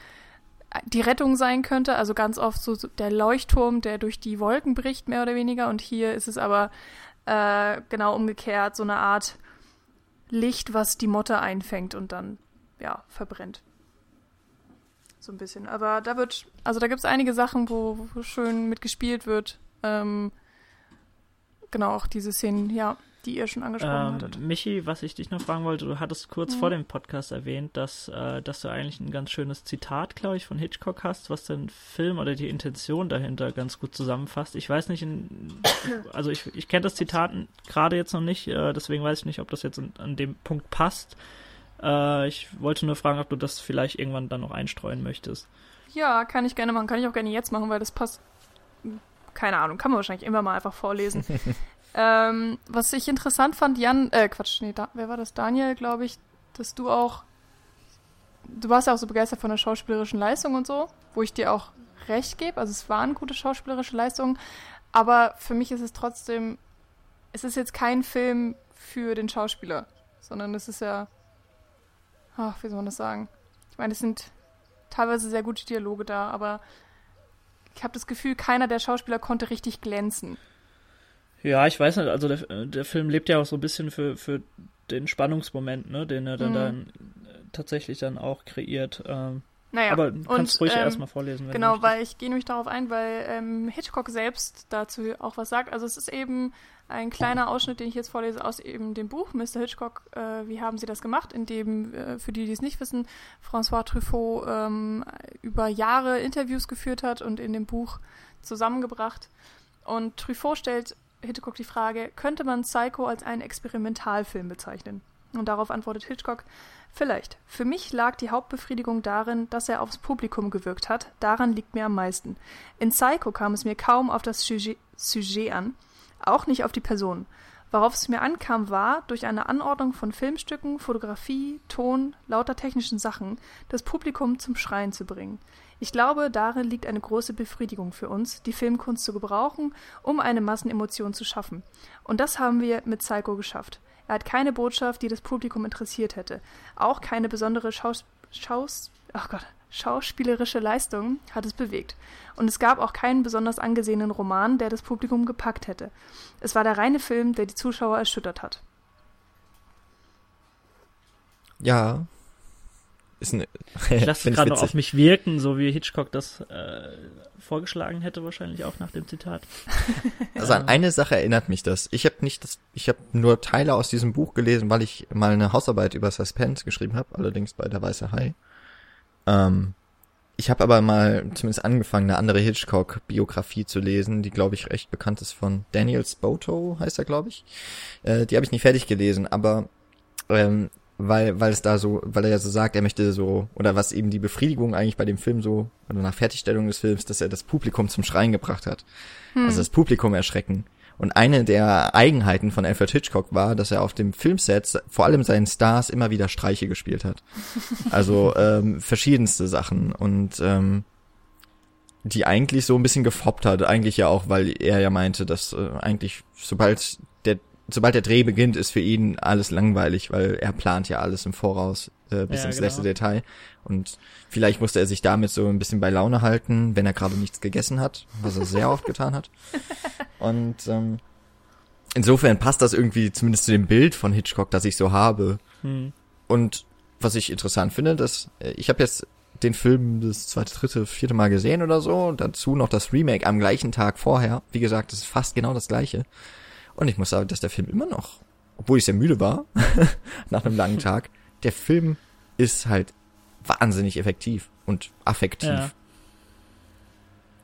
die 0.86 1.02
Rettung 1.02 1.36
sein 1.36 1.62
könnte, 1.62 1.96
also 1.96 2.14
ganz 2.14 2.38
oft 2.38 2.62
so 2.62 2.76
der 2.76 3.12
Leuchtturm, 3.12 3.82
der 3.82 3.98
durch 3.98 4.20
die 4.20 4.40
Wolken 4.40 4.76
bricht, 4.76 5.08
mehr 5.08 5.22
oder 5.22 5.34
weniger, 5.34 5.70
und 5.70 5.82
hier 5.82 6.14
ist 6.14 6.28
es 6.28 6.38
aber 6.38 6.72
äh, 7.26 7.82
genau 7.90 8.16
umgekehrt, 8.16 8.76
so 8.76 8.84
eine 8.84 8.98
Art 8.98 9.38
Licht, 10.30 10.74
was 10.74 10.98
die 10.98 11.08
Motte 11.08 11.40
einfängt 11.40 11.96
und 11.96 12.12
dann, 12.12 12.38
ja, 12.80 13.04
verbrennt. 13.08 13.62
So 15.20 15.32
ein 15.32 15.38
bisschen. 15.38 15.68
Aber 15.68 16.02
da 16.02 16.18
wird, 16.18 16.46
also 16.64 16.80
da 16.80 16.88
gibt 16.88 17.00
es 17.00 17.06
einige 17.06 17.34
Sachen, 17.34 17.70
wo, 17.70 18.08
wo 18.14 18.24
schön 18.24 18.70
mitgespielt 18.70 19.26
wird. 19.26 19.60
Ähm, 19.84 20.32
genau 21.72 21.92
auch 21.92 22.08
diese 22.08 22.32
Szenen, 22.32 22.70
ja, 22.70 22.98
die 23.26 23.36
ihr 23.38 23.48
schon 23.48 23.64
angesprochen 23.64 24.08
ähm, 24.08 24.14
hattet. 24.14 24.40
Michi, 24.40 24.86
was 24.86 25.04
ich 25.04 25.14
dich 25.14 25.30
noch 25.32 25.42
fragen 25.42 25.66
wollte, 25.66 25.86
du 25.86 26.00
hattest 26.00 26.30
kurz 26.30 26.56
mhm. 26.56 26.60
vor 26.60 26.70
dem 26.70 26.86
Podcast 26.86 27.32
erwähnt, 27.32 27.76
dass, 27.76 28.08
äh, 28.08 28.42
dass 28.42 28.62
du 28.62 28.70
eigentlich 28.70 29.00
ein 29.00 29.12
ganz 29.12 29.32
schönes 29.32 29.66
Zitat, 29.66 30.16
glaube 30.16 30.38
ich, 30.38 30.46
von 30.46 30.58
Hitchcock 30.58 31.04
hast, 31.04 31.30
was 31.30 31.44
den 31.44 31.70
Film 31.70 32.20
oder 32.20 32.36
die 32.36 32.48
Intention 32.48 33.10
dahinter 33.10 33.52
ganz 33.52 33.80
gut 33.80 33.94
zusammenfasst. 33.94 34.56
Ich 34.56 34.70
weiß 34.70 34.90
nicht, 34.90 35.02
in, 35.02 35.62
also 36.14 36.32
ich, 36.32 36.56
ich 36.56 36.68
kenne 36.68 36.84
das 36.84 36.96
Zitat 36.96 37.32
gerade 37.68 37.98
jetzt 37.98 38.14
noch 38.14 38.22
nicht, 38.22 38.48
äh, 38.48 38.74
deswegen 38.74 39.04
weiß 39.04 39.20
ich 39.20 39.26
nicht, 39.26 39.40
ob 39.40 39.52
das 39.52 39.62
jetzt 39.62 39.78
an, 39.78 39.92
an 39.98 40.16
dem 40.16 40.36
Punkt 40.36 40.70
passt. 40.70 41.18
Äh, 41.84 42.30
ich 42.30 42.48
wollte 42.60 42.86
nur 42.86 42.96
fragen, 42.96 43.20
ob 43.20 43.30
du 43.30 43.36
das 43.36 43.60
vielleicht 43.60 44.00
irgendwann 44.00 44.30
dann 44.30 44.42
noch 44.42 44.52
einstreuen 44.52 45.04
möchtest. 45.04 45.48
Ja, 45.94 46.26
kann 46.26 46.46
ich 46.46 46.56
gerne 46.56 46.72
machen. 46.72 46.88
Kann 46.88 47.00
ich 47.00 47.08
auch 47.08 47.14
gerne 47.14 47.30
jetzt 47.30 47.52
machen, 47.52 47.70
weil 47.70 47.80
das 47.80 47.92
passt 47.92 48.22
keine 49.38 49.60
Ahnung, 49.60 49.78
kann 49.78 49.92
man 49.92 49.98
wahrscheinlich 49.98 50.26
immer 50.26 50.42
mal 50.42 50.56
einfach 50.56 50.74
vorlesen. 50.74 51.24
ähm, 51.94 52.58
was 52.68 52.92
ich 52.92 53.08
interessant 53.08 53.56
fand, 53.56 53.78
Jan, 53.78 54.12
äh, 54.12 54.28
Quatsch, 54.28 54.62
nee, 54.62 54.74
da, 54.74 54.90
wer 54.96 55.08
war 55.08 55.16
das? 55.16 55.34
Daniel, 55.34 55.76
glaube 55.76 56.06
ich, 56.06 56.18
dass 56.54 56.74
du 56.74 56.90
auch, 56.90 57.24
du 58.48 58.68
warst 58.68 58.88
ja 58.88 58.96
auch 58.96 58.98
so 58.98 59.06
begeistert 59.06 59.40
von 59.40 59.52
der 59.52 59.58
schauspielerischen 59.58 60.20
Leistung 60.20 60.56
und 60.56 60.66
so, 60.66 60.88
wo 61.14 61.22
ich 61.22 61.34
dir 61.34 61.54
auch 61.54 61.70
recht 62.08 62.40
gebe. 62.40 62.60
Also 62.60 62.72
es 62.72 62.90
waren 62.90 63.14
gute 63.14 63.36
schauspielerische 63.36 63.96
Leistungen, 63.96 64.40
aber 64.92 65.36
für 65.38 65.54
mich 65.54 65.72
ist 65.72 65.82
es 65.82 65.94
trotzdem, 65.94 66.58
es 67.32 67.44
ist 67.44 67.56
jetzt 67.56 67.76
kein 67.76 68.02
Film 68.02 68.56
für 68.74 69.14
den 69.14 69.30
Schauspieler, 69.30 69.86
sondern 70.20 70.56
es 70.56 70.68
ist 70.68 70.82
ja, 70.82 71.08
ach, 72.38 72.56
wie 72.64 72.70
soll 72.70 72.78
man 72.78 72.86
das 72.86 72.98
sagen? 72.98 73.30
Ich 73.70 73.78
meine, 73.78 73.92
es 73.94 74.00
sind 74.00 74.32
teilweise 74.90 75.30
sehr 75.30 75.44
gute 75.44 75.64
Dialoge 75.64 76.06
da, 76.06 76.32
aber 76.32 76.60
ich 77.78 77.84
habe 77.84 77.94
das 77.94 78.08
Gefühl, 78.08 78.36
keiner 78.36 78.68
der 78.68 78.80
Schauspieler 78.80 79.20
konnte 79.20 79.50
richtig 79.50 79.82
glänzen. 79.82 80.38
Ja, 81.44 81.68
ich 81.68 81.80
weiß 81.80 81.98
nicht, 81.98 82.08
also 82.08 82.28
der, 82.28 82.66
der 82.66 82.86
Film 82.86 83.10
lebt 83.10 83.30
ja 83.30 83.40
auch 83.40 83.46
so 83.46 83.56
ein 83.56 83.62
bisschen 83.62 83.92
für, 83.92 84.18
für 84.18 84.42
den 84.90 85.08
Spannungsmoment, 85.08 85.90
ne, 85.92 86.08
den 86.08 86.26
er 86.26 86.38
dann, 86.38 86.52
mhm. 86.52 86.56
dann 86.56 86.94
tatsächlich 87.52 88.00
dann 88.00 88.18
auch 88.18 88.46
kreiert. 88.46 89.04
Ähm, 89.06 89.44
naja, 89.72 89.92
aber 89.92 90.12
kannst 90.12 90.56
und, 90.56 90.62
ruhig 90.62 90.74
ähm, 90.74 90.80
erstmal 90.80 91.08
vorlesen. 91.08 91.52
genau, 91.52 91.82
weil 91.82 92.02
ich 92.02 92.18
gehe 92.18 92.30
nämlich 92.30 92.46
darauf 92.46 92.68
ein, 92.68 92.90
weil 92.90 93.26
ähm, 93.28 93.68
Hitchcock 93.68 94.10
selbst 94.10 94.66
dazu 94.70 95.14
auch 95.20 95.38
was 95.38 95.50
sagt. 95.50 95.72
Also 95.72 95.86
es 95.86 95.98
ist 95.98 96.12
eben 96.12 96.54
ein 96.90 97.10
kleiner 97.10 97.50
Ausschnitt, 97.50 97.80
den 97.80 97.90
ich 97.90 97.96
jetzt 97.96 98.10
vorlese 98.10 98.44
aus 98.44 98.60
eben 98.60 98.94
dem 98.94 99.10
Buch 99.10 99.34
Mr. 99.34 99.60
Hitchcock, 99.60 100.04
äh, 100.12 100.48
wie 100.48 100.62
haben 100.62 100.78
Sie 100.78 100.86
das 100.86 101.02
gemacht, 101.02 101.34
in 101.34 101.46
dem, 101.46 101.94
äh, 101.94 102.18
für 102.18 102.32
die, 102.32 102.46
die 102.46 102.52
es 102.52 102.62
nicht 102.62 102.80
wissen, 102.80 103.08
François 103.44 103.84
Truffaut 103.84 104.46
ähm, 104.48 105.04
über 105.42 105.68
Jahre 105.68 106.20
Interviews 106.20 106.68
geführt 106.68 107.04
hat 107.04 107.22
und 107.22 107.40
in 107.40 107.52
dem 107.52 107.66
Buch 107.66 108.00
zusammengebracht. 108.42 109.30
Und 109.84 110.16
Truffaut 110.18 110.58
stellt 110.58 110.96
Hitchcock 111.22 111.56
die 111.56 111.64
Frage, 111.64 112.12
könnte 112.16 112.44
man 112.44 112.62
Psycho 112.62 113.06
als 113.06 113.24
einen 113.24 113.42
Experimentalfilm 113.42 114.48
bezeichnen? 114.48 115.02
Und 115.34 115.46
darauf 115.46 115.72
antwortet 115.72 116.06
Hitchcock, 116.06 116.46
vielleicht. 116.94 117.38
Für 117.46 117.66
mich 117.66 117.92
lag 117.92 118.16
die 118.16 118.30
Hauptbefriedigung 118.30 119.02
darin, 119.02 119.50
dass 119.50 119.68
er 119.68 119.82
aufs 119.82 119.98
Publikum 119.98 120.50
gewirkt 120.52 120.88
hat. 120.88 121.12
Daran 121.20 121.54
liegt 121.54 121.74
mir 121.74 121.86
am 121.86 121.96
meisten. 121.96 122.38
In 122.80 122.90
Psycho 122.92 123.32
kam 123.32 123.54
es 123.54 123.66
mir 123.66 123.76
kaum 123.76 124.10
auf 124.10 124.22
das 124.22 124.42
Sujet, 124.42 124.78
Sujet 124.96 125.52
an, 125.52 125.76
auch 126.20 126.48
nicht 126.48 126.64
auf 126.64 126.72
die 126.72 126.82
Person. 126.82 127.26
Worauf 127.72 127.96
es 127.96 128.08
mir 128.08 128.22
ankam, 128.22 128.70
war, 128.70 129.04
durch 129.08 129.26
eine 129.26 129.50
Anordnung 129.50 129.92
von 129.92 130.14
Filmstücken, 130.14 130.80
Fotografie, 130.80 131.60
Ton, 131.68 132.16
lauter 132.28 132.56
technischen 132.56 132.98
Sachen, 132.98 133.38
das 133.68 133.84
Publikum 133.84 134.40
zum 134.40 134.56
Schreien 134.56 134.94
zu 134.94 135.06
bringen. 135.06 135.40
Ich 135.80 135.92
glaube, 135.92 136.32
darin 136.32 136.64
liegt 136.64 136.88
eine 136.88 137.00
große 137.00 137.34
Befriedigung 137.34 137.92
für 137.92 138.10
uns, 138.10 138.42
die 138.42 138.54
Filmkunst 138.54 139.04
zu 139.04 139.14
gebrauchen, 139.14 139.76
um 140.02 140.20
eine 140.20 140.42
Massenemotion 140.42 141.14
zu 141.14 141.26
schaffen. 141.26 141.62
Und 142.04 142.20
das 142.20 142.40
haben 142.40 142.62
wir 142.62 142.82
mit 142.86 143.00
Psycho 143.00 143.36
geschafft. 143.36 143.80
Er 144.08 144.16
hat 144.16 144.26
keine 144.26 144.54
Botschaft, 144.54 145.02
die 145.02 145.10
das 145.10 145.22
Publikum 145.22 145.66
interessiert 145.66 146.16
hätte. 146.16 146.42
Auch 146.76 147.02
keine 147.02 147.30
besondere 147.30 147.72
Schaus... 147.72 148.06
Schaus... 148.32 148.92
Ach 149.14 149.30
Gott, 149.30 149.46
schauspielerische 149.70 150.60
Leistung 150.60 151.20
hat 151.32 151.46
es 151.46 151.54
bewegt. 151.54 151.96
Und 152.36 152.48
es 152.48 152.60
gab 152.60 152.80
auch 152.80 152.94
keinen 152.94 153.24
besonders 153.24 153.60
angesehenen 153.60 154.12
Roman, 154.12 154.58
der 154.58 154.70
das 154.70 154.82
Publikum 154.82 155.26
gepackt 155.26 155.68
hätte. 155.68 155.92
Es 156.40 156.56
war 156.56 156.64
der 156.64 156.78
reine 156.78 157.00
Film, 157.00 157.34
der 157.34 157.46
die 157.46 157.56
Zuschauer 157.56 157.98
erschüttert 157.98 158.44
hat. 158.44 158.62
Ja. 161.60 162.06
Ist 163.20 163.34
eine, 163.34 163.48
ich 163.90 164.06
lasse 164.06 164.30
es 164.30 164.36
gerade 164.36 164.52
noch 164.52 164.62
auf 164.62 164.76
mich 164.76 164.96
wirken, 164.96 165.40
so 165.40 165.58
wie 165.58 165.72
Hitchcock 165.72 166.12
das 166.12 166.42
äh, 166.42 166.90
vorgeschlagen 167.40 168.02
hätte, 168.02 168.24
wahrscheinlich 168.24 168.64
auch 168.64 168.78
nach 168.80 168.92
dem 168.92 169.08
Zitat. 169.08 169.42
Also 170.36 170.54
an 170.54 170.68
eine 170.68 170.92
Sache 170.92 171.16
erinnert 171.16 171.50
mich 171.50 171.64
das. 171.64 171.90
Ich 171.92 172.06
habe 172.06 172.18
nicht 172.22 172.44
das, 172.44 172.60
ich 172.76 172.90
habe 172.90 173.00
nur 173.12 173.42
Teile 173.42 173.74
aus 173.74 173.90
diesem 173.90 174.14
Buch 174.14 174.36
gelesen, 174.36 174.70
weil 174.70 174.84
ich 174.84 175.08
mal 175.12 175.32
eine 175.32 175.52
Hausarbeit 175.52 175.96
über 175.96 176.12
Suspense 176.12 176.64
geschrieben 176.64 176.96
habe, 176.96 177.16
allerdings 177.18 177.54
bei 177.54 177.68
der 177.68 177.82
Weiße 177.82 178.12
Hai. 178.12 178.36
Ähm, 179.28 179.74
ich 180.38 180.50
habe 180.50 180.64
aber 180.64 180.82
mal 180.82 181.26
zumindest 181.34 181.66
angefangen, 181.66 182.10
eine 182.10 182.20
andere 182.20 182.40
Hitchcock-Biografie 182.40 183.66
zu 183.66 183.80
lesen, 183.80 184.22
die, 184.22 184.30
glaube 184.30 184.56
ich, 184.56 184.70
recht 184.70 184.92
bekannt 184.92 185.22
ist 185.22 185.32
von 185.32 185.66
Daniel 185.72 186.06
Spoto, 186.06 186.78
heißt 186.80 187.00
er, 187.00 187.06
glaube 187.06 187.30
ich. 187.30 187.44
Äh, 188.04 188.26
die 188.26 188.36
habe 188.36 188.46
ich 188.46 188.52
nicht 188.52 188.62
fertig 188.62 188.88
gelesen, 188.88 189.28
aber 189.28 189.68
ähm, 190.30 190.70
weil, 191.00 191.40
weil 191.40 191.52
es 191.52 191.62
da 191.62 191.78
so, 191.78 192.02
weil 192.04 192.26
er 192.26 192.32
ja 192.32 192.40
so 192.40 192.50
sagt, 192.50 192.76
er 192.76 192.82
möchte 192.82 193.14
so, 193.14 193.48
oder 193.56 193.76
was 193.76 193.92
eben 193.92 194.10
die 194.10 194.20
Befriedigung 194.20 194.76
eigentlich 194.76 194.98
bei 194.98 195.06
dem 195.06 195.18
Film 195.18 195.42
so, 195.42 195.70
oder 195.90 196.02
nach 196.02 196.14
Fertigstellung 196.14 196.68
des 196.68 196.80
Films, 196.80 197.06
dass 197.06 197.22
er 197.22 197.30
das 197.30 197.44
Publikum 197.44 197.88
zum 197.88 198.04
Schreien 198.04 198.32
gebracht 198.32 198.66
hat. 198.66 198.86
Hm. 199.34 199.46
Also 199.46 199.60
das 199.60 199.70
Publikum 199.70 200.14
erschrecken. 200.14 200.66
Und 200.98 201.16
eine 201.16 201.44
der 201.44 201.94
Eigenheiten 201.96 202.52
von 202.52 202.66
Alfred 202.66 202.92
Hitchcock 202.92 203.28
war, 203.32 203.56
dass 203.56 203.72
er 203.72 203.84
auf 203.84 203.94
dem 203.94 204.14
Filmset 204.14 204.82
vor 204.88 205.06
allem 205.06 205.24
seinen 205.24 205.46
Stars 205.46 205.90
immer 205.90 206.10
wieder 206.10 206.28
Streiche 206.28 206.68
gespielt 206.68 207.06
hat. 207.06 207.24
Also 207.92 208.36
ähm, 208.36 208.82
verschiedenste 208.82 209.48
Sachen. 209.48 209.92
Und 209.92 210.40
ähm, 210.42 210.84
die 212.04 212.26
eigentlich 212.26 212.66
so 212.66 212.76
ein 212.76 212.84
bisschen 212.84 213.04
gefoppt 213.04 213.46
hat, 213.46 213.64
eigentlich 213.64 213.98
ja 213.98 214.08
auch, 214.08 214.30
weil 214.30 214.54
er 214.62 214.80
ja 214.80 214.90
meinte, 214.90 215.26
dass 215.26 215.54
äh, 215.54 215.70
eigentlich 215.80 216.24
sobald 216.36 217.00
der 217.26 217.40
sobald 217.70 217.96
der 217.96 218.02
Dreh 218.02 218.24
beginnt, 218.24 218.56
ist 218.56 218.72
für 218.72 218.80
ihn 218.80 219.20
alles 219.20 219.52
langweilig, 219.52 220.12
weil 220.12 220.36
er 220.36 220.54
plant 220.54 220.90
ja 220.90 221.00
alles 221.00 221.26
im 221.26 221.34
Voraus 221.34 221.92
äh, 222.12 222.26
bis 222.26 222.42
ja, 222.42 222.48
ins 222.48 222.56
genau. 222.58 222.68
letzte 222.68 222.82
Detail. 222.84 223.24
Und 223.64 223.98
vielleicht 224.30 224.62
musste 224.62 224.80
er 224.80 224.86
sich 224.86 225.02
damit 225.02 225.30
so 225.30 225.48
ein 225.48 225.60
bisschen 225.60 225.80
bei 225.80 225.90
Laune 225.90 226.22
halten, 226.22 226.76
wenn 226.76 226.86
er 226.86 226.94
gerade 226.94 227.16
nichts 227.16 227.42
gegessen 227.42 227.80
hat, 227.80 228.06
was 228.22 228.38
er 228.38 228.46
sehr 228.46 228.70
oft 228.70 228.86
getan 228.86 229.14
hat. 229.14 229.30
Und 230.20 230.68
ähm, 230.68 231.00
insofern 231.94 232.40
passt 232.40 232.62
das 232.62 232.74
irgendwie 232.74 233.12
zumindest 233.12 233.46
zu 233.46 233.52
dem 233.52 233.68
Bild 233.68 233.96
von 233.96 234.14
Hitchcock, 234.14 234.52
das 234.52 234.66
ich 234.66 234.78
so 234.78 234.92
habe. 234.92 235.38
Hm. 235.62 235.94
Und 236.28 236.66
was 237.00 237.16
ich 237.16 237.32
interessant 237.32 237.74
finde, 237.74 237.96
dass 237.96 238.30
äh, 238.40 238.52
ich 238.52 238.70
habe 238.70 238.82
jetzt 238.82 239.06
den 239.44 239.54
Film 239.54 240.02
das 240.02 240.28
zweite, 240.28 240.54
dritte, 240.54 240.86
vierte 240.86 241.14
Mal 241.14 241.30
gesehen 241.30 241.62
oder 241.62 241.82
so, 241.82 242.12
dazu 242.12 242.56
noch 242.56 242.70
das 242.70 242.92
Remake 242.94 243.26
am 243.28 243.40
gleichen 243.40 243.72
Tag 243.72 244.00
vorher. 244.00 244.42
Wie 244.52 244.60
gesagt, 244.60 244.92
das 244.92 245.00
ist 245.00 245.06
fast 245.06 245.36
genau 245.36 245.54
das 245.54 245.68
gleiche. 245.68 246.04
Und 246.76 246.88
ich 246.88 246.98
muss 246.98 247.10
sagen, 247.10 247.28
dass 247.28 247.40
der 247.40 247.50
Film 247.50 247.68
immer 247.68 247.86
noch, 247.86 248.22
obwohl 248.58 248.78
ich 248.78 248.86
sehr 248.86 248.94
müde 248.94 249.20
war, 249.20 249.46
nach 250.30 250.46
einem 250.46 250.58
langen 250.58 250.80
Tag, 250.80 251.10
der 251.44 251.52
Film 251.52 251.98
ist 252.38 252.68
halt 252.68 252.94
wahnsinnig 253.46 253.98
effektiv 253.98 254.50
und 254.66 254.92
affektiv. 255.06 255.50
Ja. 255.50 255.72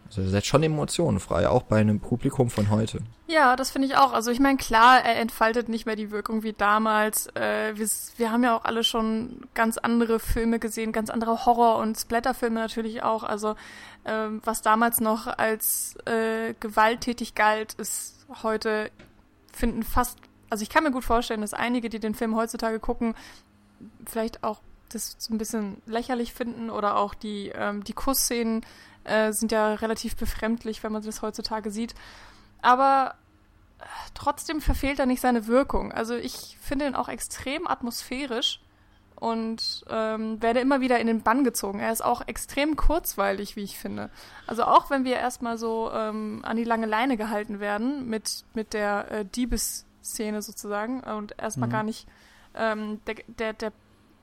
Also 0.07 0.21
er 0.21 0.29
setzt 0.29 0.47
schon 0.47 0.61
Emotionen 0.61 1.19
frei, 1.19 1.47
auch 1.49 1.63
bei 1.63 1.79
einem 1.79 1.99
Publikum 1.99 2.51
von 2.51 2.69
heute. 2.69 2.99
Ja, 3.27 3.55
das 3.55 3.71
finde 3.71 3.87
ich 3.87 3.97
auch. 3.97 4.13
Also 4.13 4.29
ich 4.29 4.39
meine, 4.39 4.57
klar, 4.57 5.03
er 5.03 5.19
entfaltet 5.19 5.69
nicht 5.69 5.87
mehr 5.87 5.95
die 5.95 6.11
Wirkung 6.11 6.43
wie 6.43 6.53
damals. 6.53 7.27
Äh, 7.35 7.75
wir, 7.75 7.87
wir, 8.17 8.31
haben 8.31 8.43
ja 8.43 8.55
auch 8.55 8.63
alle 8.63 8.83
schon 8.83 9.47
ganz 9.55 9.79
andere 9.79 10.19
Filme 10.19 10.59
gesehen, 10.59 10.91
ganz 10.91 11.09
andere 11.09 11.47
Horror- 11.47 11.79
und 11.79 11.97
Splatterfilme 11.97 12.59
natürlich 12.59 13.01
auch. 13.01 13.23
Also 13.23 13.55
ähm, 14.05 14.39
was 14.43 14.61
damals 14.61 14.99
noch 14.99 15.25
als 15.25 15.95
äh, 16.05 16.53
gewalttätig 16.59 17.33
galt, 17.33 17.73
ist 17.73 18.27
heute 18.43 18.91
finden 19.51 19.81
fast, 19.81 20.19
also 20.49 20.61
ich 20.61 20.69
kann 20.69 20.83
mir 20.83 20.91
gut 20.91 21.05
vorstellen, 21.05 21.41
dass 21.41 21.55
einige, 21.55 21.89
die 21.89 21.99
den 21.99 22.13
Film 22.13 22.35
heutzutage 22.35 22.79
gucken, 22.79 23.15
vielleicht 24.05 24.43
auch 24.43 24.61
das 24.89 25.15
so 25.17 25.33
ein 25.33 25.37
bisschen 25.37 25.81
lächerlich 25.85 26.33
finden 26.33 26.69
oder 26.69 26.97
auch 26.97 27.13
die, 27.13 27.49
ähm, 27.49 27.83
die 27.83 27.93
Kussszenen 27.93 28.65
äh, 29.03 29.31
sind 29.31 29.51
ja 29.51 29.73
relativ 29.75 30.15
befremdlich, 30.15 30.83
wenn 30.83 30.91
man 30.91 31.03
das 31.03 31.21
heutzutage 31.21 31.71
sieht. 31.71 31.93
Aber 32.61 33.15
äh, 33.79 33.83
trotzdem 34.13 34.61
verfehlt 34.61 34.99
er 34.99 35.05
nicht 35.05 35.21
seine 35.21 35.47
Wirkung. 35.47 35.91
Also 35.91 36.15
ich 36.15 36.57
finde 36.61 36.87
ihn 36.87 36.95
auch 36.95 37.09
extrem 37.09 37.67
atmosphärisch 37.67 38.61
und 39.15 39.85
ähm, 39.89 40.41
werde 40.41 40.59
immer 40.59 40.81
wieder 40.81 40.99
in 40.99 41.07
den 41.07 41.21
Bann 41.21 41.43
gezogen. 41.43 41.79
Er 41.79 41.91
ist 41.91 42.03
auch 42.03 42.27
extrem 42.27 42.75
kurzweilig, 42.75 43.55
wie 43.55 43.63
ich 43.63 43.79
finde. 43.79 44.09
Also 44.47 44.63
auch 44.63 44.89
wenn 44.89 45.05
wir 45.05 45.15
erstmal 45.15 45.57
so 45.57 45.91
ähm, 45.93 46.41
an 46.43 46.57
die 46.57 46.65
lange 46.65 46.87
Leine 46.87 47.15
gehalten 47.15 47.59
werden 47.59 48.09
mit, 48.09 48.43
mit 48.53 48.73
der 48.73 49.11
äh, 49.11 49.25
Diebesszene 49.25 50.41
sozusagen 50.41 51.01
und 51.01 51.35
erstmal 51.39 51.69
mhm. 51.69 51.73
gar 51.73 51.83
nicht 51.83 52.07
ähm, 52.55 52.99
der, 53.07 53.15
der, 53.27 53.53
der 53.53 53.71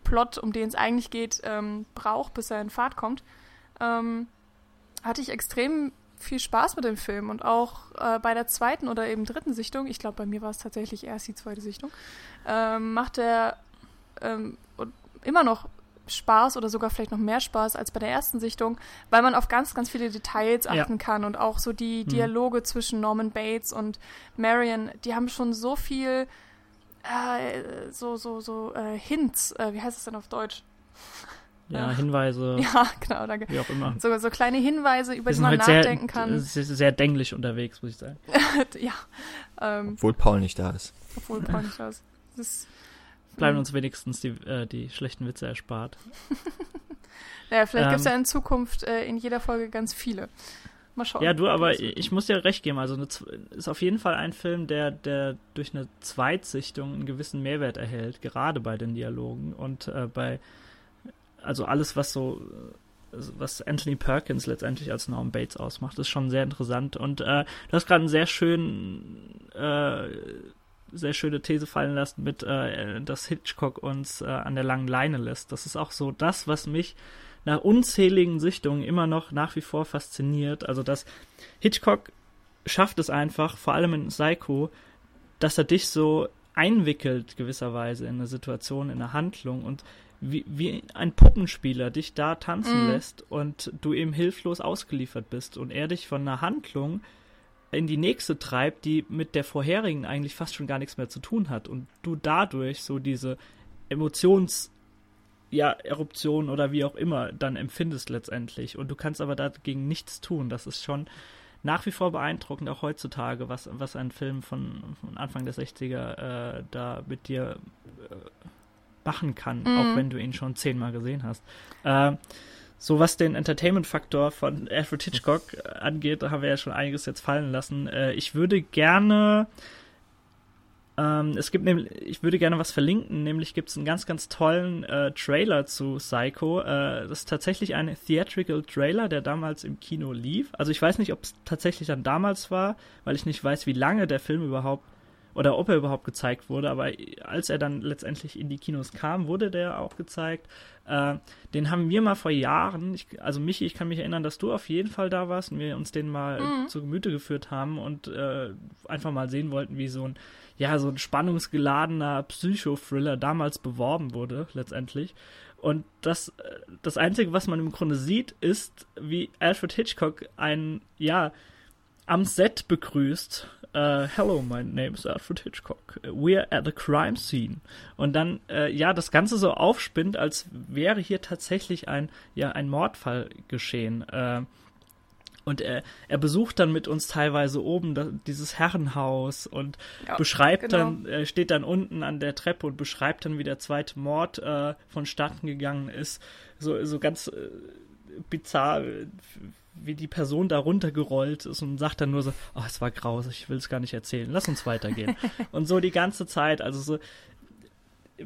Plot, 0.04 0.38
um 0.38 0.52
den 0.52 0.68
es 0.68 0.74
eigentlich 0.74 1.10
geht, 1.10 1.40
ähm, 1.44 1.86
braucht, 1.94 2.34
bis 2.34 2.50
er 2.50 2.60
in 2.60 2.70
Fahrt 2.70 2.96
kommt, 2.96 3.22
ähm, 3.80 4.26
hatte 5.02 5.20
ich 5.20 5.30
extrem 5.30 5.92
viel 6.18 6.38
Spaß 6.38 6.76
mit 6.76 6.84
dem 6.84 6.96
Film 6.96 7.30
und 7.30 7.44
auch 7.44 7.92
äh, 7.98 8.18
bei 8.18 8.34
der 8.34 8.46
zweiten 8.46 8.88
oder 8.88 9.08
eben 9.08 9.24
dritten 9.24 9.54
Sichtung, 9.54 9.86
ich 9.86 9.98
glaube, 9.98 10.16
bei 10.16 10.26
mir 10.26 10.42
war 10.42 10.50
es 10.50 10.58
tatsächlich 10.58 11.06
erst 11.06 11.28
die 11.28 11.34
zweite 11.34 11.60
Sichtung, 11.60 11.90
ähm, 12.46 12.92
macht 12.92 13.18
er 13.18 13.56
ähm, 14.20 14.58
immer 15.24 15.44
noch 15.44 15.68
Spaß 16.06 16.56
oder 16.56 16.68
sogar 16.68 16.90
vielleicht 16.90 17.12
noch 17.12 17.18
mehr 17.18 17.40
Spaß 17.40 17.76
als 17.76 17.90
bei 17.90 18.00
der 18.00 18.10
ersten 18.10 18.40
Sichtung, 18.40 18.78
weil 19.10 19.22
man 19.22 19.34
auf 19.34 19.48
ganz, 19.48 19.74
ganz 19.74 19.88
viele 19.88 20.10
Details 20.10 20.66
achten 20.66 20.92
ja. 20.92 20.98
kann 20.98 21.24
und 21.24 21.38
auch 21.38 21.58
so 21.58 21.72
die 21.72 22.04
mhm. 22.04 22.08
Dialoge 22.08 22.58
mhm. 22.58 22.64
zwischen 22.64 23.00
Norman 23.00 23.30
Bates 23.30 23.72
und 23.72 23.98
Marion, 24.36 24.90
die 25.04 25.14
haben 25.14 25.28
schon 25.28 25.52
so 25.54 25.76
viel 25.76 26.26
äh, 27.02 27.90
so, 27.90 28.16
so, 28.16 28.40
so 28.40 28.74
äh, 28.74 28.98
Hints, 28.98 29.52
äh, 29.52 29.72
wie 29.72 29.80
heißt 29.80 29.98
es 29.98 30.04
denn 30.04 30.14
auf 30.14 30.28
Deutsch? 30.28 30.62
Ja, 31.70 31.92
Hinweise. 31.92 32.58
Ja, 32.60 32.90
genau, 33.00 33.26
danke. 33.26 33.46
Wie 33.48 33.58
auch 33.58 33.68
immer. 33.68 33.94
So, 33.98 34.16
so 34.18 34.28
kleine 34.28 34.58
Hinweise, 34.58 35.14
über 35.14 35.32
die 35.32 35.40
man 35.40 35.56
nachdenken 35.56 36.08
sehr, 36.08 36.14
kann. 36.14 36.40
Sehr, 36.40 36.64
sehr 36.64 36.92
dänglich 36.92 37.32
unterwegs, 37.32 37.80
muss 37.82 37.92
ich 37.92 37.96
sagen. 37.96 38.18
ja. 38.78 38.92
Ähm, 39.60 39.92
obwohl 39.94 40.12
Paul 40.12 40.40
nicht 40.40 40.58
da 40.58 40.70
ist. 40.70 40.92
Obwohl 41.16 41.40
Paul 41.42 41.62
nicht 41.62 41.78
da 41.78 41.88
ist. 41.88 42.02
ist 42.36 42.68
Bleiben 43.36 43.54
hm. 43.54 43.60
uns 43.60 43.72
wenigstens 43.72 44.20
die, 44.20 44.28
äh, 44.28 44.66
die 44.66 44.90
schlechten 44.90 45.26
Witze 45.26 45.46
erspart. 45.46 45.96
naja, 47.50 47.66
vielleicht 47.66 47.86
ähm, 47.86 47.90
gibt 47.90 48.00
es 48.00 48.04
ja 48.04 48.14
in 48.14 48.24
Zukunft 48.24 48.82
äh, 48.82 49.04
in 49.04 49.16
jeder 49.16 49.38
Folge 49.38 49.70
ganz 49.70 49.94
viele. 49.94 50.28
Mal 50.94 51.04
schauen. 51.04 51.22
Ja, 51.22 51.32
du, 51.32 51.48
aber 51.48 51.78
ich 51.78 52.12
muss 52.12 52.26
dir 52.26 52.44
recht 52.44 52.62
geben. 52.62 52.78
Also 52.78 52.94
eine, 52.94 53.06
ist 53.50 53.68
auf 53.68 53.82
jeden 53.82 53.98
Fall 53.98 54.14
ein 54.14 54.32
Film, 54.32 54.66
der, 54.66 54.90
der 54.90 55.36
durch 55.54 55.74
eine 55.74 55.88
Zweitsichtung 56.00 56.94
einen 56.94 57.06
gewissen 57.06 57.42
Mehrwert 57.42 57.76
erhält, 57.76 58.22
gerade 58.22 58.60
bei 58.60 58.76
den 58.76 58.94
Dialogen 58.94 59.52
und 59.52 59.88
äh, 59.88 60.08
bei 60.12 60.40
also 61.42 61.64
alles, 61.64 61.96
was 61.96 62.12
so 62.12 62.42
was 63.12 63.62
Anthony 63.62 63.96
Perkins 63.96 64.46
letztendlich 64.46 64.92
als 64.92 65.08
Norman 65.08 65.32
Bates 65.32 65.56
ausmacht, 65.56 65.98
ist 65.98 66.08
schon 66.08 66.30
sehr 66.30 66.42
interessant. 66.42 66.96
Und 66.96 67.20
äh, 67.20 67.44
du 67.44 67.72
hast 67.72 67.86
gerade 67.86 68.00
einen 68.00 68.08
sehr 68.08 68.26
schönen, 68.26 69.50
äh, 69.54 70.08
sehr 70.92 71.12
schöne 71.12 71.40
These 71.40 71.66
fallen 71.66 71.94
lassen 71.94 72.22
mit, 72.22 72.42
äh, 72.42 73.00
dass 73.00 73.26
Hitchcock 73.26 73.78
uns 73.78 74.20
äh, 74.20 74.26
an 74.26 74.54
der 74.54 74.64
langen 74.64 74.86
Leine 74.86 75.18
lässt. 75.18 75.52
Das 75.52 75.66
ist 75.66 75.76
auch 75.76 75.90
so 75.90 76.12
das, 76.12 76.46
was 76.46 76.66
mich 76.66 76.94
nach 77.44 77.60
unzähligen 77.60 78.40
Sichtungen 78.40 78.82
immer 78.82 79.06
noch 79.06 79.32
nach 79.32 79.56
wie 79.56 79.60
vor 79.60 79.84
fasziniert. 79.84 80.68
Also, 80.68 80.82
dass 80.82 81.06
Hitchcock 81.58 82.12
schafft 82.66 82.98
es 82.98 83.10
einfach, 83.10 83.56
vor 83.56 83.74
allem 83.74 83.94
in 83.94 84.08
Psycho, 84.08 84.70
dass 85.38 85.58
er 85.58 85.64
dich 85.64 85.88
so 85.88 86.28
einwickelt 86.54 87.36
gewisserweise 87.36 88.06
in 88.06 88.16
eine 88.16 88.26
Situation, 88.26 88.90
in 88.90 89.00
eine 89.00 89.12
Handlung 89.12 89.64
und 89.64 89.84
wie, 90.20 90.44
wie 90.46 90.82
ein 90.92 91.12
Puppenspieler 91.12 91.90
dich 91.90 92.12
da 92.12 92.34
tanzen 92.34 92.86
mm. 92.86 92.90
lässt 92.90 93.24
und 93.30 93.72
du 93.80 93.94
eben 93.94 94.12
hilflos 94.12 94.60
ausgeliefert 94.60 95.30
bist 95.30 95.56
und 95.56 95.70
er 95.70 95.88
dich 95.88 96.06
von 96.06 96.20
einer 96.20 96.42
Handlung 96.42 97.00
in 97.72 97.86
die 97.86 97.96
nächste 97.96 98.38
treibt, 98.38 98.84
die 98.84 99.06
mit 99.08 99.34
der 99.34 99.44
vorherigen 99.44 100.04
eigentlich 100.04 100.34
fast 100.34 100.54
schon 100.54 100.66
gar 100.66 100.78
nichts 100.78 100.98
mehr 100.98 101.08
zu 101.08 101.20
tun 101.20 101.48
hat 101.48 101.68
und 101.68 101.86
du 102.02 102.16
dadurch 102.16 102.82
so 102.82 102.98
diese 102.98 103.38
Emotions 103.88 104.70
ja, 105.50 105.72
Eruption 105.72 106.48
oder 106.48 106.72
wie 106.72 106.84
auch 106.84 106.94
immer 106.94 107.32
dann 107.32 107.56
empfindest 107.56 108.10
letztendlich. 108.10 108.78
Und 108.78 108.88
du 108.88 108.94
kannst 108.94 109.20
aber 109.20 109.36
dagegen 109.36 109.88
nichts 109.88 110.20
tun. 110.20 110.48
Das 110.48 110.66
ist 110.66 110.82
schon 110.84 111.06
nach 111.62 111.84
wie 111.86 111.90
vor 111.90 112.12
beeindruckend, 112.12 112.68
auch 112.68 112.82
heutzutage, 112.82 113.48
was, 113.48 113.68
was 113.72 113.96
ein 113.96 114.10
Film 114.10 114.42
von, 114.42 114.96
von 115.00 115.16
Anfang 115.16 115.44
der 115.44 115.54
60er 115.54 116.58
äh, 116.58 116.62
da 116.70 117.02
mit 117.06 117.28
dir 117.28 117.56
äh, 118.10 118.14
machen 119.04 119.34
kann, 119.34 119.62
mhm. 119.62 119.78
auch 119.78 119.96
wenn 119.96 120.10
du 120.10 120.18
ihn 120.18 120.32
schon 120.32 120.56
zehnmal 120.56 120.92
gesehen 120.92 121.22
hast. 121.22 121.42
Äh, 121.84 122.12
so 122.78 122.98
was 122.98 123.18
den 123.18 123.34
Entertainment-Faktor 123.34 124.30
von 124.30 124.68
Alfred 124.68 125.02
Hitchcock 125.02 125.42
angeht, 125.80 126.22
da 126.22 126.30
haben 126.30 126.42
wir 126.42 126.48
ja 126.48 126.56
schon 126.56 126.72
einiges 126.72 127.04
jetzt 127.04 127.20
fallen 127.20 127.52
lassen. 127.52 127.88
Äh, 127.88 128.12
ich 128.12 128.34
würde 128.34 128.62
gerne 128.62 129.48
ähm, 131.00 131.34
es 131.38 131.50
gibt 131.50 131.64
nämlich, 131.64 131.90
ich 132.02 132.22
würde 132.22 132.38
gerne 132.38 132.58
was 132.58 132.72
verlinken, 132.72 133.22
nämlich 133.22 133.54
gibt 133.54 133.70
es 133.70 133.76
einen 133.76 133.86
ganz, 133.86 134.04
ganz 134.04 134.28
tollen 134.28 134.84
äh, 134.84 135.12
Trailer 135.12 135.64
zu 135.64 135.96
Psycho. 135.96 136.60
Äh, 136.60 137.08
das 137.08 137.20
ist 137.20 137.28
tatsächlich 137.28 137.74
ein 137.74 137.96
Theatrical 138.06 138.62
Trailer, 138.62 139.08
der 139.08 139.22
damals 139.22 139.64
im 139.64 139.80
Kino 139.80 140.12
lief. 140.12 140.50
Also 140.52 140.72
ich 140.72 140.82
weiß 140.82 140.98
nicht, 140.98 141.12
ob 141.12 141.22
es 141.22 141.34
tatsächlich 141.46 141.86
dann 141.86 142.02
damals 142.02 142.50
war, 142.50 142.76
weil 143.04 143.16
ich 143.16 143.24
nicht 143.24 143.42
weiß, 143.42 143.66
wie 143.66 143.72
lange 143.72 144.06
der 144.06 144.20
Film 144.20 144.44
überhaupt 144.44 144.84
oder 145.32 145.56
ob 145.56 145.68
er 145.68 145.76
überhaupt 145.76 146.04
gezeigt 146.04 146.50
wurde, 146.50 146.68
aber 146.68 146.90
als 147.22 147.50
er 147.50 147.58
dann 147.58 147.82
letztendlich 147.82 148.38
in 148.38 148.48
die 148.48 148.58
Kinos 148.58 148.92
kam, 148.92 149.28
wurde 149.28 149.50
der 149.50 149.78
auch 149.78 149.96
gezeigt. 149.96 150.48
Äh, 150.86 151.14
den 151.54 151.70
haben 151.70 151.88
wir 151.88 152.02
mal 152.02 152.16
vor 152.16 152.32
Jahren, 152.32 152.94
ich, 152.94 153.06
also 153.22 153.38
Michi, 153.40 153.64
ich 153.64 153.74
kann 153.74 153.88
mich 153.88 154.00
erinnern, 154.00 154.24
dass 154.24 154.38
du 154.38 154.52
auf 154.52 154.68
jeden 154.68 154.88
Fall 154.88 155.08
da 155.08 155.28
warst 155.28 155.52
und 155.52 155.60
wir 155.60 155.76
uns 155.76 155.92
den 155.92 156.08
mal 156.08 156.40
mhm. 156.40 156.68
zu 156.68 156.80
Gemüte 156.80 157.12
geführt 157.12 157.52
haben 157.52 157.78
und 157.78 158.08
äh, 158.08 158.50
einfach 158.88 159.12
mal 159.12 159.30
sehen 159.30 159.50
wollten, 159.52 159.78
wie 159.78 159.88
so 159.88 160.04
ein 160.04 160.16
ja, 160.60 160.78
so 160.78 160.88
ein 160.88 160.98
spannungsgeladener 160.98 162.22
Psychothriller 162.24 163.16
damals 163.16 163.58
beworben 163.58 164.12
wurde, 164.12 164.46
letztendlich. 164.52 165.14
Und 165.56 165.86
das, 166.02 166.34
das 166.82 166.98
Einzige, 166.98 167.32
was 167.32 167.46
man 167.46 167.60
im 167.60 167.72
Grunde 167.72 167.94
sieht, 167.94 168.34
ist, 168.42 168.86
wie 169.00 169.30
Alfred 169.38 169.72
Hitchcock 169.72 170.26
einen, 170.36 170.82
ja, 170.98 171.32
am 172.04 172.26
Set 172.26 172.68
begrüßt. 172.68 173.48
Uh, 173.74 174.06
hello, 174.14 174.42
my 174.42 174.62
name 174.62 174.92
is 174.92 175.06
Alfred 175.06 175.40
Hitchcock. 175.40 175.98
We're 176.02 176.46
at 176.50 176.66
the 176.66 176.72
crime 176.72 177.16
scene. 177.16 177.62
Und 177.96 178.12
dann, 178.12 178.40
äh, 178.50 178.70
ja, 178.70 178.92
das 178.92 179.10
Ganze 179.10 179.38
so 179.38 179.52
aufspinnt, 179.52 180.18
als 180.18 180.46
wäre 180.52 181.00
hier 181.00 181.22
tatsächlich 181.22 181.88
ein, 181.88 182.10
ja, 182.34 182.52
ein 182.52 182.68
Mordfall 182.68 183.30
geschehen. 183.48 184.06
Äh, 184.10 184.42
und 185.44 185.60
er, 185.60 185.82
er 186.08 186.18
besucht 186.18 186.58
dann 186.58 186.72
mit 186.72 186.88
uns 186.88 187.08
teilweise 187.08 187.62
oben 187.62 187.94
da, 187.94 188.08
dieses 188.26 188.58
Herrenhaus 188.58 189.46
und 189.46 189.78
ja, 190.06 190.16
beschreibt 190.16 190.70
genau. 190.70 190.76
dann, 190.76 191.06
er 191.06 191.26
steht 191.26 191.50
dann 191.50 191.64
unten 191.64 192.02
an 192.02 192.20
der 192.20 192.34
Treppe 192.34 192.66
und 192.66 192.76
beschreibt 192.76 193.24
dann, 193.24 193.38
wie 193.38 193.44
der 193.44 193.58
zweite 193.58 193.98
Mord 193.98 194.38
äh, 194.38 194.74
vonstatten 194.88 195.46
gegangen 195.46 195.88
ist. 195.88 196.22
So, 196.58 196.84
so 196.84 196.98
ganz 196.98 197.28
äh, 197.28 197.48
bizarr, 198.28 198.82
wie 199.74 199.94
die 199.94 200.08
Person 200.08 200.48
da 200.48 200.58
runtergerollt 200.58 201.46
ist 201.46 201.62
und 201.62 201.78
sagt 201.78 202.00
dann 202.00 202.10
nur 202.10 202.22
so, 202.22 202.32
oh, 202.54 202.62
es 202.66 202.80
war 202.80 202.90
grausig, 202.90 203.42
ich 203.42 203.48
will 203.48 203.56
es 203.56 203.68
gar 203.68 203.80
nicht 203.80 203.94
erzählen, 203.94 204.30
lass 204.30 204.48
uns 204.48 204.66
weitergehen. 204.66 205.16
und 205.52 205.66
so 205.66 205.80
die 205.80 205.90
ganze 205.90 206.26
Zeit, 206.26 206.60
also 206.60 206.80
so, 206.80 206.98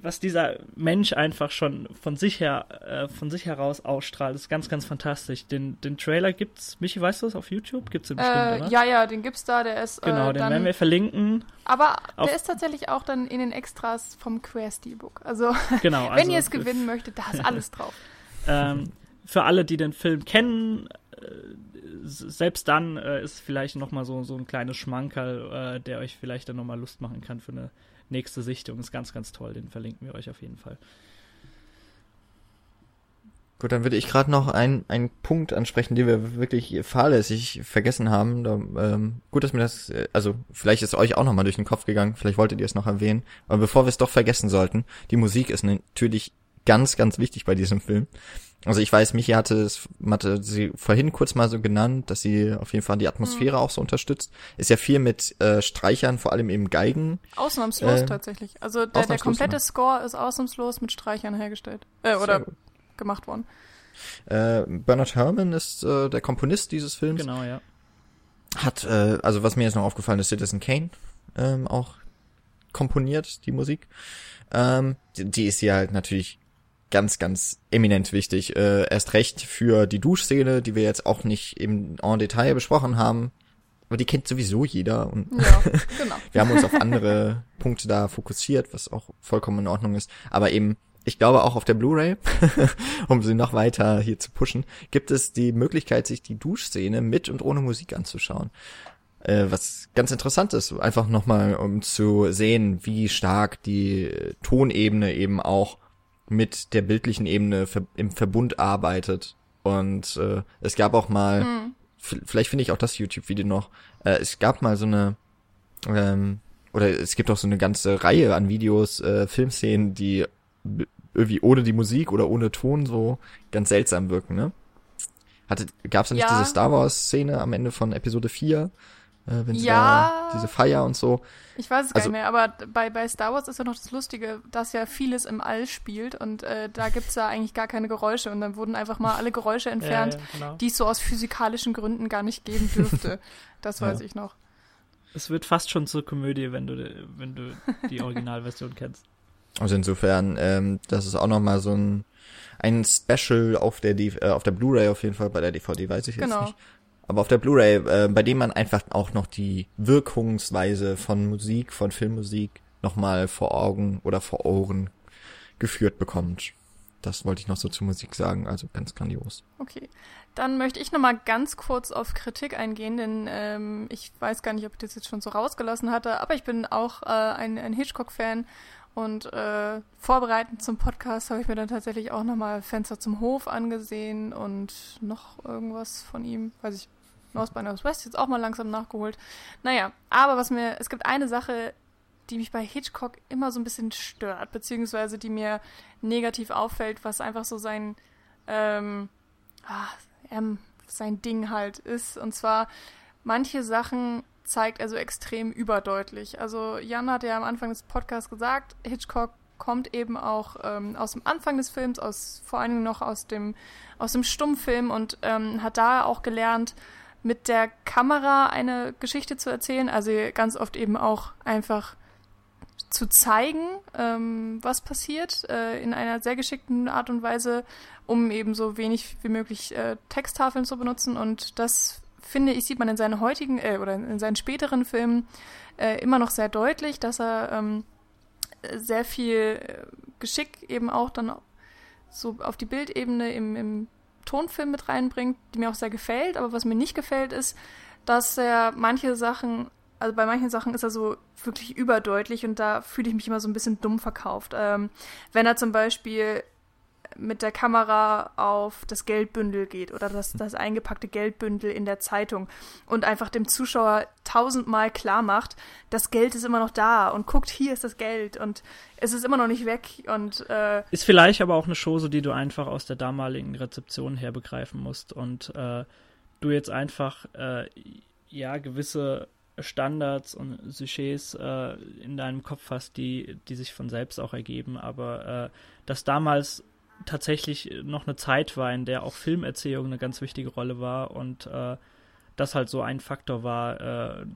was 0.03 0.21
dieser 0.21 0.57
Mensch 0.77 1.13
einfach 1.13 1.51
schon 1.51 1.89
von 2.01 2.17
sich 2.17 2.41
her, 2.41 2.67
äh, 2.87 3.09
von 3.09 3.31
sich 3.31 3.47
heraus 3.47 3.85
ausstrahlt, 3.85 4.35
ist 4.35 4.49
ganz, 4.49 4.69
ganz 4.69 4.85
fantastisch. 4.85 5.47
Den, 5.47 5.81
den 5.81 5.97
Trailer 5.97 6.33
gibt's, 6.33 6.81
Michi, 6.81 7.01
weißt 7.01 7.23
du 7.23 7.27
das, 7.27 7.37
auf 7.37 7.51
YouTube? 7.51 7.91
Gibt's 7.91 8.09
den 8.09 8.17
bestimmt, 8.17 8.37
äh, 8.37 8.57
oder? 8.61 8.69
Ja, 8.69 8.85
ja, 8.85 9.07
den 9.07 9.23
gibt's 9.23 9.45
da, 9.45 9.63
der 9.63 9.83
ist, 9.83 10.03
Genau, 10.03 10.31
äh, 10.31 10.33
den 10.33 10.41
dann, 10.41 10.51
werden 10.51 10.65
wir 10.65 10.75
verlinken. 10.75 11.45
Aber 11.65 11.97
der 12.19 12.35
ist 12.35 12.47
tatsächlich 12.47 12.89
auch 12.89 13.03
dann 13.03 13.27
in 13.27 13.39
den 13.39 13.53
Extras 13.53 14.17
vom 14.17 14.43
Queer 14.43 14.71
Steelbook. 14.71 15.21
Also, 15.25 15.55
genau, 15.83 16.05
wenn 16.05 16.13
also, 16.13 16.33
ihr 16.33 16.39
es 16.39 16.51
gewinnen 16.51 16.87
möchtet, 16.87 17.19
da 17.19 17.25
ist 17.33 17.45
alles 17.45 17.71
drauf. 17.71 17.95
ähm, 18.47 18.93
für 19.25 19.45
alle, 19.45 19.65
die 19.65 19.77
den 19.77 19.93
Film 19.93 20.25
kennen, 20.25 20.89
äh, 21.13 21.21
selbst 22.03 22.69
dann 22.69 22.97
äh, 22.97 23.23
ist 23.23 23.41
vielleicht 23.41 23.77
nochmal 23.77 24.05
so, 24.05 24.23
so 24.25 24.37
ein 24.37 24.47
kleines 24.47 24.77
Schmankerl, 24.77 25.77
äh, 25.77 25.81
der 25.81 25.99
euch 25.99 26.17
vielleicht 26.19 26.49
dann 26.49 26.57
nochmal 26.57 26.79
Lust 26.79 27.01
machen 27.01 27.21
kann 27.23 27.41
für 27.41 27.53
eine 27.53 27.71
nächste 28.11 28.43
Sichtung. 28.43 28.79
Ist 28.79 28.93
ganz, 28.93 29.13
ganz 29.13 29.33
toll. 29.33 29.55
Den 29.55 29.69
verlinken 29.69 30.07
wir 30.07 30.15
euch 30.15 30.31
auf 30.31 30.43
jeden 30.43 30.57
Fall. 30.57 30.79
Gut, 33.61 33.73
dann 33.73 33.85
würde 33.85 33.97
ich 33.97 34.09
gerade 34.09 34.31
noch 34.31 34.49
einen, 34.49 34.85
einen 34.89 35.11
Punkt 35.23 35.53
ansprechen, 35.53 35.95
den 35.95 36.07
wir 36.07 36.37
wirklich 36.37 36.81
fahrlässig 36.83 37.63
vergessen 37.65 38.11
haben. 38.11 38.45
Da, 38.45 38.55
ähm, 38.55 39.23
gut, 39.31 39.45
dass 39.45 39.53
mir 39.53 39.61
das, 39.61 39.89
äh, 39.91 40.09
also 40.13 40.35
vielleicht 40.53 40.83
ist 40.83 40.95
euch 40.95 41.17
auch 41.17 41.25
nochmal 41.25 41.45
durch 41.45 41.57
den 41.57 41.65
Kopf 41.65 41.87
gegangen, 41.87 42.15
vielleicht 42.17 42.37
wolltet 42.37 42.61
ihr 42.61 42.67
es 42.67 42.75
noch 42.75 42.87
erwähnen. 42.87 43.23
Aber 43.49 43.59
bevor 43.59 43.85
wir 43.85 43.89
es 43.89 43.97
doch 43.97 44.11
vergessen 44.11 44.49
sollten, 44.49 44.85
die 45.11 45.17
Musik 45.17 45.51
ist 45.51 45.63
natürlich 45.63 46.33
ganz, 46.67 46.97
ganz 46.97 47.19
wichtig 47.19 47.45
bei 47.45 47.55
diesem 47.55 47.81
Film. 47.81 48.07
Also 48.65 48.81
ich 48.81 48.93
weiß, 48.93 49.15
Michi 49.15 49.33
hatte 49.33 49.55
es, 49.57 49.89
hatte 50.09 50.43
sie 50.43 50.73
vorhin 50.75 51.13
kurz 51.13 51.35
mal 51.35 51.49
so 51.49 51.61
genannt, 51.61 52.11
dass 52.11 52.23
sie 52.23 52.55
auf 52.55 52.73
jeden 52.73 52.85
Fall 52.85 52.97
die 52.99 53.09
Atmosphäre 53.09 53.57
mhm. 53.57 53.63
auch 53.63 53.71
so 53.71 53.81
unterstützt. 53.81 54.33
Ist 54.57 54.71
ja 54.71 54.77
viel 54.77 54.99
mit 54.99 55.39
äh, 55.41 55.61
Streichern, 55.61 56.19
vor 56.19 56.33
allem 56.33 56.51
eben 56.51 56.71
Geigen. 56.71 57.19
Ausnahmslos 57.37 58.01
äh, 58.01 58.07
tatsächlich. 58.07 58.55
Also 58.63 58.87
der, 58.87 59.07
der 59.07 59.19
komplette 59.19 59.57
ja. 59.57 59.61
Score 59.61 60.03
ist 60.05 60.15
ausnahmslos 60.15 60.81
mit 60.81 60.93
Streichern 60.93 61.35
hergestellt. 61.35 61.87
Äh, 62.03 62.17
oder 62.17 62.47
gemacht 62.97 63.27
worden. 63.27 63.45
Äh, 64.27 64.63
Bernard 64.67 65.15
Herrmann 65.15 65.53
ist 65.53 65.85
äh, 65.85 66.09
der 66.09 66.21
Komponist 66.21 66.73
dieses 66.73 66.95
Films. 66.95 67.21
Genau, 67.21 67.43
ja. 67.43 67.61
Hat, 68.57 68.85
äh, 68.85 69.19
also 69.23 69.43
was 69.43 69.57
mir 69.57 69.65
jetzt 69.65 69.75
noch 69.75 69.83
aufgefallen 69.83 70.19
ist, 70.21 70.29
Citizen 70.29 70.61
Kane 70.61 70.91
ähm, 71.37 71.67
auch 71.67 71.97
komponiert, 72.73 73.47
die 73.47 73.53
Musik. 73.53 73.89
Ähm, 74.53 74.97
die, 75.17 75.31
die 75.31 75.47
ist 75.47 75.61
ja 75.61 75.75
halt 75.75 75.93
natürlich 75.93 76.39
ganz, 76.91 77.19
ganz 77.19 77.59
eminent 77.71 78.13
wichtig. 78.13 78.57
Äh, 78.57 78.87
erst 78.89 79.15
recht 79.15 79.41
für 79.41 79.87
die 79.87 80.01
Duschszene, 80.01 80.63
die 80.63 80.75
wir 80.75 80.83
jetzt 80.83 81.07
auch 81.07 81.25
nicht 81.25 81.61
im 81.61 81.97
en 82.03 82.19
Detail 82.19 82.55
besprochen 82.55 82.97
haben. 82.97 83.33
Aber 83.89 83.97
die 83.97 84.05
kennt 84.05 84.27
sowieso 84.27 84.65
jeder. 84.65 85.13
Und 85.13 85.29
ja, 85.33 85.63
genau. 85.99 86.17
wir 86.33 86.41
haben 86.41 86.51
uns 86.51 86.65
auf 86.65 86.75
andere 86.75 87.45
Punkte 87.59 87.89
da 87.89 88.09
fokussiert, 88.09 88.73
was 88.73 88.91
auch 88.91 89.11
vollkommen 89.21 89.61
in 89.61 89.67
Ordnung 89.69 89.95
ist. 89.95 90.11
Aber 90.31 90.51
eben, 90.53 90.77
ich 91.05 91.19
glaube 91.19 91.45
auch 91.45 91.57
auf 91.57 91.65
der 91.65 91.75
Blu-ray, 91.75 92.17
um 93.09 93.23
sie 93.23 93.35
noch 93.35 93.53
weiter 93.53 94.01
hier 94.01 94.19
zu 94.19 94.31
pushen, 94.31 94.65
gibt 94.91 95.11
es 95.11 95.33
die 95.33 95.53
Möglichkeit, 95.53 96.07
sich 96.07 96.23
die 96.23 96.39
Duschszene 96.39 97.01
mit 97.01 97.29
und 97.29 97.43
ohne 97.43 97.61
Musik 97.61 97.95
anzuschauen 97.95 98.51
äh, 99.25 99.47
was 99.49 99.89
ganz 99.95 100.11
interessant 100.11 100.53
ist, 100.53 100.73
einfach 100.73 101.09
nochmal, 101.09 101.57
um 101.57 101.83
zu 101.83 102.31
sehen, 102.31 102.81
wie 102.83 103.09
stark 103.09 103.63
die 103.63 104.11
Tonebene 104.43 105.15
eben 105.15 105.41
auch 105.41 105.79
mit 106.29 106.73
der 106.73 106.83
bildlichen 106.83 107.27
Ebene 107.27 107.67
im 107.97 108.11
Verbund 108.11 108.59
arbeitet. 108.59 109.37
Und 109.63 110.17
äh, 110.17 110.43
es 110.61 110.77
gab 110.77 110.95
auch 110.95 111.09
mal, 111.09 111.45
mhm. 111.45 111.75
vielleicht 111.99 112.51
finde 112.51 112.63
ich 112.63 112.73
auch 112.73 112.79
das 112.79 112.99
YouTube-Video 112.99 113.47
noch, 113.47 113.71
äh, 114.05 114.19
es 114.21 114.39
gab 114.39 114.63
mal 114.63 114.77
so 114.77 114.87
eine, 114.87 115.17
ähm, 115.89 116.41
oder 116.73 116.89
es 116.89 117.17
gibt 117.17 117.31
auch 117.31 117.37
so 117.37 117.47
eine 117.47 117.59
ganze 117.59 118.03
Reihe 118.05 118.35
an 118.35 118.49
Videos, 118.49 119.01
äh, 119.01 119.27
Filmszenen, 119.27 119.95
die 119.95 120.27
irgendwie 121.15 121.41
ohne 121.41 121.63
die 121.63 121.73
Musik 121.73 122.13
oder 122.13 122.29
ohne 122.29 122.51
Ton 122.51 122.87
so 122.87 123.19
ganz 123.53 123.69
seltsam 123.69 124.11
wirken, 124.11 124.35
ne? 124.35 124.53
Hatte, 125.49 125.67
gab's 125.89 126.09
da 126.09 126.15
nicht 126.15 126.25
ja. 126.25 126.39
diese 126.39 126.51
Star 126.51 126.73
Wars-Szene 126.73 127.41
am 127.41 127.53
Ende 127.53 127.71
von 127.71 127.93
Episode 127.93 128.29
4? 128.29 128.71
Äh, 129.27 129.47
wenn 129.47 129.55
sie 129.55 129.67
ja, 129.67 130.29
da 130.31 130.37
diese 130.37 130.49
Feier 130.49 130.85
und 130.85 130.97
so. 130.97 131.23
Ich 131.57 131.71
weiß 131.71 131.87
es 131.87 131.93
also, 131.93 132.11
gar 132.11 132.13
nicht 132.13 132.21
mehr, 132.21 132.29
aber 132.29 132.67
bei, 132.67 132.91
bei 132.91 133.09
Star 133.09 133.33
Wars 133.33 133.49
ist 133.49 133.59
ja 133.59 133.65
noch 133.65 133.77
das 133.77 133.91
Lustige, 133.91 134.43
dass 134.51 134.73
ja 134.73 134.87
vieles 134.87 135.25
im 135.25 135.41
All 135.41 135.67
spielt 135.67 136.15
und 136.15 136.43
äh, 136.43 136.69
da 136.69 136.89
gibt's 136.89 137.15
ja 137.15 137.29
eigentlich 137.29 137.55
gar 137.55 137.67
keine 137.67 137.89
Geräusche 137.89 138.31
und 138.31 138.41
dann 138.41 138.57
wurden 138.57 138.75
einfach 138.75 138.99
mal 138.99 139.15
alle 139.15 139.33
Geräusche 139.33 139.71
entfernt, 139.71 140.15
ja, 140.15 140.21
ja, 140.21 140.27
genau. 140.33 140.57
die 140.57 140.67
es 140.67 140.77
so 140.77 140.87
aus 140.87 141.01
physikalischen 141.01 141.73
Gründen 141.73 142.09
gar 142.09 142.23
nicht 142.23 142.45
geben 142.45 142.71
dürfte. 142.75 143.19
das 143.63 143.81
weiß 143.81 144.01
ich 144.01 144.15
noch. 144.15 144.35
Es 145.15 145.31
wird 145.31 145.45
fast 145.45 145.71
schon 145.71 145.87
zur 145.87 146.05
Komödie, 146.05 146.51
wenn 146.51 146.67
du, 146.67 147.07
wenn 147.17 147.35
du 147.37 147.53
die 147.89 148.03
Originalversion 148.03 148.75
kennst. 148.77 149.05
Also 149.61 149.77
insofern, 149.77 150.37
ähm, 150.39 150.81
das 150.89 151.07
ist 151.07 151.15
auch 151.15 151.29
nochmal 151.29 151.61
so 151.61 151.71
ein, 151.71 152.05
ein 152.59 152.85
Special 152.85 153.57
auf 153.57 153.81
der, 153.81 153.97
äh, 153.99 154.31
auf 154.31 154.43
der 154.43 154.51
Blu-ray 154.51 154.89
auf 154.89 155.05
jeden 155.05 155.15
Fall, 155.15 155.31
bei 155.31 155.41
der 155.41 155.53
DVD 155.53 155.89
weiß 155.89 156.09
ich 156.09 156.17
genau. 156.19 156.41
jetzt 156.41 156.47
nicht 156.47 156.57
aber 157.07 157.21
auf 157.21 157.29
der 157.29 157.39
Blu-ray, 157.39 157.77
äh, 157.77 158.09
bei 158.09 158.23
dem 158.23 158.39
man 158.39 158.53
einfach 158.53 158.83
auch 158.91 159.13
noch 159.13 159.27
die 159.27 159.67
Wirkungsweise 159.77 160.97
von 160.97 161.27
Musik, 161.27 161.73
von 161.73 161.91
Filmmusik 161.91 162.63
nochmal 162.83 163.29
vor 163.29 163.55
Augen 163.55 164.01
oder 164.05 164.21
vor 164.21 164.47
Ohren 164.47 164.91
geführt 165.59 165.99
bekommt. 165.99 166.53
Das 167.03 167.25
wollte 167.25 167.43
ich 167.43 167.49
noch 167.49 167.57
so 167.59 167.69
zur 167.69 167.87
Musik 167.87 168.15
sagen, 168.15 168.47
also 168.47 168.67
ganz 168.73 168.95
grandios. 168.95 169.43
Okay, 169.59 169.91
dann 170.35 170.57
möchte 170.57 170.81
ich 170.81 170.91
nochmal 170.91 171.21
ganz 171.25 171.57
kurz 171.57 171.91
auf 171.91 172.15
Kritik 172.15 172.59
eingehen, 172.59 172.97
denn 172.97 173.27
ähm, 173.29 173.87
ich 173.91 174.11
weiß 174.21 174.43
gar 174.43 174.55
nicht, 174.55 174.65
ob 174.65 174.73
ich 174.73 174.79
das 174.79 174.95
jetzt 174.95 175.09
schon 175.09 175.21
so 175.21 175.31
rausgelassen 175.31 175.91
hatte, 175.91 176.21
aber 176.21 176.35
ich 176.35 176.45
bin 176.45 176.65
auch 176.65 177.03
äh, 177.03 177.07
ein, 177.07 177.59
ein 177.59 177.75
Hitchcock-Fan 177.75 178.47
und 178.95 179.33
äh, 179.33 179.81
vorbereitend 179.99 180.63
zum 180.63 180.77
Podcast 180.77 181.31
habe 181.31 181.41
ich 181.41 181.49
mir 181.49 181.57
dann 181.57 181.69
tatsächlich 181.69 182.13
auch 182.13 182.23
nochmal 182.23 182.63
Fenster 182.63 182.99
zum 183.01 183.21
Hof 183.21 183.49
angesehen 183.49 184.33
und 184.33 184.73
noch 185.01 185.45
irgendwas 185.45 186.03
von 186.03 186.25
ihm, 186.25 186.53
weiß 186.63 186.77
ich, 186.77 186.89
North 187.33 187.53
by 187.53 187.63
Northwest 187.63 188.05
jetzt 188.05 188.17
auch 188.17 188.29
mal 188.29 188.41
langsam 188.41 188.71
nachgeholt. 188.71 189.19
Naja, 189.65 189.91
aber 190.11 190.37
was 190.37 190.51
mir, 190.51 190.77
es 190.79 190.89
gibt 190.89 191.07
eine 191.07 191.27
Sache, 191.27 191.75
die 192.31 192.39
mich 192.39 192.53
bei 192.53 192.65
Hitchcock 192.65 193.19
immer 193.29 193.51
so 193.51 193.61
ein 193.61 193.65
bisschen 193.65 193.91
stört, 193.91 194.53
beziehungsweise 194.53 195.19
die 195.19 195.31
mir 195.31 195.61
negativ 196.01 196.51
auffällt, 196.51 197.05
was 197.05 197.21
einfach 197.21 197.45
so 197.45 197.59
sein, 197.59 197.97
ähm, 198.47 199.09
ah, 199.67 199.89
ähm, 200.31 200.59
sein 200.87 201.21
Ding 201.21 201.51
halt 201.51 201.81
ist. 201.81 202.17
Und 202.17 202.35
zwar, 202.35 202.69
manche 203.25 203.65
Sachen 203.65 204.23
zeigt 204.45 204.81
er 204.81 204.89
so 204.89 204.97
extrem 204.97 205.51
überdeutlich. 205.51 206.41
Also 206.41 206.79
Jan 206.79 207.11
hat 207.11 207.23
ja 207.23 207.37
am 207.37 207.43
Anfang 207.43 207.71
des 207.71 207.83
Podcasts 207.83 208.31
gesagt, 208.31 208.77
Hitchcock 208.85 209.31
kommt 209.59 209.95
eben 209.95 210.17
auch 210.17 210.57
ähm, 210.63 210.97
aus 210.97 211.13
dem 211.13 211.23
Anfang 211.25 211.57
des 211.57 211.71
Films, 211.71 211.99
aus 211.99 212.43
vor 212.45 212.61
allen 212.61 212.73
Dingen 212.73 212.83
noch 212.83 213.03
aus 213.03 213.27
dem 213.27 213.55
aus 213.99 214.13
dem 214.13 214.25
Stummfilm 214.25 214.91
und 214.91 215.19
ähm, 215.23 215.63
hat 215.63 215.79
da 215.79 216.05
auch 216.05 216.23
gelernt, 216.23 216.75
mit 217.23 217.49
der 217.49 217.69
Kamera 217.85 218.49
eine 218.49 218.95
Geschichte 219.01 219.37
zu 219.37 219.51
erzählen. 219.51 219.89
Also 219.89 220.11
ganz 220.35 220.57
oft 220.57 220.77
eben 220.77 220.97
auch 220.97 221.33
einfach 221.45 221.97
zu 222.91 223.09
zeigen, 223.09 223.67
ähm, 223.95 224.59
was 224.63 224.81
passiert, 224.81 225.49
äh, 225.49 225.83
in 225.83 225.95
einer 225.95 226.21
sehr 226.21 226.37
geschickten 226.37 226.89
Art 226.89 227.11
und 227.11 227.23
Weise, 227.23 227.65
um 228.07 228.31
eben 228.31 228.55
so 228.55 228.77
wenig 228.77 229.17
wie 229.23 229.29
möglich 229.29 229.77
äh, 229.77 229.97
Texttafeln 230.09 230.65
zu 230.65 230.77
benutzen. 230.77 231.17
Und 231.17 231.59
das 231.59 232.03
finde 232.27 232.53
ich, 232.53 232.65
sieht 232.65 232.79
man 232.79 232.89
in 232.89 232.97
seinen 232.97 233.21
heutigen 233.21 233.59
äh, 233.59 233.79
oder 233.81 233.95
in 233.95 234.19
seinen 234.19 234.37
späteren 234.37 234.85
Filmen 234.85 235.29
äh, 235.77 236.01
immer 236.01 236.19
noch 236.19 236.31
sehr 236.31 236.49
deutlich, 236.49 237.01
dass 237.01 237.21
er 237.21 237.53
ähm, 237.53 237.85
sehr 238.77 239.05
viel 239.05 239.61
äh, 239.63 239.87
Geschick 240.19 240.69
eben 240.69 240.91
auch 240.91 241.11
dann 241.11 241.35
so 242.11 242.37
auf 242.41 242.57
die 242.57 242.67
Bildebene 242.67 243.33
im, 243.33 243.57
im 243.57 243.87
Tonfilm 244.25 244.71
mit 244.71 244.89
reinbringt, 244.89 245.37
die 245.55 245.59
mir 245.59 245.69
auch 245.69 245.75
sehr 245.75 245.91
gefällt. 245.91 246.37
Aber 246.37 246.53
was 246.53 246.65
mir 246.65 246.75
nicht 246.75 246.95
gefällt, 246.95 247.33
ist, 247.33 247.57
dass 248.07 248.39
er 248.39 248.73
manche 248.77 249.17
Sachen, 249.17 249.71
also 249.99 250.15
bei 250.15 250.27
manchen 250.27 250.51
Sachen 250.51 250.75
ist 250.75 250.83
er 250.83 250.91
so 250.91 251.17
wirklich 251.43 251.77
überdeutlich 251.77 252.47
und 252.47 252.59
da 252.59 252.83
fühle 252.83 253.09
ich 253.09 253.15
mich 253.15 253.27
immer 253.27 253.41
so 253.41 253.49
ein 253.49 253.53
bisschen 253.53 253.81
dumm 253.81 253.99
verkauft. 253.99 254.55
Ähm, 254.57 254.91
wenn 255.33 255.47
er 255.47 255.57
zum 255.57 255.73
Beispiel 255.73 256.43
mit 257.17 257.43
der 257.43 257.53
Kamera 257.53 258.31
auf 258.37 258.85
das 258.87 259.05
Geldbündel 259.05 259.67
geht 259.67 259.93
oder 259.93 260.09
das, 260.09 260.33
das 260.33 260.55
eingepackte 260.55 261.09
Geldbündel 261.09 261.71
in 261.71 261.85
der 261.85 262.01
Zeitung 262.01 262.49
und 262.87 263.05
einfach 263.05 263.29
dem 263.29 263.49
Zuschauer 263.49 264.07
tausendmal 264.25 264.91
klar 264.91 265.23
macht, 265.23 265.57
das 265.91 266.11
Geld 266.11 266.35
ist 266.35 266.45
immer 266.45 266.59
noch 266.59 266.71
da 266.71 267.09
und 267.09 267.27
guckt, 267.27 267.51
hier 267.51 267.73
ist 267.73 267.85
das 267.85 267.97
Geld 267.97 268.37
und 268.37 268.63
es 268.97 269.13
ist 269.13 269.25
immer 269.25 269.37
noch 269.37 269.49
nicht 269.49 269.67
weg 269.67 270.05
und 270.13 270.49
äh, 270.49 270.83
ist 270.91 271.05
vielleicht 271.05 271.41
aber 271.41 271.55
auch 271.55 271.67
eine 271.67 271.77
Chose, 271.77 272.09
die 272.09 272.23
du 272.23 272.33
einfach 272.33 272.67
aus 272.67 272.87
der 272.87 272.97
damaligen 272.97 273.55
Rezeption 273.55 274.17
her 274.17 274.33
begreifen 274.33 274.81
musst 274.81 275.13
und 275.13 275.55
äh, 275.55 275.85
du 276.41 276.51
jetzt 276.51 276.71
einfach 276.71 277.27
äh, 277.35 277.69
ja 278.29 278.59
gewisse 278.59 279.29
Standards 279.59 280.35
und 280.35 280.59
Sujets 280.65 281.35
äh, 281.35 281.75
in 282.03 282.17
deinem 282.17 282.43
Kopf 282.43 282.71
hast, 282.71 282.97
die, 282.97 283.37
die 283.49 283.55
sich 283.55 283.73
von 283.73 283.89
selbst 283.89 284.19
auch 284.19 284.35
ergeben, 284.35 284.77
aber 284.77 285.51
äh, 285.53 285.59
dass 285.87 286.05
damals 286.05 286.65
tatsächlich 287.07 287.71
noch 287.83 288.07
eine 288.07 288.17
Zeit 288.17 288.57
war, 288.57 288.73
in 288.73 288.85
der 288.85 289.03
auch 289.03 289.15
Filmerzählung 289.15 289.87
eine 289.87 289.99
ganz 289.99 290.21
wichtige 290.21 290.49
Rolle 290.49 290.81
war 290.81 291.11
und 291.11 291.47
äh, 291.47 291.77
das 292.37 292.55
halt 292.55 292.69
so 292.69 292.83
ein 292.83 293.01
Faktor 293.01 293.43
war, 293.43 293.81
äh, 293.81 294.27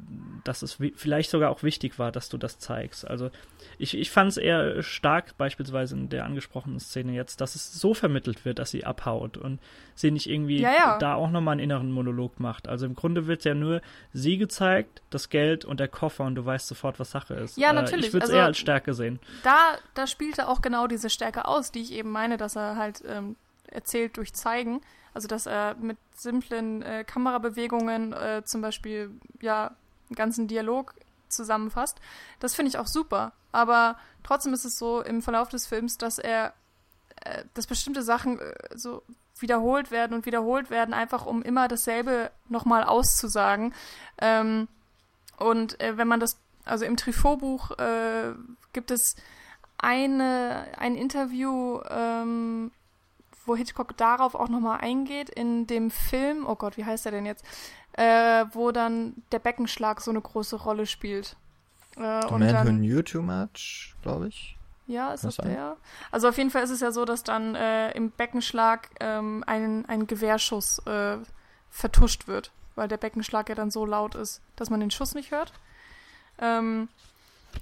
dass 0.45 0.63
es 0.63 0.79
vielleicht 0.95 1.31
sogar 1.31 1.51
auch 1.51 1.63
wichtig 1.63 1.99
war, 1.99 2.13
dass 2.13 2.29
du 2.29 2.39
das 2.39 2.59
zeigst. 2.59 3.07
Also 3.07 3.31
ich, 3.79 3.97
ich 3.97 4.11
fand 4.11 4.31
es 4.31 4.37
eher 4.37 4.83
stark, 4.83 5.37
beispielsweise 5.37 5.97
in 5.97 6.09
der 6.09 6.25
angesprochenen 6.25 6.79
Szene 6.79 7.13
jetzt, 7.13 7.41
dass 7.41 7.55
es 7.55 7.73
so 7.73 7.95
vermittelt 7.95 8.45
wird, 8.45 8.59
dass 8.61 8.71
sie 8.71 8.85
abhaut 8.85 9.37
und 9.37 9.61
sie 9.95 10.11
nicht 10.11 10.29
irgendwie 10.29 10.61
ja, 10.61 10.73
ja. 10.73 10.99
da 10.99 11.15
auch 11.15 11.31
nochmal 11.31 11.53
einen 11.53 11.61
inneren 11.61 11.91
Monolog 11.91 12.39
macht. 12.39 12.69
Also 12.69 12.87
im 12.87 12.95
Grunde 12.95 13.27
wird 13.27 13.45
ja 13.45 13.55
nur 13.55 13.83
sie 14.13 14.39
gezeigt, 14.39 15.03
das 15.11 15.29
Geld 15.29 15.65
und 15.65 15.81
der 15.81 15.89
Koffer 15.89 16.25
und 16.25 16.37
du 16.37 16.45
weißt 16.45 16.69
sofort, 16.69 17.01
was 17.01 17.11
Sache 17.11 17.35
ist. 17.35 17.57
Ja, 17.57 17.73
natürlich. 17.73 18.07
Äh, 18.07 18.09
ich 18.09 18.13
würde 18.13 18.25
es 18.25 18.31
also, 18.31 18.39
eher 18.39 18.47
als 18.47 18.59
Stärke 18.59 18.95
sehen. 18.95 19.19
Da, 19.43 19.77
da 19.95 20.07
spielte 20.07 20.49
auch 20.49 20.63
genau 20.63 20.87
diese 20.87 21.11
Stärke 21.11 21.47
aus, 21.47 21.73
die 21.73 21.81
ich 21.81 21.93
eben 21.93 22.11
meine, 22.11 22.37
dass 22.37 22.57
er 22.57 22.77
halt 22.77 23.03
ähm, 23.09 23.37
erzählt 23.67 24.17
durch 24.17 24.33
Zeigen. 24.33 24.81
Also 25.15 25.29
dass 25.29 25.47
er 25.47 25.75
mit 25.77 25.99
simplen 26.15 26.83
äh, 26.83 27.05
Kamerabewegungen 27.05 28.13
äh, 28.13 28.43
zum 28.45 28.61
Beispiel 28.61 29.11
ja 29.41 29.73
einen 30.09 30.17
ganzen 30.17 30.49
Dialog 30.49 30.95
zusammenfasst. 31.29 32.01
Das 32.41 32.55
finde 32.55 32.71
ich 32.71 32.79
auch 32.79 32.87
super. 32.87 33.33
Aber 33.53 33.97
trotzdem 34.23 34.53
ist 34.53 34.65
es 34.65 34.79
so 34.79 35.01
im 35.03 35.23
Verlauf 35.23 35.49
des 35.49 35.67
Films, 35.67 35.99
dass 35.99 36.19
er, 36.19 36.55
äh, 37.25 37.45
dass 37.55 37.67
bestimmte 37.67 38.03
Sachen 38.03 38.39
äh, 38.39 38.55
so 38.75 39.03
wiederholt 39.41 39.91
werden 39.91 40.15
und 40.15 40.27
wiederholt 40.27 40.71
werden, 40.71 40.95
einfach 40.95 41.27
um 41.27 41.43
immer 41.43 41.69
dasselbe 41.69 42.31
nochmal 42.49 42.85
auszusagen. 42.85 43.75
Ähm, 44.21 44.69
und 45.39 45.81
äh, 45.81 45.97
wenn 45.97 46.09
man 46.09 46.21
das, 46.21 46.39
also 46.65 46.85
im 46.85 46.97
Trifot-Buch 46.97 47.79
äh, 47.79 48.35
gibt 48.73 48.91
es 48.91 49.17
eine, 49.79 50.67
ein 50.77 50.97
Interview 50.97 51.81
ähm, 51.89 52.73
wo 53.49 53.57
Hitchcock 53.57 53.97
darauf 53.97 54.35
auch 54.35 54.49
nochmal 54.49 54.81
eingeht, 54.81 55.31
in 55.31 55.67
dem 55.67 55.91
Film, 55.91 56.47
oh 56.47 56.55
Gott, 56.55 56.77
wie 56.77 56.85
heißt 56.85 57.05
der 57.05 57.13
denn 57.13 57.27
jetzt, 57.27 57.45
äh, 57.93 58.45
wo 58.53 58.71
dann 58.71 59.15
der 59.33 59.39
Beckenschlag 59.41 60.01
so 60.01 60.11
eine 60.11 60.21
große 60.21 60.57
Rolle 60.57 60.87
spielt. 60.87 61.37
Äh, 61.97 62.23
The 62.23 62.31
Man 62.31 62.41
dann, 62.41 62.67
Who 62.67 62.73
Knew 62.73 63.03
Too 63.03 63.23
Much, 63.23 63.97
glaube 64.03 64.29
ich. 64.29 64.57
Ja, 64.87 65.13
ist 65.13 65.25
das 65.25 65.37
der? 65.37 65.77
Also 66.11 66.29
auf 66.29 66.39
jeden 66.39 66.51
Fall 66.51 66.63
ist 66.63 66.71
es 66.71 66.81
ja 66.81 66.93
so, 66.93 67.05
dass 67.05 67.23
dann 67.23 67.55
äh, 67.55 67.91
im 67.93 68.11
Beckenschlag 68.11 68.89
ähm, 69.01 69.45
ein, 69.47 69.85
ein 69.87 70.07
Gewehrschuss 70.07 70.79
äh, 70.87 71.19
vertuscht 71.69 72.27
wird, 72.27 72.53
weil 72.75 72.89
der 72.89 72.97
Beckenschlag 72.97 73.51
ja 73.51 73.55
dann 73.55 73.71
so 73.71 73.85
laut 73.85 74.15
ist, 74.15 74.41
dass 74.57 74.71
man 74.71 74.81
den 74.81 74.91
Schuss 74.91 75.15
nicht 75.15 75.31
hört. 75.31 75.53
Ähm, 76.41 76.89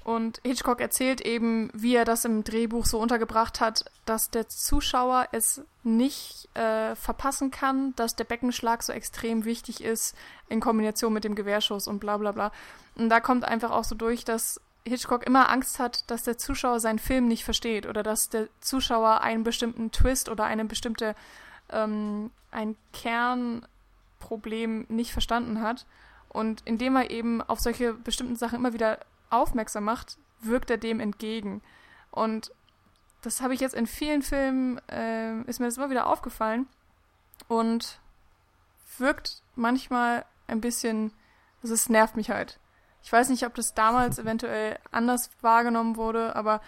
und 0.04 0.40
Hitchcock 0.44 0.80
erzählt 0.80 1.20
eben, 1.20 1.70
wie 1.72 1.94
er 1.94 2.04
das 2.04 2.24
im 2.24 2.44
Drehbuch 2.44 2.86
so 2.86 2.98
untergebracht 2.98 3.60
hat, 3.60 3.84
dass 4.04 4.30
der 4.30 4.48
Zuschauer 4.48 5.28
es 5.32 5.62
nicht 5.82 6.48
äh, 6.54 6.94
verpassen 6.94 7.50
kann, 7.50 7.94
dass 7.96 8.16
der 8.16 8.24
Beckenschlag 8.24 8.82
so 8.82 8.92
extrem 8.92 9.44
wichtig 9.44 9.82
ist 9.82 10.16
in 10.48 10.60
Kombination 10.60 11.12
mit 11.12 11.24
dem 11.24 11.34
Gewehrschuss 11.34 11.88
und 11.88 11.98
bla 11.98 12.16
bla 12.16 12.32
bla. 12.32 12.52
Und 12.96 13.08
da 13.08 13.20
kommt 13.20 13.44
einfach 13.44 13.70
auch 13.70 13.84
so 13.84 13.94
durch, 13.94 14.24
dass 14.24 14.60
Hitchcock 14.86 15.26
immer 15.26 15.50
Angst 15.50 15.78
hat, 15.78 16.10
dass 16.10 16.22
der 16.22 16.38
Zuschauer 16.38 16.80
seinen 16.80 16.98
Film 16.98 17.26
nicht 17.28 17.44
versteht 17.44 17.86
oder 17.86 18.02
dass 18.02 18.28
der 18.28 18.48
Zuschauer 18.60 19.20
einen 19.20 19.42
bestimmten 19.44 19.90
Twist 19.90 20.28
oder 20.28 20.44
eine 20.44 20.64
bestimmte 20.64 21.14
ähm, 21.70 22.30
ein 22.52 22.76
Kernproblem 22.92 24.86
nicht 24.88 25.12
verstanden 25.12 25.60
hat. 25.60 25.86
Und 26.28 26.62
indem 26.64 26.96
er 26.96 27.10
eben 27.10 27.42
auf 27.42 27.60
solche 27.60 27.94
bestimmten 27.94 28.36
Sachen 28.36 28.58
immer 28.58 28.72
wieder 28.72 28.98
aufmerksam 29.30 29.84
macht, 29.84 30.18
wirkt 30.40 30.70
er 30.70 30.78
dem 30.78 31.00
entgegen. 31.00 31.62
Und 32.10 32.52
das 33.22 33.40
habe 33.40 33.54
ich 33.54 33.60
jetzt 33.60 33.74
in 33.74 33.86
vielen 33.86 34.22
Filmen, 34.22 34.78
äh, 34.88 35.40
ist 35.42 35.60
mir 35.60 35.66
das 35.66 35.76
immer 35.76 35.90
wieder 35.90 36.06
aufgefallen 36.06 36.66
und 37.48 38.00
wirkt 38.98 39.42
manchmal 39.54 40.24
ein 40.46 40.60
bisschen, 40.60 41.12
also 41.62 41.74
es 41.74 41.88
nervt 41.88 42.16
mich 42.16 42.30
halt. 42.30 42.58
Ich 43.02 43.12
weiß 43.12 43.28
nicht, 43.28 43.46
ob 43.46 43.54
das 43.54 43.74
damals 43.74 44.18
eventuell 44.18 44.78
anders 44.90 45.30
wahrgenommen 45.40 45.96
wurde, 45.96 46.34
aber 46.36 46.60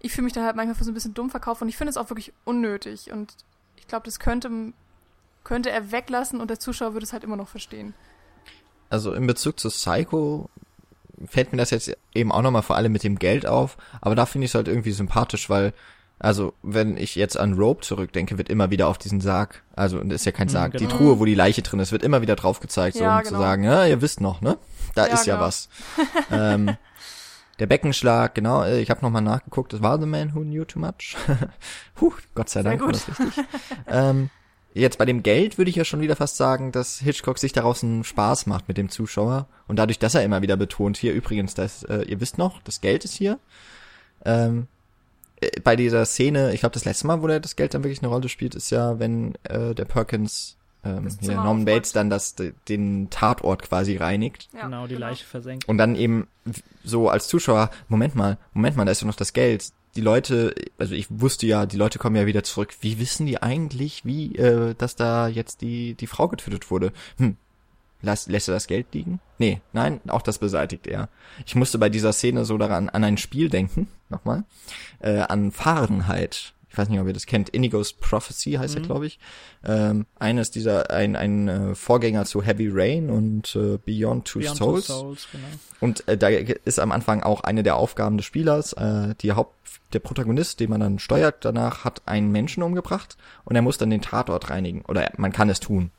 ich 0.00 0.12
fühle 0.12 0.24
mich 0.24 0.32
dann 0.32 0.44
halt 0.44 0.56
manchmal 0.56 0.74
für 0.74 0.84
so 0.84 0.90
ein 0.90 0.94
bisschen 0.94 1.14
dumm 1.14 1.30
verkauft 1.30 1.62
und 1.62 1.68
ich 1.68 1.76
finde 1.76 1.90
es 1.90 1.96
auch 1.96 2.10
wirklich 2.10 2.32
unnötig 2.44 3.10
und 3.10 3.34
ich 3.76 3.86
glaube, 3.86 4.04
das 4.04 4.18
könnte, 4.18 4.72
könnte 5.44 5.70
er 5.70 5.90
weglassen 5.90 6.40
und 6.40 6.48
der 6.48 6.60
Zuschauer 6.60 6.92
würde 6.92 7.04
es 7.04 7.12
halt 7.12 7.24
immer 7.24 7.36
noch 7.36 7.48
verstehen. 7.48 7.94
Also 8.90 9.12
in 9.12 9.26
Bezug 9.26 9.58
zu 9.60 9.68
Psycho 9.68 10.48
fällt 11.26 11.52
mir 11.52 11.58
das 11.58 11.70
jetzt 11.70 11.96
eben 12.14 12.32
auch 12.32 12.42
nochmal 12.42 12.62
vor 12.62 12.76
allem 12.76 12.92
mit 12.92 13.04
dem 13.04 13.18
Geld 13.18 13.46
auf, 13.46 13.76
aber 14.00 14.14
da 14.14 14.26
finde 14.26 14.46
ich 14.46 14.50
es 14.50 14.54
halt 14.54 14.68
irgendwie 14.68 14.92
sympathisch, 14.92 15.50
weil, 15.50 15.72
also, 16.18 16.54
wenn 16.62 16.96
ich 16.96 17.14
jetzt 17.14 17.38
an 17.38 17.54
Rope 17.54 17.82
zurückdenke, 17.82 18.38
wird 18.38 18.48
immer 18.48 18.70
wieder 18.70 18.88
auf 18.88 18.98
diesen 18.98 19.20
Sarg, 19.20 19.62
also, 19.74 20.00
ist 20.00 20.26
ja 20.26 20.32
kein 20.32 20.48
mhm, 20.48 20.52
Sarg, 20.52 20.72
genau. 20.72 20.88
die 20.88 20.96
Truhe, 20.96 21.18
wo 21.18 21.24
die 21.24 21.34
Leiche 21.34 21.62
drin 21.62 21.80
ist, 21.80 21.92
wird 21.92 22.02
immer 22.02 22.22
wieder 22.22 22.36
drauf 22.36 22.60
gezeigt, 22.60 22.96
so, 22.96 23.04
ja, 23.04 23.18
um 23.18 23.22
genau. 23.22 23.36
zu 23.36 23.38
sagen, 23.40 23.64
ja, 23.64 23.86
ihr 23.86 24.02
wisst 24.02 24.20
noch, 24.20 24.40
ne? 24.40 24.58
Da 24.94 25.06
ja, 25.06 25.14
ist 25.14 25.26
ja 25.26 25.34
genau. 25.34 25.46
was. 25.46 25.68
ähm, 26.30 26.76
der 27.58 27.66
Beckenschlag, 27.66 28.34
genau, 28.34 28.62
äh, 28.62 28.80
ich 28.80 28.90
habe 28.90 29.02
nochmal 29.02 29.22
nachgeguckt, 29.22 29.72
das 29.72 29.82
war 29.82 29.98
The 29.98 30.06
Man 30.06 30.34
Who 30.34 30.40
Knew 30.40 30.64
Too 30.64 30.78
Much. 30.78 31.16
Puh, 31.94 32.12
Gott 32.34 32.48
sei 32.48 32.62
Dank 32.62 32.80
war 32.80 32.92
das 32.92 33.08
richtig. 33.08 33.44
ähm, 33.86 34.30
Jetzt 34.74 34.98
bei 34.98 35.06
dem 35.06 35.22
Geld 35.22 35.58
würde 35.58 35.70
ich 35.70 35.76
ja 35.76 35.84
schon 35.84 36.00
wieder 36.00 36.14
fast 36.14 36.36
sagen, 36.36 36.72
dass 36.72 36.98
Hitchcock 36.98 37.38
sich 37.38 37.52
daraus 37.52 37.82
einen 37.82 38.04
Spaß 38.04 38.46
macht 38.46 38.68
mit 38.68 38.76
dem 38.76 38.90
Zuschauer. 38.90 39.48
Und 39.66 39.76
dadurch, 39.76 39.98
dass 39.98 40.14
er 40.14 40.22
immer 40.22 40.42
wieder 40.42 40.56
betont, 40.56 40.96
hier 40.96 41.14
übrigens, 41.14 41.54
das, 41.54 41.82
äh, 41.84 42.02
ihr 42.02 42.20
wisst 42.20 42.38
noch, 42.38 42.62
das 42.62 42.80
Geld 42.80 43.04
ist 43.04 43.14
hier. 43.14 43.38
Ähm, 44.24 44.66
äh, 45.40 45.60
bei 45.62 45.74
dieser 45.74 46.04
Szene, 46.04 46.52
ich 46.52 46.60
glaube, 46.60 46.74
das 46.74 46.84
letzte 46.84 47.06
Mal, 47.06 47.22
wo 47.22 47.26
der 47.26 47.40
das 47.40 47.56
Geld 47.56 47.74
dann 47.74 47.82
wirklich 47.82 48.02
eine 48.02 48.08
Rolle 48.08 48.28
spielt, 48.28 48.54
ist 48.54 48.70
ja, 48.70 48.98
wenn 48.98 49.34
äh, 49.44 49.74
der 49.74 49.86
Perkins 49.86 50.58
ähm, 50.84 51.08
hier, 51.20 51.34
Norman 51.34 51.64
Bates 51.64 51.92
dann 51.92 52.10
das, 52.10 52.36
den 52.68 53.10
Tatort 53.10 53.62
quasi 53.62 53.96
reinigt. 53.96 54.48
Ja, 54.54 54.62
genau, 54.62 54.86
die 54.86 54.94
genau. 54.94 55.06
Leiche 55.06 55.24
versenkt. 55.24 55.66
Und 55.66 55.78
dann 55.78 55.96
eben 55.96 56.28
so 56.84 57.08
als 57.08 57.26
Zuschauer, 57.26 57.70
Moment 57.88 58.14
mal, 58.14 58.38
Moment 58.52 58.76
mal, 58.76 58.84
da 58.84 58.92
ist 58.92 59.02
doch 59.02 59.06
noch 59.06 59.16
das 59.16 59.32
Geld 59.32 59.72
die 59.98 60.04
Leute, 60.04 60.54
also 60.78 60.94
ich 60.94 61.08
wusste 61.10 61.44
ja, 61.48 61.66
die 61.66 61.76
Leute 61.76 61.98
kommen 61.98 62.14
ja 62.14 62.24
wieder 62.24 62.44
zurück. 62.44 62.72
Wie 62.80 63.00
wissen 63.00 63.26
die 63.26 63.42
eigentlich, 63.42 64.04
wie, 64.04 64.36
äh, 64.36 64.76
dass 64.78 64.94
da 64.94 65.26
jetzt 65.26 65.60
die, 65.60 65.94
die 65.94 66.06
Frau 66.06 66.28
getötet 66.28 66.70
wurde? 66.70 66.92
Hm. 67.16 67.36
Lass, 68.00 68.28
lässt 68.28 68.46
er 68.46 68.54
das 68.54 68.68
Geld 68.68 68.86
liegen? 68.92 69.18
Nee, 69.38 69.60
nein, 69.72 70.00
auch 70.06 70.22
das 70.22 70.38
beseitigt 70.38 70.86
er. 70.86 71.08
Ich 71.46 71.56
musste 71.56 71.78
bei 71.78 71.88
dieser 71.88 72.12
Szene 72.12 72.44
so 72.44 72.56
daran, 72.58 72.88
an 72.88 73.02
ein 73.02 73.16
Spiel 73.16 73.50
denken, 73.50 73.88
nochmal, 74.08 74.44
äh, 75.00 75.18
an 75.18 75.50
Fahrenheit 75.50 76.54
ich 76.78 76.82
weiß 76.82 76.90
nicht, 76.90 77.00
ob 77.00 77.08
ihr 77.08 77.12
das 77.12 77.26
kennt, 77.26 77.48
Indigo's 77.48 77.92
Prophecy 77.92 78.52
heißt 78.52 78.76
mhm. 78.76 78.82
er, 78.82 78.86
glaube 78.86 79.06
ich. 79.06 79.18
Ähm, 79.64 80.06
eines 80.20 80.52
dieser, 80.52 80.92
ein, 80.92 81.16
ein 81.16 81.48
äh, 81.48 81.74
Vorgänger 81.74 82.24
zu 82.24 82.40
Heavy 82.40 82.68
Rain 82.70 83.10
und 83.10 83.56
äh, 83.56 83.78
Beyond 83.84 84.28
Two 84.28 84.38
Beyond 84.38 84.56
Souls. 84.56 84.86
Two 84.86 84.92
Souls 84.92 85.28
genau. 85.32 85.48
Und 85.80 86.06
äh, 86.06 86.16
da 86.16 86.28
ist 86.28 86.78
am 86.78 86.92
Anfang 86.92 87.24
auch 87.24 87.40
eine 87.40 87.64
der 87.64 87.74
Aufgaben 87.74 88.16
des 88.16 88.26
Spielers, 88.26 88.74
äh, 88.74 89.16
die 89.20 89.32
Haupt, 89.32 89.56
der 89.92 89.98
Protagonist, 89.98 90.60
den 90.60 90.70
man 90.70 90.80
dann 90.80 91.00
steuert, 91.00 91.44
danach 91.44 91.84
hat 91.84 92.02
einen 92.06 92.30
Menschen 92.30 92.62
umgebracht 92.62 93.16
und 93.44 93.56
er 93.56 93.62
muss 93.62 93.78
dann 93.78 93.90
den 93.90 94.02
Tatort 94.02 94.50
reinigen. 94.50 94.82
Oder 94.82 95.10
man 95.16 95.32
kann 95.32 95.50
es 95.50 95.58
tun. 95.58 95.90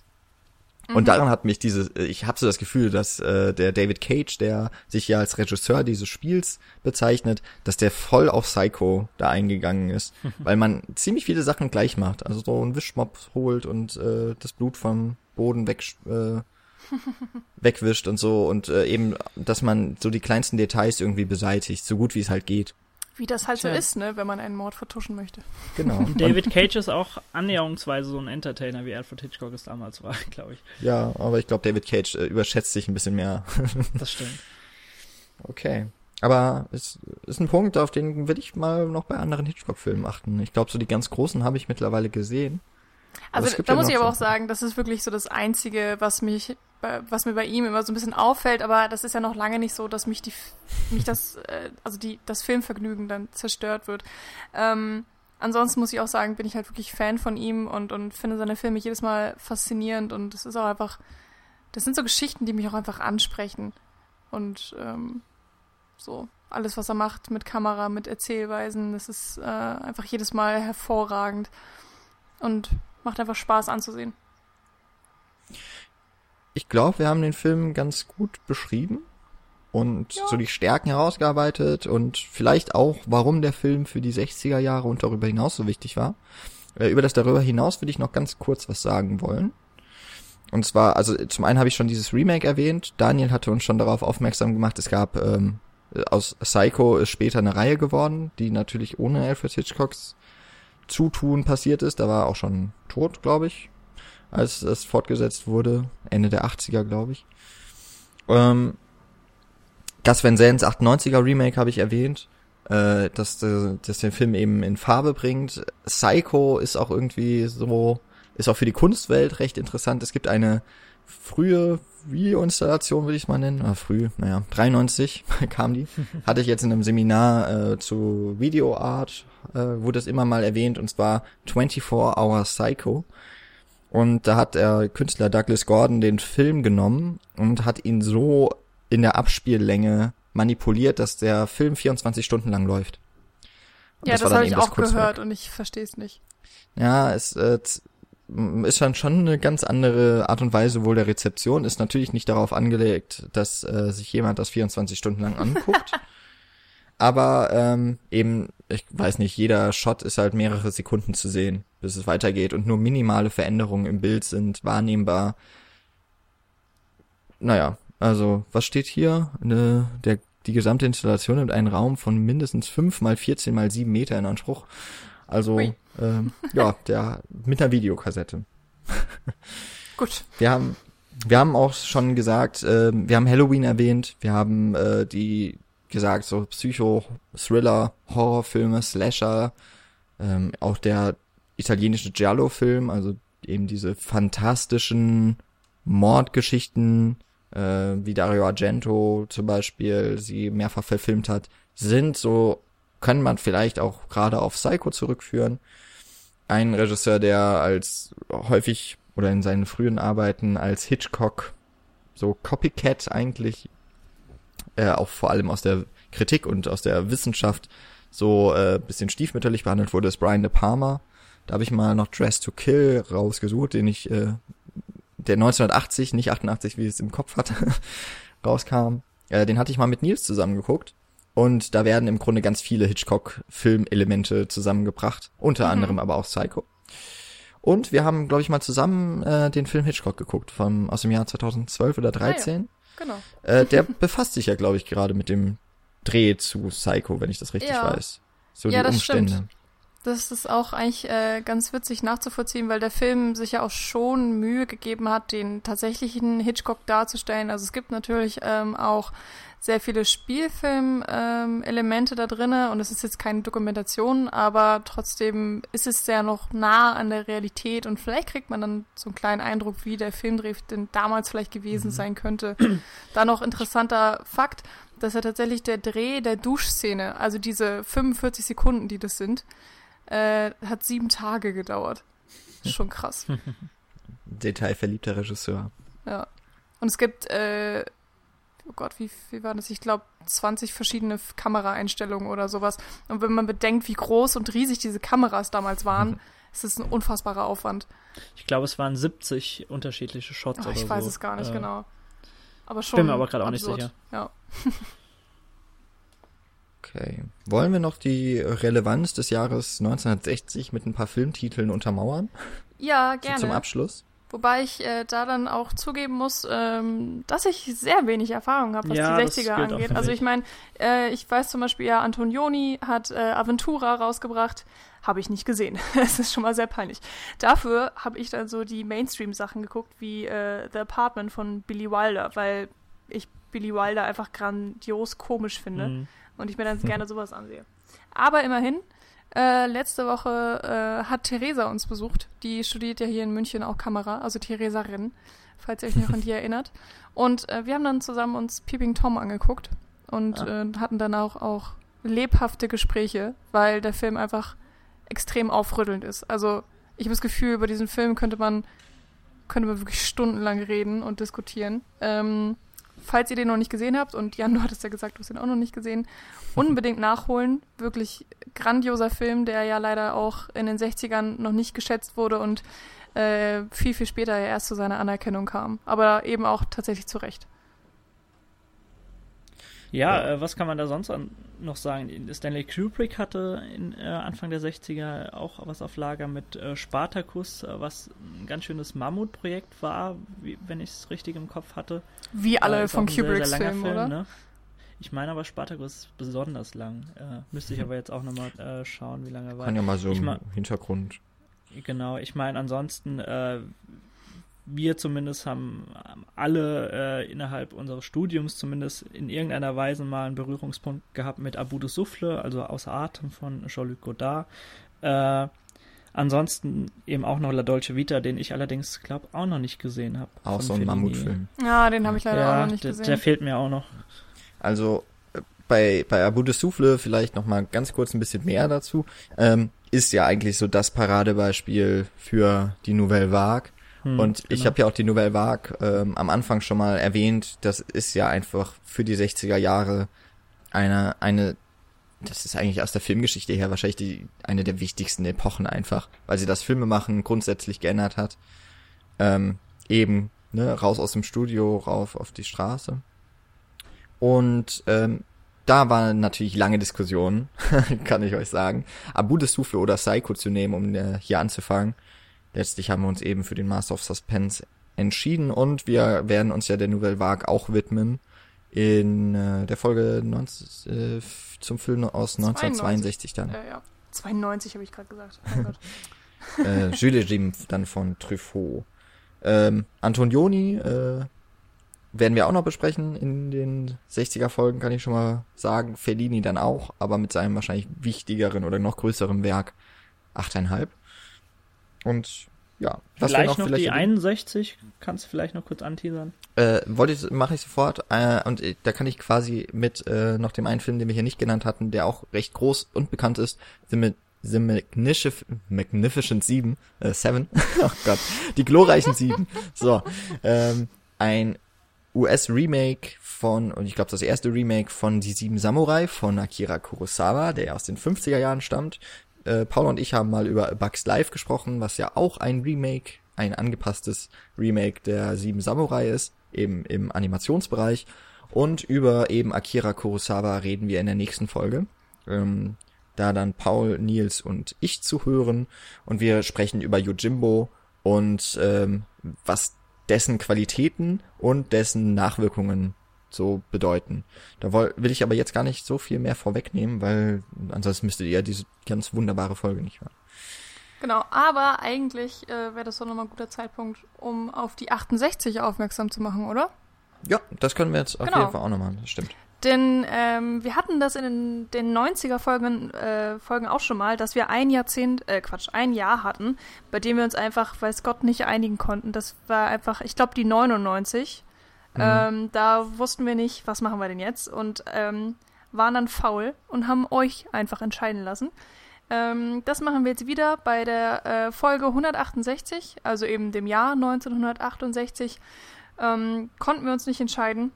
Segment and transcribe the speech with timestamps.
[0.89, 1.05] Und mhm.
[1.05, 4.71] daran hat mich dieses, ich habe so das Gefühl, dass äh, der David Cage, der
[4.87, 10.13] sich ja als Regisseur dieses Spiels bezeichnet, dass der voll auf Psycho da eingegangen ist,
[10.39, 12.25] weil man ziemlich viele Sachen gleich macht.
[12.25, 16.41] Also so einen Wischmopp holt und äh, das Blut vom Boden weg, äh,
[17.57, 21.97] wegwischt und so und äh, eben, dass man so die kleinsten Details irgendwie beseitigt, so
[21.97, 22.73] gut wie es halt geht.
[23.19, 23.71] Wie das halt Tja.
[23.71, 25.41] so ist, ne, wenn man einen Mord vertuschen möchte.
[25.75, 25.97] Genau.
[25.99, 30.15] Und David Cage ist auch annäherungsweise so ein Entertainer, wie Alfred Hitchcock es damals war,
[30.31, 30.59] glaube ich.
[30.79, 33.43] Ja, aber ich glaube, David Cage äh, überschätzt sich ein bisschen mehr.
[33.93, 34.39] das stimmt.
[35.43, 35.87] Okay.
[36.21, 40.39] Aber es ist ein Punkt, auf den will ich mal noch bei anderen Hitchcock-Filmen achten.
[40.41, 42.61] Ich glaube, so die ganz großen habe ich mittlerweile gesehen.
[43.31, 46.21] Also da ja muss ich aber auch sagen, das ist wirklich so das Einzige, was
[46.21, 49.35] mich, was mir bei ihm immer so ein bisschen auffällt, aber das ist ja noch
[49.35, 50.33] lange nicht so, dass mich die,
[50.91, 54.03] mich das, äh, also die, das Filmvergnügen dann zerstört wird.
[54.53, 55.05] Ähm,
[55.39, 58.37] ansonsten muss ich auch sagen, bin ich halt wirklich Fan von ihm und, und finde
[58.37, 60.99] seine Filme jedes Mal faszinierend und es ist auch einfach,
[61.71, 63.73] das sind so Geschichten, die mich auch einfach ansprechen.
[64.31, 65.21] Und ähm,
[65.97, 70.61] so alles, was er macht mit Kamera, mit Erzählweisen, das ist äh, einfach jedes Mal
[70.61, 71.49] hervorragend
[72.39, 72.69] und
[73.03, 74.13] macht einfach Spaß anzusehen.
[76.59, 78.99] Ich glaube, wir haben den Film ganz gut beschrieben
[79.71, 80.23] und ja.
[80.27, 85.01] so die Stärken herausgearbeitet und vielleicht auch, warum der Film für die 60er Jahre und
[85.01, 86.15] darüber hinaus so wichtig war.
[86.77, 89.53] Äh, über das darüber hinaus würde ich noch ganz kurz was sagen wollen.
[90.51, 92.93] Und zwar, also zum einen habe ich schon dieses Remake erwähnt.
[92.97, 95.59] Daniel hatte uns schon darauf aufmerksam gemacht, es gab ähm,
[96.11, 100.17] aus Psycho ist später eine Reihe geworden, die natürlich ohne Alfred Hitchcocks
[100.89, 102.01] Zutun passiert ist.
[102.01, 103.69] Da war er auch schon tot, glaube ich,
[104.31, 105.85] als das fortgesetzt wurde.
[106.09, 107.25] Ende der 80er, glaube ich.
[108.27, 108.75] Ähm,
[110.03, 112.27] Gus Van Sants 98er Remake habe ich erwähnt,
[112.69, 115.63] äh, dass, äh, dass den Film eben in Farbe bringt.
[115.85, 117.99] Psycho ist auch irgendwie so,
[118.35, 120.03] ist auch für die Kunstwelt recht interessant.
[120.03, 120.61] Es gibt eine
[121.05, 123.61] frühe Videoinstallation, würde ich mal nennen.
[123.63, 125.87] Ah, früh, naja, 93 kam die.
[126.25, 130.77] Hatte ich jetzt in einem Seminar äh, zu Videoart, äh, wurde das immer mal erwähnt,
[130.77, 133.03] und zwar 24 Hour Psycho.
[133.91, 138.51] Und da hat der Künstler Douglas Gordon den Film genommen und hat ihn so
[138.89, 142.99] in der Abspiellänge manipuliert, dass der Film 24 Stunden lang läuft.
[144.01, 146.21] Und ja, das, das habe ich auch gehört und ich verstehe es nicht.
[146.75, 147.59] Ja, es äh,
[148.63, 151.65] ist dann schon eine ganz andere Art und Weise wohl der Rezeption.
[151.65, 155.91] Ist natürlich nicht darauf angelegt, dass äh, sich jemand das 24 Stunden lang anguckt.
[156.99, 161.95] Aber ähm, eben, ich weiß nicht, jeder Shot ist halt mehrere Sekunden zu sehen, bis
[161.95, 165.35] es weitergeht und nur minimale Veränderungen im Bild sind wahrnehmbar.
[167.39, 169.31] Naja, also was steht hier?
[169.41, 173.89] Ne, der, die gesamte Installation nimmt einen Raum von mindestens 5 mal 14 mal 7
[173.89, 174.65] Meter in Anspruch.
[175.25, 178.43] Also ähm, ja, der mit einer Videokassette.
[179.95, 180.25] Gut.
[180.37, 180.75] Wir haben
[181.25, 185.59] wir haben auch schon gesagt, äh, wir haben Halloween erwähnt, wir haben äh, die
[185.89, 187.03] gesagt, so Psycho,
[187.35, 189.53] Thriller, Horrorfilme, Slasher,
[190.19, 191.15] ähm, auch der
[191.57, 195.37] italienische Giallo-Film, also eben diese fantastischen
[195.85, 197.17] Mordgeschichten,
[197.51, 202.61] äh, wie Dario Argento zum Beispiel sie mehrfach verfilmt hat, sind so
[203.01, 205.59] kann man vielleicht auch gerade auf Psycho zurückführen.
[206.47, 211.53] Ein Regisseur, der als häufig oder in seinen frühen Arbeiten als Hitchcock
[212.15, 213.69] so Copycat eigentlich
[214.79, 217.69] äh, auch vor allem aus der Kritik und aus der Wissenschaft
[218.11, 221.01] so äh, bisschen stiefmütterlich behandelt wurde, ist Brian De Palma.
[221.45, 224.33] Da habe ich mal noch Dress to Kill rausgesucht, den ich äh,
[225.17, 227.53] der 1980, nicht 88, wie es im Kopf hatte,
[228.45, 229.01] rauskam.
[229.29, 230.95] Äh, den hatte ich mal mit Nils zusammengeguckt.
[231.35, 235.71] Und da werden im Grunde ganz viele Hitchcock-Filmelemente zusammengebracht, unter mhm.
[235.71, 236.65] anderem aber auch Psycho.
[237.61, 241.11] Und wir haben, glaube ich, mal zusammen äh, den Film Hitchcock geguckt, vom, aus dem
[241.11, 242.55] Jahr 2012 oder 13.
[242.55, 242.78] Ah, ja.
[242.99, 243.21] Genau.
[243.43, 245.57] Äh, der befasst sich ja, glaube ich, gerade mit dem
[246.03, 247.95] Dreh zu Psycho, wenn ich das richtig ja.
[247.95, 248.21] weiß.
[248.53, 249.33] So ja, die Umstände.
[249.33, 249.51] Stimmt.
[250.03, 254.39] Das ist auch eigentlich äh, ganz witzig nachzuvollziehen, weil der Film sich ja auch schon
[254.39, 257.51] Mühe gegeben hat, den tatsächlichen Hitchcock darzustellen.
[257.51, 259.11] Also es gibt natürlich ähm, auch
[259.59, 265.85] sehr viele Spielfilm-Elemente ähm, da drinne und es ist jetzt keine Dokumentation, aber trotzdem ist
[265.85, 269.41] es sehr noch nah an der Realität und vielleicht kriegt man dann so einen kleinen
[269.41, 271.93] Eindruck, wie der Filmdreh denn damals vielleicht gewesen mhm.
[271.93, 272.55] sein könnte.
[273.13, 274.63] Dann noch interessanter Fakt,
[274.99, 279.43] dass ja tatsächlich der Dreh der Duschszene, also diese 45 Sekunden, die das sind,
[280.09, 282.03] äh, hat sieben Tage gedauert.
[282.65, 283.25] Schon krass.
[284.25, 285.71] Detailverliebter Regisseur.
[286.05, 286.27] Ja.
[286.79, 287.83] Und es gibt äh,
[288.69, 289.69] oh Gott, wie, wie war das?
[289.69, 292.77] Ich glaube, 20 verschiedene Kameraeinstellungen oder sowas.
[293.07, 296.19] Und wenn man bedenkt, wie groß und riesig diese Kameras damals waren, mhm.
[296.53, 297.87] ist es ein unfassbarer Aufwand.
[298.35, 300.83] Ich glaube, es waren 70 unterschiedliche Shots Ach, oder so.
[300.83, 301.85] Ich weiß es gar nicht äh, genau.
[302.65, 302.97] Aber schon.
[302.97, 303.91] Bin mir aber gerade auch nicht sicher.
[304.11, 304.29] Ja.
[306.79, 307.23] okay.
[307.45, 312.29] Wollen wir noch die Relevanz des Jahres 1960 mit ein paar Filmtiteln untermauern?
[312.77, 313.39] Ja, gerne.
[313.39, 314.05] So zum Abschluss.
[314.31, 318.89] Wobei ich äh, da dann auch zugeben muss, ähm, dass ich sehr wenig Erfahrung habe,
[318.89, 319.95] was ja, die 60er angeht.
[319.95, 320.43] Also ich meine,
[320.79, 324.65] äh, ich weiß zum Beispiel, ja, Antonioni hat äh, Aventura rausgebracht.
[325.01, 325.79] Habe ich nicht gesehen.
[325.95, 326.99] Es ist schon mal sehr peinlich.
[327.39, 332.29] Dafür habe ich dann so die Mainstream-Sachen geguckt, wie äh, The Apartment von Billy Wilder,
[332.35, 332.67] weil
[333.07, 336.07] ich Billy Wilder einfach grandios komisch finde mhm.
[336.39, 337.65] Und ich mir dann gerne sowas ansehe.
[338.13, 338.79] Aber immerhin,
[339.35, 342.27] äh, letzte Woche äh, hat Theresa uns besucht.
[342.43, 345.11] Die studiert ja hier in München auch Kamera, also Theresa Renn,
[345.57, 346.71] falls ihr euch noch an die erinnert.
[347.13, 349.69] Und äh, wir haben dann zusammen uns Peeping Tom angeguckt
[350.09, 350.63] und ah.
[350.63, 354.55] äh, hatten dann auch, auch lebhafte Gespräche, weil der Film einfach
[355.09, 356.29] extrem aufrüttelnd ist.
[356.29, 356.63] Also
[356.97, 358.63] ich habe das Gefühl, über diesen Film könnte man
[359.49, 361.81] könnte man wirklich stundenlang reden und diskutieren.
[361.99, 362.55] Ähm,
[363.03, 365.29] falls ihr den noch nicht gesehen habt, und Jan, du hattest ja gesagt, du hast
[365.29, 366.07] den auch noch nicht gesehen,
[366.55, 367.61] unbedingt nachholen.
[367.77, 372.63] Wirklich grandioser Film, der ja leider auch in den 60ern noch nicht geschätzt wurde und
[373.15, 375.79] äh, viel, viel später erst zu seiner Anerkennung kam.
[375.85, 377.47] Aber eben auch tatsächlich zu Recht.
[379.91, 380.33] Ja, ja.
[380.33, 381.29] Äh, was kann man da sonst an,
[381.59, 382.29] noch sagen?
[382.33, 387.63] Stanley Kubrick hatte in, äh, Anfang der 60er auch was auf Lager mit äh, Spartacus,
[387.63, 388.09] äh, was
[388.41, 392.01] ein ganz schönes Mammutprojekt war, wie, wenn ich es richtig im Kopf hatte.
[392.33, 394.07] Wie alle von Kubricks Filmen, Film, oder?
[394.07, 394.25] Ne?
[394.99, 397.05] Ich meine aber Spartacus ist besonders lang.
[397.15, 399.65] Äh, müsste ich aber jetzt auch nochmal äh, schauen, wie lange er war.
[399.65, 401.19] Kann ja mal so im Hintergrund.
[401.83, 403.19] Genau, ich meine ansonsten
[404.71, 405.85] wir zumindest haben
[406.35, 411.79] alle äh, innerhalb unseres Studiums zumindest in irgendeiner Weise mal einen Berührungspunkt gehabt mit Abu
[411.79, 414.47] de Souffle, also Außer Atem von Jean-Luc Godard.
[415.01, 415.47] Äh,
[416.13, 420.19] ansonsten eben auch noch La Dolce Vita, den ich allerdings, glaube auch noch nicht gesehen
[420.19, 420.31] habe.
[420.43, 421.47] Auch so ein Mammutfilm.
[421.63, 423.05] Ja, den habe ich leider ja, auch noch nicht gesehen.
[423.05, 423.85] Der fehlt mir auch noch.
[424.59, 428.67] Also äh, bei, bei Abu de Souffle vielleicht noch mal ganz kurz ein bisschen mehr
[428.67, 429.05] dazu.
[429.37, 433.71] Ähm, ist ja eigentlich so das Paradebeispiel für die Nouvelle Vague
[434.03, 434.53] hm, und genau.
[434.53, 437.57] ich habe ja auch die Nouvelle Vague ähm, am Anfang schon mal erwähnt.
[437.61, 440.07] Das ist ja einfach für die 60er Jahre
[440.71, 441.57] eine, eine,
[442.21, 446.37] das ist eigentlich aus der Filmgeschichte her wahrscheinlich die, eine der wichtigsten Epochen einfach, weil
[446.37, 448.37] sie das Filmemachen grundsätzlich geändert hat.
[449.17, 449.57] Ähm,
[449.89, 453.01] eben, ne, raus aus dem Studio, rauf auf die Straße.
[454.19, 455.23] Und ähm,
[455.65, 457.49] da waren natürlich lange Diskussionen,
[458.05, 458.85] kann ich euch sagen.
[459.13, 461.95] Abu de Souffle oder Psycho zu nehmen, um äh, hier anzufangen
[462.53, 464.65] letztlich haben wir uns eben für den Master of Suspense
[464.95, 468.19] entschieden und wir werden uns ja der Nouvelle Vague auch widmen
[468.71, 471.21] in äh, der Folge 19, äh,
[471.59, 473.49] zum Film aus 1962 dann.
[473.49, 473.81] Äh, ja.
[474.11, 475.39] 92 habe ich gerade gesagt.
[475.57, 475.79] Oh Gott.
[476.65, 478.83] äh, Jules dann von Truffaut.
[479.41, 481.25] Ähm, Antonioni äh,
[482.11, 485.95] werden wir auch noch besprechen in den 60er Folgen, kann ich schon mal sagen.
[485.95, 489.73] Fellini dann auch, aber mit seinem wahrscheinlich wichtigeren oder noch größeren Werk
[490.35, 490.87] 8,5.
[492.03, 492.47] Und
[492.79, 496.33] ja, was vielleicht noch, vielleicht die 61, kannst du vielleicht noch kurz anteasern?
[496.55, 498.05] Äh, wollte ich, mache ich sofort.
[498.09, 501.13] Äh, und äh, da kann ich quasi mit äh, noch dem einen Film, den wir
[501.13, 503.59] hier nicht genannt hatten, der auch recht groß und bekannt ist,
[503.89, 504.13] The,
[504.43, 507.49] The Magnific Magnificent Sieben, äh, Seven,
[507.83, 508.19] oh Gott,
[508.55, 509.47] die glorreichen Sieben.
[509.73, 510.01] So,
[510.43, 511.57] ähm, ein
[512.15, 517.53] US-Remake von, und ich glaube das erste Remake von Die Sieben Samurai von Akira Kurosawa,
[517.53, 518.99] der aus den 50er Jahren stammt,
[519.45, 523.13] äh, Paul und ich haben mal über Bugs Life gesprochen, was ja auch ein Remake,
[523.35, 528.05] ein angepasstes Remake der Sieben Samurai ist, eben im Animationsbereich.
[528.51, 531.85] Und über eben Akira Kurosawa reden wir in der nächsten Folge.
[532.27, 532.75] Ähm,
[533.15, 535.67] da dann Paul, Nils und ich zu hören.
[536.05, 537.69] Und wir sprechen über Yojimbo
[538.01, 539.03] und ähm,
[539.45, 539.75] was
[540.07, 542.95] dessen Qualitäten und dessen Nachwirkungen
[543.33, 544.23] so bedeuten.
[544.59, 548.33] Da will ich aber jetzt gar nicht so viel mehr vorwegnehmen, weil ansonsten müsstet ihr
[548.33, 550.13] ja diese ganz wunderbare Folge nicht hören.
[551.01, 555.61] Genau, aber eigentlich äh, wäre das doch nochmal ein guter Zeitpunkt, um auf die 68
[555.61, 556.69] aufmerksam zu machen, oder?
[557.27, 558.39] Ja, das können wir jetzt auf genau.
[558.39, 559.33] jeden Fall auch nochmal, das stimmt.
[559.63, 564.33] Denn ähm, wir hatten das in den, den 90er-Folgen äh, Folgen auch schon mal, dass
[564.33, 566.57] wir ein Jahrzehnt, äh, Quatsch, ein Jahr hatten,
[566.91, 569.11] bei dem wir uns einfach, weiß Gott, nicht einigen konnten.
[569.11, 571.43] Das war einfach, ich glaube, die 99.
[571.99, 572.05] Mhm.
[572.05, 575.35] Ähm, da wussten wir nicht, was machen wir denn jetzt und ähm,
[575.71, 578.51] waren dann faul und haben euch einfach entscheiden lassen.
[579.09, 583.93] Ähm, das machen wir jetzt wieder bei der äh, Folge 168, also eben dem Jahr
[583.93, 585.39] 1968.
[585.99, 587.73] Ähm, konnten wir uns nicht entscheiden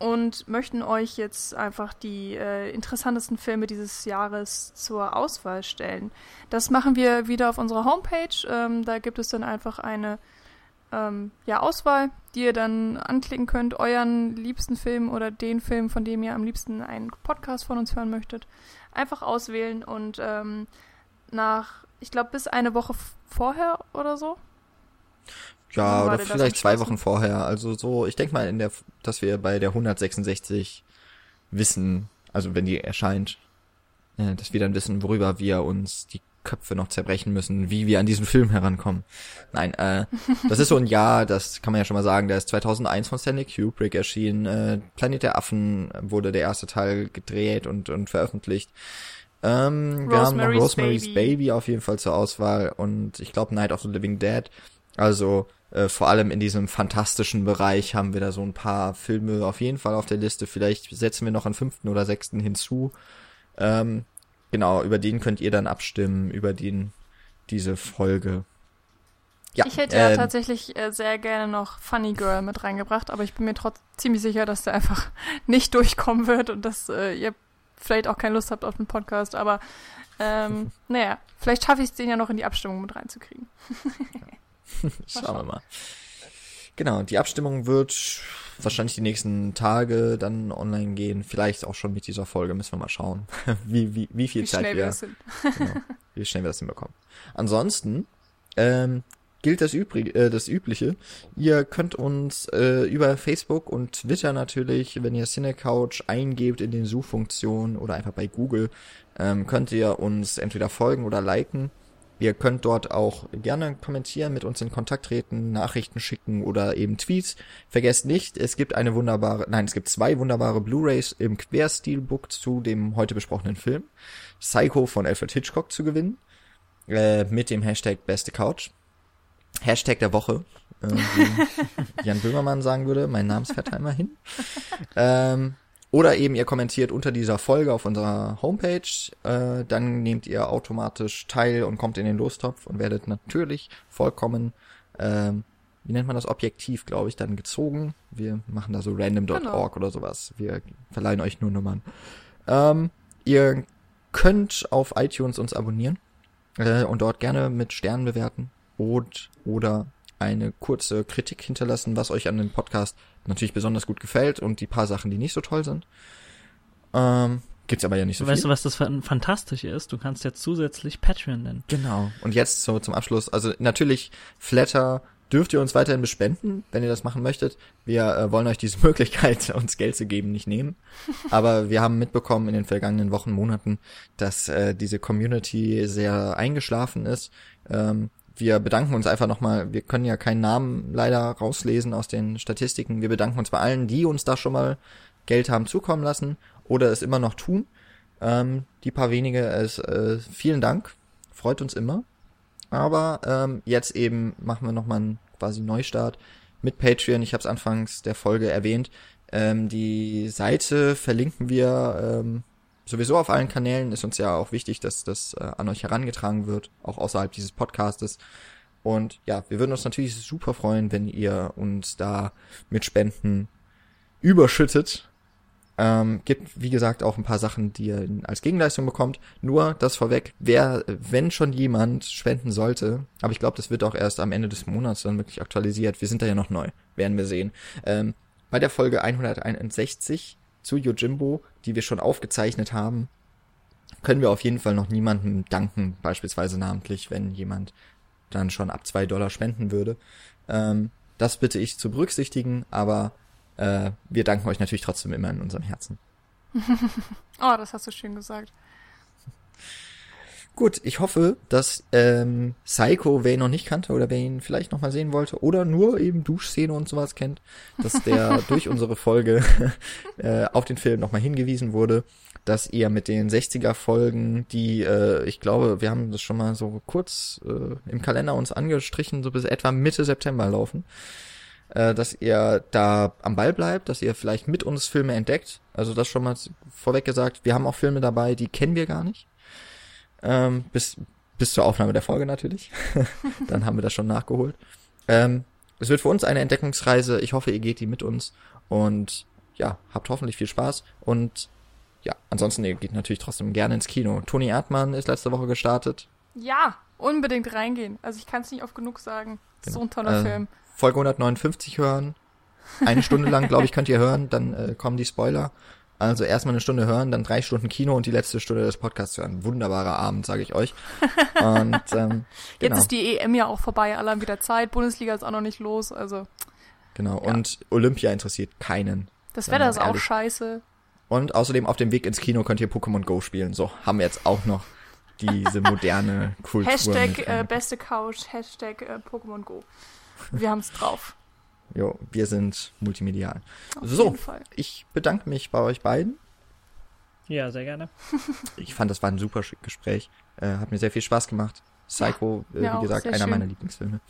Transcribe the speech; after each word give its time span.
und 0.00 0.48
möchten 0.48 0.82
euch 0.82 1.16
jetzt 1.16 1.54
einfach 1.54 1.94
die 1.94 2.34
äh, 2.34 2.70
interessantesten 2.70 3.38
Filme 3.38 3.68
dieses 3.68 4.04
Jahres 4.06 4.74
zur 4.74 5.16
Auswahl 5.16 5.62
stellen. 5.62 6.10
Das 6.50 6.70
machen 6.70 6.96
wir 6.96 7.28
wieder 7.28 7.48
auf 7.48 7.58
unserer 7.58 7.84
Homepage. 7.84 8.46
Ähm, 8.48 8.84
da 8.84 8.98
gibt 8.98 9.18
es 9.20 9.28
dann 9.28 9.44
einfach 9.44 9.78
eine 9.78 10.18
ähm, 10.92 11.30
ja, 11.46 11.60
Auswahl, 11.60 12.10
die 12.34 12.44
ihr 12.44 12.52
dann 12.52 12.96
anklicken 12.96 13.46
könnt, 13.46 13.78
euren 13.78 14.36
liebsten 14.36 14.76
Film 14.76 15.10
oder 15.10 15.30
den 15.30 15.60
Film, 15.60 15.90
von 15.90 16.04
dem 16.04 16.22
ihr 16.22 16.34
am 16.34 16.44
liebsten 16.44 16.82
einen 16.82 17.10
Podcast 17.22 17.64
von 17.64 17.78
uns 17.78 17.96
hören 17.96 18.10
möchtet, 18.10 18.46
einfach 18.92 19.22
auswählen 19.22 19.82
und 19.82 20.18
ähm, 20.20 20.66
nach, 21.30 21.84
ich 22.00 22.10
glaube, 22.10 22.30
bis 22.30 22.46
eine 22.46 22.74
Woche 22.74 22.94
vorher 23.28 23.78
oder 23.92 24.16
so. 24.16 24.36
Ja, 25.72 26.04
oder 26.04 26.18
vielleicht 26.18 26.56
zwei 26.56 26.78
Wochen 26.78 26.96
vorher. 26.96 27.44
Also 27.44 27.74
so, 27.74 28.06
ich 28.06 28.16
denke 28.16 28.32
mal, 28.32 28.48
in 28.48 28.58
der, 28.58 28.70
dass 29.02 29.20
wir 29.22 29.38
bei 29.38 29.58
der 29.58 29.70
166 29.70 30.84
wissen, 31.50 32.08
also 32.32 32.54
wenn 32.54 32.64
die 32.64 32.80
erscheint, 32.80 33.38
äh, 34.16 34.34
dass 34.34 34.52
wir 34.52 34.60
dann 34.60 34.74
wissen, 34.74 35.02
worüber 35.02 35.38
wir 35.38 35.62
uns 35.62 36.06
die 36.06 36.22
Köpfe 36.46 36.74
noch 36.74 36.88
zerbrechen 36.88 37.32
müssen, 37.32 37.68
wie 37.68 37.86
wir 37.86 38.00
an 38.00 38.06
diesen 38.06 38.24
Film 38.24 38.50
herankommen. 38.50 39.04
Nein, 39.52 39.74
äh, 39.74 40.06
das 40.48 40.58
ist 40.58 40.68
so 40.68 40.76
ein 40.76 40.86
Jahr, 40.86 41.26
das 41.26 41.60
kann 41.60 41.72
man 41.72 41.80
ja 41.80 41.84
schon 41.84 41.96
mal 41.96 42.02
sagen, 42.02 42.28
der 42.28 42.38
ist 42.38 42.48
2001 42.48 43.08
von 43.08 43.18
Stanley 43.18 43.44
Kubrick 43.44 43.94
erschienen. 43.94 44.46
Äh, 44.46 44.80
Planet 44.96 45.24
der 45.24 45.36
Affen 45.36 45.90
wurde 46.00 46.32
der 46.32 46.42
erste 46.42 46.66
Teil 46.66 47.10
gedreht 47.12 47.66
und, 47.66 47.90
und 47.90 48.08
veröffentlicht. 48.08 48.70
Ähm, 49.42 50.08
wir 50.08 50.18
haben 50.18 50.36
noch 50.36 50.48
Rosemary's 50.48 51.06
Baby. 51.06 51.14
Baby 51.14 51.52
auf 51.52 51.68
jeden 51.68 51.82
Fall 51.82 51.98
zur 51.98 52.14
Auswahl 52.14 52.72
und 52.76 53.20
ich 53.20 53.32
glaube 53.32 53.54
Night 53.54 53.72
of 53.72 53.82
the 53.82 53.88
Living 53.88 54.18
Dead. 54.18 54.50
Also 54.96 55.46
äh, 55.70 55.88
vor 55.88 56.08
allem 56.08 56.30
in 56.30 56.40
diesem 56.40 56.68
fantastischen 56.68 57.44
Bereich 57.44 57.94
haben 57.94 58.14
wir 58.14 58.20
da 58.20 58.32
so 58.32 58.42
ein 58.42 58.54
paar 58.54 58.94
Filme 58.94 59.44
auf 59.44 59.60
jeden 59.60 59.78
Fall 59.78 59.94
auf 59.94 60.06
der 60.06 60.16
Liste. 60.16 60.46
Vielleicht 60.46 60.96
setzen 60.96 61.24
wir 61.26 61.32
noch 61.32 61.44
einen 61.44 61.54
fünften 61.54 61.88
oder 61.88 62.06
sechsten 62.06 62.40
hinzu. 62.40 62.92
Ähm, 63.58 64.04
genau, 64.50 64.82
über 64.82 64.98
den 64.98 65.20
könnt 65.20 65.40
ihr 65.40 65.50
dann 65.50 65.66
abstimmen, 65.66 66.30
über 66.30 66.52
den 66.52 66.92
diese 67.50 67.76
Folge. 67.76 68.44
Ja, 69.54 69.64
ich 69.66 69.78
hätte 69.78 69.96
äh, 69.96 70.10
ja 70.10 70.16
tatsächlich 70.16 70.76
äh, 70.76 70.92
sehr 70.92 71.18
gerne 71.18 71.50
noch 71.50 71.78
Funny 71.78 72.12
Girl 72.12 72.42
mit 72.42 72.62
reingebracht, 72.62 73.10
aber 73.10 73.24
ich 73.24 73.32
bin 73.32 73.46
mir 73.46 73.54
trotzdem 73.54 73.82
ziemlich 73.96 74.22
sicher, 74.22 74.44
dass 74.44 74.62
der 74.62 74.74
einfach 74.74 75.10
nicht 75.46 75.74
durchkommen 75.74 76.26
wird 76.26 76.50
und 76.50 76.62
dass 76.62 76.88
äh, 76.88 77.14
ihr 77.14 77.34
vielleicht 77.76 78.08
auch 78.08 78.18
keine 78.18 78.34
Lust 78.34 78.50
habt 78.50 78.64
auf 78.64 78.76
den 78.76 78.86
Podcast, 78.86 79.34
aber 79.34 79.60
ähm, 80.18 80.72
naja, 80.88 81.18
vielleicht 81.38 81.64
schaffe 81.64 81.82
ich 81.82 81.90
es 81.90 81.96
den 81.96 82.10
ja 82.10 82.16
noch 82.16 82.30
in 82.30 82.36
die 82.36 82.44
Abstimmung 82.44 82.82
mit 82.82 82.94
reinzukriegen. 82.94 83.48
Schauen 85.06 85.36
wir 85.36 85.42
mal. 85.42 85.62
Genau, 86.76 87.02
die 87.02 87.18
Abstimmung 87.18 87.66
wird 87.66 88.20
wahrscheinlich 88.58 88.94
die 88.94 89.00
nächsten 89.00 89.54
Tage 89.54 90.18
dann 90.18 90.52
online 90.52 90.94
gehen. 90.94 91.24
Vielleicht 91.24 91.64
auch 91.64 91.74
schon 91.74 91.94
mit 91.94 92.06
dieser 92.06 92.26
Folge, 92.26 92.54
müssen 92.54 92.72
wir 92.72 92.78
mal 92.78 92.88
schauen, 92.88 93.26
wie, 93.64 93.94
wie, 93.94 94.08
wie 94.12 94.28
viel 94.28 94.42
wie 94.42 94.46
Zeit 94.46 94.76
wir, 94.76 94.92
wir 94.92 95.52
genau, 95.56 95.80
wie 96.14 96.24
schnell 96.24 96.44
wir 96.44 96.48
das 96.48 96.58
hinbekommen. 96.58 96.94
Ansonsten 97.34 98.06
ähm, 98.56 99.02
gilt 99.42 99.60
das, 99.60 99.74
Übrig, 99.74 100.14
äh, 100.14 100.28
das 100.28 100.48
Übliche. 100.48 100.96
Ihr 101.36 101.64
könnt 101.64 101.94
uns 101.94 102.46
äh, 102.48 102.82
über 102.82 103.16
Facebook 103.16 103.70
und 103.70 103.92
Twitter 103.92 104.32
natürlich, 104.32 105.02
wenn 105.02 105.14
ihr 105.14 105.24
Cinecouch 105.24 106.02
eingebt 106.08 106.60
in 106.60 106.70
den 106.70 106.84
Suchfunktionen 106.84 107.76
oder 107.76 107.94
einfach 107.94 108.12
bei 108.12 108.26
Google, 108.26 108.70
ähm, 109.18 109.46
könnt 109.46 109.72
ihr 109.72 109.98
uns 109.98 110.38
entweder 110.38 110.68
folgen 110.68 111.04
oder 111.04 111.20
liken. 111.20 111.70
Ihr 112.18 112.32
könnt 112.32 112.64
dort 112.64 112.90
auch 112.90 113.26
gerne 113.30 113.74
kommentieren, 113.74 114.32
mit 114.32 114.44
uns 114.44 114.60
in 114.62 114.70
Kontakt 114.70 115.06
treten, 115.06 115.52
Nachrichten 115.52 116.00
schicken 116.00 116.42
oder 116.42 116.76
eben 116.76 116.96
Tweets. 116.96 117.36
Vergesst 117.68 118.06
nicht, 118.06 118.38
es 118.38 118.56
gibt 118.56 118.74
eine 118.74 118.94
wunderbare, 118.94 119.46
nein, 119.48 119.66
es 119.66 119.74
gibt 119.74 119.88
zwei 119.88 120.18
wunderbare 120.18 120.60
Blu-rays 120.62 121.14
im 121.18 121.36
Querstilbook 121.36 122.32
zu 122.32 122.60
dem 122.60 122.96
heute 122.96 123.14
besprochenen 123.14 123.56
Film. 123.56 123.84
Psycho 124.40 124.86
von 124.86 125.06
Alfred 125.06 125.32
Hitchcock 125.32 125.70
zu 125.70 125.84
gewinnen. 125.84 126.18
Äh, 126.88 127.24
mit 127.24 127.50
dem 127.50 127.62
Hashtag 127.62 128.06
beste 128.06 128.30
Couch. 128.30 128.70
Hashtag 129.60 129.98
der 129.98 130.12
Woche, 130.12 130.44
äh, 130.82 130.88
wie 130.88 132.04
Jan 132.04 132.20
Böhmermann 132.20 132.62
sagen 132.62 132.86
würde, 132.86 133.08
mein 133.08 133.26
Namensvetter 133.26 133.78
hin. 133.92 134.16
Ähm, 134.94 135.54
oder 135.96 136.14
eben 136.18 136.34
ihr 136.34 136.44
kommentiert 136.44 136.92
unter 136.92 137.10
dieser 137.10 137.38
Folge 137.38 137.72
auf 137.72 137.86
unserer 137.86 138.36
Homepage, 138.42 138.82
äh, 139.22 139.64
dann 139.66 140.02
nehmt 140.02 140.26
ihr 140.26 140.50
automatisch 140.50 141.26
teil 141.26 141.62
und 141.62 141.78
kommt 141.78 141.96
in 141.96 142.04
den 142.04 142.18
Lostopf 142.18 142.66
und 142.66 142.78
werdet 142.78 143.08
natürlich 143.08 143.70
vollkommen, 143.88 144.52
ähm, 144.98 145.42
wie 145.84 145.94
nennt 145.94 146.06
man 146.06 146.14
das, 146.14 146.28
objektiv, 146.28 146.84
glaube 146.84 147.08
ich, 147.08 147.16
dann 147.16 147.34
gezogen. 147.34 147.94
Wir 148.10 148.40
machen 148.46 148.74
da 148.74 148.82
so 148.82 148.92
random.org 148.92 149.42
genau. 149.42 149.72
oder 149.74 149.90
sowas. 149.90 150.34
Wir 150.36 150.60
verleihen 150.90 151.22
euch 151.22 151.40
nur 151.40 151.50
Nummern. 151.50 151.80
Ähm, 152.46 152.90
ihr 153.24 153.64
könnt 154.12 154.70
auf 154.70 154.92
iTunes 154.96 155.38
uns 155.38 155.54
abonnieren 155.54 155.98
äh, 156.58 156.84
und 156.84 157.00
dort 157.00 157.20
gerne 157.20 157.48
mit 157.48 157.72
Sternen 157.72 158.04
bewerten 158.04 158.50
und 158.76 159.30
oder 159.46 159.86
eine 160.18 160.52
kurze 160.60 161.04
Kritik 161.04 161.42
hinterlassen, 161.42 161.96
was 161.96 162.10
euch 162.10 162.28
an 162.28 162.38
dem 162.38 162.50
Podcast 162.50 162.96
natürlich 163.26 163.52
besonders 163.52 163.86
gut 163.86 164.00
gefällt 164.00 164.40
und 164.40 164.60
die 164.60 164.66
paar 164.66 164.86
Sachen, 164.86 165.10
die 165.10 165.18
nicht 165.18 165.32
so 165.32 165.40
toll 165.40 165.64
sind. 165.64 165.86
Ähm, 166.94 167.42
gibt's 167.66 167.84
aber 167.84 167.96
ja 167.96 168.04
nicht 168.04 168.18
so 168.18 168.26
weißt 168.26 168.42
viel. 168.42 168.50
Weißt 168.50 168.64
du, 168.64 168.68
was 168.70 168.78
das 168.78 169.04
fantastisch 169.04 169.64
ist? 169.64 169.92
Du 169.92 169.98
kannst 169.98 170.24
jetzt 170.24 170.42
zusätzlich 170.42 171.00
Patreon 171.00 171.42
nennen. 171.42 171.64
Genau. 171.68 172.10
Und 172.22 172.34
jetzt 172.34 172.62
so 172.62 172.78
zum 172.78 172.94
Abschluss, 172.94 173.28
also 173.28 173.52
natürlich 173.58 174.10
Flatter 174.38 175.02
dürft 175.32 175.52
ihr 175.52 175.60
uns 175.60 175.74
weiterhin 175.74 176.00
bespenden, 176.00 176.64
wenn 176.70 176.82
ihr 176.82 176.88
das 176.88 177.04
machen 177.04 177.22
möchtet. 177.22 177.56
Wir 177.84 178.16
äh, 178.16 178.32
wollen 178.32 178.46
euch 178.46 178.58
diese 178.58 178.78
Möglichkeit, 178.82 179.50
uns 179.50 179.76
Geld 179.76 179.96
zu 179.96 180.06
geben, 180.06 180.32
nicht 180.32 180.46
nehmen. 180.46 180.76
Aber 181.30 181.68
wir 181.68 181.80
haben 181.80 181.98
mitbekommen 181.98 182.48
in 182.48 182.54
den 182.54 182.64
vergangenen 182.64 183.10
Wochen, 183.10 183.32
Monaten, 183.32 183.78
dass 184.16 184.48
äh, 184.48 184.74
diese 184.74 184.98
Community 184.98 185.86
sehr 185.88 186.36
eingeschlafen 186.36 187.06
ist. 187.06 187.32
Ähm, 187.68 188.10
wir 188.36 188.58
bedanken 188.58 188.94
uns 188.94 189.06
einfach 189.06 189.26
nochmal, 189.26 189.72
wir 189.72 189.82
können 189.82 190.04
ja 190.04 190.16
keinen 190.16 190.40
Namen 190.40 190.92
leider 190.92 191.22
rauslesen 191.22 191.94
aus 191.94 192.08
den 192.08 192.38
Statistiken. 192.38 193.02
Wir 193.02 193.08
bedanken 193.08 193.38
uns 193.38 193.50
bei 193.50 193.58
allen, 193.58 193.86
die 193.86 194.04
uns 194.04 194.24
da 194.24 194.36
schon 194.36 194.52
mal 194.52 194.78
Geld 195.26 195.48
haben 195.48 195.66
zukommen 195.66 196.02
lassen 196.02 196.36
oder 196.64 196.90
es 196.90 197.02
immer 197.02 197.18
noch 197.18 197.34
tun. 197.34 197.66
Ähm, 198.20 198.64
die 198.84 198.90
paar 198.90 199.10
wenige, 199.10 199.46
es, 199.46 199.78
äh, 199.78 200.18
vielen 200.18 200.60
Dank, 200.60 200.94
freut 201.32 201.60
uns 201.60 201.74
immer. 201.74 202.04
Aber 202.70 203.20
ähm, 203.24 203.62
jetzt 203.64 203.94
eben 203.94 204.34
machen 204.38 204.66
wir 204.66 204.72
nochmal 204.72 204.98
einen 204.98 205.18
quasi 205.38 205.60
Neustart 205.60 206.18
mit 206.62 206.78
Patreon. 206.78 207.22
Ich 207.22 207.32
habe 207.32 207.40
es 207.40 207.46
anfangs 207.46 208.02
der 208.02 208.14
Folge 208.14 208.50
erwähnt. 208.50 208.90
Ähm, 209.32 209.68
die 209.68 210.28
Seite 210.28 210.96
verlinken 210.96 211.48
wir 211.48 212.20
ähm, 212.20 212.42
sowieso 212.86 213.18
auf 213.18 213.28
allen 213.28 213.48
Kanälen 213.48 213.92
ist 213.92 214.04
uns 214.04 214.16
ja 214.18 214.34
auch 214.36 214.52
wichtig, 214.52 214.80
dass 214.80 215.04
das 215.04 215.34
äh, 215.34 215.44
an 215.56 215.68
euch 215.68 215.82
herangetragen 215.82 216.46
wird, 216.46 216.70
auch 216.82 216.98
außerhalb 216.98 217.32
dieses 217.32 217.52
Podcastes. 217.52 218.18
Und 218.82 219.20
ja, 219.26 219.44
wir 219.48 219.58
würden 219.58 219.72
uns 219.72 219.84
natürlich 219.84 220.14
super 220.14 220.54
freuen, 220.54 220.92
wenn 220.92 221.08
ihr 221.08 221.52
uns 221.56 221.96
da 221.96 222.32
mit 222.70 222.84
Spenden 222.84 223.48
überschüttet. 224.20 225.08
Ähm, 225.78 226.22
gibt, 226.24 226.58
wie 226.58 226.70
gesagt, 226.70 227.02
auch 227.02 227.18
ein 227.18 227.24
paar 227.24 227.38
Sachen, 227.38 227.72
die 227.74 227.86
ihr 227.86 228.08
als 228.22 228.40
Gegenleistung 228.40 228.86
bekommt. 228.86 229.20
Nur 229.42 229.74
das 229.74 229.96
vorweg, 229.96 230.32
wer, 230.38 230.84
wenn 230.86 231.30
schon 231.30 231.52
jemand 231.52 232.04
spenden 232.04 232.50
sollte, 232.50 233.04
aber 233.20 233.32
ich 233.32 233.40
glaube, 233.40 233.58
das 233.58 233.70
wird 233.70 233.84
auch 233.84 233.94
erst 233.94 234.20
am 234.20 234.32
Ende 234.32 234.48
des 234.48 234.66
Monats 234.66 235.02
dann 235.02 235.18
wirklich 235.18 235.42
aktualisiert. 235.42 236.00
Wir 236.00 236.08
sind 236.08 236.22
da 236.22 236.26
ja 236.26 236.34
noch 236.34 236.48
neu, 236.48 236.68
werden 236.94 237.18
wir 237.18 237.26
sehen. 237.26 237.52
Ähm, 237.84 238.14
bei 238.50 238.58
der 238.58 238.70
Folge 238.70 239.02
161 239.02 240.38
zu 240.66 240.76
Yojimbo, 240.76 241.42
die 241.64 241.76
wir 241.76 241.82
schon 241.82 242.00
aufgezeichnet 242.00 242.72
haben, 242.72 243.08
können 244.02 244.20
wir 244.20 244.30
auf 244.30 244.42
jeden 244.42 244.58
Fall 244.58 244.74
noch 244.74 244.88
niemandem 244.88 245.44
danken, 245.44 245.96
beispielsweise 246.02 246.58
namentlich, 246.58 247.08
wenn 247.08 247.34
jemand 247.34 247.72
dann 248.30 248.50
schon 248.50 248.70
ab 248.70 248.84
zwei 248.84 249.06
Dollar 249.06 249.30
spenden 249.30 249.70
würde. 249.70 249.96
Ähm, 250.48 250.90
das 251.18 251.36
bitte 251.36 251.60
ich 251.60 251.78
zu 251.78 251.88
berücksichtigen, 251.88 252.66
aber 252.72 253.12
äh, 253.58 253.92
wir 254.10 254.24
danken 254.24 254.48
euch 254.48 254.58
natürlich 254.58 254.82
trotzdem 254.82 255.12
immer 255.12 255.30
in 255.30 255.40
unserem 255.40 255.62
Herzen. 255.62 255.98
oh, 257.40 257.54
das 257.56 257.72
hast 257.72 257.86
du 257.86 257.92
schön 257.92 258.16
gesagt. 258.16 258.52
Gut, 260.56 260.80
ich 260.84 261.00
hoffe, 261.00 261.36
dass 261.50 261.84
ähm, 261.92 262.54
Psycho, 262.64 263.24
wer 263.24 263.34
ihn 263.34 263.40
noch 263.40 263.48
nicht 263.48 263.66
kannte 263.66 263.92
oder 263.92 264.08
wer 264.08 264.16
ihn 264.16 264.40
vielleicht 264.40 264.72
noch 264.72 264.80
mal 264.80 264.90
sehen 264.90 265.12
wollte 265.12 265.42
oder 265.42 265.66
nur 265.66 266.00
eben 266.00 266.24
Duschszene 266.24 266.72
und 266.72 266.88
sowas 266.88 267.14
kennt, 267.14 267.42
dass 267.76 268.02
der 268.04 268.38
durch 268.48 268.66
unsere 268.70 268.96
Folge 268.96 269.44
äh, 270.16 270.46
auf 270.46 270.64
den 270.64 270.78
Film 270.78 271.00
noch 271.00 271.12
mal 271.12 271.20
hingewiesen 271.20 271.74
wurde, 271.74 272.04
dass 272.46 272.70
ihr 272.70 272.88
mit 272.88 273.06
den 273.06 273.28
60er 273.28 273.74
Folgen, 273.74 274.46
die 274.50 274.82
äh, 274.82 275.24
ich 275.24 275.40
glaube, 275.40 275.82
wir 275.82 275.90
haben 275.90 276.10
das 276.10 276.22
schon 276.22 276.38
mal 276.38 276.54
so 276.54 276.80
kurz 276.86 277.38
äh, 277.44 277.90
im 277.90 278.00
Kalender 278.00 278.34
uns 278.34 278.50
angestrichen, 278.50 279.22
so 279.22 279.30
bis 279.30 279.44
etwa 279.44 279.72
Mitte 279.72 280.06
September 280.06 280.46
laufen, 280.48 280.86
äh, 281.68 281.94
dass 281.94 282.14
ihr 282.18 282.64
da 282.70 283.12
am 283.20 283.36
Ball 283.36 283.52
bleibt, 283.52 283.90
dass 283.90 284.00
ihr 284.00 284.14
vielleicht 284.14 284.48
mit 284.48 284.62
uns 284.62 284.86
Filme 284.86 285.12
entdeckt. 285.12 285.60
Also 285.74 285.92
das 285.92 286.08
schon 286.08 286.24
mal 286.24 286.34
vorweg 286.74 287.04
gesagt, 287.04 287.40
wir 287.42 287.52
haben 287.52 287.66
auch 287.66 287.74
Filme 287.74 288.00
dabei, 288.00 288.34
die 288.34 288.48
kennen 288.48 288.74
wir 288.74 288.86
gar 288.86 289.04
nicht 289.04 289.26
ähm, 290.22 290.64
bis, 290.72 290.96
bis 291.38 291.52
zur 291.52 291.64
Aufnahme 291.64 291.92
der 291.92 292.02
Folge 292.02 292.26
natürlich. 292.26 292.70
Dann 293.48 293.64
haben 293.64 293.76
wir 293.76 293.82
das 293.82 293.92
schon 293.92 294.06
nachgeholt. 294.06 294.54
Ähm, 295.08 295.44
es 295.78 295.88
wird 295.88 296.00
für 296.00 296.08
uns 296.08 296.24
eine 296.24 296.40
Entdeckungsreise. 296.40 297.20
Ich 297.20 297.32
hoffe, 297.32 297.50
ihr 297.50 297.58
geht 297.58 297.80
die 297.80 297.86
mit 297.86 298.02
uns 298.02 298.32
und 298.68 299.26
ja, 299.54 299.78
habt 299.92 300.08
hoffentlich 300.08 300.36
viel 300.36 300.46
Spaß 300.46 300.84
und 301.00 301.48
ja, 302.02 302.14
ansonsten 302.30 302.64
ihr 302.64 302.74
geht 302.74 302.92
natürlich 302.92 303.18
trotzdem 303.18 303.52
gerne 303.52 303.74
ins 303.74 303.88
Kino. 303.88 304.22
Toni 304.24 304.48
Erdmann 304.48 304.94
ist 304.94 305.08
letzte 305.08 305.32
Woche 305.32 305.46
gestartet. 305.46 306.08
Ja, 306.34 306.76
unbedingt 306.98 307.52
reingehen. 307.52 307.98
Also 308.02 308.18
ich 308.18 308.26
kann 308.26 308.42
es 308.42 308.50
nicht 308.52 308.62
oft 308.62 308.74
genug 308.74 309.00
sagen. 309.00 309.38
Genau. 309.62 309.74
So 309.74 309.80
ein 309.82 309.90
toller 309.90 310.20
äh, 310.20 310.22
Film. 310.22 310.48
Folge 310.74 310.96
159 310.96 311.78
hören. 311.78 312.14
Eine 312.84 313.02
Stunde 313.02 313.30
lang, 313.30 313.48
glaube 313.48 313.64
ich, 313.64 313.72
könnt 313.72 313.88
ihr 313.88 313.98
hören. 313.98 314.28
Dann 314.28 314.54
äh, 314.54 314.74
kommen 314.76 314.96
die 314.96 315.04
Spoiler. 315.04 315.50
Also 315.98 316.24
erstmal 316.24 316.52
eine 316.52 316.60
Stunde 316.60 316.86
hören, 316.86 317.10
dann 317.10 317.24
drei 317.24 317.40
Stunden 317.40 317.68
Kino 317.68 317.96
und 317.96 318.06
die 318.06 318.10
letzte 318.10 318.38
Stunde 318.38 318.64
des 318.64 318.76
Podcasts 318.76 319.16
hören. 319.16 319.44
Wunderbarer 319.44 319.98
Abend, 319.98 320.26
sage 320.26 320.42
ich 320.42 320.54
euch. 320.54 320.74
Und 321.42 321.82
ähm, 321.92 322.08
genau. 322.18 322.24
jetzt 322.60 322.78
ist 322.78 322.90
die 322.90 323.18
EM 323.18 323.34
ja 323.34 323.46
auch 323.46 323.60
vorbei, 323.60 323.96
alle 323.96 324.10
haben 324.10 324.20
wieder 324.20 324.40
Zeit. 324.40 324.70
Bundesliga 324.72 325.14
ist 325.14 325.22
auch 325.22 325.30
noch 325.30 325.40
nicht 325.40 325.58
los, 325.58 325.92
also. 325.92 326.26
Genau. 326.94 327.22
Ja. 327.24 327.32
Und 327.32 327.58
Olympia 327.70 328.12
interessiert 328.12 328.58
keinen. 328.58 329.08
Das 329.32 329.50
Wetter 329.50 329.68
ist 329.68 329.80
auch 329.80 329.96
scheiße. 329.96 330.62
Und 331.08 331.34
außerdem 331.34 331.66
auf 331.66 331.76
dem 331.76 331.92
Weg 331.92 332.06
ins 332.06 332.20
Kino 332.20 332.42
könnt 332.42 332.60
ihr 332.60 332.70
Pokémon 332.70 333.04
Go 333.04 333.20
spielen. 333.20 333.54
So 333.54 333.70
haben 333.84 333.98
wir 333.98 334.06
jetzt 334.06 334.26
auch 334.26 334.44
noch 334.44 334.64
diese 335.20 335.60
moderne 335.60 336.34
Kultur. 336.42 336.72
Hashtag 336.72 337.26
äh, 337.26 337.44
beste 337.46 337.76
Couch, 337.76 338.32
Hashtag 338.32 338.82
äh, 338.82 338.98
Pokémon 339.10 339.42
Go. 339.42 339.62
Wir 340.30 340.50
haben 340.50 340.60
es 340.60 340.72
drauf. 340.72 341.15
Jo, 341.76 341.98
wir 342.10 342.26
sind 342.26 342.72
multimedial. 342.80 343.42
Auf 343.78 343.88
so, 343.88 344.16
ich 344.54 344.86
bedanke 344.94 345.28
mich 345.28 345.50
bei 345.50 345.60
euch 345.60 345.82
beiden. 345.82 346.18
Ja, 347.28 347.50
sehr 347.50 347.64
gerne. 347.64 347.90
ich 348.56 348.74
fand, 348.74 348.90
das 348.90 349.02
war 349.02 349.10
ein 349.10 349.18
super 349.18 349.42
Gespräch. 349.62 350.08
Äh, 350.36 350.56
hat 350.56 350.70
mir 350.70 350.78
sehr 350.78 350.90
viel 350.90 351.02
Spaß 351.02 351.28
gemacht. 351.28 351.62
Psycho, 351.86 352.44
ja, 352.54 352.74
äh, 352.74 352.78
wie 352.78 352.82
gesagt, 352.82 353.06
einer 353.06 353.18
schön. 353.18 353.30
meiner 353.30 353.46
Lieblingsfilme. 353.46 354.00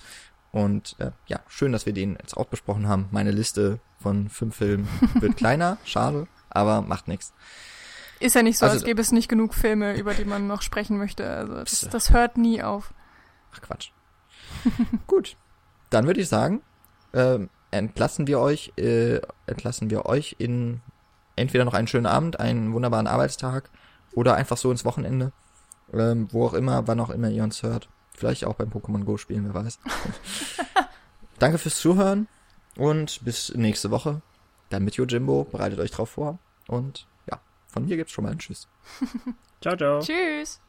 Und 0.52 0.94
äh, 0.98 1.10
ja, 1.26 1.40
schön, 1.48 1.72
dass 1.72 1.86
wir 1.86 1.92
den 1.92 2.16
jetzt 2.20 2.36
auch 2.36 2.46
besprochen 2.46 2.88
haben. 2.88 3.08
Meine 3.10 3.32
Liste 3.32 3.80
von 3.98 4.28
fünf 4.28 4.56
Filmen 4.56 4.88
wird 5.14 5.36
kleiner, 5.36 5.78
schade, 5.84 6.28
aber 6.50 6.82
macht 6.82 7.08
nichts. 7.08 7.32
Ist 8.20 8.34
ja 8.34 8.42
nicht 8.42 8.58
so, 8.58 8.64
also, 8.64 8.76
als 8.76 8.84
gäbe 8.84 9.00
es 9.00 9.12
nicht 9.12 9.28
genug 9.28 9.54
Filme, 9.54 9.98
über 9.98 10.14
die 10.14 10.24
man 10.24 10.46
noch 10.46 10.62
sprechen 10.62 10.96
möchte. 10.98 11.28
Also 11.28 11.54
das, 11.54 11.88
das 11.90 12.10
hört 12.10 12.38
nie 12.38 12.62
auf. 12.62 12.94
Ach 13.54 13.60
Quatsch. 13.60 13.90
Gut, 15.06 15.36
dann 15.90 16.06
würde 16.06 16.20
ich 16.20 16.28
sagen, 16.28 16.62
äh, 17.12 17.40
entlassen 17.70 18.26
wir 18.26 18.40
euch, 18.40 18.72
äh, 18.76 19.20
entlassen 19.46 19.90
wir 19.90 20.06
euch 20.06 20.36
in 20.38 20.80
entweder 21.36 21.64
noch 21.64 21.74
einen 21.74 21.88
schönen 21.88 22.06
Abend, 22.06 22.40
einen 22.40 22.72
wunderbaren 22.72 23.06
Arbeitstag 23.06 23.70
oder 24.14 24.34
einfach 24.34 24.56
so 24.56 24.70
ins 24.70 24.84
Wochenende, 24.84 25.32
ähm, 25.92 26.28
wo 26.32 26.46
auch 26.46 26.54
immer, 26.54 26.88
wann 26.88 27.00
auch 27.00 27.10
immer 27.10 27.28
ihr 27.28 27.44
uns 27.44 27.62
hört. 27.62 27.88
Vielleicht 28.14 28.46
auch 28.46 28.54
beim 28.54 28.70
Pokémon 28.70 29.04
Go 29.04 29.18
spielen, 29.18 29.44
wer 29.44 29.54
weiß. 29.54 29.78
Danke 31.38 31.58
fürs 31.58 31.78
Zuhören 31.78 32.28
und 32.76 33.24
bis 33.24 33.54
nächste 33.54 33.90
Woche. 33.90 34.22
Dann 34.70 34.84
mit 34.84 34.94
Yojimbo. 34.96 35.44
Bereitet 35.44 35.78
euch 35.78 35.90
drauf 35.90 36.10
vor. 36.10 36.38
Und 36.66 37.06
ja, 37.30 37.40
von 37.66 37.84
mir 37.84 37.96
gibt's 37.96 38.12
schon 38.12 38.24
mal 38.24 38.30
einen 38.30 38.38
Tschüss. 38.38 38.68
ciao, 39.60 39.76
ciao. 39.76 40.00
Tschüss. 40.00 40.60